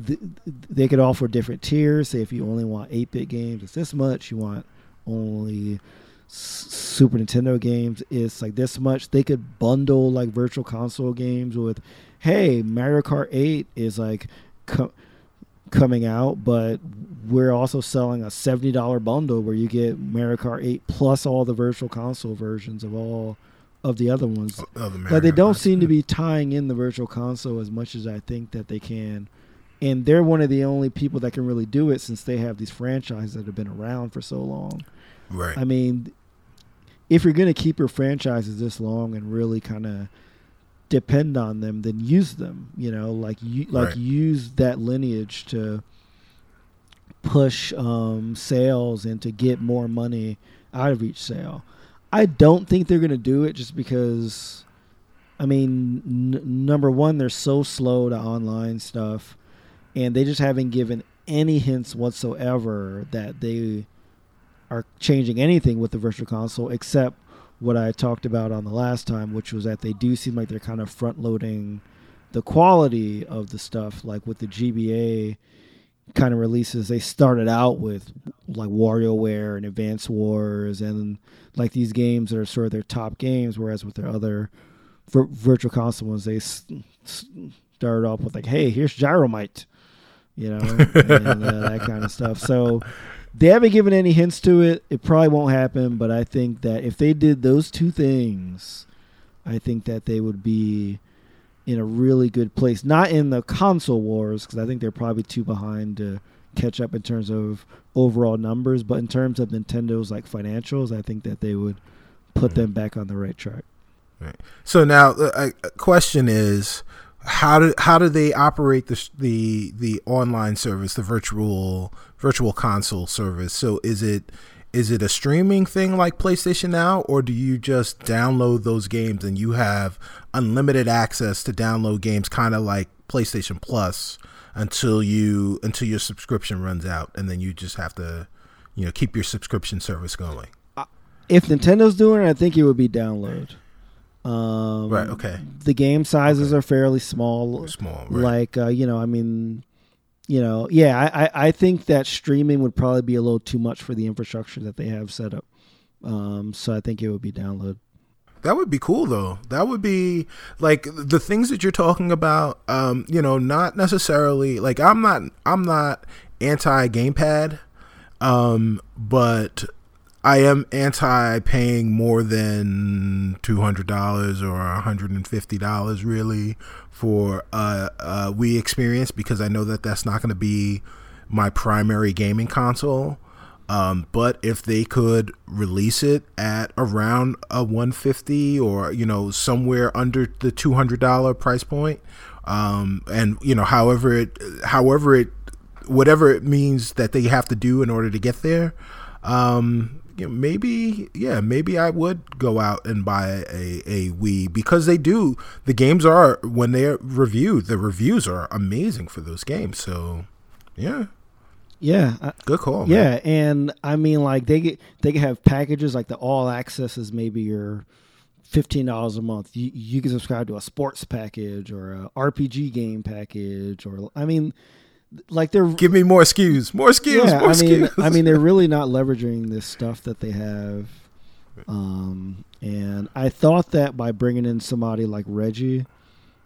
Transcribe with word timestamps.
they, 0.69 0.89
could 0.89 0.99
offer 0.99 1.29
different 1.29 1.63
tiers. 1.63 2.11
Say 2.11 2.23
if 2.23 2.33
you 2.33 2.45
only 2.45 2.65
want 2.65 2.89
eight 2.93 3.11
bit 3.11 3.29
games, 3.29 3.63
it's 3.63 3.75
this 3.75 3.95
much. 3.95 4.31
You 4.31 4.39
want 4.39 4.67
only 5.07 5.81
Super 6.29 7.19
Nintendo 7.19 7.59
games, 7.59 8.03
it's 8.11 8.43
like 8.43 8.55
this 8.55 8.79
much. 8.79 9.11
They 9.11 9.23
could 9.23 9.59
bundle 9.59 10.11
like 10.11 10.31
virtual 10.31 10.65
console 10.65 11.13
games 11.13 11.57
with, 11.57 11.81
hey, 12.21 12.63
Mario 12.63 13.03
Kart 13.03 13.29
Eight 13.31 13.67
is 13.77 13.99
like. 13.99 14.27
Co- 14.67 14.93
coming 15.73 16.05
out, 16.05 16.45
but 16.45 16.79
we're 17.29 17.51
also 17.51 17.81
selling 17.81 18.23
a 18.23 18.31
seventy 18.31 18.71
dollar 18.71 19.01
bundle 19.01 19.41
where 19.41 19.55
you 19.55 19.67
get 19.67 19.99
Mario 19.99 20.37
Kart 20.37 20.65
Eight 20.65 20.87
plus 20.87 21.27
all 21.27 21.45
the 21.45 21.55
virtual 21.55 21.89
console 21.89 22.35
versions 22.35 22.85
of 22.85 22.95
all 22.95 23.37
of 23.85 23.97
the 23.99 24.11
other 24.11 24.27
ones. 24.27 24.63
Other 24.77 24.99
But 25.11 25.23
they 25.23 25.31
don't 25.33 25.55
seem 25.55 25.81
to 25.81 25.87
be 25.89 26.03
tying 26.03 26.53
in 26.53 26.69
the 26.69 26.75
virtual 26.75 27.07
console 27.07 27.59
as 27.59 27.71
much 27.71 27.95
as 27.95 28.07
I 28.07 28.21
think 28.21 28.53
that 28.53 28.69
they 28.69 28.79
can. 28.79 29.29
And 29.81 30.07
they're 30.07 30.23
one 30.23 30.41
of 30.41 30.49
the 30.49 30.63
only 30.65 30.91
people 30.91 31.19
that 31.21 31.33
can 31.33 31.45
really 31.45 31.67
do 31.67 31.91
it 31.91 32.01
since 32.01 32.23
they 32.23 32.37
have 32.37 32.59
these 32.59 32.71
franchises 32.71 33.35
that 33.35 33.47
have 33.47 33.55
been 33.57 33.67
around 33.67 34.11
for 34.13 34.21
so 34.23 34.39
long. 34.39 34.85
Right. 35.29 35.59
I 35.59 35.65
mean, 35.65 36.13
if 37.11 37.25
you're 37.25 37.33
going 37.33 37.53
to 37.53 37.61
keep 37.63 37.79
your 37.81 37.89
franchises 37.89 38.61
this 38.61 38.79
long 38.79 39.17
and 39.17 39.33
really 39.33 39.61
kind 39.61 39.85
of 39.87 40.09
depend 40.89 41.37
on 41.37 41.61
them, 41.61 41.83
then 41.83 41.99
use 41.99 42.35
them. 42.35 42.71
You 42.77 42.93
know, 42.93 43.11
like 43.11 43.39
you 43.43 43.67
like 43.71 43.89
Right. 43.89 43.97
use 43.97 44.53
that 44.53 44.79
lineage 44.79 45.47
to 45.47 45.83
push 47.23 47.73
um, 47.73 48.37
sales 48.37 49.05
and 49.05 49.21
to 49.23 49.31
get 49.33 49.61
more 49.61 49.89
money 49.89 50.39
out 50.73 50.93
of 50.93 51.03
each 51.03 51.21
sale. 51.21 51.65
I 52.13 52.27
don't 52.27 52.69
think 52.69 52.87
they're 52.87 52.99
to 53.11 53.17
do 53.17 53.45
it 53.45 53.55
just 53.55 53.75
because. 53.75 54.65
I 55.41 55.47
mean, 55.47 56.03
n- 56.07 56.67
number 56.67 56.91
one, 56.91 57.19
they're 57.19 57.29
so 57.29 57.63
slow 57.63 58.09
to 58.09 58.17
online 58.17 58.79
stuff, 58.79 59.37
and 59.97 60.15
they 60.15 60.25
just 60.25 60.41
haven't 60.41 60.71
given 60.71 61.03
any 61.27 61.59
hints 61.59 61.95
whatsoever 61.95 63.07
that 63.11 63.41
they 63.41 63.87
are 64.71 64.85
changing 65.01 65.41
anything 65.41 65.81
with 65.81 65.91
the 65.91 65.99
virtual 65.99 66.27
console 66.27 66.69
except 66.69 67.19
what 67.61 67.77
I 67.77 67.93
talked 67.93 68.27
about 68.27 68.53
on 68.53 68.65
the 68.65 68.71
last 68.71 69.07
time, 69.07 69.33
which 69.33 69.53
was 69.53 69.65
that 69.65 69.81
they 69.81 69.93
do 69.93 70.17
seem 70.17 70.35
like 70.35 70.49
they're 70.49 70.59
kind 70.59 70.81
of 70.81 70.91
front 70.91 71.21
loading 71.21 71.81
the 72.33 72.43
quality 72.43 73.25
of 73.25 73.51
the 73.51 73.59
stuff. 73.59 74.05
Like 74.05 74.27
with 74.27 74.39
the 74.39 74.47
GBA 74.47 75.37
kind 76.15 76.35
of 76.35 76.41
releases, 76.41 76.89
they 76.89 76.99
started 76.99 77.49
out 77.49 77.79
with 77.79 78.13
like 78.49 78.69
WarioWare 78.69 79.57
and 79.57 79.65
Advance 79.65 80.11
Wars 80.11 80.81
and 80.83 81.19
like 81.57 81.73
these 81.73 81.93
games 81.93 82.31
that 82.31 82.39
are 82.39 82.45
sort 82.47 82.67
of 82.67 82.73
their 82.73 82.83
top 82.83 83.19
games, 83.19 83.59
whereas 83.59 83.85
with 83.85 83.95
their 83.95 84.09
other 84.09 84.51
vir- 85.11 85.29
virtual 85.31 85.71
console 85.71 86.09
ones, 86.09 86.25
they 86.25 86.37
s- 86.37 86.65
started 87.05 88.07
off 88.07 88.21
with 88.21 88.35
like, 88.35 88.47
hey, 88.47 88.71
here's 88.71 88.97
Gyromite, 88.97 89.65
you 90.37 90.51
know, 90.51 90.59
and 90.59 91.45
uh, 91.45 91.69
that 91.69 91.81
kind 91.87 92.05
of 92.05 92.11
stuff. 92.11 92.39
So 92.39 92.81
they 93.35 93.47
haven't 93.49 93.73
given 93.73 93.93
any 93.93 94.13
hints 94.13 94.41
to 94.43 94.61
it. 94.61 94.85
It 94.91 95.03
probably 95.03 95.29
won't 95.29 95.53
happen, 95.53 95.97
but 95.97 96.11
I 96.11 96.25
think 96.25 96.61
that 96.63 96.85
if 96.85 96.97
they 96.97 97.15
did 97.15 97.43
those 97.43 97.71
two 97.71 97.91
things, 97.91 98.87
I 99.47 99.59
think 99.59 99.85
that 99.85 100.05
they 100.07 100.21
would 100.21 100.43
be 100.43 100.99
in 101.67 101.79
a 101.79 101.85
really 101.85 102.31
good 102.31 102.55
place. 102.55 102.85
Not 102.85 103.11
in 103.11 103.31
the 103.31 103.43
console 103.43 104.01
wars, 104.01 104.47
because 104.47 104.59
I 104.59 104.67
think 104.67 104.81
they're 104.81 104.91
probably 104.91 105.23
too 105.23 105.45
behind 105.45 105.97
to 105.99 106.21
catch 106.55 106.81
up 106.81 106.95
in 106.95 107.03
terms 107.03 107.31
of 107.31 107.65
overall 107.95 108.37
numbers, 108.37 108.83
but 108.83 108.99
in 108.99 109.09
terms 109.09 109.39
of 109.41 109.51
Nintendo's 109.51 110.11
like 110.11 110.29
financials, 110.29 110.97
I 110.97 111.03
think 111.03 111.25
that 111.25 111.41
they 111.41 111.55
would 111.55 111.77
put 112.35 112.55
them 112.55 112.73
back 112.73 112.97
on 112.97 113.07
the 113.07 113.17
right 113.17 113.37
track. 113.37 113.65
Right. 114.21 114.37
So 114.65 114.85
now 114.85 115.13
the 115.13 115.37
uh, 115.37 115.69
question 115.77 116.29
is, 116.29 116.83
how 117.25 117.59
do 117.59 117.75
how 117.79 117.99
do 117.99 118.09
they 118.09 118.33
operate 118.33 118.87
the 118.87 119.09
the 119.17 119.73
the 119.77 120.03
online 120.07 120.57
service, 120.57 120.95
the 120.95 121.03
virtual 121.03 121.93
virtual 122.19 122.53
console 122.53 123.07
service? 123.07 123.53
So 123.53 123.81
is 123.83 124.03
it 124.03 124.31
is 124.73 124.91
it 124.91 125.03
a 125.03 125.09
streaming 125.09 125.67
thing 125.67 125.97
like 125.97 126.19
PlayStation 126.19 126.71
Now, 126.71 127.03
or 127.03 127.21
do 127.23 127.33
you 127.33 127.59
just 127.59 128.01
download 128.01 128.65
those 128.65 128.89
games 128.89 129.23
and 129.25 129.39
you 129.39 129.53
have 129.53 129.99
unlimited 130.33 130.89
access 130.89 131.43
to 131.45 131.53
download 131.53 132.01
games, 132.01 132.29
kind 132.29 132.55
of 132.55 132.63
like 132.63 132.89
PlayStation 133.09 133.61
Plus, 133.61 134.19
until 134.55 135.03
you 135.03 135.59
until 135.63 135.89
your 135.89 135.99
subscription 135.99 136.63
runs 136.63 136.87
out, 136.87 137.11
and 137.15 137.29
then 137.29 137.41
you 137.41 137.53
just 137.53 137.77
have 137.77 137.95
to, 137.97 138.27
you 138.75 138.87
know, 138.87 138.93
keep 138.93 139.15
your 139.15 139.25
subscription 139.25 139.81
service 139.81 140.17
going. 140.17 140.49
If 141.29 141.47
Nintendo's 141.47 141.95
doing 141.95 142.23
it, 142.23 142.29
I 142.31 142.33
think 142.35 142.57
it 142.57 142.65
would 142.65 142.77
be 142.77 142.89
download. 142.89 143.55
Um, 144.25 144.89
Right, 144.91 145.09
okay. 145.09 145.39
The 145.65 145.73
game 145.75 146.05
sizes 146.05 146.53
Okay. 146.53 146.59
are 146.59 146.63
fairly 146.63 146.99
small. 146.99 147.67
Small, 147.69 148.07
right? 148.11 148.23
Like 148.23 148.57
uh, 148.57 148.69
you 148.69 148.87
know, 148.87 148.99
I 148.99 149.07
mean, 149.07 149.65
you 150.33 150.41
know, 150.41 150.67
yeah, 150.71 150.99
I, 150.99 151.25
I 151.25 151.31
I 151.49 151.51
think 151.51 151.85
that 151.85 152.07
streaming 152.07 152.61
would 152.61 152.75
probably 152.75 153.03
be 153.03 153.17
a 153.17 153.21
little 153.21 153.39
too 153.39 153.59
much 153.59 153.83
for 153.83 153.95
the 153.95 154.07
infrastructure 154.07 154.61
that 154.61 154.79
they 154.79 154.87
have 154.87 155.13
set 155.13 155.35
up. 155.35 155.45
Um, 156.03 156.55
so 156.55 156.73
I 156.73 156.81
think 156.81 157.03
it 157.03 157.11
would 157.11 157.21
be 157.21 157.33
download. 157.33 157.77
That 158.41 158.57
would 158.57 158.71
be 158.71 158.79
cool 158.79 159.05
though. 159.05 159.41
That 159.51 159.69
would 159.69 159.83
be 159.83 160.27
like 160.59 160.87
the 160.91 161.21
things 161.21 161.51
that 161.51 161.63
you're 161.63 161.71
talking 161.71 162.11
about 162.11 162.61
um 162.67 163.05
you 163.09 163.21
know 163.21 163.37
not 163.37 163.77
necessarily 163.77 164.59
like 164.59 164.81
I'm 164.81 165.03
not 165.03 165.21
I'm 165.45 165.65
not 165.65 166.07
anti 166.41 166.89
gamepad 166.89 167.59
um 168.23 168.81
but 168.97 169.65
I 170.25 170.39
am 170.39 170.67
anti 170.73 171.41
paying 171.41 171.93
more 171.93 172.23
than 172.23 173.39
$200 173.43 174.43
or 174.43 174.83
$150 174.83 176.05
really 176.05 176.57
for 176.93 177.45
uh 177.53 177.89
uh 177.99 178.33
Wii 178.33 178.59
experience 178.59 179.11
because 179.11 179.41
I 179.41 179.49
know 179.49 179.65
that 179.65 179.83
that's 179.83 180.05
not 180.05 180.23
going 180.23 180.29
to 180.29 180.37
be 180.37 180.83
my 181.29 181.51
primary 181.51 182.13
gaming 182.13 182.47
console. 182.47 183.19
Um, 183.69 184.07
but 184.13 184.39
if 184.43 184.63
they 184.63 184.85
could 184.85 185.33
release 185.47 186.03
it 186.03 186.25
at 186.37 186.73
around 186.77 187.37
a 187.51 187.65
150 187.65 188.61
or 188.61 188.93
you 188.93 189.07
know 189.07 189.31
somewhere 189.31 189.97
under 189.97 190.27
the 190.41 190.53
$200 190.53 191.39
price 191.39 191.65
point, 191.65 192.01
um, 192.45 193.03
and 193.11 193.39
you 193.41 193.55
know 193.55 193.65
however 193.65 194.13
it 194.13 194.39
however 194.65 195.15
it 195.15 195.29
whatever 195.87 196.31
it 196.31 196.43
means 196.43 196.95
that 196.95 197.13
they 197.13 197.23
have 197.23 197.49
to 197.49 197.57
do 197.57 197.83
in 197.83 197.89
order 197.89 198.11
to 198.11 198.19
get 198.19 198.43
there, 198.43 198.75
um, 199.23 200.02
you 200.17 200.27
know, 200.27 200.33
maybe 200.33 201.09
yeah 201.15 201.41
maybe 201.41 201.79
I 201.79 201.91
would 201.91 202.39
go 202.39 202.61
out 202.61 202.87
and 202.87 203.05
buy 203.05 203.45
a 203.51 203.83
a 203.87 204.11
Wii 204.11 204.53
because 204.53 204.87
they 204.87 204.99
do 204.99 205.37
the 205.65 205.73
games 205.75 206.05
are 206.05 206.39
when 206.43 206.73
they're 206.73 206.99
reviewed 207.01 207.67
the 207.67 207.79
reviews 207.79 208.27
are 208.29 208.49
amazing 208.51 209.09
for 209.09 209.21
those 209.21 209.45
games 209.45 209.79
so 209.79 210.25
yeah 210.77 211.07
Yeah, 211.81 212.15
I, 212.23 212.33
good 212.45 212.61
call 212.61 212.87
man. 212.87 212.91
yeah, 212.91 213.21
and 213.25 213.73
I 213.83 213.97
mean, 213.97 214.23
like 214.23 214.47
they 214.47 214.61
get 214.61 214.81
they 215.01 215.13
can 215.13 215.21
have 215.21 215.43
packages 215.45 215.95
like 215.95 216.07
the 216.09 216.15
all 216.17 216.49
access 216.49 216.97
is 216.97 217.13
maybe 217.13 217.43
your 217.43 217.85
fifteen 218.43 218.87
dollars 218.87 219.17
a 219.17 219.23
month. 219.23 219.57
You 219.57 219.71
you 219.75 220.01
can 220.01 220.11
subscribe 220.13 220.47
to 220.47 220.57
a 220.57 220.61
sports 220.61 221.05
package 221.05 221.73
or 221.73 221.93
a 221.95 222.11
RPG 222.17 222.73
game 222.73 223.03
package, 223.03 223.85
or 223.85 224.11
I 224.15 224.25
mean, 224.27 224.55
like 225.31 225.51
they're 225.51 225.67
Give 225.69 225.93
me 225.93 226.03
more 226.03 226.23
SKUs, 226.23 226.75
more 226.75 226.91
SKUs, 226.91 227.27
yeah. 227.27 227.41
more 227.41 227.51
I 227.51 227.57
mean, 227.57 227.81
SKUs. 227.83 228.05
I 228.05 228.11
mean, 228.11 228.25
they're 228.25 228.39
really 228.41 228.69
not 228.69 228.89
leveraging 228.89 229.49
this 229.49 229.67
stuff 229.67 230.03
that 230.03 230.21
they 230.21 230.31
have. 230.31 230.89
Um, 231.69 232.45
and 232.61 233.09
I 233.15 233.29
thought 233.29 233.73
that 233.73 233.97
by 233.97 234.13
bringing 234.13 234.47
in 234.47 234.61
somebody 234.61 235.05
like 235.05 235.25
Reggie, 235.29 235.85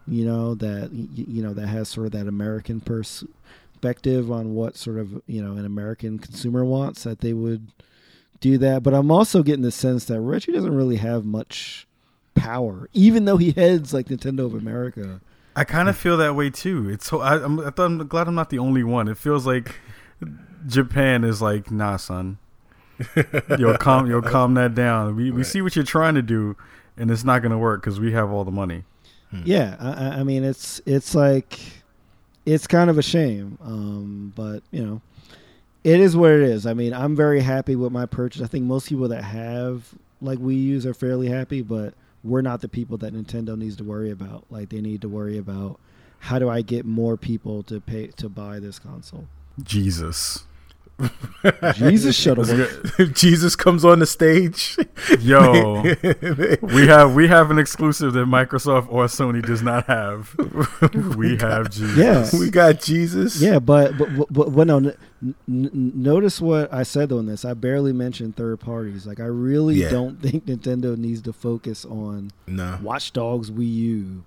you 0.09 0.25
know, 0.25 0.55
that 0.55 0.91
you 0.93 1.43
know 1.43 1.53
that 1.55 1.67
has 1.69 1.89
sort 1.89 2.07
of 2.07 2.13
that 2.13 2.27
American 2.27 2.81
perspective 2.81 4.31
on 4.31 4.55
what 4.55 4.77
sort 4.77 4.99
of 4.99 5.23
you 5.27 5.43
know 5.43 5.53
an 5.53 5.65
American 5.65 6.19
consumer 6.19 6.65
wants, 6.65 7.05
that 7.05 7.21
they 7.21 7.33
would 7.33 7.69
do 8.41 8.59
that. 8.59 8.83
But 8.83 8.95
I'm 8.95 9.11
also 9.11 9.43
getting 9.43 9.63
the 9.63 9.71
sense 9.71 10.05
that 10.07 10.21
Reggie 10.21 10.53
doesn't 10.53 10.75
really 10.75 10.97
have 10.97 11.25
much 11.25 11.87
power, 12.35 12.89
even 12.93 13.25
though 13.25 13.37
he 13.37 13.53
heads 13.53 13.93
like 13.93 14.07
Nintendo 14.07 14.47
of 14.47 14.55
America. 14.55 15.21
I 15.57 15.65
kind 15.65 15.89
of 15.89 15.97
feel 15.97 16.17
that 16.19 16.35
way 16.37 16.51
too. 16.51 16.89
It's 16.91 17.07
so 17.07 17.21
I, 17.21 17.43
I'm, 17.43 17.59
I 17.61 17.71
thought, 17.71 17.87
I'm 17.87 18.07
glad 18.07 18.29
I'm 18.29 18.35
not 18.35 18.51
the 18.51 18.59
only 18.59 18.85
one. 18.85 19.09
It 19.09 19.17
feels 19.17 19.47
like 19.47 19.81
Japan 20.67 21.25
is 21.25 21.41
like, 21.41 21.71
nah, 21.71 21.97
son. 21.97 22.39
Yo, 23.59 23.77
calm, 23.79 24.09
yo, 24.11 24.23
calm 24.23 24.55
that 24.55 24.75
down. 24.75 25.17
We 25.17 25.31
we 25.31 25.45
see 25.45 25.63
what 25.63 25.75
you're 25.77 25.85
trying 25.85 26.15
to 26.15 26.23
do, 26.23 26.57
and 26.97 27.11
it's 27.11 27.25
not 27.25 27.43
gonna 27.43 27.59
work 27.59 27.83
because 27.83 27.99
we 28.01 28.13
have 28.13 28.31
all 28.31 28.45
the 28.45 28.51
money. 28.51 28.85
Yeah, 29.45 29.77
I, 29.81 29.91
I- 29.91 30.21
I 30.21 30.23
mean 30.23 30.45
it's 30.45 30.81
it's 30.87 31.15
like 31.15 31.59
it's 32.47 32.67
kind 32.67 32.89
of 32.89 32.97
a 32.97 33.03
shame, 33.03 33.59
um, 33.63 34.33
but 34.37 34.63
you 34.71 34.83
know, 34.85 35.03
it 35.85 36.01
is 36.01 36.17
what 36.17 36.31
it 36.31 36.43
is. 36.43 36.65
I 36.67 36.73
mean, 36.75 36.95
I'm 36.95 37.15
very 37.17 37.41
happy 37.41 37.77
with 37.77 37.93
my 37.93 38.07
purchase. 38.07 38.41
I 38.41 38.47
think 38.47 38.65
most 38.65 38.89
people 38.89 39.09
that 39.09 39.25
have 39.25 39.89
like 40.23 40.39
Wii 40.39 40.63
U's 40.63 40.87
are 40.87 40.95
fairly 40.95 41.29
happy, 41.29 41.61
but 41.61 41.93
we're 42.27 42.43
not 42.43 42.61
the 42.61 42.69
people 42.69 42.99
that 42.99 43.15
Nintendo 43.15 43.57
needs 43.57 43.77
to 43.77 43.85
worry 43.85 44.11
about. 44.11 44.45
Like 44.51 44.69
they 44.69 44.81
need 44.81 45.01
to 45.03 45.09
worry 45.09 45.39
about 45.39 45.79
how 46.19 46.39
do 46.39 46.49
I 46.49 46.63
get 46.63 46.85
more 46.85 47.17
people 47.17 47.63
to 47.65 47.81
pay 47.81 48.09
to 48.09 48.29
buy 48.29 48.59
this 48.59 48.79
console. 48.79 49.27
Jesus, 49.63 50.45
Jesus, 51.75 52.17
shut 52.17 52.39
up. 52.39 52.47
Jesus 53.13 53.55
comes 53.55 53.85
on 53.85 53.99
the 53.99 54.07
stage. 54.07 54.77
yo, 55.21 55.83
we 56.63 56.87
have 56.87 57.15
we 57.15 57.29
have 57.29 57.51
an 57.51 57.59
exclusive 57.59 58.15
that 58.15 58.27
Microsoft 58.27 58.89
or 58.91 59.05
Sony 59.05 59.45
does 59.45 59.63
not 59.63 59.87
have. 59.87 60.35
We 61.17 61.37
have 61.37 61.71
Jesus. 61.71 61.97
Yeah. 61.97 62.41
we 62.41 62.51
got 62.51 62.81
Jesus. 62.81 63.41
Yeah, 63.41 63.59
but 63.59 63.97
but 63.99 64.17
but, 64.17 64.33
but, 64.33 64.55
but 64.55 64.67
no. 64.67 64.93
N- 65.23 65.35
notice 65.49 66.41
what 66.41 66.73
I 66.73 66.83
said 66.83 67.11
on 67.13 67.27
this. 67.27 67.45
I 67.45 67.55
barely 67.55 67.93
mentioned 67.93 68.37
third 68.37 68.61
parties. 68.61 69.07
Like 69.07 69.19
I 69.21 69.25
really 69.27 69.77
Yeah. 69.77 69.91
don't 69.91 70.21
think 70.23 70.47
Nintendo 70.47 70.97
needs 70.97 71.23
to 71.23 71.33
focus 71.33 71.85
on 71.85 72.31
No. 72.47 72.79
Watch 72.83 73.13
Dogs 73.13 73.51
Wii 73.51 73.73
U 73.75 74.25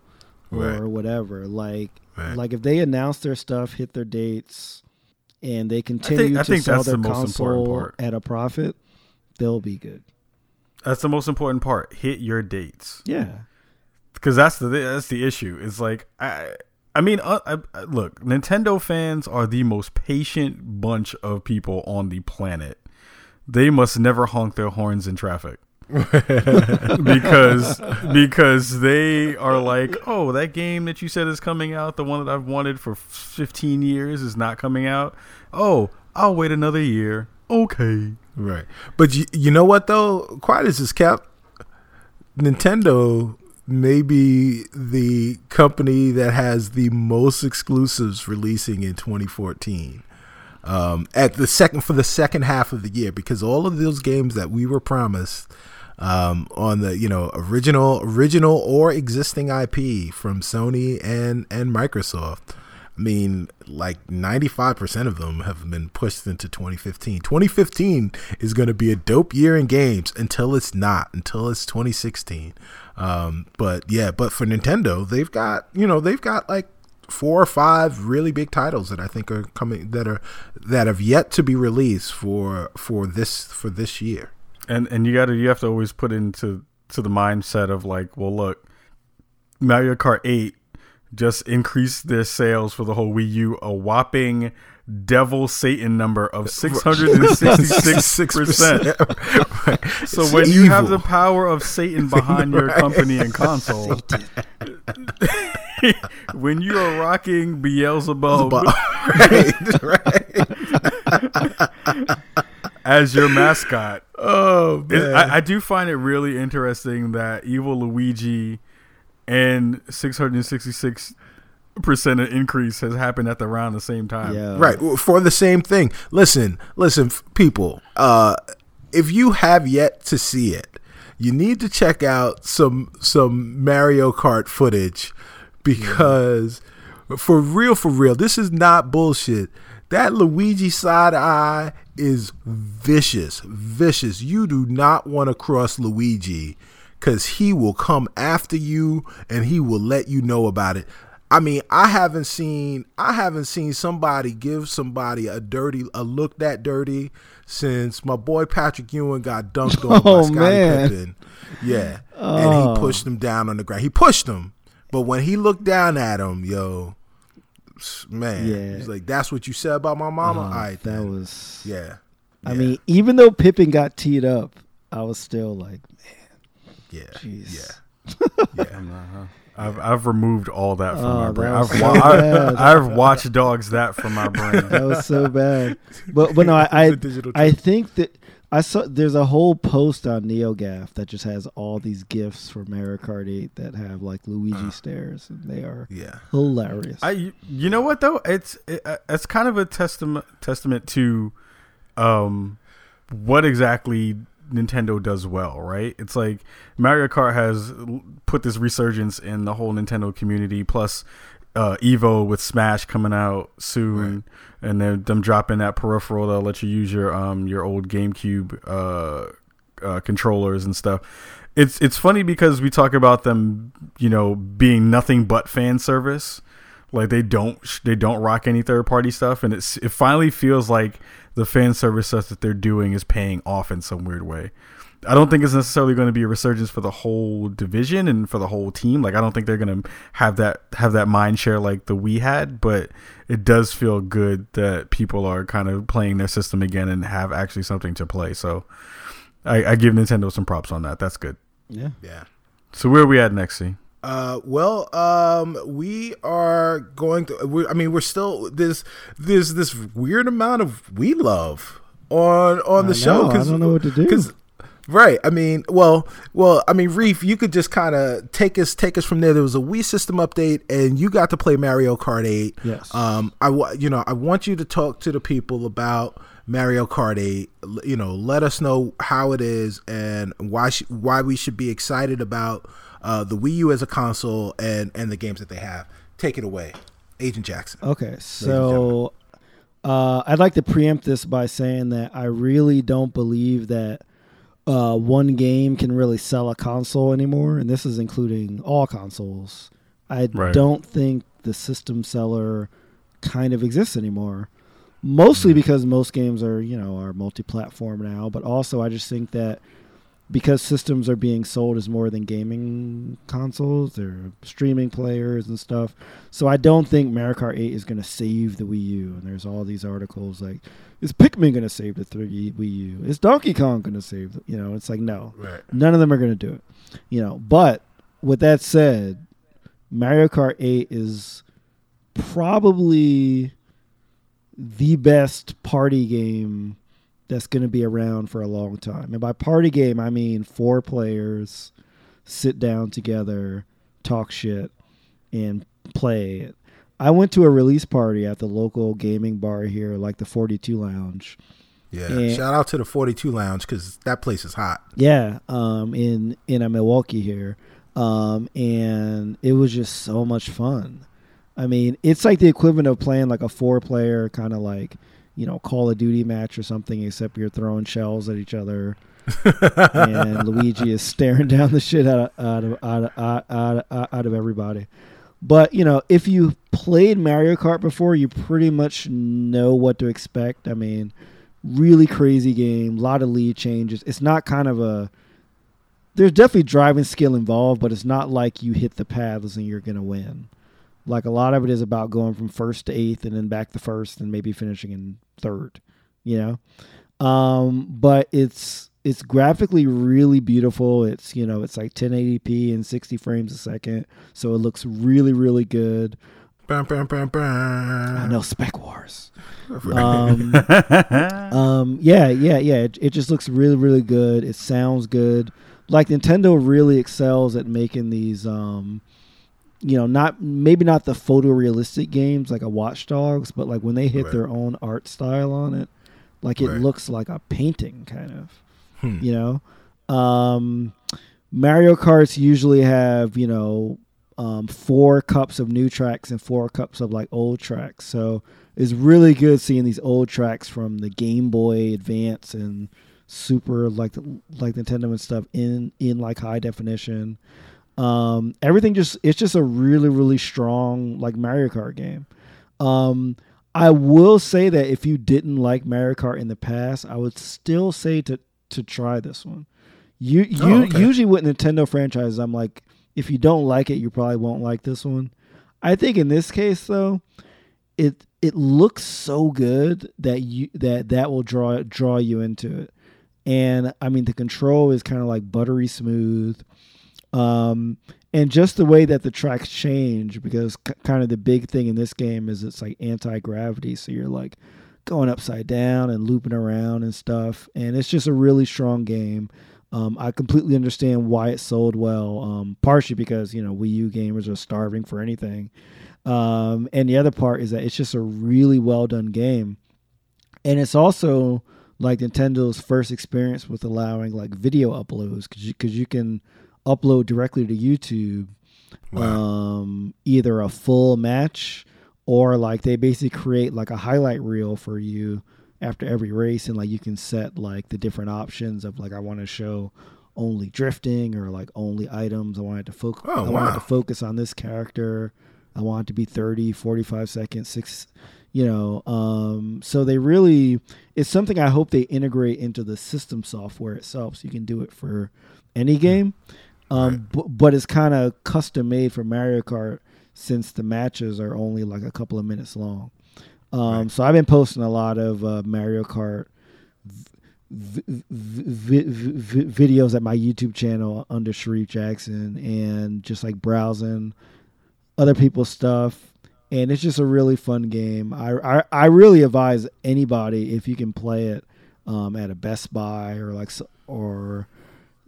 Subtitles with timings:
[0.52, 0.84] or Right.
[0.84, 1.48] whatever.
[1.48, 2.36] Like Right.
[2.36, 4.84] like if they announce their stuff, hit their dates,
[5.44, 8.76] and they continue I to think sell their the console at a profit,
[9.38, 10.04] they'll be good.
[10.84, 11.94] That's the most important part.
[11.94, 13.02] Hit your dates.
[13.06, 13.40] Yeah.
[14.14, 15.58] because that's the that's the issue.
[15.62, 16.56] It's like I
[17.00, 17.40] I mean, uh,
[17.74, 22.78] I, look, Nintendo fans are the most patient bunch of people on the planet.
[23.48, 25.62] They must never honk their horns in traffic.
[25.88, 27.82] because
[28.12, 32.26] because they are like, oh, that game that you said is coming out, the one
[32.26, 35.16] that I've wanted for 15 years, is not coming out.
[35.54, 37.30] Oh, I'll wait another year.
[37.50, 38.12] Okay.
[38.36, 38.66] Right.
[38.98, 40.38] But you, you know what though?
[40.42, 41.26] Quiet as is kept.
[42.38, 43.38] Nintendo
[43.72, 50.04] may be the company that has the most exclusives releasing in 2014.
[50.64, 54.00] Um, at the second for the second half of the year, because all of those
[54.00, 55.50] games that we were promised
[56.00, 62.56] um, on the you know original original or existing IP from Sony and and Microsoft.
[62.98, 67.22] I mean, like 95% of them have been pushed into 2015.
[67.22, 71.66] 2015 is going to be a dope year in games until it's not, until it's
[71.66, 72.54] 2016.
[73.00, 76.68] Um, but yeah, but for Nintendo, they've got, you know, they've got like
[77.08, 80.22] four or five really big titles that I think are coming that are
[80.56, 84.32] that have yet to be released for for this for this year.
[84.68, 87.86] And and you got to you have to always put into to the mindset of
[87.86, 88.68] like, well, look,
[89.60, 90.56] Mario Kart 8
[91.14, 94.52] just increased their sales for the whole Wii U a whopping
[95.06, 98.88] devil Satan number of 666 percent.
[100.08, 104.00] So when you have the power of Satan behind your company and console,
[106.34, 110.50] when you are rocking Beelzebub right, right.
[112.84, 115.14] as your mascot, Oh man.
[115.16, 118.60] I, I do find it really interesting that Evil Luigi
[119.28, 121.16] and 666
[121.82, 124.34] percent of increase has happened at the around the same time.
[124.36, 124.58] Yeah.
[124.58, 128.36] right for the same thing listen listen people uh
[128.92, 130.80] if you have yet to see it
[131.18, 135.14] you need to check out some some mario kart footage
[135.64, 136.62] because
[137.18, 139.50] for real for real this is not bullshit
[139.90, 146.58] that luigi side eye is vicious vicious you do not want to cross luigi
[147.00, 150.88] because he will come after you and he will let you know about it
[151.32, 156.40] I mean, I haven't seen I haven't seen somebody give somebody a dirty a look
[156.40, 157.12] that dirty
[157.46, 160.90] since my boy Patrick Ewing got dunked on Oh, by Scottie man.
[160.90, 161.16] Pippen.
[161.64, 162.74] Yeah, and Oh.
[162.74, 163.82] he pushed him down on the ground.
[163.84, 164.54] He pushed him,
[164.92, 166.96] but when he looked down at him, yo,
[168.10, 168.78] man, Yeah.
[168.78, 171.10] he's like, "That's what you said about my mama." Oh, All right, that then.
[171.12, 171.62] was.
[171.66, 171.98] yeah.
[172.46, 172.58] I Yeah.
[172.58, 174.56] mean, even though Pippen got teed up,
[174.92, 176.30] I was still like, man,
[176.92, 177.54] yeah, jeez.
[177.56, 179.26] yeah, yeah.
[179.60, 181.52] I've I've removed all that from Oh, my brain.
[181.52, 184.68] I've, so wa- I've, I've watched dogs that from my brain.
[184.70, 185.78] that was so bad.
[186.08, 186.98] But but no, I I,
[187.36, 188.18] I think that
[188.52, 192.66] I saw there's a whole post on NeoGAF that just has all these gifts for
[192.66, 196.20] Mario Kart 8 that have like Luigi stares, and they are Yeah.
[196.32, 197.00] hilarious.
[197.04, 201.32] I you know what though it's it, uh, it's kind of a testament testament to
[201.98, 202.58] um
[203.12, 204.16] what exactly
[204.52, 205.96] Nintendo does well, right?
[205.98, 206.40] It's like
[206.78, 207.74] Mario Kart has
[208.26, 211.04] put this resurgence in the whole Nintendo community plus
[211.56, 214.24] uh Evo with Smash coming out soon
[214.62, 218.60] and then them dropping that peripheral that'll let you use your um your old GameCube
[218.68, 219.32] uh
[219.84, 221.02] uh, controllers and stuff.
[221.56, 226.42] It's it's funny because we talk about them, you know, being nothing but fan service.
[226.92, 230.70] Like they don't they don't rock any third party stuff, and it's it finally feels
[230.70, 231.00] like
[231.40, 234.52] the fan service stuff that they're doing is paying off in some weird way.
[235.08, 238.30] I don't think it's necessarily going to be a resurgence for the whole division and
[238.30, 239.02] for the whole team.
[239.02, 241.96] Like I don't think they're going to have that have that mind share like the
[241.96, 242.92] we had, but
[243.30, 247.32] it does feel good that people are kind of playing their system again and have
[247.32, 248.34] actually something to play.
[248.34, 248.66] So
[249.46, 251.00] I, I give Nintendo some props on that.
[251.00, 251.38] That's good.
[251.70, 251.92] yeah.
[252.02, 252.26] Yeah.
[252.74, 253.58] So where are Wii at next?
[253.58, 253.76] See?
[254.02, 257.68] Uh, well, um, we are going to.
[257.70, 258.84] I mean, we're still there's
[259.18, 263.60] there's this weird amount of we love on on the I show know, I don't
[263.60, 264.22] know what to do.
[264.88, 265.20] Right.
[265.24, 266.64] I mean, well, well.
[266.68, 269.34] I mean, Reef, you could just kind of take us take us from there.
[269.34, 272.58] There was a Wii system update, and you got to play Mario Kart Eight.
[272.64, 272.94] Yes.
[272.96, 276.88] Um, I wa- you know I want you to talk to the people about Mario
[276.88, 277.52] Kart Eight.
[277.62, 281.58] L- You know, let us know how it is and why sh- why we should
[281.58, 282.68] be excited about
[283.02, 285.88] uh, the Wii U as a console and and the games that they have.
[286.18, 286.74] Take it away,
[287.20, 287.80] Agent Jackson.
[287.82, 289.14] Okay, so
[289.84, 294.02] uh, I'd like to preempt this by saying that I really don't believe that
[294.68, 299.72] uh, one game can really sell a console anymore, and this is including all consoles.
[300.10, 300.54] I Right.
[300.54, 302.70] don't think the system seller
[303.22, 304.50] kind of exists anymore.
[305.02, 309.32] Mostly because most games are, you know, are multi-platform now, but also I just think
[309.32, 309.60] that
[310.32, 315.96] because systems are being sold as more than gaming consoles, they're streaming players and stuff.
[316.30, 319.06] So I don't think Mario Kart 8 is going to save the Wii U.
[319.16, 320.60] And there's all these articles like,
[321.02, 323.00] is Pikmin going to save the 3 Wii U?
[323.06, 324.34] Is Donkey Kong going to save?
[324.34, 325.62] The, you know, it's like no, Right.
[325.74, 326.62] none of them are going to do it.
[327.10, 327.82] You know, but
[328.22, 329.26] with that said,
[329.90, 331.42] Mario Kart 8 is
[332.14, 333.54] probably
[334.58, 336.76] the best party game
[337.30, 339.14] that's going to be around for a long time.
[339.14, 341.72] And by party game, I mean four players
[342.26, 343.66] sit down together,
[344.04, 344.72] talk shit,
[345.32, 345.66] and
[345.96, 346.56] play it.
[347.00, 350.78] I went to a release party at the local gaming bar here, like the 42
[350.78, 351.38] Lounge.
[351.92, 352.10] Yeah.
[352.12, 352.36] Yeah.
[352.36, 354.82] Shout out to the 42 Lounge because that place is hot.
[354.96, 357.58] Yeah, um, in in a Milwaukee here,
[357.96, 361.06] um, and it was just so much fun.
[361.58, 364.96] I mean, it's like the equivalent of playing like a four player kind of like
[365.40, 368.98] you know Call of Duty match or something, except you're throwing shells at each other,
[369.46, 374.08] and Luigi is staring down the shit out of out of out of, out of,
[374.12, 374.88] out, of everybody.
[375.42, 380.08] But you know, if you played Mario Kart before, you pretty much know what to
[380.08, 380.68] expect.
[380.68, 381.14] I mean,
[381.64, 384.04] really crazy game, a lot of lead changes.
[384.04, 385.10] It's not kind of a
[386.16, 389.80] there's definitely driving skill involved, but it's not like you hit the paths and you're
[389.80, 390.50] gonna win.
[391.06, 393.72] Like a lot of it is about going from first to eighth and then back
[393.72, 395.82] to first and maybe finishing in third,
[396.24, 397.26] you know.
[397.26, 401.04] Um, but it's it's graphically really beautiful.
[401.04, 405.34] It's you know it's like 1080p and 60 frames a second, so it looks really
[405.34, 406.18] really good.
[406.68, 408.18] Bam, bam, bam, bam.
[408.18, 409.32] I know Spec Wars.
[409.70, 410.56] Um,
[411.52, 412.78] um, yeah, yeah, yeah.
[412.78, 414.44] It, it just looks really, really good.
[414.44, 415.52] It sounds good.
[415.90, 419.02] Like Nintendo really excels at making these, um,
[419.82, 423.96] you know, not maybe not the photorealistic games like a Watch Dogs, but like when
[423.96, 424.32] they hit Right.
[424.34, 425.88] their own art style on it,
[426.42, 426.80] like it Right.
[426.82, 428.62] looks like a painting kind of
[429.02, 429.20] Hmm.
[429.22, 429.62] you know
[430.14, 430.92] um
[431.52, 433.98] mario karts usually have you know
[434.38, 438.44] um four cups of new tracks and four cups of like old tracks so
[438.76, 442.90] it's really good seeing these old tracks from the game boy advance and
[443.28, 444.16] super like
[444.60, 447.38] like nintendo and stuff in in like high definition
[448.00, 452.26] um everything just it's just a really really strong like mario kart game
[452.80, 453.36] um
[453.76, 457.38] I will say that if you didn't like Mario Kart in the past, I would
[457.38, 458.40] still say to
[458.72, 459.68] to try this one.
[460.18, 461.00] You you Oh, okay.
[461.00, 462.82] usually with Nintendo franchises, I'm like,
[463.16, 465.32] if you don't like it, you probably won't like this one.
[465.84, 467.22] I think in this case though,
[467.96, 472.94] it it looks so good that you that that will draw draw you into it.
[473.46, 476.60] And I mean the control is kind of like buttery smooth.
[477.34, 477.98] Um
[478.34, 481.88] and just the way that the tracks change because k- kind of the big thing
[481.88, 483.96] in this game is it's like anti-gravity.
[483.96, 484.56] So you're like
[485.06, 487.68] going upside down and looping around and stuff.
[487.74, 489.50] And it's just a really strong game.
[489.92, 494.10] Um, i completely understand why it sold well um, partially because you know wii u
[494.12, 495.72] gamers are starving for anything.
[496.26, 499.78] Um, and the other part is that it's just a really well done game.
[500.64, 501.64] And it's also
[501.98, 506.42] like nintendo's first experience with allowing like video uploads because you, 'cause you can
[506.86, 508.48] upload directly to YouTube
[509.16, 511.86] um, either a full match
[512.26, 515.42] or like they basically create like a highlight reel for you
[515.82, 519.20] after every race and like you can set like the different options of like I
[519.20, 519.92] want to show
[520.36, 522.60] only drifting or like only items.
[522.60, 525.34] I wanted to focus Oh, I wanted to focus on this character.
[525.76, 528.08] I want it to be 30 45 seconds 6
[528.52, 530.82] you know um so they really
[531.16, 534.82] it's something I hope they integrate into the system software itself so you can do
[534.82, 535.30] it for
[535.76, 536.34] any game
[536.90, 540.00] um, but, but it's kind of custom made for Mario Kart
[540.34, 543.12] since the matches are only like a couple of minutes long.
[543.72, 546.46] Um, So I've been posting a lot of uh, Mario Kart
[547.70, 553.56] v- v- v- v- videos at my YouTube channel under Shareef Jackson and just like
[553.56, 554.34] browsing
[555.18, 556.34] other people's stuff.
[556.72, 558.32] And it's just a really fun game.
[558.34, 561.64] I, I, I really advise anybody if you can play it
[562.06, 563.72] um, at a Best Buy or like
[564.08, 564.68] or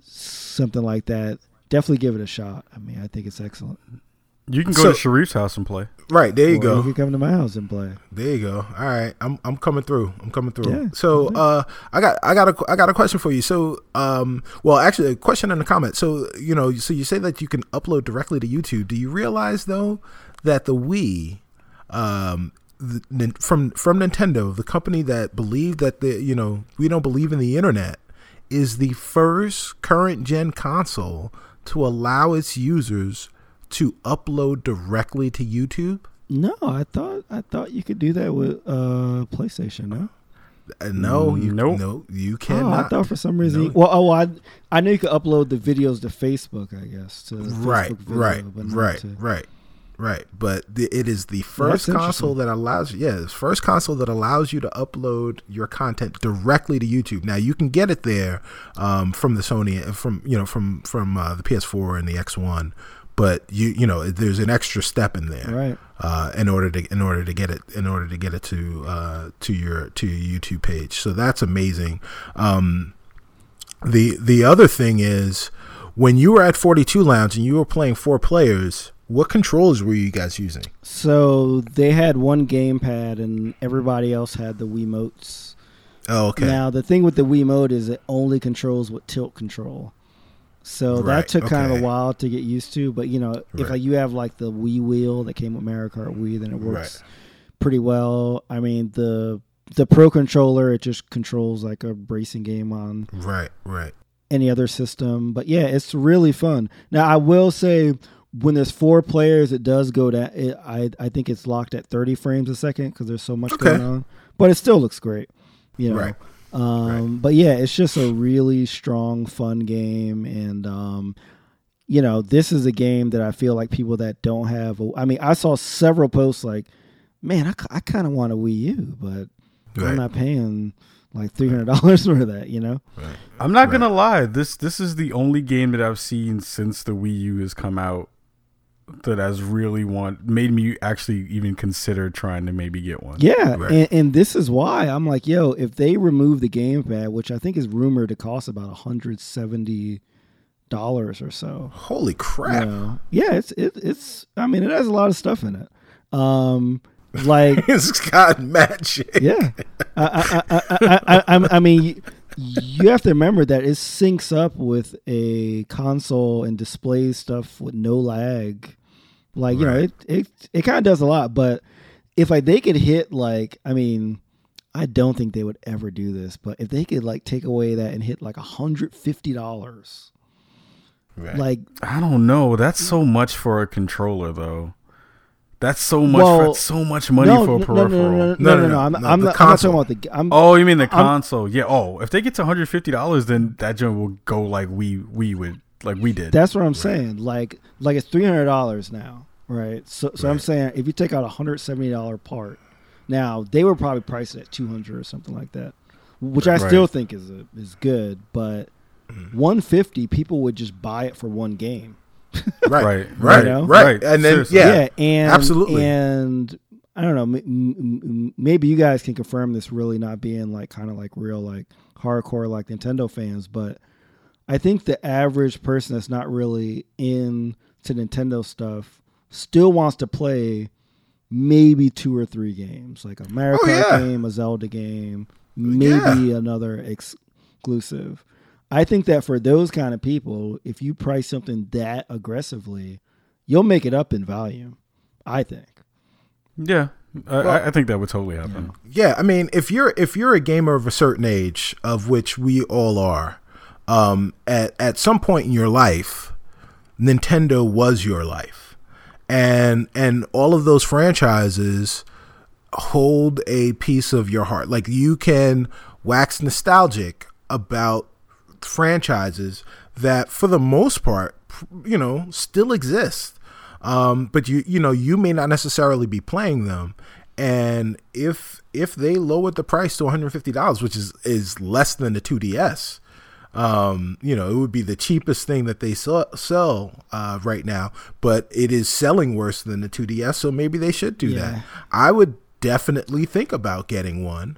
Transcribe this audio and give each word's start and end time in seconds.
something 0.03 0.83
like 0.83 1.05
that. 1.05 1.39
Definitely 1.71 1.97
give 1.97 2.13
it 2.13 2.21
a 2.21 2.27
shot. 2.27 2.65
I 2.75 2.77
mean, 2.77 3.01
I 3.03 3.07
think 3.07 3.25
it's 3.25 3.41
excellent. 3.41 3.79
You 4.47 4.63
can 4.63 4.73
go 4.73 4.83
So- 4.83 4.91
to 4.91 4.97
Shareef's 4.97 5.33
house 5.33 5.55
and 5.55 5.65
play. 5.65 5.87
Right 6.09 6.35
there 6.35 6.49
you 6.49 6.57
Or 6.57 6.59
go. 6.61 6.75
You 6.77 6.83
can 6.83 6.93
come 6.93 7.11
to 7.13 7.17
my 7.17 7.31
house 7.31 7.55
and 7.55 7.69
play. 7.69 7.93
There 8.11 8.35
you 8.35 8.41
go. 8.41 8.65
All 8.77 8.85
right, 8.85 9.13
I'm 9.21 9.39
I'm 9.45 9.55
coming 9.55 9.81
through. 9.83 10.11
I'm 10.21 10.29
coming 10.29 10.51
through. 10.51 10.69
Yeah. 10.73 10.89
So 10.93 11.29
uh, 11.29 11.63
I 11.93 12.01
got 12.01 12.17
I 12.21 12.33
got 12.33 12.49
a 12.49 12.55
I 12.67 12.75
got 12.75 12.89
a 12.89 12.93
question 12.93 13.17
for 13.17 13.31
you. 13.31 13.41
So 13.41 13.77
um, 13.95 14.43
well, 14.61 14.77
actually, 14.77 15.11
a 15.11 15.15
question 15.15 15.51
in 15.51 15.59
the 15.59 15.63
comment. 15.63 15.95
So 15.95 16.27
you 16.37 16.53
know, 16.53 16.73
so 16.73 16.93
you 16.93 17.05
say 17.05 17.17
that 17.19 17.39
you 17.39 17.47
can 17.47 17.63
upload 17.71 18.03
directly 18.03 18.41
to 18.41 18.47
YouTube. 18.47 18.89
Do 18.89 18.95
you 18.97 19.09
realize 19.09 19.65
though 19.65 20.01
that 20.43 20.65
the 20.65 20.75
Wii, 20.75 21.37
um, 21.89 22.51
the, 22.79 23.33
from 23.39 23.71
from 23.71 23.99
Nintendo, 23.99 24.53
the 24.53 24.63
company 24.63 25.01
that 25.03 25.33
believed 25.33 25.79
that 25.79 26.01
the 26.01 26.21
you 26.21 26.35
know 26.35 26.65
we 26.77 26.89
don't 26.89 27.03
believe 27.03 27.31
in 27.31 27.39
the 27.39 27.55
internet, 27.55 27.99
is 28.49 28.79
the 28.79 28.91
first 28.93 29.81
current 29.81 30.25
gen 30.25 30.51
console 30.51 31.31
to 31.65 31.85
allow 31.85 32.33
its 32.33 32.57
users 32.57 33.29
to 33.71 33.93
upload 34.03 34.63
directly 34.63 35.29
to 35.31 35.45
YouTube. 35.45 35.99
No, 36.29 36.55
I 36.61 36.83
thought 36.85 37.25
I 37.29 37.41
thought 37.41 37.71
you 37.71 37.83
could 37.83 37.99
do 37.99 38.13
that 38.13 38.33
with 38.33 38.61
uh 38.65 39.25
PlayStation. 39.35 39.87
No, 39.87 40.09
Uh, 40.79 40.89
no, 40.93 41.35
you 41.35 41.51
Nope. 41.53 41.79
no, 41.79 42.05
you 42.09 42.35
Oh, 42.35 42.37
cannot. 42.37 42.85
I 42.85 42.87
thought 42.89 43.07
for 43.07 43.15
some 43.17 43.37
reason. 43.37 43.65
No. 43.65 43.71
Well, 43.73 43.89
oh, 43.91 44.09
I 44.11 44.27
I 44.71 44.79
knew 44.81 44.91
you 44.91 44.97
could 44.97 45.09
upload 45.09 45.49
the 45.49 45.57
videos 45.57 45.99
to 46.01 46.07
Facebook. 46.07 46.73
I 46.73 46.85
guess 46.87 47.23
to 47.23 47.35
the 47.35 47.49
right, 47.55 47.91
Facebook 47.91 47.97
video, 47.99 48.17
right, 48.17 48.43
but 48.55 48.65
right, 48.71 48.99
to- 48.99 49.07
right, 49.19 49.45
right. 50.01 50.25
But 50.37 50.73
the, 50.73 50.85
it 50.91 51.07
is 51.07 51.27
the 51.27 51.43
first 51.43 51.87
That's 51.87 51.97
console 51.97 52.33
that 52.35 52.47
allows 52.47 52.93
yeah, 52.93 53.11
the 53.11 53.27
first 53.27 53.61
console 53.61 53.95
that 53.95 54.09
allows 54.09 54.51
you 54.51 54.59
to 54.59 54.69
upload 54.69 55.41
your 55.47 55.67
content 55.67 56.19
directly 56.19 56.79
to 56.79 56.85
YouTube. 56.85 57.23
Now 57.23 57.35
you 57.35 57.53
can 57.53 57.69
get 57.69 57.91
it 57.91 58.03
there 58.03 58.41
um, 58.77 59.11
from 59.11 59.35
the 59.35 59.41
Sony, 59.41 59.93
from 59.93 60.21
you 60.25 60.37
know, 60.37 60.45
from 60.45 60.81
from 60.81 61.17
uh, 61.17 61.35
the 61.35 61.43
PS4 61.43 61.99
and 61.99 62.07
the 62.07 62.15
X1, 62.15 62.73
but 63.15 63.43
you 63.49 63.69
you 63.69 63.85
know, 63.85 64.09
there's 64.09 64.39
an 64.39 64.49
extra 64.49 64.81
step 64.81 65.15
in 65.15 65.27
there, 65.27 65.47
Right. 65.47 65.77
Uh, 65.99 66.31
in 66.35 66.49
order 66.49 66.71
to 66.71 66.91
in 66.91 67.01
order 67.01 67.23
to 67.23 67.33
get 67.33 67.51
it 67.51 67.61
in 67.75 67.85
order 67.85 68.07
to 68.07 68.17
get 68.17 68.33
it 68.33 68.41
to 68.43 68.83
uh, 68.87 69.29
to 69.41 69.53
your 69.53 69.91
to 69.91 70.07
your 70.07 70.39
YouTube 70.39 70.63
page. 70.63 70.93
So 70.93 71.13
that's 71.13 71.43
amazing. 71.43 72.01
Um, 72.35 72.95
the 73.85 74.17
the 74.19 74.43
other 74.43 74.67
thing 74.67 74.99
is 74.99 75.51
when 75.95 76.17
you 76.17 76.31
were 76.31 76.41
at 76.41 76.55
42 76.55 77.03
Lounge 77.03 77.35
and 77.35 77.45
you 77.45 77.55
were 77.55 77.65
playing 77.65 77.95
four 77.95 78.17
players, 78.17 78.91
what 79.11 79.29
controls 79.29 79.83
were 79.83 79.93
you 79.93 80.11
guys 80.11 80.39
using? 80.39 80.63
So 80.81 81.61
they 81.61 81.91
had 81.91 82.17
one 82.17 82.47
gamepad, 82.47 83.19
and 83.19 83.53
everybody 83.61 84.13
else 84.13 84.35
had 84.35 84.57
the 84.57 84.67
Wii 84.67 84.85
Wiimotes. 84.87 85.55
Oh, 86.09 86.27
okay. 86.29 86.45
Now 86.45 86.69
the 86.69 86.81
thing 86.83 87.03
with 87.03 87.15
the 87.15 87.21
Wii 87.23 87.43
Wiimote 87.45 87.71
is 87.71 87.89
it 87.89 88.01
only 88.07 88.39
controls 88.39 88.89
with 88.89 89.05
tilt 89.07 89.33
control. 89.35 89.93
So 90.63 91.01
Right, 91.01 91.17
that 91.17 91.27
took 91.27 91.45
kind 91.45 91.71
of 91.71 91.79
a 91.79 91.81
while 91.81 92.13
to 92.15 92.29
get 92.29 92.43
used 92.43 92.73
to, 92.73 92.91
but 92.91 93.07
you 93.07 93.19
know, 93.19 93.31
if 93.31 93.45
Right. 93.61 93.69
like 93.71 93.81
you 93.81 93.93
have 93.93 94.13
like 94.13 94.37
the 94.37 94.51
Wii 94.51 94.79
wheel 94.81 95.23
that 95.23 95.33
came 95.35 95.53
with 95.55 95.63
Mario 95.63 95.89
Kart 95.89 96.15
Wii, 96.15 96.39
then 96.39 96.51
it 96.51 96.59
works 96.59 97.01
Right. 97.01 97.09
pretty 97.59 97.79
well. 97.79 98.43
I 98.49 98.59
mean, 98.59 98.91
the 98.93 99.41
the 99.75 99.85
Pro 99.87 100.09
controller 100.09 100.73
it 100.73 100.81
just 100.81 101.09
controls 101.09 101.63
like 101.63 101.83
a 101.83 101.93
racing 101.93 102.43
game 102.43 102.73
on 102.73 103.07
right, 103.13 103.49
right. 103.63 103.93
any 104.29 104.49
other 104.49 104.67
system. 104.67 105.31
But 105.33 105.47
yeah, 105.47 105.61
it's 105.61 105.93
really 105.95 106.31
fun. 106.31 106.69
Now 106.91 107.07
I 107.07 107.15
will 107.15 107.51
say 107.51 107.93
when 108.39 108.55
there's 108.55 108.71
four 108.71 109.01
players, 109.01 109.51
it 109.51 109.63
does 109.63 109.91
go 109.91 110.09
that. 110.11 110.35
It, 110.35 110.57
I 110.65 110.89
I 110.99 111.09
think 111.09 111.29
it's 111.29 111.45
locked 111.47 111.73
at 111.73 111.85
30 111.85 112.15
frames 112.15 112.49
a 112.49 112.55
second 112.55 112.91
because 112.91 113.07
there's 113.07 113.21
so 113.21 113.35
much 113.35 113.51
Okay. 113.53 113.65
going 113.77 113.81
on. 113.81 114.05
But 114.37 114.49
it 114.49 114.55
still 114.55 114.79
looks 114.79 114.99
great. 114.99 115.29
You 115.77 115.89
know. 115.91 115.95
Right. 115.99 116.15
Um, 116.53 117.19
But 117.19 117.33
yeah, 117.33 117.53
it's 117.53 117.75
just 117.75 117.95
a 117.97 118.11
really 118.13 118.65
strong, 118.65 119.25
fun 119.25 119.59
game, 119.59 120.25
and 120.25 120.65
um, 120.67 121.15
you 121.87 122.01
know, 122.01 122.21
this 122.21 122.51
is 122.51 122.65
a 122.65 122.71
game 122.71 123.09
that 123.11 123.21
I 123.21 123.31
feel 123.31 123.53
like 123.55 123.69
people 123.69 123.97
that 123.97 124.21
don't 124.21 124.47
have. 124.47 124.79
A, 124.79 124.91
I 124.95 125.05
mean, 125.05 125.17
I 125.21 125.33
saw 125.33 125.55
several 125.55 126.09
posts 126.09 126.43
like, 126.43 126.65
"Man, 127.21 127.47
I, 127.47 127.53
I 127.69 127.79
kind 127.81 128.05
of 128.07 128.13
want 128.13 128.33
a 128.33 128.35
Wii 128.35 128.55
U, 128.57 128.97
but 128.99 129.27
Right. 129.81 129.91
I'm 129.91 129.95
not 129.97 130.11
paying 130.13 130.73
like 131.13 131.31
three 131.33 131.47
hundred 131.49 131.65
dollars 131.67 132.05
for 132.05 132.25
that." 132.25 132.49
You 132.49 132.59
know? 132.61 132.81
I'm 133.39 133.51
not 133.53 133.71
gonna 133.71 133.89
lie. 133.89 134.25
This 134.25 134.55
this 134.57 134.79
is 134.79 134.95
the 134.95 135.13
only 135.13 135.41
game 135.41 135.71
that 135.71 135.81
I've 135.81 135.99
seen 135.99 136.39
since 136.41 136.83
the 136.83 136.93
Wii 136.93 137.17
U 137.19 137.37
has 137.39 137.53
come 137.53 137.77
out 137.79 138.09
that 139.03 139.17
has 139.17 139.41
really 139.41 139.83
want 139.83 140.25
made 140.27 140.51
me 140.51 140.77
actually 140.81 141.27
even 141.29 141.55
consider 141.55 142.09
trying 142.09 142.45
to 142.45 142.51
maybe 142.53 142.81
get 142.81 143.01
one. 143.03 143.17
Yeah, 143.19 143.55
Right. 143.55 143.71
and, 143.71 143.87
and 143.91 144.13
this 144.13 144.35
is 144.35 144.49
why 144.49 144.85
I'm 144.87 145.05
like, 145.05 145.27
yo, 145.27 145.51
if 145.53 145.75
they 145.75 145.97
remove 145.97 146.39
the 146.41 146.49
gamepad, 146.49 147.09
which 147.09 147.31
I 147.31 147.37
think 147.39 147.57
is 147.57 147.67
rumored 147.67 148.09
to 148.09 148.15
cost 148.15 148.47
about 148.47 148.67
170 148.69 150.01
dollars 150.69 151.21
or 151.21 151.31
so, 151.31 151.69
Holy 151.73 152.13
you 152.13 152.17
crap. 152.17 152.67
know, 152.67 152.99
yeah, 153.09 153.33
it's 153.33 153.51
it, 153.53 153.75
it's. 153.77 154.25
I 154.37 154.47
mean, 154.47 154.63
it 154.63 154.71
has 154.71 154.87
a 154.87 154.91
lot 154.93 155.09
of 155.09 155.15
stuff 155.15 155.43
in 155.43 155.55
it. 155.55 155.67
Um, 156.17 156.81
like 157.13 157.65
it's 157.67 157.99
got 158.09 158.39
magic. 158.41 159.09
yeah, 159.21 159.51
I 159.97 160.03
I 160.05 160.43
I 160.49 160.61
I, 160.69 160.99
I, 161.07 161.23
I, 161.37 161.47
I 161.57 161.59
mean. 161.59 162.01
You 162.37 162.87
have 162.91 163.01
to 163.01 163.09
remember 163.09 163.43
that 163.43 163.65
it 163.65 163.71
syncs 163.71 164.35
up 164.35 164.55
with 164.55 164.95
a 165.05 165.65
console 165.65 166.45
and 166.45 166.57
displays 166.57 167.17
stuff 167.17 167.59
with 167.59 167.73
no 167.73 167.95
lag. 167.99 168.77
Like 169.35 169.57
you 169.57 169.65
know, 169.65 169.77
it 169.77 169.91
it 170.07 170.27
it 170.53 170.61
kind 170.63 170.77
of 170.77 170.83
does 170.83 171.01
a 171.01 171.05
lot. 171.05 171.33
But 171.33 171.61
if 172.17 172.29
like 172.29 172.45
they 172.45 172.61
could 172.61 172.75
hit 172.75 173.11
like, 173.11 173.57
I 173.65 173.73
mean, 173.73 174.19
I 174.75 174.85
don't 174.85 175.17
think 175.17 175.33
they 175.33 175.43
would 175.43 175.57
ever 175.63 175.91
do 175.91 176.11
this. 176.11 176.37
But 176.37 176.59
if 176.59 176.69
they 176.69 176.85
could 176.85 177.03
like 177.03 177.23
take 177.23 177.43
away 177.43 177.75
that 177.75 177.93
and 177.93 178.03
hit 178.03 178.21
like 178.21 178.37
a 178.37 178.41
hundred 178.41 178.95
fifty 178.95 179.33
dollars, 179.33 180.11
Right. 181.15 181.37
like 181.37 181.59
I 181.81 181.99
don't 181.99 182.25
know. 182.25 182.55
That's 182.55 182.79
so 182.79 183.03
mm. 183.03 183.07
much 183.07 183.35
for 183.35 183.61
a 183.61 183.67
controller, 183.67 184.31
though. 184.31 184.73
That's 185.59 185.79
so 185.79 186.07
much. 186.07 186.23
Well, 186.23 186.53
for, 186.53 186.59
so 186.59 186.83
much 186.83 187.11
money 187.11 187.29
no, 187.29 187.45
for 187.45 187.55
a 187.55 187.59
no, 187.59 187.65
peripheral. 187.65 188.11
no, 188.11 188.35
no, 188.35 188.35
no, 188.35 188.67
no, 188.67 188.79
I'm, 188.79 188.95
I'm, 188.95 189.01
not, 189.01 189.11
I'm 189.11 189.21
not 189.21 189.35
talking 189.35 189.69
about 189.69 189.87
the. 189.89 190.09
I'm, 190.11 190.33
Oh, 190.33 190.55
you 190.55 190.65
mean 190.65 190.79
the 190.79 190.87
console? 190.87 191.47
yeah. 191.47 191.65
Oh, 191.67 191.99
if 191.99 192.09
they 192.09 192.19
get 192.19 192.33
to 192.35 192.41
150 192.41 192.89
dollars, 192.91 193.27
then 193.27 193.55
that 193.59 193.73
joint 193.77 193.97
will 193.97 194.17
go 194.25 194.41
like 194.41 194.69
we 194.69 194.97
we 194.97 195.35
would 195.35 195.61
like 195.83 195.97
we 195.97 196.13
did. 196.13 196.31
That's 196.31 196.55
what 196.55 196.65
I'm 196.65 196.73
saying. 196.73 197.17
Like 197.17 197.59
like 197.81 197.97
it's 197.97 198.07
three 198.07 198.23
hundred 198.23 198.45
dollars 198.45 198.91
now, 198.91 199.25
right? 199.47 199.87
So 199.87 200.11
so 200.15 200.29
I'm 200.29 200.39
saying 200.39 200.71
if 200.75 200.87
you 200.87 200.93
take 200.93 201.11
out 201.13 201.23
a 201.23 201.27
hundred 201.27 201.59
seventy 201.59 201.89
dollar 201.89 202.17
part, 202.17 202.59
now 203.07 203.43
they 203.51 203.63
were 203.63 203.75
probably 203.75 204.01
priced 204.01 204.35
at 204.35 204.51
two 204.51 204.67
hundred 204.67 204.97
or 204.99 205.03
something 205.03 205.35
like 205.35 205.51
that, 205.53 205.73
which 206.21 206.47
I 206.47 206.53
Right. 206.53 206.61
still 206.61 206.87
think 206.87 207.11
is 207.13 207.29
a, 207.29 207.45
is 207.57 207.75
good. 207.75 208.19
But 208.33 208.69
Mm-hmm. 209.09 209.37
one 209.37 209.59
fifty, 209.59 210.07
people 210.07 210.39
would 210.43 210.55
just 210.55 210.81
buy 210.81 211.03
it 211.05 211.17
for 211.17 211.27
one 211.27 211.55
game. 211.55 211.97
right, 212.33 212.45
Right, 212.69 212.83
right, 212.85 213.07
right, 213.19 213.45
right, 213.45 213.63
right. 213.67 214.03
And 214.05 214.23
then 214.23 214.45
Seriously. 214.45 214.57
yeah, 214.59 214.87
and 214.97 215.29
absolutely. 215.31 215.83
And 215.83 216.57
I 216.95 217.01
don't 217.01 217.15
know. 217.15 217.23
m- 217.23 217.35
m- 217.35 217.99
m- 218.03 218.33
Maybe 218.37 218.67
you 218.69 218.77
guys 218.77 219.03
can 219.03 219.13
confirm 219.13 219.51
this 219.51 219.69
really 219.69 219.97
not 219.97 220.21
being 220.21 220.53
like 220.53 220.69
kind 220.69 220.89
of 220.89 220.95
like 220.97 221.11
real 221.17 221.41
like 221.41 221.65
hardcore 221.99 222.47
like 222.49 222.67
Nintendo 222.67 223.11
fans, 223.11 223.49
but 223.49 223.79
I 224.47 224.57
think 224.57 224.85
the 224.85 225.05
average 225.05 225.61
person 225.61 225.95
that's 225.95 226.07
not 226.09 226.31
really 226.31 226.85
into 227.89 227.93
Nintendo 228.05 228.43
stuff 228.45 229.01
still 229.29 229.71
wants 229.71 229.95
to 229.97 230.07
play 230.07 230.69
maybe 231.29 231.89
two 231.89 232.15
or 232.15 232.25
three 232.25 232.53
games, 232.53 233.05
like 233.05 233.19
a 233.19 233.29
Mario 233.29 233.57
Oh, 233.61 233.65
Kart 233.65 233.89
yeah. 233.91 233.99
game, 233.99 234.25
a 234.25 234.29
Zelda 234.31 234.67
game, 234.67 235.27
maybe 235.55 236.31
another 236.31 236.77
exclusive. 236.77 238.23
I 238.69 238.83
think 238.83 239.05
that 239.05 239.23
for 239.23 239.39
those 239.39 239.71
kind 239.71 239.93
of 239.93 240.01
people, 240.01 240.59
if 240.63 240.81
you 240.81 240.93
price 240.93 241.27
something 241.27 241.67
that 241.71 242.05
aggressively, 242.09 242.99
you'll 243.45 243.63
make 243.63 243.85
it 243.85 243.93
up 243.93 244.13
in 244.13 244.23
volume. 244.25 244.77
I 245.25 245.43
think. 245.43 245.67
yeah, 246.57 246.89
I, 247.27 247.35
I- 247.37 247.67
I 247.67 247.71
think 247.71 247.87
that 247.87 247.99
would 247.99 248.09
totally 248.09 248.35
happen. 248.37 248.71
Yeah, 248.89 249.13
I 249.17 249.21
mean, 249.23 249.49
if 249.53 249.69
you're 249.71 249.93
if 249.97 250.15
you're 250.17 250.33
a 250.33 250.39
gamer 250.39 250.73
of 250.75 250.87
a 250.87 250.91
certain 250.91 251.25
age, 251.25 251.75
of 251.83 252.09
which 252.09 252.37
we 252.37 252.63
all 252.63 252.97
are, 252.97 253.39
um, 253.87 254.33
at 254.47 254.73
at 254.79 254.97
some 254.97 255.19
point 255.19 255.45
in 255.45 255.51
your 255.51 255.69
life, 255.69 256.30
Nintendo 257.01 257.69
was 257.69 258.05
your 258.05 258.23
life, 258.23 258.77
and 259.27 259.87
and 259.95 260.25
all 260.31 260.53
of 260.53 260.65
those 260.65 260.83
franchises 260.83 262.05
hold 262.73 263.41
a 263.47 263.73
piece 263.73 264.13
of 264.13 264.29
your 264.29 264.45
heart. 264.45 264.69
Like 264.69 264.87
you 264.87 265.17
can 265.17 265.67
wax 266.03 266.41
nostalgic 266.41 267.27
about 267.49 268.07
franchises 268.61 269.63
that, 269.97 270.29
for 270.29 270.47
the 270.47 270.59
most 270.59 271.03
part, 271.03 271.35
you 271.83 271.97
know, 271.97 272.27
still 272.29 272.71
exist. 272.71 273.37
Um, 273.81 274.27
but 274.27 274.47
you 274.47 274.63
you 274.67 274.79
know 274.79 274.91
you 274.91 275.17
may 275.17 275.33
not 275.33 275.49
necessarily 275.49 276.05
be 276.05 276.21
playing 276.21 276.65
them, 276.65 276.93
and 277.35 277.99
if 278.13 278.61
if 278.73 278.93
they 278.93 279.15
lowered 279.15 279.55
the 279.55 279.63
price 279.63 279.97
to 279.97 280.03
one 280.03 280.11
hundred 280.11 280.31
fifty 280.31 280.51
dollars, 280.51 280.83
which 280.83 280.95
is 280.95 281.13
is 281.23 281.59
less 281.59 281.95
than 281.95 282.13
the 282.13 282.21
two 282.21 282.37
DS, 282.37 282.99
um, 283.53 284.17
you 284.21 284.35
know, 284.35 284.49
it 284.49 284.55
would 284.55 284.71
be 284.71 284.81
the 284.81 284.95
cheapest 284.95 285.45
thing 285.45 285.65
that 285.65 285.79
they 285.81 285.93
sell, 285.93 286.25
sell 286.35 287.03
uh, 287.11 287.39
right 287.43 287.65
now, 287.65 287.91
but 288.21 288.47
it 288.51 288.71
is 288.71 288.87
selling 288.87 289.35
worse 289.35 289.61
than 289.61 289.81
the 289.81 289.89
2DS, 289.89 290.35
so 290.35 290.51
maybe 290.51 290.77
they 290.77 290.91
should 290.91 291.17
do 291.17 291.27
Yeah. 291.27 291.39
that. 291.51 291.63
I 291.91 292.11
would 292.11 292.35
definitely 292.61 293.25
think 293.25 293.51
about 293.51 293.87
getting 293.87 294.23
one. 294.23 294.57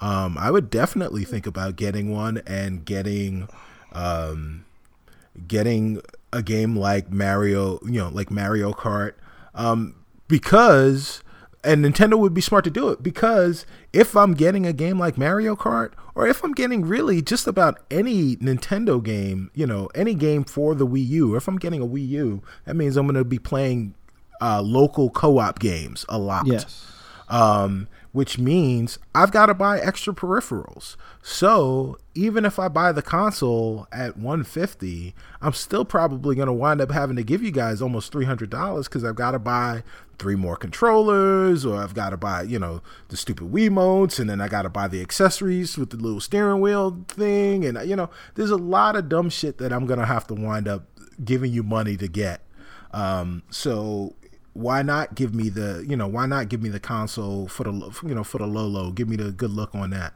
Um, 0.00 0.36
I 0.36 0.50
would 0.50 0.68
definitely 0.70 1.24
think 1.24 1.46
about 1.46 1.76
getting 1.76 2.10
one 2.12 2.42
and 2.46 2.84
getting, 2.84 3.48
um, 3.92 4.64
getting 5.48 6.00
a 6.32 6.42
game 6.42 6.76
like 6.76 7.10
Mario, 7.10 7.78
you 7.84 8.00
know, 8.00 8.08
like 8.08 8.30
Mario 8.30 8.72
Kart, 8.72 9.12
um, 9.54 9.94
because 10.28 11.22
and 11.62 11.82
Nintendo 11.84 12.18
would 12.18 12.34
be 12.34 12.40
smart 12.42 12.64
to 12.64 12.70
do 12.70 12.90
it 12.90 13.02
because 13.02 13.64
if 13.92 14.16
I'm 14.16 14.34
getting 14.34 14.66
a 14.66 14.72
game 14.72 14.98
like 14.98 15.16
Mario 15.16 15.56
Kart, 15.56 15.92
or 16.14 16.26
if 16.26 16.44
I'm 16.44 16.52
getting 16.52 16.84
really 16.84 17.20
just 17.22 17.46
about 17.46 17.80
any 17.90 18.36
Nintendo 18.36 19.02
game, 19.02 19.50
you 19.54 19.66
know, 19.66 19.88
any 19.94 20.14
game 20.14 20.44
for 20.44 20.74
the 20.74 20.86
Wii 20.86 21.06
U, 21.08 21.34
or 21.34 21.36
if 21.36 21.48
I'm 21.48 21.58
getting 21.58 21.82
a 21.82 21.86
Wii 21.86 22.08
U, 22.08 22.42
that 22.64 22.74
means 22.74 22.96
I'm 22.96 23.06
going 23.06 23.16
to 23.16 23.24
be 23.24 23.38
playing 23.38 23.94
uh, 24.40 24.62
local 24.62 25.10
co-op 25.10 25.58
games 25.58 26.04
a 26.08 26.18
lot. 26.18 26.46
Yes. 26.46 26.86
Um, 27.28 27.88
which 28.14 28.38
means 28.38 28.96
I've 29.12 29.32
got 29.32 29.46
to 29.46 29.54
buy 29.54 29.80
extra 29.80 30.14
peripherals. 30.14 30.94
So 31.20 31.98
even 32.14 32.44
if 32.44 32.60
I 32.60 32.68
buy 32.68 32.92
the 32.92 33.02
console 33.02 33.88
at 33.90 34.16
150, 34.16 35.12
I'm 35.42 35.52
still 35.52 35.84
probably 35.84 36.36
going 36.36 36.46
to 36.46 36.52
wind 36.52 36.80
up 36.80 36.92
having 36.92 37.16
to 37.16 37.24
give 37.24 37.42
you 37.42 37.50
guys 37.50 37.82
almost 37.82 38.12
$300 38.12 38.84
because 38.84 39.02
I've 39.02 39.16
got 39.16 39.32
to 39.32 39.40
buy 39.40 39.82
three 40.20 40.36
more 40.36 40.54
controllers, 40.54 41.66
or 41.66 41.82
I've 41.82 41.94
got 41.94 42.10
to 42.10 42.16
buy, 42.16 42.42
you 42.42 42.56
know, 42.56 42.82
the 43.08 43.16
stupid 43.16 43.50
Wiimotes, 43.52 44.20
and 44.20 44.30
then 44.30 44.40
I 44.40 44.46
got 44.46 44.62
to 44.62 44.68
buy 44.68 44.86
the 44.86 45.00
accessories 45.00 45.76
with 45.76 45.90
the 45.90 45.96
little 45.96 46.20
steering 46.20 46.60
wheel 46.60 47.04
thing, 47.08 47.64
and 47.64 47.84
you 47.88 47.96
know, 47.96 48.10
there's 48.36 48.52
a 48.52 48.56
lot 48.56 48.94
of 48.94 49.08
dumb 49.08 49.28
shit 49.28 49.58
that 49.58 49.72
I'm 49.72 49.86
going 49.86 49.98
to 49.98 50.06
have 50.06 50.28
to 50.28 50.34
wind 50.34 50.68
up 50.68 50.86
giving 51.24 51.52
you 51.52 51.64
money 51.64 51.96
to 51.96 52.06
get. 52.06 52.42
Um, 52.92 53.42
so 53.50 54.14
why 54.54 54.82
not 54.82 55.14
give 55.14 55.34
me 55.34 55.48
the 55.48 55.84
you 55.86 55.96
know 55.96 56.06
why 56.06 56.26
not 56.26 56.48
give 56.48 56.62
me 56.62 56.68
the 56.68 56.80
console 56.80 57.46
for 57.48 57.64
the 57.64 57.72
you 58.04 58.14
know 58.14 58.24
for 58.24 58.38
the 58.38 58.46
low 58.46 58.66
low 58.66 58.90
give 58.90 59.08
me 59.08 59.16
the 59.16 59.30
good 59.30 59.50
look 59.50 59.74
on 59.74 59.90
that. 59.90 60.14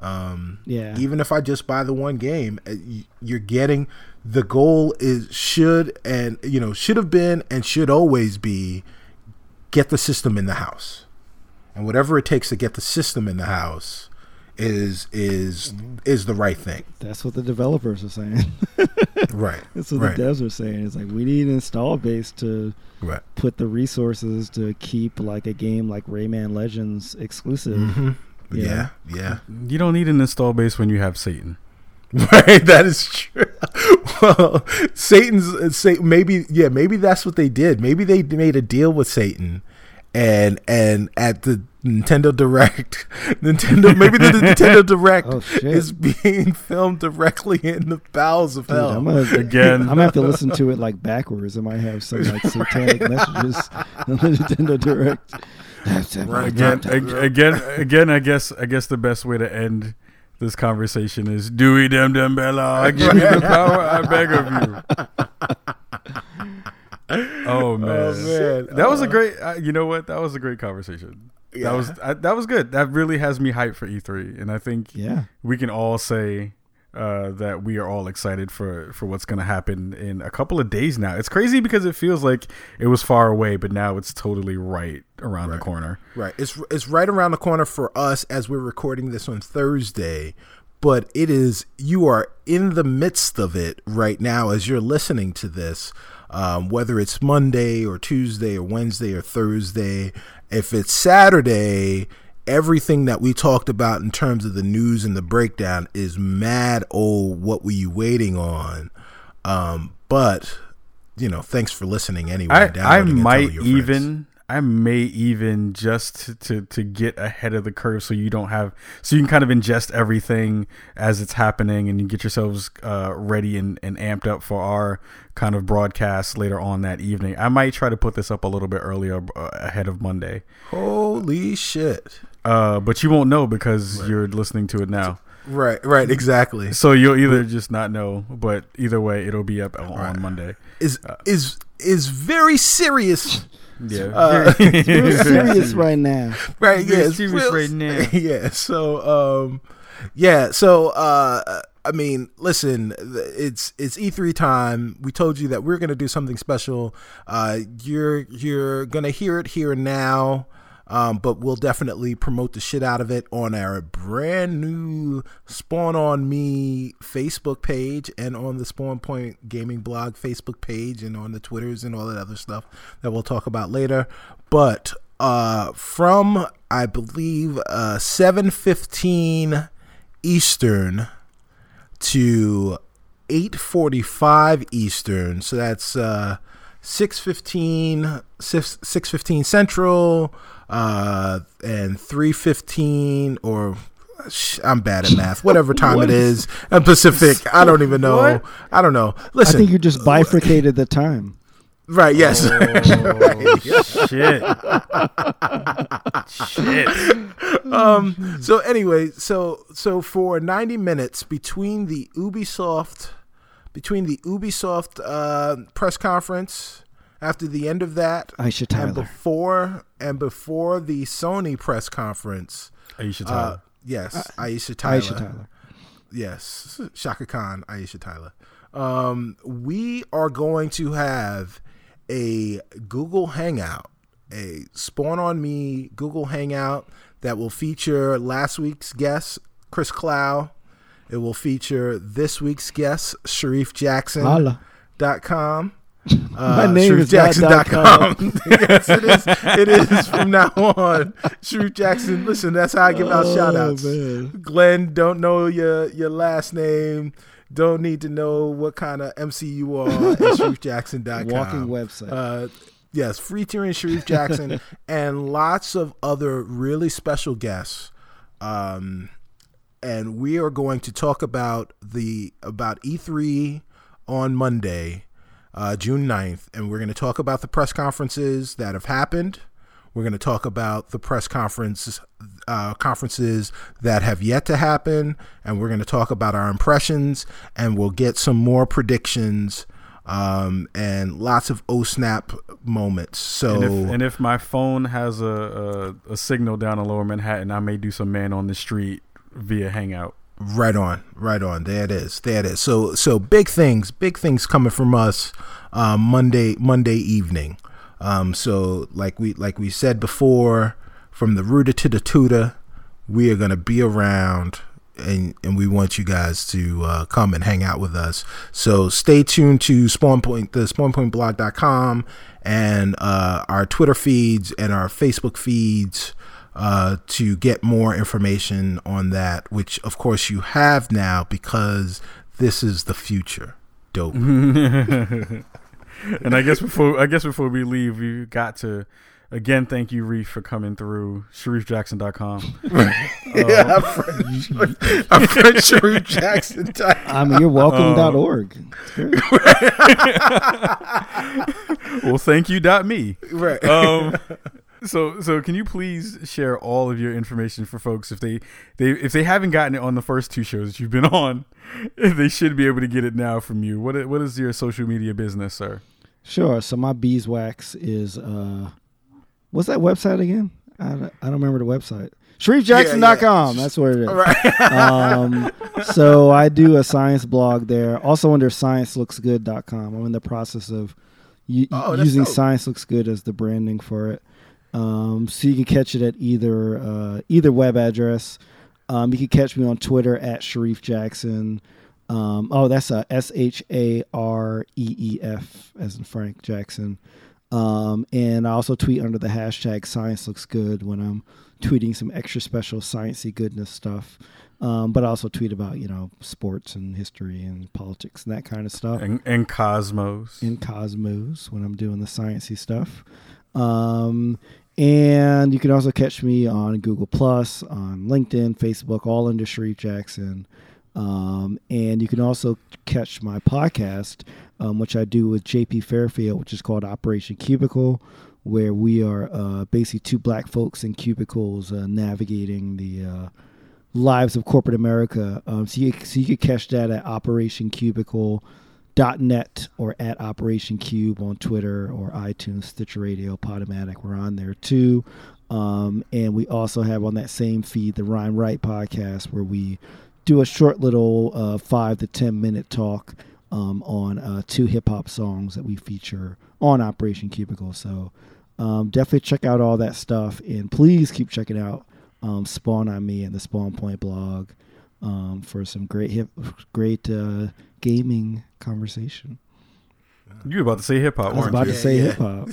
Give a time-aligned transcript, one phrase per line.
[0.00, 0.96] Um Yeah.
[0.98, 2.74] even if i just buy the one game uh,
[3.22, 3.86] you're getting
[4.24, 8.82] the goal is should and you know should have been and should always be
[9.70, 11.06] get the system in the house.
[11.74, 14.09] And whatever it takes to get the system in the house
[14.60, 15.74] is is
[16.04, 18.44] is the right thing That's what the developers are saying.
[19.32, 20.86] right That's what right the devs are saying.
[20.86, 25.46] It's like we need an install base to right put the resources to keep like
[25.46, 27.76] a game like Rayman Legends exclusive.
[27.78, 28.10] hmm
[28.52, 28.88] Yeah.
[29.08, 31.56] yeah yeah You don't need an install base when you have Satan.
[32.12, 33.44] Right, that is true.
[34.20, 37.80] well, Satan's say Maybe, yeah, maybe that's what they did.
[37.80, 39.62] Maybe they made a deal with Satan,
[40.14, 43.06] and and at the Nintendo Direct,
[43.42, 48.76] Nintendo maybe the Nintendo Direct Oh, is being filmed directly in the bowels of Dude,
[48.76, 48.90] hell.
[48.90, 49.80] I'm gonna, Again.
[49.82, 51.56] I'm gonna have to listen to it like backwards.
[51.56, 53.56] I might have some like satanic messages
[54.06, 55.32] on the Nintendo Direct.
[55.86, 56.16] Right,
[56.48, 56.80] Again,
[57.16, 58.10] again, again.
[58.10, 59.94] I guess, I guess the best way to end
[60.38, 62.82] this conversation is Dewey Dem Dem Bella.
[62.82, 63.78] I give you the power.
[63.78, 64.82] I beg of you.
[67.10, 68.12] Oh man, Oh,
[68.66, 68.66] man.
[68.76, 69.34] that was a great.
[69.40, 70.06] Uh, you know what?
[70.06, 71.30] That was a great conversation.
[71.52, 71.70] Yeah.
[71.70, 72.72] That was I, that was good.
[72.72, 75.24] That really has me hyped for E3, and I think Yeah.
[75.42, 76.52] we can all say
[76.94, 80.60] uh, that we are all excited for for what's going to happen in a couple
[80.60, 81.16] of days now.
[81.16, 82.46] It's crazy because it feels like
[82.78, 85.98] it was far away, but now it's totally right around the corner.
[86.14, 86.34] Right.
[86.38, 90.34] It's it's right around the corner for us as we're recording this on Thursday,
[90.80, 95.32] but it is you are in the midst of it right now as you're listening
[95.34, 95.92] to this.
[96.30, 100.12] Um, whether it's Monday or Tuesday or Wednesday or Thursday,
[100.48, 102.08] if it's Saturday,
[102.46, 106.84] everything that we talked about in terms of the news and the breakdown is mad.
[106.90, 108.90] Oh, what were you waiting on?
[109.44, 110.58] Um, but
[111.16, 112.54] you know, thanks for listening anyway.
[112.54, 117.70] I I might even I may even just to, to to get ahead of the
[117.70, 120.66] curve so you don't have so you can kind of ingest everything
[120.96, 125.00] as it's happening and you get yourselves uh, ready and, and amped up for our
[125.36, 127.36] kind of broadcast later on that evening.
[127.38, 130.42] I might try to put this up a little bit earlier uh, ahead of Monday.
[130.70, 132.20] Holy shit.
[132.44, 135.20] Uh, but you won't know because you're listening to it now.
[135.46, 136.72] Right, right, exactly.
[136.72, 140.56] So you'll either just not know, but either way, it'll be up on, on Monday.
[140.80, 143.46] Is is is very serious.
[143.88, 146.34] Yeah, Uh, Real serious right now.
[146.58, 148.06] Right, yeah, Very it's serious real- right now.
[148.12, 149.00] Yeah, so
[149.46, 149.60] um
[150.14, 154.98] yeah, so uh I mean, listen, it's it's E3 time.
[155.00, 156.94] We told you that we're going to do something special.
[157.26, 160.46] Uh you're you're going to hear it here and now.
[160.90, 165.94] Um, but we'll definitely promote the shit out of it on our brand new Spawn
[165.94, 171.30] on Me Facebook page and on the Spawn Point Gaming blog Facebook page and on
[171.30, 172.66] the Twitters and all that other stuff
[173.02, 174.08] that we'll talk about later.
[174.50, 179.68] But uh, from I believe uh, seven fifteen
[180.24, 181.06] Eastern
[182.00, 182.78] to
[183.28, 185.40] 8:45 Eastern.
[185.40, 186.38] So that's uh
[186.82, 190.34] 6:15 6 6:15 Central
[190.70, 193.76] uh and 3:15 or
[194.62, 195.42] I'm bad at math.
[195.44, 197.38] Whatever time What it is, and Pacific.
[197.54, 198.16] I don't even know.
[198.18, 198.44] What?
[198.70, 199.14] I don't know.
[199.32, 201.36] Listen, I think you just bifurcated the time.
[201.88, 202.14] right?
[202.14, 202.42] Yes.
[204.08, 204.42] shit,
[206.28, 207.72] shit.
[207.72, 213.10] um so anyway so so for 90 minutes between the ubisoft
[213.72, 216.84] between the ubisoft uh press conference
[217.22, 223.22] after the end of that Aisha and before and before the sony press conference Aisha
[223.22, 223.62] uh Tyler.
[223.84, 225.48] yes aisha tyler, Aisha Tyler.
[226.12, 228.32] yes Chaka Khan aisha tyler.
[228.72, 231.60] Um we are going to have
[232.10, 233.90] a google hangout
[234.32, 236.88] a spawn on me google hangout
[237.20, 239.38] that will feature last week's guest
[239.70, 240.50] chris clow.
[241.10, 243.72] It will feature this week's guest Shareef
[246.06, 246.34] jackson Holla.
[246.34, 248.14] dot com My uh, name is not dot com.
[248.14, 248.32] ShareefJackson.com.
[248.50, 249.24] yes, it is.
[249.58, 251.12] It is from now on.
[251.42, 252.24] Shareef Jackson.
[252.24, 253.84] Listen, that's how I give out Oh, shout outs.
[253.84, 254.40] man.
[254.40, 257.12] Glenn, don't know your your last name.
[257.52, 261.28] Don't need to know what kind of MC you are at ShareefJackson.com.
[261.28, 262.12] Walking website.
[262.12, 262.48] Uh,
[262.92, 267.90] yes, featuring Shareef Jackson and lots of other really special guests.
[268.40, 269.10] Um,
[269.82, 273.62] and we are going to talk about the about E3
[274.06, 275.04] on Monday,
[275.54, 279.40] uh, June 9th, and we're going to talk about the press conferences that have happened.
[279.92, 282.00] We're going to talk about the press conferences
[282.46, 283.52] uh, conferences
[283.82, 287.90] that have yet to happen, and we're going to talk about our impressions, and we'll
[287.90, 289.66] get some more predictions
[290.06, 292.32] um, and lots of oh snap
[292.64, 293.18] moments.
[293.18, 297.04] So And if, and if my phone has a, a, a signal down in Lower
[297.04, 299.02] Manhattan, I may do some man on the street
[299.32, 300.14] via Hangout.
[300.42, 301.64] Right on, right on.
[301.64, 302.20] There it is.
[302.20, 302.60] There it is.
[302.60, 305.34] So so big things, big things coming from us
[305.70, 307.58] uh, Monday Monday evening.
[308.00, 310.76] Um, so like we like we said before,
[311.10, 312.56] from the rooter to the tutor,
[313.06, 314.60] we are gonna be around.
[314.98, 318.22] And, and we want you guys to uh, come and hang out with us.
[318.52, 322.04] So stay tuned to Spawn Point, the SpawnPointBlog.com,
[322.42, 326.12] and uh, our Twitter feeds and our Facebook feeds
[326.54, 332.00] uh, to get more information on that, which of course you have now because
[332.38, 333.54] this is the future.
[333.92, 334.14] Dope.
[334.14, 335.44] and
[336.24, 338.86] I guess before I guess before we leave, we got to
[339.30, 341.24] again thank you, Reef, for coming through.
[341.32, 342.60] ShareefJackson.com.
[343.34, 344.50] yeah, I'm French.
[345.10, 346.72] I'm French Shareef Jackson.
[347.06, 348.56] I mean, you're welcome.org.
[348.96, 349.62] It's great.
[352.04, 352.60] well, thank you.
[352.60, 353.16] Dot me.
[353.32, 353.62] Right.
[353.64, 354.16] Um,
[354.84, 358.40] so so can you please share all of your information for folks if they
[358.78, 361.44] they if they haven't gotten it on the first two shows that you've been on,
[361.96, 363.80] they should be able to get it now from you.
[363.80, 365.82] What what is your social media business, sir?
[366.22, 366.60] Sure.
[366.60, 368.70] So my beeswax is uh,
[369.50, 370.50] what's that website again?
[370.78, 372.10] I don't, I don't remember the website.
[372.38, 373.56] ShareefJackson.com.
[373.58, 374.08] That's where it is.
[374.10, 374.60] right.
[374.72, 375.50] um,
[375.84, 377.98] so I do a science blog there.
[377.98, 379.94] Also under ScienceLooksGood.com.
[379.94, 380.94] I'm in the process of
[381.46, 382.32] u- Oh, using dope.
[382.34, 384.22] Science Looks Good as the branding for it.
[384.72, 388.38] Um, so you can catch it at either uh, either web address.
[388.88, 391.60] Um, you can catch me on Twitter at Shareef Jackson.
[392.08, 396.98] Um, oh, that's a S H A R E E F as in Frank Jackson.
[397.52, 401.24] Um, and I also tweet under the hashtag Science Looks Good when I'm
[401.60, 404.18] tweeting some extra special sciencey goodness stuff.
[404.60, 408.44] Um, but I also tweet about you know sports and history and politics and that
[408.44, 410.42] kind of stuff And, and Cosmos.
[410.42, 413.04] in Cosmos when I'm doing the sciencey stuff.
[413.54, 414.38] Um,
[414.80, 419.76] and you can also catch me on Google Plus, on LinkedIn, Facebook, all under Shareef
[419.76, 420.46] Jackson.
[420.94, 424.22] Um, and you can also catch my podcast,
[424.58, 428.00] um, which I do with JP Fairfield, which is called Operation Cubicle,
[428.44, 433.28] where we are uh, basically two black folks in cubicles uh, navigating the uh,
[433.92, 435.42] lives of corporate America.
[435.46, 438.42] Um, so, you, so you can catch that at Operation Cubicle
[439.18, 444.04] net or at Operation Cube on Twitter or iTunes, Stitcher Radio, Podomatic.
[444.04, 445.04] We're on there too.
[445.48, 449.78] Um, and we also have on that same feed the Rhyme Right podcast where we
[450.26, 453.14] do a short little uh, five to 10 minute talk
[453.50, 457.72] um, on uh, two hip hop songs that we feature on Operation Cubicle.
[457.72, 458.12] So
[458.58, 461.86] um, definitely check out all that stuff and please keep checking out
[462.22, 464.50] um, Spawn on Me and the Spawn Point blog
[465.02, 466.28] um, for some great hip,
[466.72, 467.48] great uh,
[467.80, 469.38] gaming conversation.
[470.44, 471.72] You were about to say hip hop, I was about you?
[471.72, 472.02] to say yeah.
[472.02, 472.48] hip hop.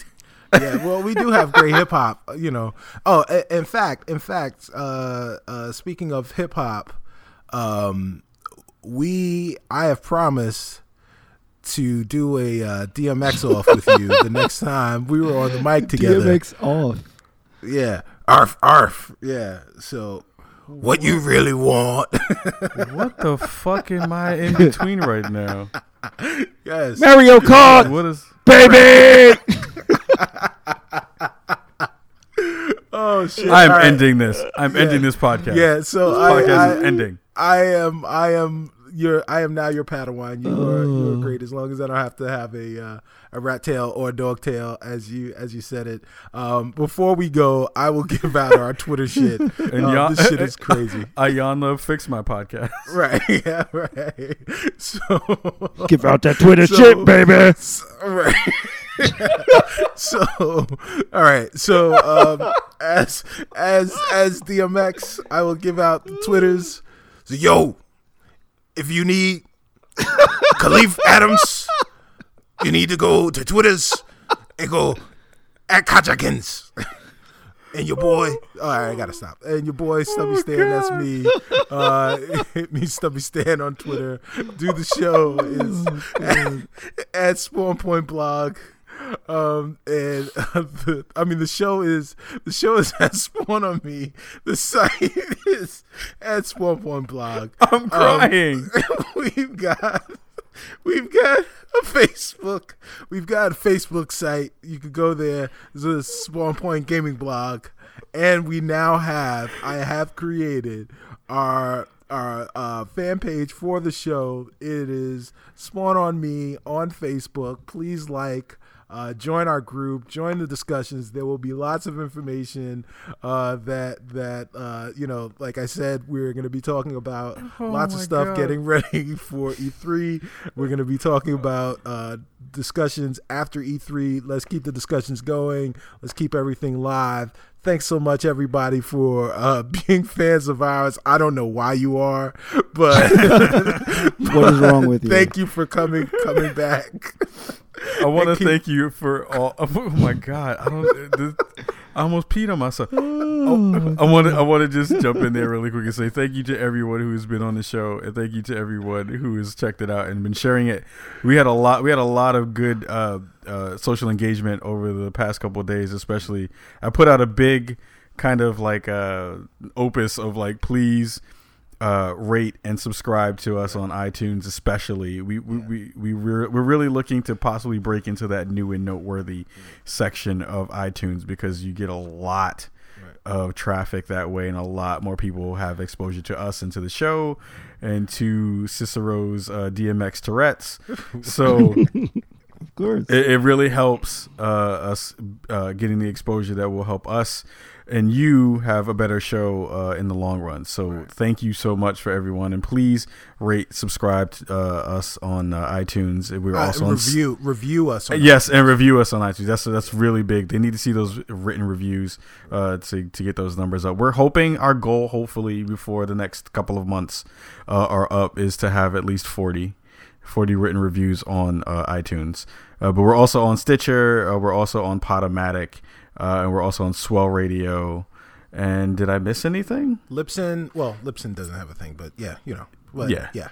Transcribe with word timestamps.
yeah, 0.61 0.85
well, 0.85 1.03
we 1.03 1.13
do 1.13 1.31
have 1.31 1.51
great 1.51 1.75
hip 1.75 1.89
hop, 1.89 2.21
you 2.37 2.51
know. 2.51 2.73
Oh, 3.05 3.23
in 3.49 3.65
fact, 3.65 4.09
in 4.09 4.19
fact, 4.19 4.69
uh, 4.73 5.37
uh, 5.47 5.71
speaking 5.71 6.11
of 6.11 6.31
hip 6.31 6.53
hop, 6.53 6.93
um, 7.51 8.23
we 8.83 9.57
I 9.69 9.85
have 9.85 10.01
promised 10.01 10.81
to 11.63 12.05
do 12.05 12.37
a 12.37 12.63
uh, 12.63 12.85
DMX 12.87 13.43
off 13.55 13.67
with 13.67 13.87
you 13.99 14.07
the 14.23 14.29
next 14.29 14.59
time 14.59 15.07
we 15.07 15.19
were 15.19 15.37
on 15.37 15.51
the 15.51 15.61
mic 15.61 15.89
together. 15.89 16.21
DMX 16.21 16.53
off. 16.61 16.99
Yeah, 17.61 18.01
arf 18.27 18.57
arf. 18.63 19.15
Yeah. 19.21 19.61
So, 19.79 20.23
what 20.67 21.01
you 21.01 21.19
really 21.19 21.53
want? 21.53 22.09
What 22.91 23.17
the 23.17 23.37
fuck 23.37 23.89
am 23.91 24.11
I 24.13 24.35
in 24.35 24.53
between 24.53 24.99
right 24.99 25.29
now? 25.31 25.69
yes. 26.65 26.99
Mario 26.99 27.39
Kart, 27.39 27.89
What 27.89 28.05
is? 28.05 28.25
baby. 28.45 29.39
Oh 32.99 33.27
shit. 33.27 33.45
I'm 33.49 33.71
All 33.71 33.77
right. 33.77 33.85
ending 33.85 34.17
this. 34.17 34.41
I'm 34.57 34.75
ending 34.75 35.01
this 35.01 35.15
podcast. 35.15 35.55
Yeah. 35.55 35.81
So 35.81 36.11
This 36.11 36.19
I, 36.19 36.31
podcast 36.31 36.57
I, 36.57 36.73
is 36.77 36.83
ending. 36.83 37.19
I 37.35 37.57
am 37.65 38.05
I 38.05 38.33
am 38.33 38.71
your 38.97 39.23
I 39.27 39.41
am 39.41 39.53
now 39.53 39.69
your 39.69 39.83
Padawan. 39.85 40.43
You 40.43 40.51
are 40.51 40.83
you 40.83 41.07
Oh. 41.07 41.13
are 41.13 41.21
great 41.21 41.41
as 41.43 41.53
long 41.53 41.71
as 41.71 41.79
I 41.79 41.87
don't 41.87 41.95
have 41.95 42.15
to 42.17 42.23
have 42.27 42.53
a 42.55 42.83
uh, 42.83 42.99
a 43.31 43.39
rat 43.39 43.61
tail 43.63 43.93
or 43.95 44.09
a 44.09 44.15
dog 44.15 44.41
tail 44.41 44.77
as 44.81 45.11
you 45.11 45.33
as 45.35 45.53
you 45.53 45.61
said 45.61 45.85
it. 45.87 46.03
Um, 46.33 46.71
before 46.71 47.13
we 47.15 47.29
go, 47.29 47.69
I 47.75 47.89
will 47.91 48.03
give 48.15 48.35
out 48.35 48.57
our 48.57 48.73
Twitter 48.73 49.07
shit. 49.07 49.39
And 49.59 49.85
Um, 49.85 49.93
y'all- 49.93 50.09
this 50.09 50.27
shit 50.27 50.41
is 50.41 50.55
crazy. 50.67 51.05
Ayana 51.17 51.79
fix 51.79 52.07
my 52.09 52.21
podcast. 52.21 52.71
right. 52.91 53.21
Yeah. 53.45 53.65
Right. 53.71 54.37
So 54.77 54.99
Give 55.87 56.03
out 56.05 56.21
that 56.23 56.37
Twitter 56.39 56.65
So- 56.67 56.75
shit, 56.75 57.05
baby. 57.05 57.53
So- 57.57 57.85
right. 58.07 58.35
so, 59.95 60.25
all 61.13 61.21
right. 61.23 61.55
So, 61.57 61.95
um, 61.97 62.51
as 62.81 63.23
as 63.55 63.95
as 64.11 64.41
DMX, 64.41 65.19
I 65.29 65.41
will 65.43 65.55
give 65.55 65.79
out 65.79 66.05
the 66.05 66.15
twitters. 66.25 66.81
So, 67.25 67.35
yo, 67.35 67.75
if 68.77 68.91
you 68.91 69.03
need 69.03 69.43
Kahlief 69.97 70.97
Adams, 71.07 71.67
you 72.63 72.71
need 72.71 72.89
to 72.89 72.97
go 72.97 73.29
to 73.29 73.43
Twitters 73.43 74.03
and 74.57 74.69
go 74.69 74.95
at 75.69 75.85
Kajakins. 75.85 76.71
And 77.75 77.85
your 77.85 77.97
boy, 77.97 78.29
all 78.59 78.69
right, 78.69 78.91
I 78.91 78.95
gotta 78.95 79.13
stop. 79.13 79.37
And 79.45 79.65
your 79.65 79.73
boy 79.73 80.01
Stubby 80.01 80.37
Stan, 80.37 80.57
that's 80.57 80.89
me. 80.89 81.29
Uh, 81.69 82.17
hit 82.53 82.71
me 82.73 82.87
Stubby 82.87 83.19
Stan 83.19 83.61
on 83.61 83.75
Twitter. 83.75 84.19
Do 84.57 84.73
the 84.73 84.83
show 84.83 85.37
is 85.37 85.85
at, 86.19 86.53
at 87.13 87.37
Spawn 87.37 87.77
Point 87.77 88.07
Blog. 88.07 88.57
Um, 89.27 89.77
and 89.85 90.29
uh, 90.35 90.61
the, 90.85 91.05
I 91.15 91.23
mean, 91.23 91.39
the 91.39 91.47
show 91.47 91.81
is 91.81 92.15
the 92.45 92.51
show 92.51 92.77
is 92.77 92.93
at 92.99 93.15
Spawn 93.15 93.63
on 93.63 93.81
Me. 93.83 94.13
The 94.43 94.55
site 94.55 94.91
is 95.47 95.83
at 96.21 96.45
Spawn 96.45 96.81
One 96.81 97.03
Blog. 97.03 97.51
I'm 97.59 97.89
crying. 97.89 98.69
Um, 98.75 99.05
we've 99.15 99.57
got 99.57 100.11
we've 100.83 101.11
got 101.11 101.39
a 101.39 101.85
Facebook. 101.85 102.71
We've 103.09 103.25
got 103.25 103.51
a 103.51 103.55
Facebook 103.55 104.11
site. 104.11 104.51
You 104.61 104.79
could 104.79 104.93
go 104.93 105.13
there. 105.13 105.49
There's 105.73 105.85
a 105.85 106.03
Spawn 106.03 106.55
Point 106.55 106.87
Gaming 106.87 107.15
blog, 107.15 107.67
and 108.13 108.47
we 108.47 108.61
now 108.61 108.97
have. 108.97 109.51
I 109.63 109.75
have 109.75 110.15
created 110.15 110.91
our 111.29 111.87
our 112.09 112.49
uh, 112.55 112.85
fan 112.85 113.19
page 113.19 113.51
for 113.51 113.79
the 113.79 113.91
show. 113.91 114.49
It 114.59 114.89
is 114.89 115.33
Spawn 115.55 115.97
on 115.97 116.21
Me 116.21 116.57
on 116.65 116.91
Facebook. 116.91 117.65
Please 117.65 118.09
like. 118.09 118.57
Uh, 118.89 119.13
join 119.13 119.47
our 119.47 119.59
group. 119.61 120.07
Join 120.07 120.39
the 120.39 120.47
discussions. 120.47 121.11
There 121.11 121.25
will 121.25 121.37
be 121.37 121.53
lots 121.53 121.85
of 121.85 121.99
information 121.99 122.85
uh, 123.21 123.57
that 123.57 124.09
that 124.09 124.49
uh, 124.55 124.91
you 124.95 125.07
know. 125.07 125.31
Like 125.39 125.57
I 125.57 125.65
said, 125.65 126.07
we're 126.07 126.33
going 126.33 126.43
to 126.45 126.49
be 126.49 126.61
talking 126.61 126.95
about 126.95 127.37
lots 127.59 127.93
of 127.93 128.01
stuff 128.01 128.27
God. 128.27 128.37
getting 128.37 128.63
ready 128.63 129.15
for 129.15 129.51
E3. 129.51 130.25
We're 130.55 130.67
going 130.67 130.77
to 130.79 130.85
be 130.85 130.97
talking 130.97 131.33
about 131.33 131.81
uh, 131.85 132.17
discussions 132.51 133.19
after 133.29 133.61
E3. 133.61 134.21
Let's 134.23 134.45
keep 134.45 134.63
the 134.63 134.71
discussions 134.71 135.21
going. 135.21 135.75
Let's 136.01 136.13
keep 136.13 136.33
everything 136.33 136.79
live. 136.79 137.31
Thanks 137.67 137.85
so 137.85 137.99
much, 137.99 138.23
everybody, 138.23 138.79
for 138.79 139.33
uh, 139.35 139.61
being 139.87 140.03
fans 140.05 140.47
of 140.47 140.61
ours. 140.61 140.97
I 141.05 141.17
don't 141.17 141.35
know 141.35 141.45
why 141.45 141.73
you 141.73 141.97
are, 141.97 142.33
but 142.73 143.11
What 144.19 144.53
is 144.53 144.59
wrong 144.59 144.87
with 144.87 145.03
you? 145.03 145.09
thank 145.09 145.35
you 145.35 145.45
for 145.45 145.65
coming 145.65 146.07
coming 146.23 146.53
back. 146.53 147.13
I 148.01 148.05
want 148.05 148.29
to 148.29 148.37
keep- 148.37 148.47
thank 148.47 148.67
you 148.69 148.89
for 148.89 149.27
all. 149.35 149.53
Oh 149.59 149.89
my 149.89 150.13
god, 150.13 150.55
I 150.61 150.69
don't. 150.69 151.17
This, 151.17 151.33
I 151.93 152.03
almost 152.03 152.29
peed 152.29 152.49
on 152.49 152.59
myself. 152.59 152.87
Oh, 153.49 153.95
I 153.97 154.03
want 154.03 154.27
to. 154.27 154.33
I 154.35 154.41
want 154.41 154.61
to 154.63 154.67
just 154.67 155.01
jump 155.01 155.19
in 155.19 155.31
there 155.31 155.47
really 155.49 155.71
quick 155.71 155.85
and 155.85 155.95
say 155.95 156.09
thank 156.09 156.33
you 156.33 156.43
to 156.43 156.59
everyone 156.59 156.99
who 156.99 157.13
has 157.13 157.25
been 157.25 157.41
on 157.41 157.55
the 157.55 157.63
show, 157.63 157.97
and 157.99 158.13
thank 158.13 158.33
you 158.33 158.41
to 158.41 158.57
everyone 158.57 159.07
who 159.07 159.37
has 159.37 159.55
checked 159.55 159.81
it 159.81 159.89
out 159.89 160.07
and 160.07 160.21
been 160.21 160.33
sharing 160.33 160.67
it. 160.67 160.83
We 161.23 161.37
had 161.37 161.47
a 161.47 161.53
lot. 161.53 161.81
We 161.81 161.89
had 161.89 161.99
a 161.99 162.03
lot 162.03 162.35
of 162.35 162.53
good 162.53 162.85
uh, 162.89 163.19
uh, 163.47 163.77
social 163.77 164.09
engagement 164.09 164.61
over 164.63 164.93
the 164.93 165.11
past 165.11 165.39
couple 165.39 165.59
of 165.59 165.67
days, 165.67 165.93
especially. 165.93 166.49
I 166.81 166.89
put 166.89 167.07
out 167.07 167.21
a 167.21 167.25
big 167.25 167.77
kind 168.17 168.41
of 168.41 168.59
like 168.59 168.87
uh, 168.87 169.35
opus 169.75 170.17
of 170.17 170.35
like 170.35 170.61
please 170.61 171.21
uh, 171.79 172.13
rate 172.17 172.55
and 172.63 172.79
subscribe 172.79 173.37
to 173.39 173.57
us 173.57 173.75
on 173.75 173.89
iTunes, 173.89 174.47
especially. 174.47 175.21
We 175.21 175.39
we 175.39 175.57
we, 175.57 175.91
we 175.95 176.13
we're, 176.13 176.49
we're 176.49 176.61
really 176.61 176.89
looking 176.89 177.21
to 177.23 177.35
possibly 177.35 177.77
break 177.79 178.07
into 178.07 178.27
that 178.27 178.49
new 178.49 178.71
and 178.71 178.83
noteworthy 178.83 179.45
section 179.85 180.41
of 180.41 180.69
iTunes 180.69 181.25
because 181.25 181.63
you 181.63 181.73
get 181.73 181.89
a 181.89 181.95
lot 181.95 182.69
of 183.25 183.53
traffic 183.53 184.07
that 184.07 184.31
way, 184.31 184.47
and 184.47 184.57
a 184.57 184.63
lot 184.63 185.03
more 185.03 185.17
people 185.17 185.55
have 185.55 185.79
exposure 185.79 186.21
to 186.21 186.39
us 186.39 186.61
and 186.61 186.71
to 186.71 186.79
the 186.79 186.89
show, 186.89 187.37
and 187.81 188.09
to 188.09 188.65
Cicero's 188.67 189.49
uh, 189.49 189.69
DMX 189.71 190.21
Tourette's. 190.21 190.79
So 191.21 191.75
course. 192.77 193.05
it, 193.09 193.31
it 193.31 193.37
really 193.39 193.69
helps 193.69 194.29
uh, 194.39 194.41
us 194.41 195.13
uh, 195.49 195.73
getting 195.73 195.99
the 195.99 196.07
exposure 196.07 196.55
that 196.55 196.69
will 196.69 196.85
help 196.85 197.07
us 197.07 197.43
and 197.89 198.11
you 198.11 198.59
have 198.59 198.89
a 198.89 198.93
better 198.93 199.17
show 199.17 199.67
uh, 199.67 199.95
in 199.97 200.09
the 200.09 200.13
long 200.13 200.41
run. 200.41 200.65
So 200.65 201.05
thank 201.07 201.41
you 201.41 201.53
so 201.53 201.73
much 201.73 202.01
for 202.01 202.11
everyone, 202.11 202.51
and 202.51 202.61
please 202.61 203.07
rate, 203.39 203.73
subscribe 203.73 204.31
to, 204.31 204.53
uh, 204.53 204.57
us 204.57 205.17
on 205.21 205.53
uh, 205.53 205.65
iTunes. 205.71 206.37
We're 206.37 206.57
Uh, 206.57 206.65
also 206.65 206.83
on 206.87 206.95
s- 206.95 207.07
review 207.07 207.37
review 207.39 207.89
us. 207.89 208.09
On 208.09 208.21
Yes, 208.21 208.49
and 208.49 208.67
review 208.67 208.99
us 208.99 209.13
on 209.13 209.21
iTunes. 209.21 209.45
That's 209.45 209.63
that's 209.63 209.93
really 209.93 210.21
big. 210.21 210.49
They 210.49 210.59
need 210.59 210.73
to 210.73 210.77
see 210.77 210.91
those 210.91 211.21
written 211.29 211.63
reviews 211.63 212.19
uh, 212.51 212.75
to 212.75 213.03
to 213.05 213.23
get 213.23 213.37
those 213.37 213.57
numbers 213.57 213.85
up. 213.85 213.95
We're 213.95 214.11
hoping 214.11 214.57
our 214.57 214.73
goal, 214.73 215.07
hopefully, 215.07 215.63
before 215.63 216.05
the 216.05 216.15
next 216.15 216.51
couple 216.51 216.77
of 216.77 216.87
months 216.87 217.23
uh, 217.69 217.85
are 217.85 218.11
up, 218.11 218.37
is 218.37 218.57
to 218.57 218.69
have 218.69 218.97
at 218.97 219.05
least 219.05 219.25
40, 219.25 219.75
40 220.27 220.55
written 220.55 220.77
reviews 220.79 221.23
on 221.23 221.63
uh, 221.65 221.85
iTunes. 221.91 222.45
Uh, 222.79 222.91
but 222.91 223.01
we're 223.01 223.15
also 223.15 223.43
on 223.43 223.57
Stitcher. 223.57 224.29
Uh, 224.31 224.37
we're 224.37 224.53
also 224.53 224.83
on 224.83 224.99
Podomatic, 224.99 225.75
uh, 226.19 226.41
and 226.43 226.53
we're 226.53 226.61
also 226.61 226.83
on 226.85 226.93
Swell 226.93 227.29
Radio. 227.29 228.05
And 228.53 228.95
did 228.97 229.09
I 229.09 229.19
miss 229.19 229.45
anything? 229.45 229.99
Libsyn, 230.11 230.73
well, 230.75 230.97
Libsyn 231.03 231.35
doesn't 231.35 231.53
have 231.55 231.69
a 231.69 231.73
thing, 231.73 231.93
but 231.97 232.11
yeah, 232.17 232.37
you 232.45 232.53
know, 232.55 232.65
but, 232.93 233.09
Yeah. 233.09 233.29
yeah. 233.33 233.49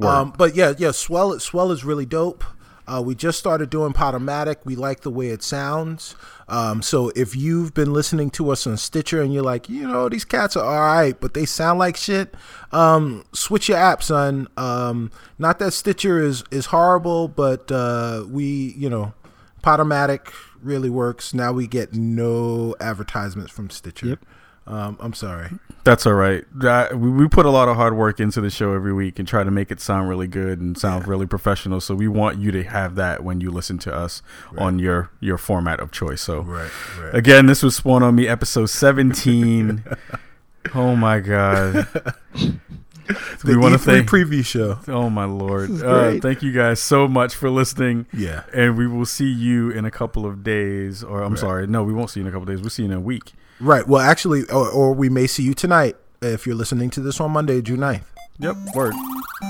Um, 0.00 0.32
but 0.36 0.54
yeah, 0.54 0.72
yeah, 0.78 0.92
Swell, 0.92 1.38
Swell 1.40 1.70
is 1.72 1.84
really 1.84 2.06
dope. 2.06 2.42
Uh, 2.90 3.00
we 3.00 3.14
just 3.14 3.38
started 3.38 3.70
doing 3.70 3.92
Podomatic. 3.92 4.56
We 4.64 4.74
like 4.74 5.00
the 5.00 5.10
way 5.10 5.28
it 5.28 5.42
sounds. 5.42 6.16
Um, 6.48 6.82
so 6.82 7.10
if 7.14 7.36
you've 7.36 7.72
been 7.72 7.92
listening 7.92 8.30
to 8.30 8.50
us 8.50 8.66
on 8.66 8.76
Stitcher 8.76 9.22
and 9.22 9.32
you're 9.32 9.44
like, 9.44 9.68
you 9.68 9.86
know, 9.86 10.08
these 10.08 10.24
cats 10.24 10.56
are 10.56 10.64
all 10.64 10.80
right, 10.80 11.18
but 11.20 11.34
they 11.34 11.44
sound 11.44 11.78
like 11.78 11.96
shit, 11.96 12.34
um, 12.72 13.24
switch 13.32 13.68
your 13.68 13.78
app, 13.78 14.02
son. 14.02 14.48
Um, 14.56 15.12
not 15.38 15.60
that 15.60 15.72
Stitcher 15.72 16.20
is 16.20 16.42
is 16.50 16.66
horrible, 16.66 17.28
but 17.28 17.70
uh, 17.70 18.24
we, 18.28 18.74
you 18.76 18.90
know, 18.90 19.14
Podomatic 19.62 20.32
really 20.60 20.90
works. 20.90 21.32
Now 21.32 21.52
we 21.52 21.68
get 21.68 21.94
no 21.94 22.74
advertisements 22.80 23.52
from 23.52 23.70
Stitcher. 23.70 24.06
Yep. 24.06 24.24
Um, 24.70 24.96
I'm 25.00 25.12
sorry. 25.14 25.50
That's 25.82 26.06
all 26.06 26.14
right. 26.14 26.44
That- 26.54 26.98
we, 26.98 27.10
we 27.10 27.26
put 27.28 27.44
a 27.46 27.50
lot 27.50 27.68
of 27.68 27.76
hard 27.76 27.96
work 27.96 28.20
into 28.20 28.40
the 28.40 28.50
show 28.50 28.72
every 28.74 28.92
week 28.92 29.18
and 29.18 29.26
try 29.26 29.42
to 29.42 29.50
make 29.50 29.70
it 29.70 29.80
sound 29.80 30.08
really 30.08 30.28
good 30.28 30.60
and 30.60 30.78
sound 30.78 31.08
really 31.08 31.26
professional. 31.26 31.80
So 31.80 31.94
we 31.94 32.06
want 32.06 32.38
you 32.38 32.50
to 32.52 32.62
have 32.62 32.94
that 32.94 33.24
when 33.24 33.40
you 33.40 33.50
listen 33.50 33.78
to 33.78 33.94
us 33.94 34.22
on 34.56 34.78
your 34.78 35.10
your 35.20 35.38
format 35.38 35.80
of 35.80 35.90
choice. 35.90 36.20
So 36.22 36.42
Right, 36.42 36.70
right. 37.00 37.14
again, 37.14 37.46
this 37.46 37.62
was 37.62 37.74
Spawn 37.76 38.02
on 38.02 38.14
Me, 38.14 38.28
episode 38.28 38.66
seventeen. 38.66 39.82
oh 40.74 40.94
my 40.96 41.20
god. 41.20 41.88
We 43.44 43.56
want 43.56 43.72
to 43.74 43.80
E3 43.80 43.84
thank. 43.84 44.08
preview 44.08 44.44
show. 44.46 44.78
oh 44.86 45.10
my 45.10 45.24
lord! 45.24 45.82
Uh, 45.82 46.20
thank 46.20 46.42
you 46.42 46.52
guys 46.52 46.80
so 46.80 47.08
much 47.08 47.34
for 47.34 47.50
listening. 47.50 48.06
Yeah. 48.12 48.44
And 48.54 48.76
we 48.76 48.86
will 48.86 49.04
see 49.06 49.28
you 49.28 49.70
in 49.70 49.84
a 49.84 49.90
couple 49.90 50.26
of 50.26 50.44
days. 50.44 51.02
Or 51.02 51.22
I'm 51.22 51.32
Right. 51.32 51.40
sorry, 51.40 51.66
no, 51.66 51.82
we 51.82 51.92
won't 51.92 52.10
see 52.10 52.20
you 52.20 52.26
in 52.26 52.28
a 52.28 52.30
couple 52.32 52.48
of 52.48 52.54
days. 52.54 52.60
We'll 52.60 52.70
see 52.70 52.84
you 52.84 52.90
in 52.92 52.96
a 52.96 53.00
week. 53.00 53.32
Right. 53.60 53.86
Well, 53.86 54.00
actually, 54.00 54.44
or, 54.44 54.68
or 54.70 54.92
we 54.94 55.08
may 55.08 55.26
see 55.26 55.42
you 55.42 55.54
tonight 55.54 55.96
if 56.22 56.46
you're 56.46 56.56
listening 56.56 56.90
to 56.90 57.00
this 57.00 57.20
on 57.20 57.30
Monday, 57.30 57.60
June 57.62 57.80
9th. 57.80 58.04
Yep, 58.38 58.56
word. 58.74 58.94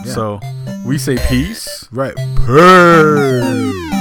Yeah. 0.04 0.12
So 0.12 0.40
we 0.84 0.98
say 0.98 1.16
peace. 1.28 1.88
Right. 1.92 2.16
Peace. 2.16 3.99